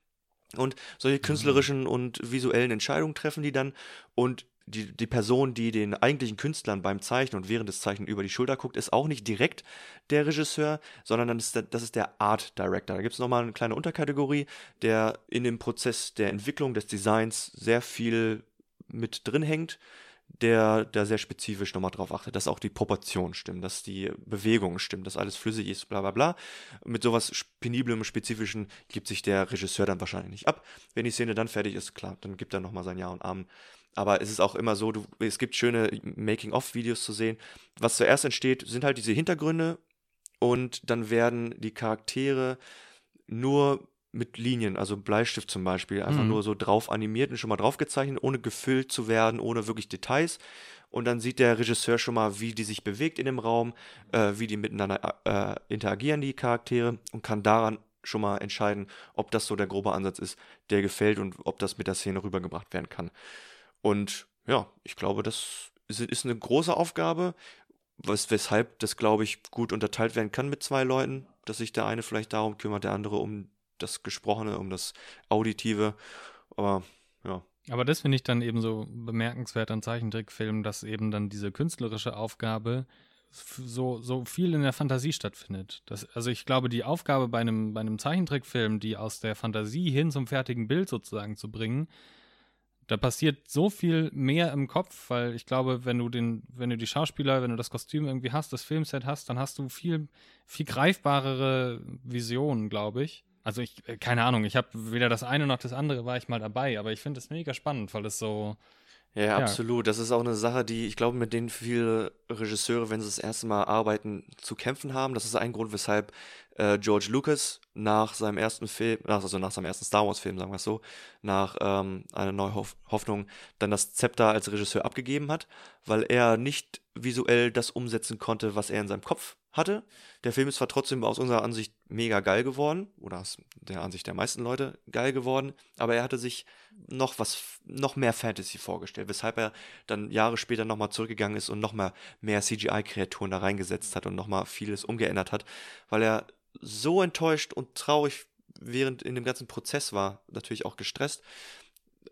Und 0.55 0.75
solche 0.97 1.19
künstlerischen 1.19 1.87
und 1.87 2.19
visuellen 2.23 2.71
Entscheidungen 2.71 3.15
treffen 3.15 3.43
die 3.43 3.51
dann. 3.51 3.73
Und 4.15 4.45
die, 4.67 4.95
die 4.95 5.07
Person, 5.07 5.53
die 5.53 5.71
den 5.71 5.93
eigentlichen 5.93 6.37
Künstlern 6.37 6.81
beim 6.81 7.01
Zeichnen 7.01 7.41
und 7.41 7.49
während 7.49 7.69
des 7.69 7.81
Zeichnen 7.81 8.07
über 8.07 8.21
die 8.21 8.29
Schulter 8.29 8.57
guckt, 8.57 8.77
ist 8.77 8.91
auch 8.93 9.07
nicht 9.07 9.27
direkt 9.27 9.63
der 10.09 10.27
Regisseur, 10.27 10.79
sondern 11.03 11.29
dann 11.29 11.39
ist 11.39 11.55
der, 11.55 11.63
das 11.63 11.81
ist 11.81 11.95
der 11.95 12.21
Art 12.21 12.57
Director. 12.59 12.97
Da 12.97 13.01
gibt 13.01 13.13
es 13.13 13.19
nochmal 13.19 13.43
eine 13.43 13.53
kleine 13.53 13.75
Unterkategorie, 13.75 14.45
der 14.81 15.19
in 15.29 15.45
dem 15.45 15.57
Prozess 15.57 16.13
der 16.13 16.29
Entwicklung 16.29 16.73
des 16.73 16.85
Designs 16.85 17.47
sehr 17.53 17.81
viel 17.81 18.43
mit 18.89 19.21
drin 19.25 19.41
hängt, 19.41 19.79
der 20.41 20.83
da 20.83 21.05
sehr 21.05 21.17
spezifisch 21.17 21.73
nochmal 21.73 21.91
drauf 21.91 22.13
achtet, 22.13 22.35
dass 22.35 22.49
auch 22.49 22.59
die 22.59 22.69
Proportionen 22.69 23.33
stimmen, 23.33 23.61
dass 23.61 23.83
die 23.83 24.11
Bewegungen 24.25 24.79
stimmen, 24.79 25.05
dass 25.05 25.15
alles 25.15 25.37
flüssig 25.37 25.67
ist, 25.69 25.87
bla 25.87 26.01
bla 26.01 26.11
bla. 26.11 26.35
Mit 26.85 27.03
sowas 27.03 27.31
peniblem, 27.61 28.03
spezifischen 28.03 28.67
gibt 28.89 29.07
sich 29.07 29.21
der 29.21 29.49
Regisseur 29.49 29.85
dann 29.85 30.01
wahrscheinlich 30.01 30.31
nicht 30.31 30.47
ab. 30.47 30.65
Wenn 30.93 31.05
die 31.05 31.11
Szene 31.11 31.33
dann 31.35 31.47
fertig 31.47 31.75
ist, 31.75 31.95
klar, 31.95 32.17
dann 32.21 32.35
gibt 32.35 32.53
er 32.53 32.59
nochmal 32.59 32.83
sein 32.83 32.97
Ja 32.97 33.07
und 33.07 33.23
Amen. 33.23 33.47
Aber 33.97 34.21
es 34.21 34.29
ist 34.29 34.39
auch 34.39 34.55
immer 34.55 34.75
so, 34.75 34.91
du, 34.91 35.05
es 35.19 35.39
gibt 35.39 35.55
schöne 35.55 35.89
Making-of-Videos 36.15 37.03
zu 37.03 37.13
sehen. 37.13 37.37
Was 37.79 37.97
zuerst 37.97 38.25
entsteht, 38.25 38.63
sind 38.67 38.83
halt 38.83 38.97
diese 38.97 39.11
Hintergründe 39.11 39.77
und 40.39 40.89
dann 40.89 41.09
werden 41.09 41.55
die 41.57 41.73
Charaktere 41.73 42.57
nur 43.27 43.87
mit 44.11 44.37
Linien, 44.37 44.77
also 44.77 44.97
Bleistift 44.97 45.51
zum 45.51 45.63
Beispiel, 45.63 46.01
einfach 46.01 46.23
Mhm. 46.23 46.29
nur 46.29 46.43
so 46.43 46.55
drauf 46.55 46.89
animiert 46.91 47.29
und 47.31 47.37
schon 47.37 47.49
mal 47.49 47.57
drauf 47.57 47.77
gezeichnet, 47.77 48.19
ohne 48.21 48.39
gefüllt 48.39 48.91
zu 48.91 49.07
werden, 49.07 49.39
ohne 49.39 49.67
wirklich 49.67 49.89
Details. 49.89 50.39
Und 50.89 51.05
dann 51.05 51.19
sieht 51.19 51.39
der 51.39 51.59
Regisseur 51.59 51.97
schon 51.97 52.13
mal, 52.15 52.39
wie 52.39 52.53
die 52.53 52.63
sich 52.63 52.83
bewegt 52.83 53.19
in 53.19 53.25
dem 53.25 53.39
Raum, 53.39 53.73
äh, 54.13 54.33
wie 54.37 54.47
die 54.47 54.57
miteinander 54.57 55.19
äh, 55.25 55.55
interagieren, 55.73 56.21
die 56.21 56.33
Charaktere, 56.33 56.97
und 57.11 57.23
kann 57.23 57.43
daran 57.43 57.79
schon 58.03 58.21
mal 58.21 58.37
entscheiden, 58.37 58.87
ob 59.13 59.31
das 59.31 59.45
so 59.47 59.55
der 59.57 59.67
grobe 59.67 59.91
Ansatz 59.91 60.19
ist, 60.19 60.39
der 60.69 60.81
gefällt 60.81 61.19
und 61.19 61.35
ob 61.43 61.59
das 61.59 61.77
mit 61.77 61.87
der 61.87 61.95
Szene 61.95 62.23
rübergebracht 62.23 62.73
werden 62.73 62.87
kann. 62.89 63.11
Und 63.87 64.27
ja, 64.47 64.67
ich 64.83 64.97
glaube, 64.97 65.23
das 65.23 65.71
ist, 65.87 66.25
eine 66.25 66.35
große 66.35 66.75
Aufgabe, 66.75 67.33
was, 67.97 68.29
weshalb 68.29 68.79
das, 68.79 68.97
glaube 68.97 69.23
ich, 69.23 69.43
gut 69.49 69.71
unterteilt 69.71 70.17
werden 70.17 70.31
kann 70.31 70.49
mit 70.49 70.61
zwei 70.61 70.83
Leuten, 70.83 71.25
dass 71.45 71.59
sich 71.59 71.71
der 71.71 71.85
eine 71.85 72.03
vielleicht 72.03 72.33
darum 72.33 72.57
kümmert, 72.57 72.83
der 72.83 72.91
andere 72.91 73.15
um 73.15 73.49
das 73.77 74.03
Gesprochene, 74.03 74.59
um 74.59 74.69
das 74.69 74.93
Auditive. 75.29 75.93
Aber 76.57 76.83
ja, 77.23 77.41
Aber 77.69 77.85
das 77.85 78.01
finde 78.01 78.17
ich 78.17 78.23
dann 78.23 78.41
eben 78.41 78.59
so 78.59 78.87
bemerkenswert 78.89 79.71
an 79.71 79.81
Zeichentrickfilmen, 79.81 80.63
dass 80.63 80.83
eben 80.83 81.09
dann 81.09 81.29
diese 81.29 81.53
künstlerische 81.53 82.17
Aufgabe 82.17 82.87
so, 83.31 84.01
so 84.01 84.25
viel 84.25 84.53
in 84.53 84.63
der 84.63 84.73
Fantasie 84.73 85.13
stattfindet. 85.13 85.81
Das, 85.85 86.03
also 86.13 86.29
ich 86.29 86.45
glaube, 86.45 86.67
die 86.67 86.83
Aufgabe 86.83 87.29
bei 87.29 87.39
einem, 87.39 87.73
bei 87.73 87.79
einem 87.79 87.99
Zeichentrickfilm, 87.99 88.81
die 88.81 88.97
aus 88.97 89.21
der 89.21 89.35
Fantasie 89.35 89.91
hin 89.91 90.11
zum 90.11 90.27
fertigen 90.27 90.67
Bild 90.67 90.89
sozusagen 90.89 91.37
zu 91.37 91.49
bringen, 91.49 91.87
da 92.87 92.97
passiert 92.97 93.49
so 93.49 93.69
viel 93.69 94.09
mehr 94.13 94.51
im 94.53 94.67
Kopf, 94.67 95.09
weil 95.09 95.35
ich 95.35 95.45
glaube, 95.45 95.85
wenn 95.85 95.97
du 95.97 96.09
den, 96.09 96.43
wenn 96.47 96.69
du 96.69 96.77
die 96.77 96.87
Schauspieler, 96.87 97.41
wenn 97.41 97.51
du 97.51 97.57
das 97.57 97.69
Kostüm 97.69 98.05
irgendwie 98.05 98.31
hast, 98.31 98.53
das 98.53 98.63
Filmset 98.63 99.05
hast, 99.05 99.29
dann 99.29 99.37
hast 99.37 99.59
du 99.59 99.67
viel, 99.69 100.07
viel 100.45 100.65
greifbarere 100.65 101.81
Visionen, 102.03 102.69
glaube 102.69 103.03
ich. 103.03 103.25
Also 103.43 103.61
ich, 103.61 103.87
äh, 103.87 103.97
keine 103.97 104.23
Ahnung, 104.23 104.45
ich 104.45 104.55
habe 104.55 104.69
weder 104.73 105.09
das 105.09 105.23
eine 105.23 105.47
noch 105.47 105.57
das 105.57 105.73
andere 105.73 106.05
war 106.05 106.17
ich 106.17 106.29
mal 106.29 106.39
dabei, 106.39 106.79
aber 106.79 106.91
ich 106.91 107.01
finde 107.01 107.19
es 107.19 107.29
mega 107.29 107.53
spannend, 107.53 107.93
weil 107.93 108.05
es 108.05 108.19
so, 108.19 108.55
Ja, 109.13 109.37
absolut. 109.37 109.87
Das 109.87 109.97
ist 109.97 110.11
auch 110.11 110.19
eine 110.19 110.35
Sache, 110.35 110.63
die 110.63 110.85
ich 110.85 110.95
glaube, 110.95 111.17
mit 111.17 111.33
denen 111.33 111.49
viele 111.49 112.11
Regisseure, 112.29 112.91
wenn 112.91 113.01
sie 113.01 113.07
das 113.07 113.17
erste 113.17 113.47
Mal 113.47 113.63
arbeiten, 113.63 114.23
zu 114.37 114.53
kämpfen 114.53 114.93
haben. 114.93 115.15
Das 115.15 115.25
ist 115.25 115.35
ein 115.35 115.53
Grund, 115.53 115.73
weshalb 115.73 116.11
äh, 116.57 116.77
George 116.77 117.07
Lucas 117.09 117.59
nach 117.73 118.13
seinem 118.13 118.37
ersten 118.37 118.67
Film, 118.67 118.99
also 119.05 119.39
nach 119.39 119.51
seinem 119.51 119.65
ersten 119.65 119.85
Star 119.85 120.05
Wars-Film, 120.05 120.37
sagen 120.37 120.51
wir 120.51 120.57
es 120.57 120.63
so, 120.63 120.81
nach 121.21 121.55
ähm, 121.61 122.03
Eine 122.13 122.33
neue 122.33 122.53
Hoff 122.53 122.75
Hoffnung, 122.89 123.27
dann 123.57 123.71
das 123.71 123.93
Zepter 123.93 124.29
als 124.29 124.51
Regisseur 124.51 124.85
abgegeben 124.85 125.31
hat, 125.31 125.47
weil 125.85 126.03
er 126.03 126.37
nicht 126.37 126.81
visuell 126.93 127.51
das 127.51 127.71
umsetzen 127.71 128.19
konnte, 128.19 128.55
was 128.55 128.69
er 128.69 128.81
in 128.81 128.87
seinem 128.87 129.01
Kopf 129.03 129.35
hatte. 129.57 129.83
Der 130.23 130.31
Film 130.31 130.47
ist 130.47 130.55
zwar 130.55 130.67
trotzdem 130.67 131.03
aus 131.03 131.19
unserer 131.19 131.43
Ansicht 131.43 131.73
mega 131.89 132.19
geil 132.19 132.43
geworden, 132.43 132.87
oder 132.99 133.19
aus 133.19 133.37
der 133.61 133.81
Ansicht 133.81 134.07
der 134.07 134.13
meisten 134.13 134.43
Leute 134.43 134.79
geil 134.91 135.13
geworden, 135.13 135.53
aber 135.77 135.95
er 135.95 136.03
hatte 136.03 136.17
sich 136.17 136.45
noch 136.87 137.19
was, 137.19 137.59
noch 137.65 137.95
mehr 137.95 138.13
Fantasy 138.13 138.57
vorgestellt, 138.57 139.09
weshalb 139.09 139.37
er 139.37 139.53
dann 139.87 140.11
Jahre 140.11 140.37
später 140.37 140.65
nochmal 140.65 140.89
zurückgegangen 140.89 141.37
ist 141.37 141.49
und 141.49 141.59
nochmal 141.59 141.93
mehr 142.21 142.41
CGI-Kreaturen 142.41 143.31
da 143.31 143.39
reingesetzt 143.39 143.95
hat 143.95 144.05
und 144.05 144.15
nochmal 144.15 144.45
vieles 144.45 144.85
umgeändert 144.85 145.31
hat, 145.31 145.43
weil 145.89 146.03
er 146.03 146.27
so 146.61 147.01
enttäuscht 147.01 147.53
und 147.53 147.75
traurig 147.75 148.25
während 148.59 149.03
in 149.03 149.15
dem 149.15 149.23
ganzen 149.23 149.47
Prozess 149.47 149.93
war, 149.93 150.23
natürlich 150.27 150.65
auch 150.65 150.77
gestresst, 150.77 151.23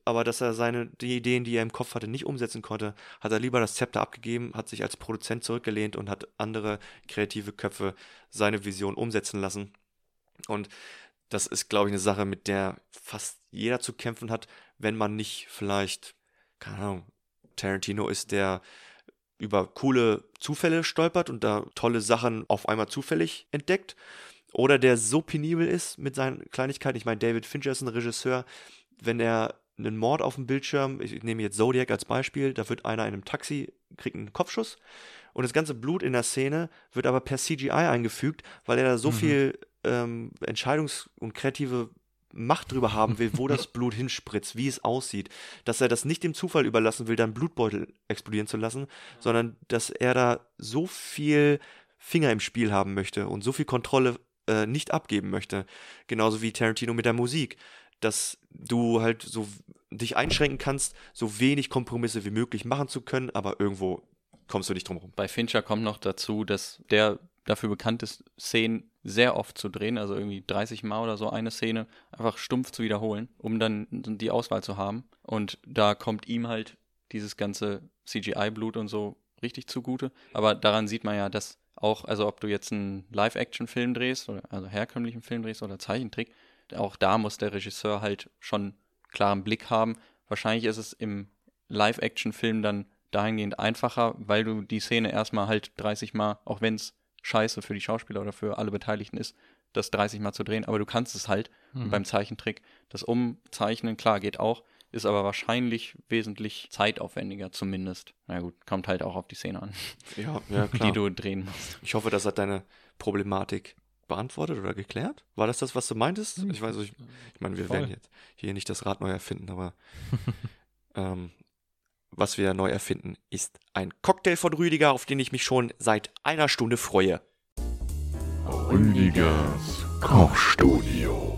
aber 0.06 0.24
dass 0.24 0.42
er 0.42 0.54
seine 0.54 0.88
die 1.02 1.16
Ideen, 1.16 1.44
die 1.44 1.56
er 1.56 1.62
im 1.62 1.72
Kopf 1.72 1.96
hatte, 1.96 2.08
nicht 2.08 2.26
umsetzen 2.26 2.62
konnte, 2.62 2.96
hat 3.22 3.32
er 3.32 3.40
lieber 3.40 3.60
das 3.60 3.76
Zepter 3.76 4.02
abgegeben, 4.02 4.52
hat 4.54 4.68
sich 4.68 4.84
als 4.84 4.98
Produzent 4.98 5.44
zurückgelehnt 5.44 5.96
und 5.96 6.10
hat 6.10 6.28
andere 6.38 6.80
kreative 7.08 7.52
Köpfe 7.52 7.96
seine 8.30 8.66
Vision 8.66 8.96
umsetzen 8.96 9.40
lassen. 9.40 9.72
Und 10.48 10.70
das 11.30 11.48
ist, 11.48 11.70
glaube 11.70 11.90
ich, 11.90 11.94
eine 11.94 12.00
Sache, 12.00 12.26
mit 12.26 12.48
der 12.48 12.82
fast 12.92 13.40
jeder 13.52 13.80
zu 13.80 13.94
kämpfen 13.94 14.32
hat, 14.32 14.48
wenn 14.78 14.96
man 14.96 15.16
nicht 15.16 15.48
vielleicht, 15.50 16.16
keine 16.60 16.78
Ahnung, 16.78 17.06
Tarantino 17.56 18.08
ist, 18.10 18.32
der 18.32 18.62
über 19.38 19.68
coole 19.68 20.24
Zufälle 20.40 20.84
stolpert 20.84 21.30
und 21.30 21.44
da 21.44 21.66
tolle 21.76 22.02
Sachen 22.02 22.46
auf 22.50 22.70
einmal 22.70 22.88
zufällig 22.88 23.48
entdeckt. 23.52 23.96
Oder 24.54 24.80
der 24.80 24.98
so 24.98 25.22
penibel 25.22 25.68
ist 25.68 25.98
mit 25.98 26.16
seinen 26.16 26.50
Kleinigkeiten. 26.50 26.98
Ich 26.98 27.06
meine, 27.06 27.20
David 27.20 27.46
Fincher 27.46 27.72
ist 27.72 27.82
ein 27.82 27.90
Regisseur, 27.90 28.46
wenn 29.02 29.20
er 29.20 29.60
einen 29.78 29.98
Mord 29.98 30.22
auf 30.22 30.36
dem 30.36 30.48
Bildschirm, 30.48 31.02
ich 31.02 31.24
nehme 31.24 31.42
jetzt 31.42 31.58
Zodiac 31.58 31.92
als 31.92 32.06
Beispiel, 32.06 32.54
da 32.54 32.68
wird 32.70 32.86
einer 32.86 33.04
in 33.08 33.14
einem 33.14 33.26
Taxi, 33.26 33.74
kriegt 33.98 34.16
einen 34.16 34.34
Kopfschuss 34.34 34.78
und 35.34 35.44
das 35.44 35.54
ganze 35.54 35.74
Blut 35.74 36.02
in 36.04 36.14
der 36.14 36.24
Szene 36.24 36.70
wird 36.94 37.08
aber 37.08 37.20
per 37.22 37.38
CGI 37.38 37.70
eingefügt, 37.72 38.44
weil 38.66 38.78
er 38.78 38.86
da 38.86 38.98
so 38.98 39.12
Mhm. 39.12 39.16
viel 39.16 39.60
ähm, 39.84 40.32
Entscheidungs- 40.42 41.10
und 41.20 41.34
kreative 41.34 41.90
Macht 42.38 42.72
drüber 42.72 42.92
haben 42.94 43.18
will, 43.20 43.32
wo 43.36 43.48
das 43.48 43.68
Blut 43.74 43.94
hinspritzt, 43.94 44.56
wie 44.58 44.68
es 44.68 44.84
aussieht. 44.84 45.30
Dass 45.64 45.80
er 45.80 45.88
das 45.88 46.04
nicht 46.04 46.24
dem 46.24 46.34
Zufall 46.34 46.66
überlassen 46.66 47.08
will, 47.08 47.16
dann 47.16 47.34
Blutbeutel 47.34 47.94
explodieren 48.10 48.48
zu 48.48 48.58
lassen, 48.58 48.88
sondern 49.20 49.56
dass 49.70 49.90
er 49.90 50.14
da 50.14 50.46
so 50.58 50.86
viel 50.88 51.60
Finger 51.98 52.32
im 52.32 52.40
Spiel 52.42 52.72
haben 52.74 52.94
möchte 52.94 53.28
und 53.28 53.44
so 53.44 53.52
viel 53.54 53.66
Kontrolle 53.66 54.16
äh, 54.48 54.66
nicht 54.66 54.92
abgeben 54.92 55.30
möchte. 55.30 55.66
Genauso 56.08 56.42
wie 56.42 56.52
Tarantino 56.52 56.94
mit 56.94 57.06
der 57.06 57.14
Musik. 57.14 57.58
Dass 58.00 58.38
du 58.50 59.02
halt 59.02 59.22
so 59.22 59.48
dich 59.92 60.18
einschränken 60.18 60.58
kannst, 60.58 60.96
so 61.14 61.40
wenig 61.40 61.70
Kompromisse 61.70 62.26
wie 62.26 62.32
möglich 62.32 62.66
machen 62.66 62.88
zu 62.88 63.02
können, 63.02 63.30
aber 63.32 63.60
irgendwo 63.60 64.04
kommst 64.48 64.70
du 64.70 64.74
nicht 64.74 64.88
drum 64.88 64.98
rum. 64.98 65.14
Bei 65.16 65.28
Fincher 65.28 65.62
kommt 65.62 65.84
noch 65.84 65.98
dazu, 65.98 66.44
dass 66.44 66.82
der 66.92 67.20
dafür 67.46 67.70
bekannt 67.70 68.04
ist, 68.04 68.24
Szenen 68.40 68.90
sehr 69.04 69.38
oft 69.38 69.58
zu 69.58 69.70
drehen, 69.70 69.98
also 69.98 70.16
irgendwie 70.16 70.44
30 70.46 70.84
Mal 70.84 71.04
oder 71.04 71.16
so 71.16 71.30
eine 71.30 71.52
Szene 71.52 71.88
einfach 72.12 72.38
stumpf 72.38 72.72
zu 72.72 72.84
wiederholen, 72.84 73.30
um 73.38 73.60
dann 73.60 73.88
die 73.92 74.32
Auswahl 74.32 74.64
zu 74.64 74.78
haben. 74.78 75.04
Und 75.22 75.60
da 75.66 75.94
kommt 75.94 76.28
ihm 76.28 76.48
halt 76.48 76.78
dieses 77.12 77.38
ganze 77.38 77.84
CGI-Blut 78.06 78.78
und 78.78 78.88
so 78.88 79.16
richtig 79.44 79.68
zugute. 79.68 80.12
Aber 80.34 80.56
daran 80.56 80.88
sieht 80.88 81.04
man 81.04 81.16
ja, 81.16 81.30
dass 81.30 81.60
auch, 81.76 82.06
also 82.06 82.28
ob 82.28 82.40
du 82.40 82.48
jetzt 82.48 82.72
einen 82.72 83.06
Live-Action-Film 83.12 83.94
drehst, 83.94 84.28
oder 84.28 84.42
also 84.50 84.68
herkömmlichen 84.68 85.22
Film 85.22 85.44
drehst 85.44 85.62
oder 85.62 85.78
Zeichentrick, 85.78 86.32
auch 86.76 86.96
da 86.96 87.18
muss 87.18 87.38
der 87.38 87.54
Regisseur 87.54 88.02
halt 88.02 88.30
schon 88.40 88.76
klaren 89.10 89.44
Blick 89.44 89.70
haben. 89.70 89.98
Wahrscheinlich 90.28 90.66
ist 90.66 90.78
es 90.78 90.94
im 90.94 91.30
Live-Action-Film 91.68 92.62
dann 92.62 92.86
dahingehend 93.12 93.60
einfacher, 93.60 94.16
weil 94.18 94.44
du 94.44 94.62
die 94.62 94.80
Szene 94.80 95.12
erstmal 95.12 95.48
halt 95.48 95.72
30 95.78 96.14
Mal, 96.14 96.40
auch 96.46 96.62
wenn 96.62 96.76
es 96.76 96.94
scheiße 97.22 97.62
für 97.62 97.74
die 97.74 97.82
Schauspieler 97.82 98.22
oder 98.22 98.34
für 98.34 98.58
alle 98.58 98.72
Beteiligten 98.72 99.18
ist, 99.18 99.36
das 99.74 99.92
30 99.92 100.20
Mal 100.20 100.34
zu 100.34 100.44
drehen, 100.44 100.66
aber 100.66 100.80
du 100.80 100.86
kannst 100.86 101.16
es 101.16 101.28
halt. 101.28 101.50
Mhm. 101.74 101.90
Beim 101.90 102.06
Zeichentrick, 102.06 102.62
das 102.90 103.04
Umzeichnen, 103.04 103.98
klar, 103.98 104.20
geht 104.20 104.40
auch, 104.40 104.64
ist 104.92 105.06
aber 105.06 105.24
wahrscheinlich 105.24 105.98
wesentlich 106.08 106.68
zeitaufwendiger 106.72 107.52
zumindest. 107.52 108.14
Na 108.28 108.40
gut, 108.40 108.54
kommt 108.66 108.88
halt 108.88 109.04
auch 109.04 109.16
auf 109.16 109.28
die 109.28 109.36
Szene 109.36 109.62
an, 109.62 109.74
Ja, 110.16 110.42
ja, 110.50 110.68
die 110.84 110.92
du 110.92 111.10
drehen 111.10 111.46
musst. 111.46 111.80
Ich 111.82 111.94
hoffe, 111.96 112.10
das 112.10 112.26
hat 112.26 112.38
deine 112.38 112.64
Problematik 112.98 113.76
beantwortet 114.08 114.60
oder 114.60 114.74
geklärt. 114.74 115.24
War 115.36 115.48
das 115.48 115.60
das, 115.60 115.76
was 115.76 115.88
du 115.88 115.96
meintest? 115.96 116.38
Hm. 116.38 116.52
Ich 116.52 116.62
weiß, 116.62 116.76
ich, 116.78 116.94
ich 117.34 117.42
meine, 117.42 117.58
wir 117.58 117.66
Voll. 117.66 117.78
werden 117.78 117.90
jetzt 117.90 118.10
hier 118.36 118.54
nicht 118.54 118.70
das 118.70 118.86
Rad 118.86 119.02
neu 119.02 119.10
erfinden, 119.10 119.50
aber 119.50 119.74
ähm, 120.96 121.32
was 122.12 122.38
wir 122.38 122.54
neu 122.54 122.70
erfinden, 122.70 123.18
ist 123.30 123.60
ein 123.74 123.94
Cocktail 124.02 124.38
von 124.38 124.54
Rüdiger, 124.54 124.92
auf 124.92 125.06
den 125.06 125.20
ich 125.20 125.32
mich 125.32 125.44
schon 125.44 125.74
seit 125.80 126.12
einer 126.24 126.48
Stunde 126.48 126.78
freue. 126.78 127.22
Rüdigers 128.48 129.86
Kochstudio. 130.02 131.36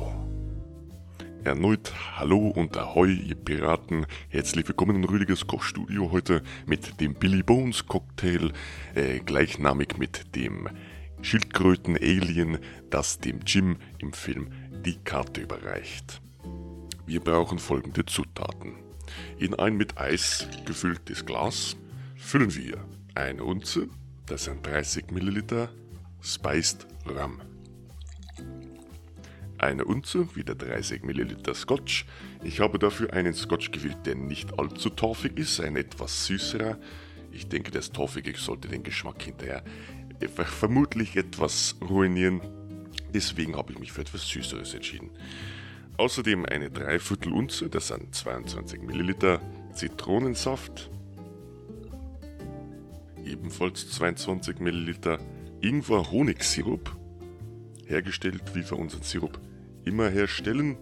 Erneut 1.44 1.94
Hallo 2.18 2.50
und 2.50 2.76
Ahoi, 2.76 3.14
ihr 3.14 3.36
Piraten. 3.36 4.06
Herzlich 4.28 4.68
willkommen 4.68 4.98
in 4.98 5.06
Rüdigers 5.06 5.48
Kochstudio 5.48 6.12
heute 6.12 6.44
mit 6.66 7.00
dem 7.00 7.14
Billy 7.14 7.42
Bones 7.42 7.86
Cocktail, 7.86 8.52
äh, 8.96 9.20
gleichnamig 9.20 9.98
mit 9.98 10.36
dem 10.36 10.68
Schildkröten-Alien, 11.22 12.60
das 12.90 13.20
dem 13.20 13.40
Jim 13.46 13.78
im 14.00 14.14
Film 14.14 14.50
die 14.86 14.98
Karte 14.98 15.42
überreicht. 15.42 16.22
Wir 17.06 17.20
brauchen 17.20 17.60
folgende 17.60 18.06
Zutaten. 18.06 18.74
In 19.38 19.54
ein 19.56 19.78
mit 19.78 19.98
Eis 19.98 20.48
gefülltes 20.66 21.26
Glas 21.26 21.76
füllen 22.16 22.54
wir 22.56 22.86
eine 23.16 23.44
Unze, 23.44 23.90
das 24.26 24.46
sind 24.46 24.66
30 24.66 25.12
Milliliter, 25.12 25.70
Spiced 26.22 26.86
Rum. 27.08 27.42
Eine 29.58 29.86
Unze, 29.86 30.36
wieder 30.36 30.54
30 30.54 31.04
Milliliter 31.04 31.56
Scotch. 31.56 32.06
Ich 32.44 32.60
habe 32.60 32.78
dafür 32.78 33.14
einen 33.14 33.34
Scotch 33.34 33.72
gewählt, 33.72 34.06
der 34.06 34.16
nicht 34.16 34.60
allzu 34.60 34.90
torfig 34.90 35.40
ist, 35.40 35.60
ein 35.60 35.76
etwas 35.78 36.28
süßerer. 36.28 36.78
Ich 37.32 37.48
denke, 37.48 37.72
das 37.72 37.92
Torfige 37.92 38.38
sollte 38.38 38.68
den 38.68 38.84
Geschmack 38.84 39.24
hinterher 39.24 39.64
vermutlich 40.30 41.16
etwas 41.16 41.76
ruinieren. 41.88 42.42
Deswegen 43.14 43.56
habe 43.56 43.74
ich 43.74 43.80
mich 43.80 43.92
für 43.92 44.02
etwas 44.02 44.28
Süßeres 44.28 44.74
entschieden. 44.74 45.12
Außerdem 45.98 46.46
eine 46.46 46.70
Dreiviertel 46.70 47.34
Unze, 47.34 47.70
das 47.70 47.88
sind 47.88 48.14
22 48.14 48.82
Milliliter 48.82 49.42
Zitronensaft. 49.74 50.92
Ebenfalls 53.26 53.90
22 53.92 54.60
Milliliter 54.60 55.20
Ingwer-Honigsirup. 55.62 56.96
Hergestellt, 57.86 58.44
wie 58.54 58.70
wir 58.70 58.78
unseren 58.78 59.02
Sirup 59.02 59.40
immer 59.86 60.10
herstellen. 60.10 60.78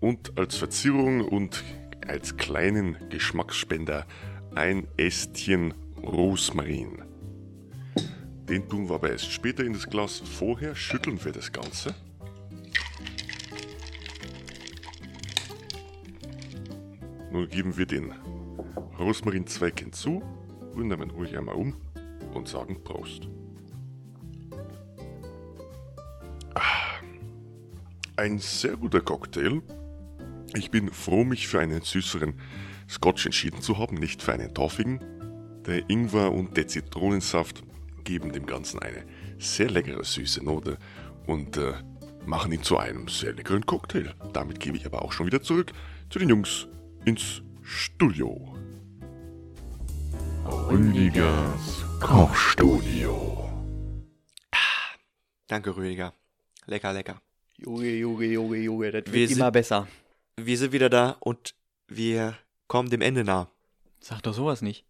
Und 0.00 0.38
als 0.38 0.56
Verzierung 0.56 1.20
und 1.20 1.62
als 2.06 2.36
kleinen 2.36 2.96
Geschmacksspender 3.10 4.06
ein 4.54 4.88
Ästchen 4.96 5.74
Rosmarin. 6.02 7.07
Den 8.48 8.66
tun 8.66 8.88
wir 8.88 8.94
aber 8.94 9.10
erst 9.10 9.30
später 9.30 9.62
in 9.62 9.74
das 9.74 9.86
Glas. 9.86 10.20
Vorher 10.20 10.74
schütteln 10.74 11.22
wir 11.22 11.32
das 11.32 11.52
Ganze. 11.52 11.94
Nun 17.30 17.46
geben 17.48 17.76
wir 17.76 17.84
den 17.84 18.14
Rosmarinzweig 18.98 19.78
hinzu, 19.78 20.22
rühren 20.74 20.90
ihn 20.90 21.10
ruhig 21.10 21.36
einmal 21.36 21.56
um 21.56 21.76
und 22.32 22.48
sagen 22.48 22.82
Prost. 22.82 23.28
Ah, 26.54 27.00
Ein 28.16 28.38
sehr 28.38 28.76
guter 28.76 29.02
Cocktail. 29.02 29.60
Ich 30.54 30.70
bin 30.70 30.90
froh, 30.90 31.24
mich 31.24 31.48
für 31.48 31.60
einen 31.60 31.82
süßeren 31.82 32.32
Scotch 32.88 33.26
entschieden 33.26 33.60
zu 33.60 33.76
haben, 33.76 33.98
nicht 33.98 34.22
für 34.22 34.32
einen 34.32 34.54
torfigen. 34.54 35.00
Der 35.66 35.88
Ingwer 35.90 36.32
und 36.32 36.56
der 36.56 36.66
Zitronensaft 36.66 37.62
geben 38.08 38.32
dem 38.32 38.46
Ganzen 38.46 38.78
eine 38.80 39.04
sehr 39.38 39.68
leckere 39.68 40.02
süße 40.02 40.42
Note 40.42 40.78
und 41.26 41.58
äh, 41.58 41.74
machen 42.24 42.50
ihn 42.52 42.62
zu 42.62 42.78
einem 42.78 43.06
sehr 43.06 43.34
leckeren 43.34 43.66
Cocktail. 43.66 44.14
Damit 44.32 44.60
gebe 44.60 44.78
ich 44.78 44.86
aber 44.86 45.02
auch 45.02 45.12
schon 45.12 45.26
wieder 45.26 45.42
zurück 45.42 45.72
zu 46.08 46.18
den 46.18 46.30
Jungs 46.30 46.66
ins 47.04 47.42
Studio. 47.62 48.56
Rüdigers 50.46 51.84
Kochstudio. 52.00 53.50
Danke, 55.46 55.76
Rüdiger. 55.76 56.14
Lecker, 56.64 56.92
lecker. 56.94 57.20
Junge, 57.58 57.90
Junge, 57.90 58.24
Junge, 58.24 58.56
Junge, 58.58 58.90
das 58.90 59.12
Wir 59.12 59.28
sind- 59.28 59.52
besser. 59.52 59.86
Wir 60.36 60.56
sind 60.56 60.72
wieder 60.72 60.88
da 60.88 61.16
und 61.20 61.54
wir 61.88 62.38
kommen 62.68 62.88
dem 62.88 63.02
Ende 63.02 63.22
nah. 63.24 63.50
Sag 64.00 64.22
doch 64.22 64.32
sowas 64.32 64.62
nicht. 64.62 64.84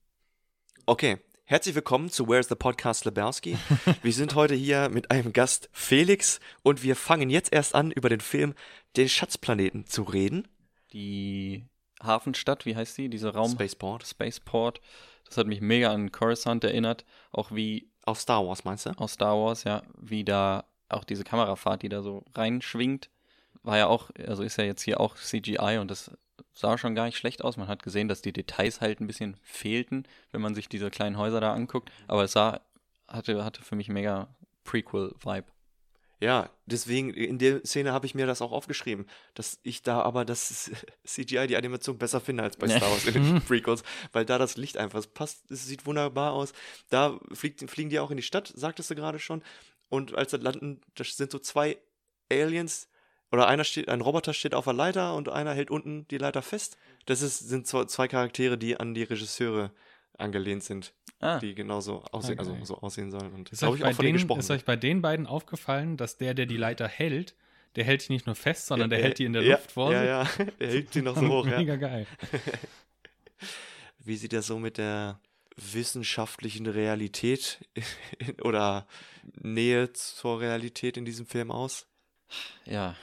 Okay, 0.86 1.18
herzlich 1.50 1.74
willkommen 1.74 2.10
zu 2.10 2.28
Where's 2.28 2.50
the 2.50 2.54
Podcast 2.54 3.06
Lebowski. 3.06 3.56
wir 4.02 4.12
sind 4.12 4.34
heute 4.34 4.54
hier 4.54 4.90
mit 4.90 5.10
einem 5.10 5.32
Gast 5.32 5.70
Felix 5.72 6.40
und 6.62 6.82
wir 6.82 6.94
fangen 6.94 7.30
jetzt 7.30 7.54
erst 7.54 7.74
an, 7.74 7.90
über 7.90 8.10
den 8.10 8.20
Film 8.20 8.52
Den 8.98 9.08
Schatzplaneten 9.08 9.86
zu 9.86 10.02
reden. 10.02 10.46
Die 10.92 11.64
Hafenstadt, 12.02 12.66
wie 12.66 12.76
heißt 12.76 12.98
die? 12.98 13.08
Diese 13.08 13.32
Raum 13.32 13.52
Spaceport. 13.52 14.06
Spaceport. 14.06 14.82
Das 15.24 15.38
hat 15.38 15.46
mich 15.46 15.62
mega 15.62 15.90
an 15.90 16.12
Coruscant 16.12 16.64
erinnert. 16.64 17.06
Auch 17.32 17.50
wie 17.50 17.88
Aus 18.04 18.20
Star 18.20 18.46
Wars, 18.46 18.64
meinst 18.64 18.84
du? 18.84 18.90
aus 18.98 19.14
Star 19.14 19.34
Wars, 19.34 19.64
ja, 19.64 19.82
wie 19.96 20.24
da 20.24 20.66
auch 20.90 21.04
diese 21.04 21.24
Kamerafahrt, 21.24 21.80
die 21.80 21.88
da 21.88 22.02
so 22.02 22.26
reinschwingt, 22.34 23.08
war 23.62 23.78
ja 23.78 23.86
auch, 23.86 24.10
also 24.26 24.42
ist 24.42 24.58
ja 24.58 24.64
jetzt 24.64 24.82
hier 24.82 25.00
auch 25.00 25.16
CGI 25.16 25.78
und 25.80 25.90
das 25.90 26.10
sah 26.58 26.76
schon 26.76 26.94
gar 26.94 27.06
nicht 27.06 27.16
schlecht 27.16 27.42
aus. 27.44 27.56
Man 27.56 27.68
hat 27.68 27.82
gesehen, 27.82 28.08
dass 28.08 28.20
die 28.20 28.32
Details 28.32 28.80
halt 28.80 29.00
ein 29.00 29.06
bisschen 29.06 29.36
fehlten, 29.42 30.04
wenn 30.32 30.40
man 30.40 30.54
sich 30.54 30.68
diese 30.68 30.90
kleinen 30.90 31.16
Häuser 31.16 31.40
da 31.40 31.52
anguckt, 31.52 31.90
aber 32.08 32.24
es 32.24 32.32
sah, 32.32 32.60
hatte, 33.06 33.44
hatte 33.44 33.62
für 33.62 33.76
mich 33.76 33.88
mega 33.88 34.34
Prequel-Vibe. 34.64 35.46
Ja, 36.20 36.50
deswegen 36.66 37.14
in 37.14 37.38
der 37.38 37.64
Szene 37.64 37.92
habe 37.92 38.06
ich 38.06 38.16
mir 38.16 38.26
das 38.26 38.42
auch 38.42 38.50
aufgeschrieben, 38.50 39.06
dass 39.34 39.60
ich 39.62 39.82
da 39.82 40.02
aber 40.02 40.24
das 40.24 40.72
CGI, 41.06 41.46
die 41.46 41.56
Animation 41.56 41.96
besser 41.96 42.20
finde 42.20 42.42
als 42.42 42.56
bei. 42.56 42.66
Star 42.76 42.90
Wars 42.90 43.06
in 43.06 43.14
den 43.14 43.40
Prequels, 43.40 43.84
weil 44.12 44.24
da 44.24 44.36
das 44.36 44.56
Licht 44.56 44.78
einfach 44.78 45.04
passt, 45.14 45.48
es 45.48 45.64
sieht 45.64 45.86
wunderbar 45.86 46.32
aus. 46.32 46.52
Da 46.90 47.20
fliegt, 47.32 47.70
fliegen 47.70 47.90
die 47.90 48.00
auch 48.00 48.10
in 48.10 48.16
die 48.16 48.24
Stadt, 48.24 48.52
sagtest 48.52 48.90
du 48.90 48.96
gerade 48.96 49.20
schon. 49.20 49.44
Und 49.90 50.16
als 50.16 50.32
sie 50.32 50.38
landen, 50.38 50.80
das 50.96 51.16
sind 51.16 51.30
so 51.30 51.38
zwei 51.38 51.78
Aliens 52.30 52.88
oder 53.30 53.46
einer 53.46 53.64
steht, 53.64 53.88
ein 53.88 54.00
Roboter 54.00 54.32
steht 54.32 54.54
auf 54.54 54.64
der 54.64 54.72
Leiter 54.74 55.14
und 55.14 55.28
einer 55.28 55.52
hält 55.54 55.70
unten 55.70 56.06
die 56.08 56.18
Leiter 56.18 56.42
fest. 56.42 56.76
Das 57.06 57.22
ist, 57.22 57.38
sind 57.40 57.66
zwei, 57.66 57.84
zwei 57.84 58.08
Charaktere, 58.08 58.56
die 58.58 58.76
an 58.78 58.94
die 58.94 59.02
Regisseure 59.02 59.70
angelehnt 60.16 60.64
sind, 60.64 60.92
Ah, 61.20 61.38
die 61.38 61.54
genauso 61.54 62.02
aussehen, 62.12 62.38
also 62.38 62.52
Okay. 62.52 62.64
so 62.64 62.78
aussehen 62.78 63.10
sollen. 63.10 63.32
Und 63.32 63.50
Ist 63.52 63.62
euch, 63.62 63.74
ich 63.76 63.82
bei 63.82 63.88
auch 63.90 63.94
von 63.94 64.04
denen 64.04 64.14
denen, 64.14 64.14
gesprochen. 64.14 64.40
ist 64.40 64.50
euch 64.50 64.64
bei 64.64 64.76
den 64.76 65.02
beiden 65.02 65.26
aufgefallen, 65.26 65.96
dass 65.96 66.16
der, 66.16 66.34
der 66.34 66.46
die 66.46 66.56
Leiter 66.56 66.88
hält, 66.88 67.34
der 67.76 67.84
hält 67.84 68.08
die 68.08 68.12
nicht 68.12 68.26
nur 68.26 68.34
fest, 68.34 68.66
sondern 68.66 68.90
der 68.90 68.98
Ja, 68.98 69.04
hält 69.04 69.18
die 69.18 69.24
in 69.24 69.32
der 69.34 69.42
ja, 69.42 69.52
Luft 69.56 69.70
vor 69.72 69.92
Ja, 69.92 70.00
sich? 70.00 70.08
ja, 70.08 70.28
er 70.58 70.68
hält 70.68 70.94
die 70.94 71.02
noch 71.02 71.16
so 71.16 71.28
hoch, 71.28 71.46
ja. 71.46 71.58
Mega 71.60 71.76
geil. 71.76 72.06
Wie 73.98 74.16
sieht 74.16 74.32
das 74.32 74.46
so 74.46 74.58
mit 74.58 74.78
der 74.78 75.20
wissenschaftlichen 75.56 76.66
Realität 76.66 77.58
oder 78.42 78.86
Nähe 79.40 79.92
zur 79.92 80.40
Realität 80.40 80.96
in 80.96 81.04
diesem 81.04 81.26
Film 81.26 81.50
aus? 81.50 81.86
Ja. 82.64 82.94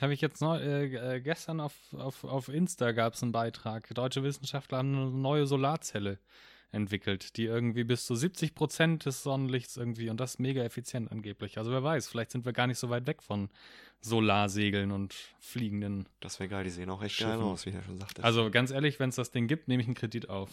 Habe 0.00 0.14
ich 0.14 0.20
jetzt 0.20 0.40
neu, 0.40 0.58
äh, 0.58 1.16
äh, 1.16 1.20
gestern 1.20 1.60
auf, 1.60 1.74
auf, 1.92 2.22
auf 2.24 2.48
Insta 2.48 2.92
gab 2.92 3.14
es 3.14 3.22
einen 3.22 3.32
Beitrag. 3.32 3.92
Deutsche 3.94 4.22
Wissenschaftler 4.22 4.78
haben 4.78 4.94
eine 4.94 5.10
neue 5.10 5.46
Solarzelle 5.46 6.18
entwickelt, 6.70 7.36
die 7.36 7.44
irgendwie 7.44 7.84
bis 7.84 8.04
zu 8.04 8.14
70 8.14 8.54
Prozent 8.54 9.06
des 9.06 9.22
Sonnenlichts 9.22 9.76
irgendwie 9.76 10.10
und 10.10 10.18
das 10.20 10.38
mega 10.38 10.62
effizient 10.62 11.10
angeblich. 11.10 11.58
Also 11.58 11.72
wer 11.72 11.82
weiß, 11.82 12.08
vielleicht 12.08 12.30
sind 12.30 12.44
wir 12.44 12.52
gar 12.52 12.66
nicht 12.66 12.78
so 12.78 12.90
weit 12.90 13.06
weg 13.06 13.22
von 13.22 13.48
Solarsegeln 14.00 14.92
und 14.92 15.14
fliegenden. 15.40 16.06
Das 16.20 16.38
wäre 16.38 16.48
geil, 16.48 16.64
die 16.64 16.70
sehen 16.70 16.90
auch 16.90 17.02
echt 17.02 17.18
geil 17.18 17.32
Schiffen. 17.32 17.44
aus, 17.44 17.66
wie 17.66 17.70
er 17.70 17.82
schon 17.82 17.98
sagte. 17.98 18.22
Also 18.22 18.50
ganz 18.50 18.70
ehrlich, 18.70 19.00
wenn 19.00 19.08
es 19.08 19.16
das 19.16 19.30
Ding 19.30 19.48
gibt, 19.48 19.66
nehme 19.66 19.82
ich 19.82 19.88
einen 19.88 19.96
Kredit 19.96 20.28
auf. 20.28 20.50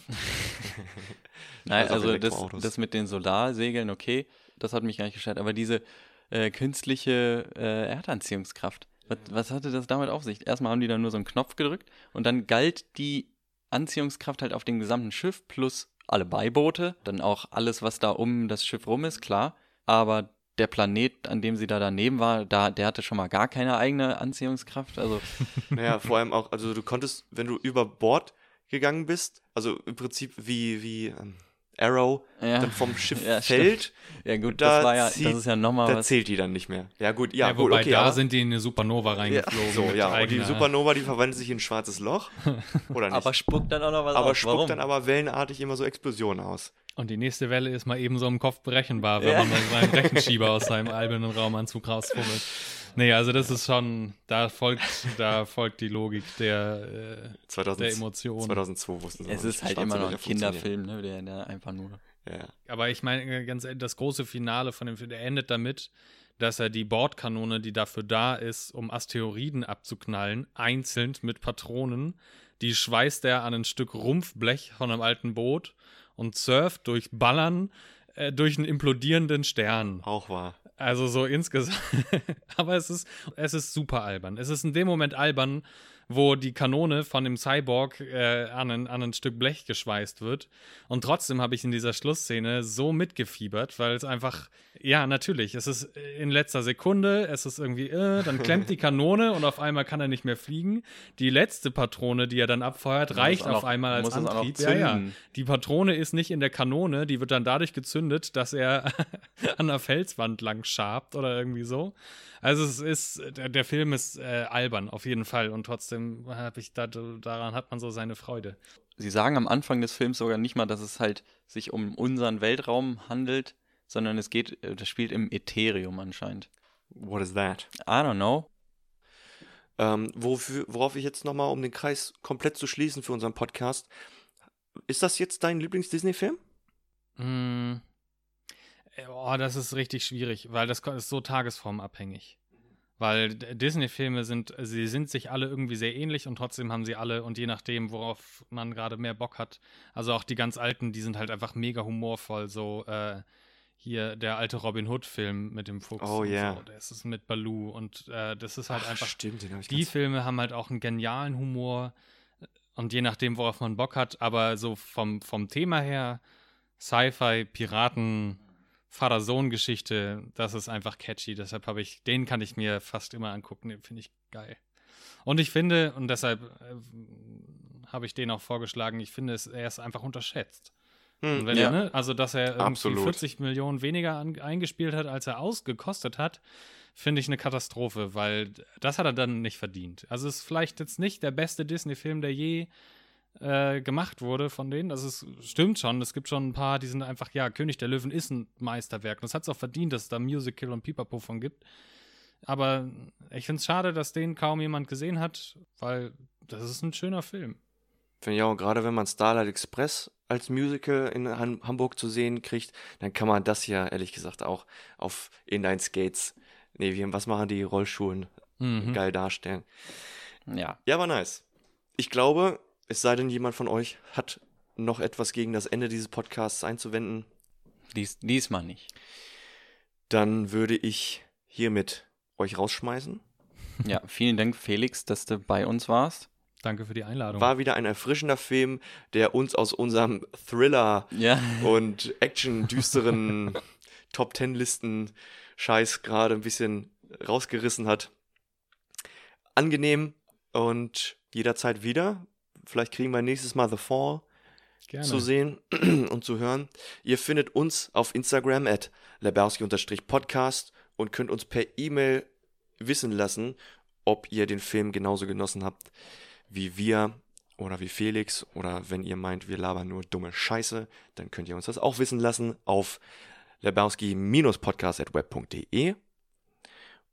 Nein, 1.64 1.88
Also 1.88 2.18
das, 2.18 2.34
das 2.60 2.78
mit 2.78 2.94
den 2.94 3.06
Solarsegeln, 3.06 3.90
okay, 3.90 4.26
das 4.58 4.72
hat 4.72 4.82
mich 4.82 4.96
gar 4.96 5.04
nicht 5.04 5.14
gestört. 5.14 5.38
Aber 5.38 5.52
diese 5.52 5.82
äh, 6.30 6.50
künstliche 6.50 7.50
äh, 7.56 7.88
Erdanziehungskraft, 7.88 8.88
was, 9.08 9.18
was 9.30 9.50
hatte 9.50 9.70
das 9.70 9.86
damit 9.86 10.08
auf 10.08 10.24
sich? 10.24 10.46
Erstmal 10.46 10.72
haben 10.72 10.80
die 10.80 10.88
da 10.88 10.98
nur 10.98 11.10
so 11.10 11.16
einen 11.16 11.24
Knopf 11.24 11.56
gedrückt 11.56 11.90
und 12.12 12.24
dann 12.24 12.46
galt 12.46 12.98
die 12.98 13.28
Anziehungskraft 13.70 14.42
halt 14.42 14.52
auf 14.52 14.64
dem 14.64 14.78
gesamten 14.78 15.12
Schiff 15.12 15.46
plus 15.48 15.88
alle 16.06 16.24
Beiboote, 16.24 16.96
dann 17.04 17.20
auch 17.20 17.46
alles, 17.50 17.82
was 17.82 17.98
da 17.98 18.10
um 18.10 18.48
das 18.48 18.64
Schiff 18.64 18.86
rum 18.86 19.04
ist, 19.04 19.20
klar. 19.20 19.56
Aber 19.86 20.30
der 20.58 20.66
Planet, 20.66 21.28
an 21.28 21.42
dem 21.42 21.56
sie 21.56 21.66
da 21.66 21.78
daneben 21.78 22.18
war, 22.18 22.44
da, 22.44 22.70
der 22.70 22.86
hatte 22.86 23.02
schon 23.02 23.16
mal 23.16 23.28
gar 23.28 23.48
keine 23.48 23.76
eigene 23.76 24.20
Anziehungskraft. 24.20 24.98
Also 24.98 25.20
Naja, 25.70 25.98
vor 25.98 26.18
allem 26.18 26.32
auch, 26.32 26.52
also 26.52 26.74
du 26.74 26.82
konntest, 26.82 27.26
wenn 27.30 27.46
du 27.46 27.56
über 27.56 27.84
Bord 27.84 28.34
gegangen 28.68 29.06
bist, 29.06 29.42
also 29.54 29.78
im 29.84 29.96
Prinzip 29.96 30.32
wie, 30.36 30.82
wie 30.82 31.06
ähm, 31.08 31.34
Arrow, 31.78 32.22
Ja. 32.40 32.58
dann 32.60 32.70
vom 32.70 32.96
Schiff 32.96 33.20
Ja, 33.26 33.40
stimmt. 33.42 33.60
fällt, 33.60 33.92
ja 34.24 34.36
gut, 34.38 34.60
Da 34.60 34.76
das 34.76 34.84
war 34.84 34.96
ja, 34.96 35.08
zieht- 35.08 35.26
das 35.26 35.34
ist 35.34 35.46
ja 35.46 35.56
nochmal 35.56 35.88
da 35.92 35.96
was. 35.98 36.06
zählt 36.06 36.28
die 36.28 36.36
dann 36.36 36.52
nicht 36.52 36.68
mehr. 36.68 36.86
Ja 36.98 37.12
gut, 37.12 37.32
ja, 37.34 37.48
Ja, 37.48 37.52
gut, 37.52 37.66
wobei 37.66 37.80
okay, 37.80 37.90
da 37.90 38.02
aber, 38.02 38.12
sind 38.12 38.32
die 38.32 38.40
in 38.40 38.48
eine 38.48 38.60
Supernova 38.60 39.12
ja, 39.12 39.18
reingeflogen. 39.18 39.72
so, 39.72 39.82
mit 39.82 39.96
ja, 39.96 40.18
und 40.20 40.30
die 40.30 40.40
Supernova, 40.42 40.94
die 40.94 41.00
verwandelt 41.00 41.36
sich 41.38 41.50
in 41.50 41.56
ein 41.56 41.60
schwarzes 41.60 41.98
Loch, 42.00 42.30
oder 42.94 43.06
nicht? 43.08 43.16
Aber 43.16 43.34
spuckt 43.34 43.70
dann 43.70 43.82
auch 43.82 43.90
noch 43.92 44.04
was 44.04 44.16
aber 44.16 44.30
aus. 44.30 44.38
spuckt 44.38 44.54
Warum? 44.54 44.68
dann 44.68 44.80
aber 44.80 45.06
wellenartig 45.06 45.60
immer 45.60 45.76
so 45.76 45.84
Explosionen 45.84 46.44
aus. 46.44 46.72
Und 46.94 47.10
die 47.10 47.18
nächste 47.18 47.50
Welle 47.50 47.68
ist 47.70 47.84
mal 47.84 47.98
eben 47.98 48.18
so 48.18 48.26
im 48.26 48.38
Kopf 48.38 48.60
berechenbar, 48.60 49.20
wenn 49.22 49.28
Ja. 49.32 49.38
man 49.40 49.50
mal 49.50 49.58
seinen 49.70 49.90
Rechenschieber 49.90 50.50
aus 50.50 50.64
seinem 50.64 50.88
albernen 50.94 51.30
Raumanzug 51.30 51.86
rausfummelt. 51.86 52.26
Nee, 52.96 53.12
also 53.12 53.32
das 53.32 53.50
ist 53.50 53.66
schon, 53.66 54.14
da 54.26 54.48
folgt, 54.48 54.82
da 55.18 55.44
folgt 55.44 55.80
die 55.80 55.88
Logik 55.88 56.24
der, 56.38 57.32
äh, 57.34 57.48
2000, 57.48 57.80
der 57.80 57.92
Emotionen. 57.92 58.46
2002 58.46 59.02
wussten 59.02 59.24
sie 59.24 59.30
Es 59.30 59.44
ist 59.44 59.62
halt 59.62 59.78
immer 59.78 59.98
noch 59.98 60.10
ein 60.10 60.18
Kinderfilm, 60.18 60.82
ne? 60.82 61.02
Der, 61.02 61.22
der 61.22 61.46
einfach 61.46 61.72
nur. 61.72 62.00
Ja. 62.28 62.48
Aber 62.68 62.88
ich 62.88 63.02
meine, 63.02 63.22
äh, 63.22 63.44
ganz 63.44 63.64
ehrlich, 63.64 63.78
das 63.78 63.96
große 63.96 64.24
Finale 64.24 64.72
von 64.72 64.86
dem 64.86 64.96
Film, 64.96 65.10
der 65.10 65.20
endet 65.20 65.50
damit, 65.50 65.90
dass 66.38 66.58
er 66.58 66.70
die 66.70 66.84
Bordkanone, 66.84 67.60
die 67.60 67.72
dafür 67.72 68.02
da 68.02 68.34
ist, 68.34 68.72
um 68.72 68.90
Asteroiden 68.90 69.64
abzuknallen, 69.64 70.46
einzeln 70.54 71.12
mit 71.22 71.40
Patronen, 71.40 72.18
die 72.62 72.74
schweißt 72.74 73.24
er 73.26 73.44
an 73.44 73.54
ein 73.54 73.64
Stück 73.64 73.94
Rumpfblech 73.94 74.72
von 74.72 74.90
einem 74.90 75.02
alten 75.02 75.34
Boot 75.34 75.74
und 76.14 76.34
surft 76.34 76.88
durch 76.88 77.10
Ballern 77.12 77.70
äh, 78.16 78.32
durch 78.32 78.58
einen 78.58 78.66
implodierenden 78.66 79.44
Stern. 79.44 80.00
Auch 80.02 80.28
wahr. 80.28 80.54
Also 80.76 81.06
so 81.06 81.24
insgesamt. 81.24 81.80
Aber 82.56 82.76
es 82.76 82.90
ist, 82.90 83.08
es 83.36 83.54
ist 83.54 83.72
super 83.72 84.02
albern. 84.02 84.36
Es 84.36 84.48
ist 84.48 84.64
in 84.64 84.72
dem 84.72 84.86
Moment 84.86 85.14
albern, 85.14 85.62
wo 86.08 86.36
die 86.36 86.52
Kanone 86.52 87.02
von 87.02 87.24
dem 87.24 87.36
Cyborg 87.36 88.00
äh, 88.00 88.44
an, 88.50 88.70
ein, 88.70 88.86
an 88.86 89.02
ein 89.02 89.12
Stück 89.12 89.38
Blech 89.38 89.64
geschweißt 89.64 90.20
wird. 90.22 90.48
Und 90.88 91.02
trotzdem 91.02 91.40
habe 91.40 91.54
ich 91.56 91.64
in 91.64 91.72
dieser 91.72 91.92
Schlussszene 91.92 92.62
so 92.62 92.92
mitgefiebert, 92.92 93.78
weil 93.80 93.96
es 93.96 94.04
einfach, 94.04 94.48
ja, 94.80 95.06
natürlich, 95.08 95.56
es 95.56 95.66
ist 95.66 95.96
in 96.18 96.30
letzter 96.30 96.62
Sekunde, 96.62 97.26
es 97.26 97.44
ist 97.44 97.58
irgendwie, 97.58 97.88
äh, 97.90 98.22
dann 98.22 98.40
klemmt 98.40 98.70
die 98.70 98.76
Kanone 98.76 99.32
und 99.32 99.44
auf 99.44 99.58
einmal 99.58 99.84
kann 99.84 100.00
er 100.00 100.06
nicht 100.06 100.24
mehr 100.24 100.36
fliegen. 100.36 100.84
Die 101.18 101.30
letzte 101.30 101.72
Patrone, 101.72 102.28
die 102.28 102.38
er 102.38 102.46
dann 102.46 102.62
abfeuert, 102.62 103.16
reicht 103.16 103.42
auch 103.42 103.46
noch- 103.48 103.56
auf 103.56 103.64
einmal 103.64 103.94
als 103.94 104.12
Antrieb. 104.12 104.58
Ja, 104.60 104.72
ja. 104.74 105.00
Die 105.34 105.44
Patrone 105.44 105.96
ist 105.96 106.12
nicht 106.12 106.30
in 106.30 106.38
der 106.38 106.50
Kanone, 106.50 107.06
die 107.06 107.18
wird 107.18 107.32
dann 107.32 107.42
dadurch 107.42 107.72
gezündet, 107.72 108.36
dass 108.36 108.52
er 108.52 108.84
an 109.58 109.66
der 109.66 109.80
Felswand 109.80 110.40
lang 110.40 110.62
schabt 110.62 111.16
oder 111.16 111.36
irgendwie 111.36 111.64
so. 111.64 111.94
Also 112.40 112.64
es 112.64 112.80
ist, 112.80 113.22
der, 113.36 113.48
der 113.48 113.64
Film 113.64 113.92
ist 113.92 114.18
äh, 114.18 114.46
albern 114.48 114.88
auf 114.90 115.06
jeden 115.06 115.24
Fall 115.24 115.50
und 115.50 115.64
trotzdem 115.64 116.24
habe 116.28 116.60
ich 116.60 116.72
da, 116.72 116.86
daran 116.86 117.54
hat 117.54 117.70
man 117.70 117.80
so 117.80 117.90
seine 117.90 118.16
Freude. 118.16 118.56
Sie 118.96 119.10
sagen 119.10 119.36
am 119.36 119.48
Anfang 119.48 119.80
des 119.80 119.92
Films 119.92 120.18
sogar 120.18 120.38
nicht 120.38 120.56
mal, 120.56 120.66
dass 120.66 120.80
es 120.80 121.00
halt 121.00 121.22
sich 121.46 121.72
um 121.72 121.94
unseren 121.94 122.40
Weltraum 122.40 123.08
handelt, 123.08 123.54
sondern 123.86 124.18
es 124.18 124.30
geht, 124.30 124.62
äh, 124.62 124.74
das 124.74 124.88
spielt 124.88 125.12
im 125.12 125.30
Ethereum 125.30 125.98
anscheinend. 125.98 126.48
What 126.90 127.22
is 127.22 127.34
that? 127.34 127.68
I 127.82 128.02
don't 128.02 128.14
know. 128.14 128.50
Ähm, 129.78 130.10
wofür, 130.14 130.64
worauf 130.68 130.96
ich 130.96 131.04
jetzt 131.04 131.24
nochmal, 131.24 131.50
um 131.52 131.60
den 131.60 131.70
Kreis 131.70 132.14
komplett 132.22 132.56
zu 132.56 132.66
schließen 132.66 133.02
für 133.02 133.12
unseren 133.12 133.34
Podcast, 133.34 133.88
ist 134.86 135.02
das 135.02 135.18
jetzt 135.18 135.44
dein 135.44 135.60
Lieblings-Disney-Film? 135.60 136.38
Mm. 137.16 137.80
Äh, 138.96 139.06
Oh, 139.08 139.36
das 139.36 139.56
ist 139.56 139.74
richtig 139.74 140.04
schwierig, 140.04 140.48
weil 140.50 140.66
das 140.66 140.80
ist 140.80 141.08
so 141.08 141.20
tagesformabhängig. 141.20 142.38
Weil 142.98 143.34
Disney-Filme 143.34 144.24
sind, 144.24 144.54
sie 144.58 144.86
sind 144.86 145.10
sich 145.10 145.30
alle 145.30 145.46
irgendwie 145.46 145.76
sehr 145.76 145.94
ähnlich 145.94 146.26
und 146.26 146.36
trotzdem 146.36 146.72
haben 146.72 146.86
sie 146.86 146.96
alle 146.96 147.24
und 147.24 147.36
je 147.36 147.46
nachdem, 147.46 147.90
worauf 147.90 148.44
man 148.48 148.72
gerade 148.72 148.96
mehr 148.96 149.12
Bock 149.12 149.38
hat. 149.38 149.60
Also 149.92 150.14
auch 150.14 150.24
die 150.24 150.34
ganz 150.34 150.56
alten, 150.56 150.92
die 150.92 151.02
sind 151.02 151.18
halt 151.18 151.30
einfach 151.30 151.54
mega 151.54 151.82
humorvoll. 151.84 152.48
So 152.48 152.86
äh, 152.86 153.20
hier 153.76 154.16
der 154.16 154.38
alte 154.38 154.56
Robin 154.56 154.88
Hood-Film 154.88 155.52
mit 155.52 155.68
dem 155.68 155.82
Fuchs. 155.82 156.08
Oh, 156.08 156.24
ja. 156.24 156.54
So. 156.54 156.62
Das 156.62 156.90
ist 156.90 157.04
mit 157.04 157.26
Baloo 157.26 157.68
und 157.68 158.08
äh, 158.08 158.34
das 158.34 158.56
ist 158.56 158.70
halt 158.70 158.84
Ach, 158.86 158.90
einfach 158.90 159.06
stimmt, 159.08 159.42
den 159.42 159.50
habe 159.50 159.60
ich 159.60 159.68
die 159.68 159.84
Filme 159.84 160.24
haben 160.24 160.40
halt 160.40 160.54
auch 160.54 160.70
einen 160.70 160.80
genialen 160.80 161.36
Humor 161.36 161.92
und 162.76 162.94
je 162.94 163.02
nachdem, 163.02 163.36
worauf 163.36 163.60
man 163.60 163.76
Bock 163.76 163.94
hat, 163.94 164.20
aber 164.22 164.56
so 164.56 164.74
vom, 164.74 165.20
vom 165.20 165.48
Thema 165.48 165.80
her, 165.80 166.20
Sci-Fi, 166.80 167.44
Piraten, 167.44 168.38
Vater-Sohn-Geschichte, 168.88 170.24
das 170.34 170.54
ist 170.54 170.68
einfach 170.68 170.98
catchy. 170.98 171.34
Deshalb 171.34 171.66
habe 171.66 171.80
ich, 171.80 172.02
den 172.04 172.24
kann 172.24 172.40
ich 172.40 172.56
mir 172.56 172.80
fast 172.80 173.14
immer 173.14 173.32
angucken, 173.32 173.68
den 173.68 173.82
finde 173.82 174.00
ich 174.00 174.10
geil. 174.30 174.56
Und 175.24 175.40
ich 175.40 175.50
finde, 175.50 175.92
und 175.94 176.08
deshalb 176.08 176.42
äh, 176.42 176.74
habe 177.88 178.06
ich 178.06 178.14
den 178.14 178.30
auch 178.30 178.40
vorgeschlagen, 178.40 179.00
ich 179.00 179.10
finde, 179.10 179.34
es, 179.34 179.46
er 179.46 179.66
ist 179.66 179.78
einfach 179.78 180.02
unterschätzt. 180.02 180.72
Hm, 181.22 181.48
ja. 181.48 181.54
er, 181.54 181.70
ne, 181.70 181.90
also 181.94 182.12
dass 182.14 182.34
er 182.34 182.48
irgendwie 182.48 182.62
Absolut. 182.62 183.02
40 183.02 183.40
Millionen 183.40 183.80
weniger 183.82 184.16
an, 184.16 184.38
eingespielt 184.38 184.94
hat, 184.94 185.06
als 185.06 185.26
er 185.26 185.40
ausgekostet 185.40 186.18
hat, 186.18 186.40
finde 186.94 187.20
ich 187.20 187.28
eine 187.28 187.36
Katastrophe, 187.36 188.14
weil 188.14 188.52
das 188.80 188.98
hat 188.98 189.06
er 189.06 189.12
dann 189.12 189.42
nicht 189.42 189.58
verdient. 189.58 190.06
Also 190.08 190.28
es 190.28 190.36
ist 190.36 190.42
vielleicht 190.42 190.78
jetzt 190.80 190.98
nicht 190.98 191.22
der 191.22 191.30
beste 191.30 191.64
Disney-Film, 191.64 192.20
der 192.20 192.34
je 192.34 192.68
äh, 193.40 193.80
gemacht 193.80 194.22
wurde 194.22 194.50
von 194.50 194.70
denen. 194.70 194.88
Das 194.88 195.02
ist, 195.02 195.26
stimmt 195.42 195.78
schon. 195.78 196.00
Es 196.00 196.12
gibt 196.14 196.28
schon 196.28 196.48
ein 196.48 196.52
paar, 196.52 196.78
die 196.78 196.86
sind 196.86 197.02
einfach, 197.02 197.30
ja, 197.32 197.50
König 197.50 197.76
der 197.78 197.88
Löwen 197.88 198.10
ist 198.10 198.30
ein 198.30 198.48
Meisterwerk. 198.58 199.22
Und 199.22 199.26
es 199.26 199.34
hat 199.34 199.42
es 199.42 199.48
auch 199.48 199.56
verdient, 199.56 199.92
dass 199.92 200.02
es 200.04 200.08
da 200.08 200.18
Musical 200.18 200.72
und 200.72 200.82
Pipapo 200.82 201.18
von 201.18 201.40
gibt. 201.40 201.64
Aber 202.44 202.88
ich 203.30 203.46
finde 203.46 203.60
es 203.60 203.64
schade, 203.66 203.92
dass 203.92 204.12
den 204.12 204.34
kaum 204.34 204.60
jemand 204.60 204.88
gesehen 204.88 205.18
hat, 205.18 205.56
weil 205.78 206.12
das 206.40 206.62
ist 206.70 206.82
ein 206.82 206.92
schöner 206.92 207.22
Film. 207.22 207.56
Finde 208.20 208.36
ich 208.36 208.42
auch, 208.42 208.56
gerade 208.56 208.84
wenn 208.84 208.94
man 208.94 209.06
Starlight 209.06 209.48
Express 209.48 210.10
als 210.28 210.48
Musical 210.48 211.08
in 211.14 211.28
Han 211.28 211.60
Hamburg 211.62 211.98
zu 211.98 212.08
sehen 212.08 212.42
kriegt, 212.42 212.72
dann 212.98 213.12
kann 213.12 213.28
man 213.28 213.44
das 213.44 213.66
ja 213.66 213.86
ehrlich 213.86 214.12
gesagt 214.12 214.42
auch 214.42 214.66
auf 214.98 215.30
Inline 215.44 215.78
Skates, 215.78 216.34
nee, 216.78 216.94
wie, 216.94 217.12
was 217.12 217.26
machen 217.26 217.48
die 217.48 217.62
Rollschuhen 217.62 218.26
Mhm. 218.58 218.94
geil 218.94 219.12
darstellen. 219.12 219.64
Ja. 220.46 220.78
Ja, 220.86 220.94
aber 220.94 221.06
nice. 221.06 221.44
Ich 221.98 222.08
glaube, 222.08 222.58
es 222.88 223.00
sei 223.02 223.16
denn, 223.16 223.30
jemand 223.30 223.54
von 223.54 223.68
euch 223.68 223.98
hat 224.12 224.40
noch 224.76 225.00
etwas 225.00 225.32
gegen 225.32 225.52
das 225.52 225.66
Ende 225.66 225.88
dieses 225.88 226.08
Podcasts 226.08 226.62
einzuwenden, 226.64 227.24
Dies, 227.94 228.18
diesmal 228.18 228.62
nicht. 228.64 228.92
dann 230.08 230.52
würde 230.52 230.76
ich 230.76 231.24
hiermit 231.46 232.06
euch 232.38 232.58
rausschmeißen. 232.58 233.20
Ja, 233.86 234.00
vielen 234.06 234.38
Dank, 234.38 234.56
Felix, 234.56 235.04
dass 235.04 235.26
du 235.26 235.38
bei 235.38 235.66
uns 235.66 235.86
warst. 235.86 236.30
Danke 236.62 236.86
für 236.86 236.94
die 236.94 237.04
Einladung. 237.04 237.42
War 237.42 237.58
wieder 237.58 237.74
ein 237.74 237.84
erfrischender 237.84 238.38
Film, 238.38 238.80
der 239.12 239.34
uns 239.34 239.54
aus 239.54 239.74
unserem 239.74 240.26
Thriller 240.46 241.06
Ja. 241.10 241.38
und 241.62 242.14
Action-düsteren 242.20 243.52
Top 244.14 244.32
Ten 244.32 244.54
Listen 244.54 245.12
Scheiß 245.56 246.00
gerade 246.00 246.34
ein 246.36 246.40
bisschen 246.40 246.96
rausgerissen 247.28 247.86
hat. 247.86 248.10
Angenehm 249.54 250.14
und 250.52 251.16
jederzeit 251.34 251.82
wieder. 251.82 252.26
Vielleicht 252.66 252.92
kriegen 252.92 253.12
wir 253.12 253.22
nächstes 253.22 253.54
Mal 253.54 253.68
The 253.68 253.76
Fall 253.76 254.20
Gerne. 254.88 255.06
zu 255.06 255.20
sehen 255.20 255.58
und 256.10 256.24
zu 256.24 256.38
hören. 256.38 256.68
Ihr 257.04 257.18
findet 257.18 257.50
uns 257.50 257.90
auf 257.92 258.14
Instagram 258.14 258.66
at 258.66 258.90
leberski-podcast 259.20 260.72
und 260.96 261.12
könnt 261.12 261.30
uns 261.30 261.44
per 261.44 261.78
E-Mail 261.78 262.26
wissen 262.78 263.12
lassen, 263.12 263.54
ob 264.04 264.30
ihr 264.30 264.46
den 264.46 264.60
Film 264.60 264.92
genauso 264.92 265.26
genossen 265.26 265.64
habt 265.64 265.90
wie 266.48 266.76
wir 266.76 267.18
oder 267.56 267.80
wie 267.80 267.88
Felix 267.88 268.46
oder 268.54 268.88
wenn 268.88 269.02
ihr 269.02 269.16
meint, 269.16 269.48
wir 269.48 269.58
labern 269.58 269.88
nur 269.88 270.02
dumme 270.02 270.32
Scheiße, 270.32 270.86
dann 271.14 271.30
könnt 271.30 271.48
ihr 271.48 271.56
uns 271.56 271.64
das 271.66 271.78
auch 271.78 271.98
wissen 271.98 272.20
lassen 272.20 272.56
auf 272.64 273.00
lebowski-podcast.web.de 273.62 275.94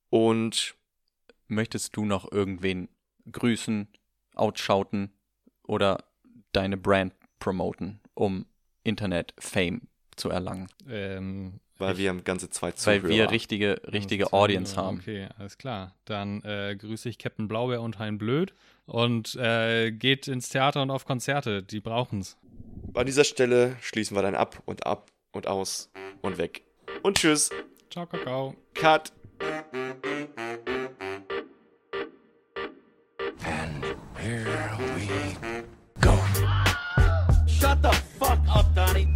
und 0.09 0.75
möchtest 1.47 1.95
du 1.95 2.03
noch 2.05 2.29
irgendwen 2.31 2.89
grüßen, 3.31 3.87
outschauten 4.35 5.13
oder 5.67 6.03
deine 6.51 6.77
Brand 6.77 7.13
promoten, 7.39 7.99
um 8.13 8.45
Internet-Fame 8.83 9.81
zu 10.15 10.29
erlangen? 10.29 10.67
Ähm, 10.89 11.59
Weil 11.77 11.97
wir 11.97 12.09
haben 12.09 12.23
ganze 12.23 12.49
zwei 12.49 12.71
Zuhörer. 12.71 13.03
Weil 13.03 13.09
wir 13.09 13.31
richtige, 13.31 13.81
richtige 13.91 14.33
Audience 14.33 14.75
haben. 14.75 14.99
Okay, 14.99 15.27
alles 15.37 15.57
klar. 15.57 15.95
Dann 16.05 16.41
äh, 16.43 16.75
grüße 16.77 17.09
ich 17.09 17.17
Captain 17.17 17.47
Blaubeer 17.47 17.81
und 17.81 17.99
Hein 17.99 18.17
Blöd 18.17 18.53
und 18.85 19.35
äh, 19.35 19.91
geht 19.91 20.27
ins 20.27 20.49
Theater 20.49 20.81
und 20.81 20.91
auf 20.91 21.05
Konzerte. 21.05 21.63
Die 21.63 21.79
brauchen's. 21.79 22.37
An 22.93 23.05
dieser 23.05 23.23
Stelle 23.23 23.75
schließen 23.81 24.15
wir 24.15 24.21
dann 24.21 24.35
ab 24.35 24.61
und 24.65 24.85
ab 24.85 25.11
und 25.31 25.47
aus 25.47 25.91
und 26.21 26.37
weg. 26.37 26.63
Und 27.01 27.17
tschüss. 27.17 27.49
Ciao, 27.89 28.05
Kakao. 28.05 28.55
Cut. 28.73 29.11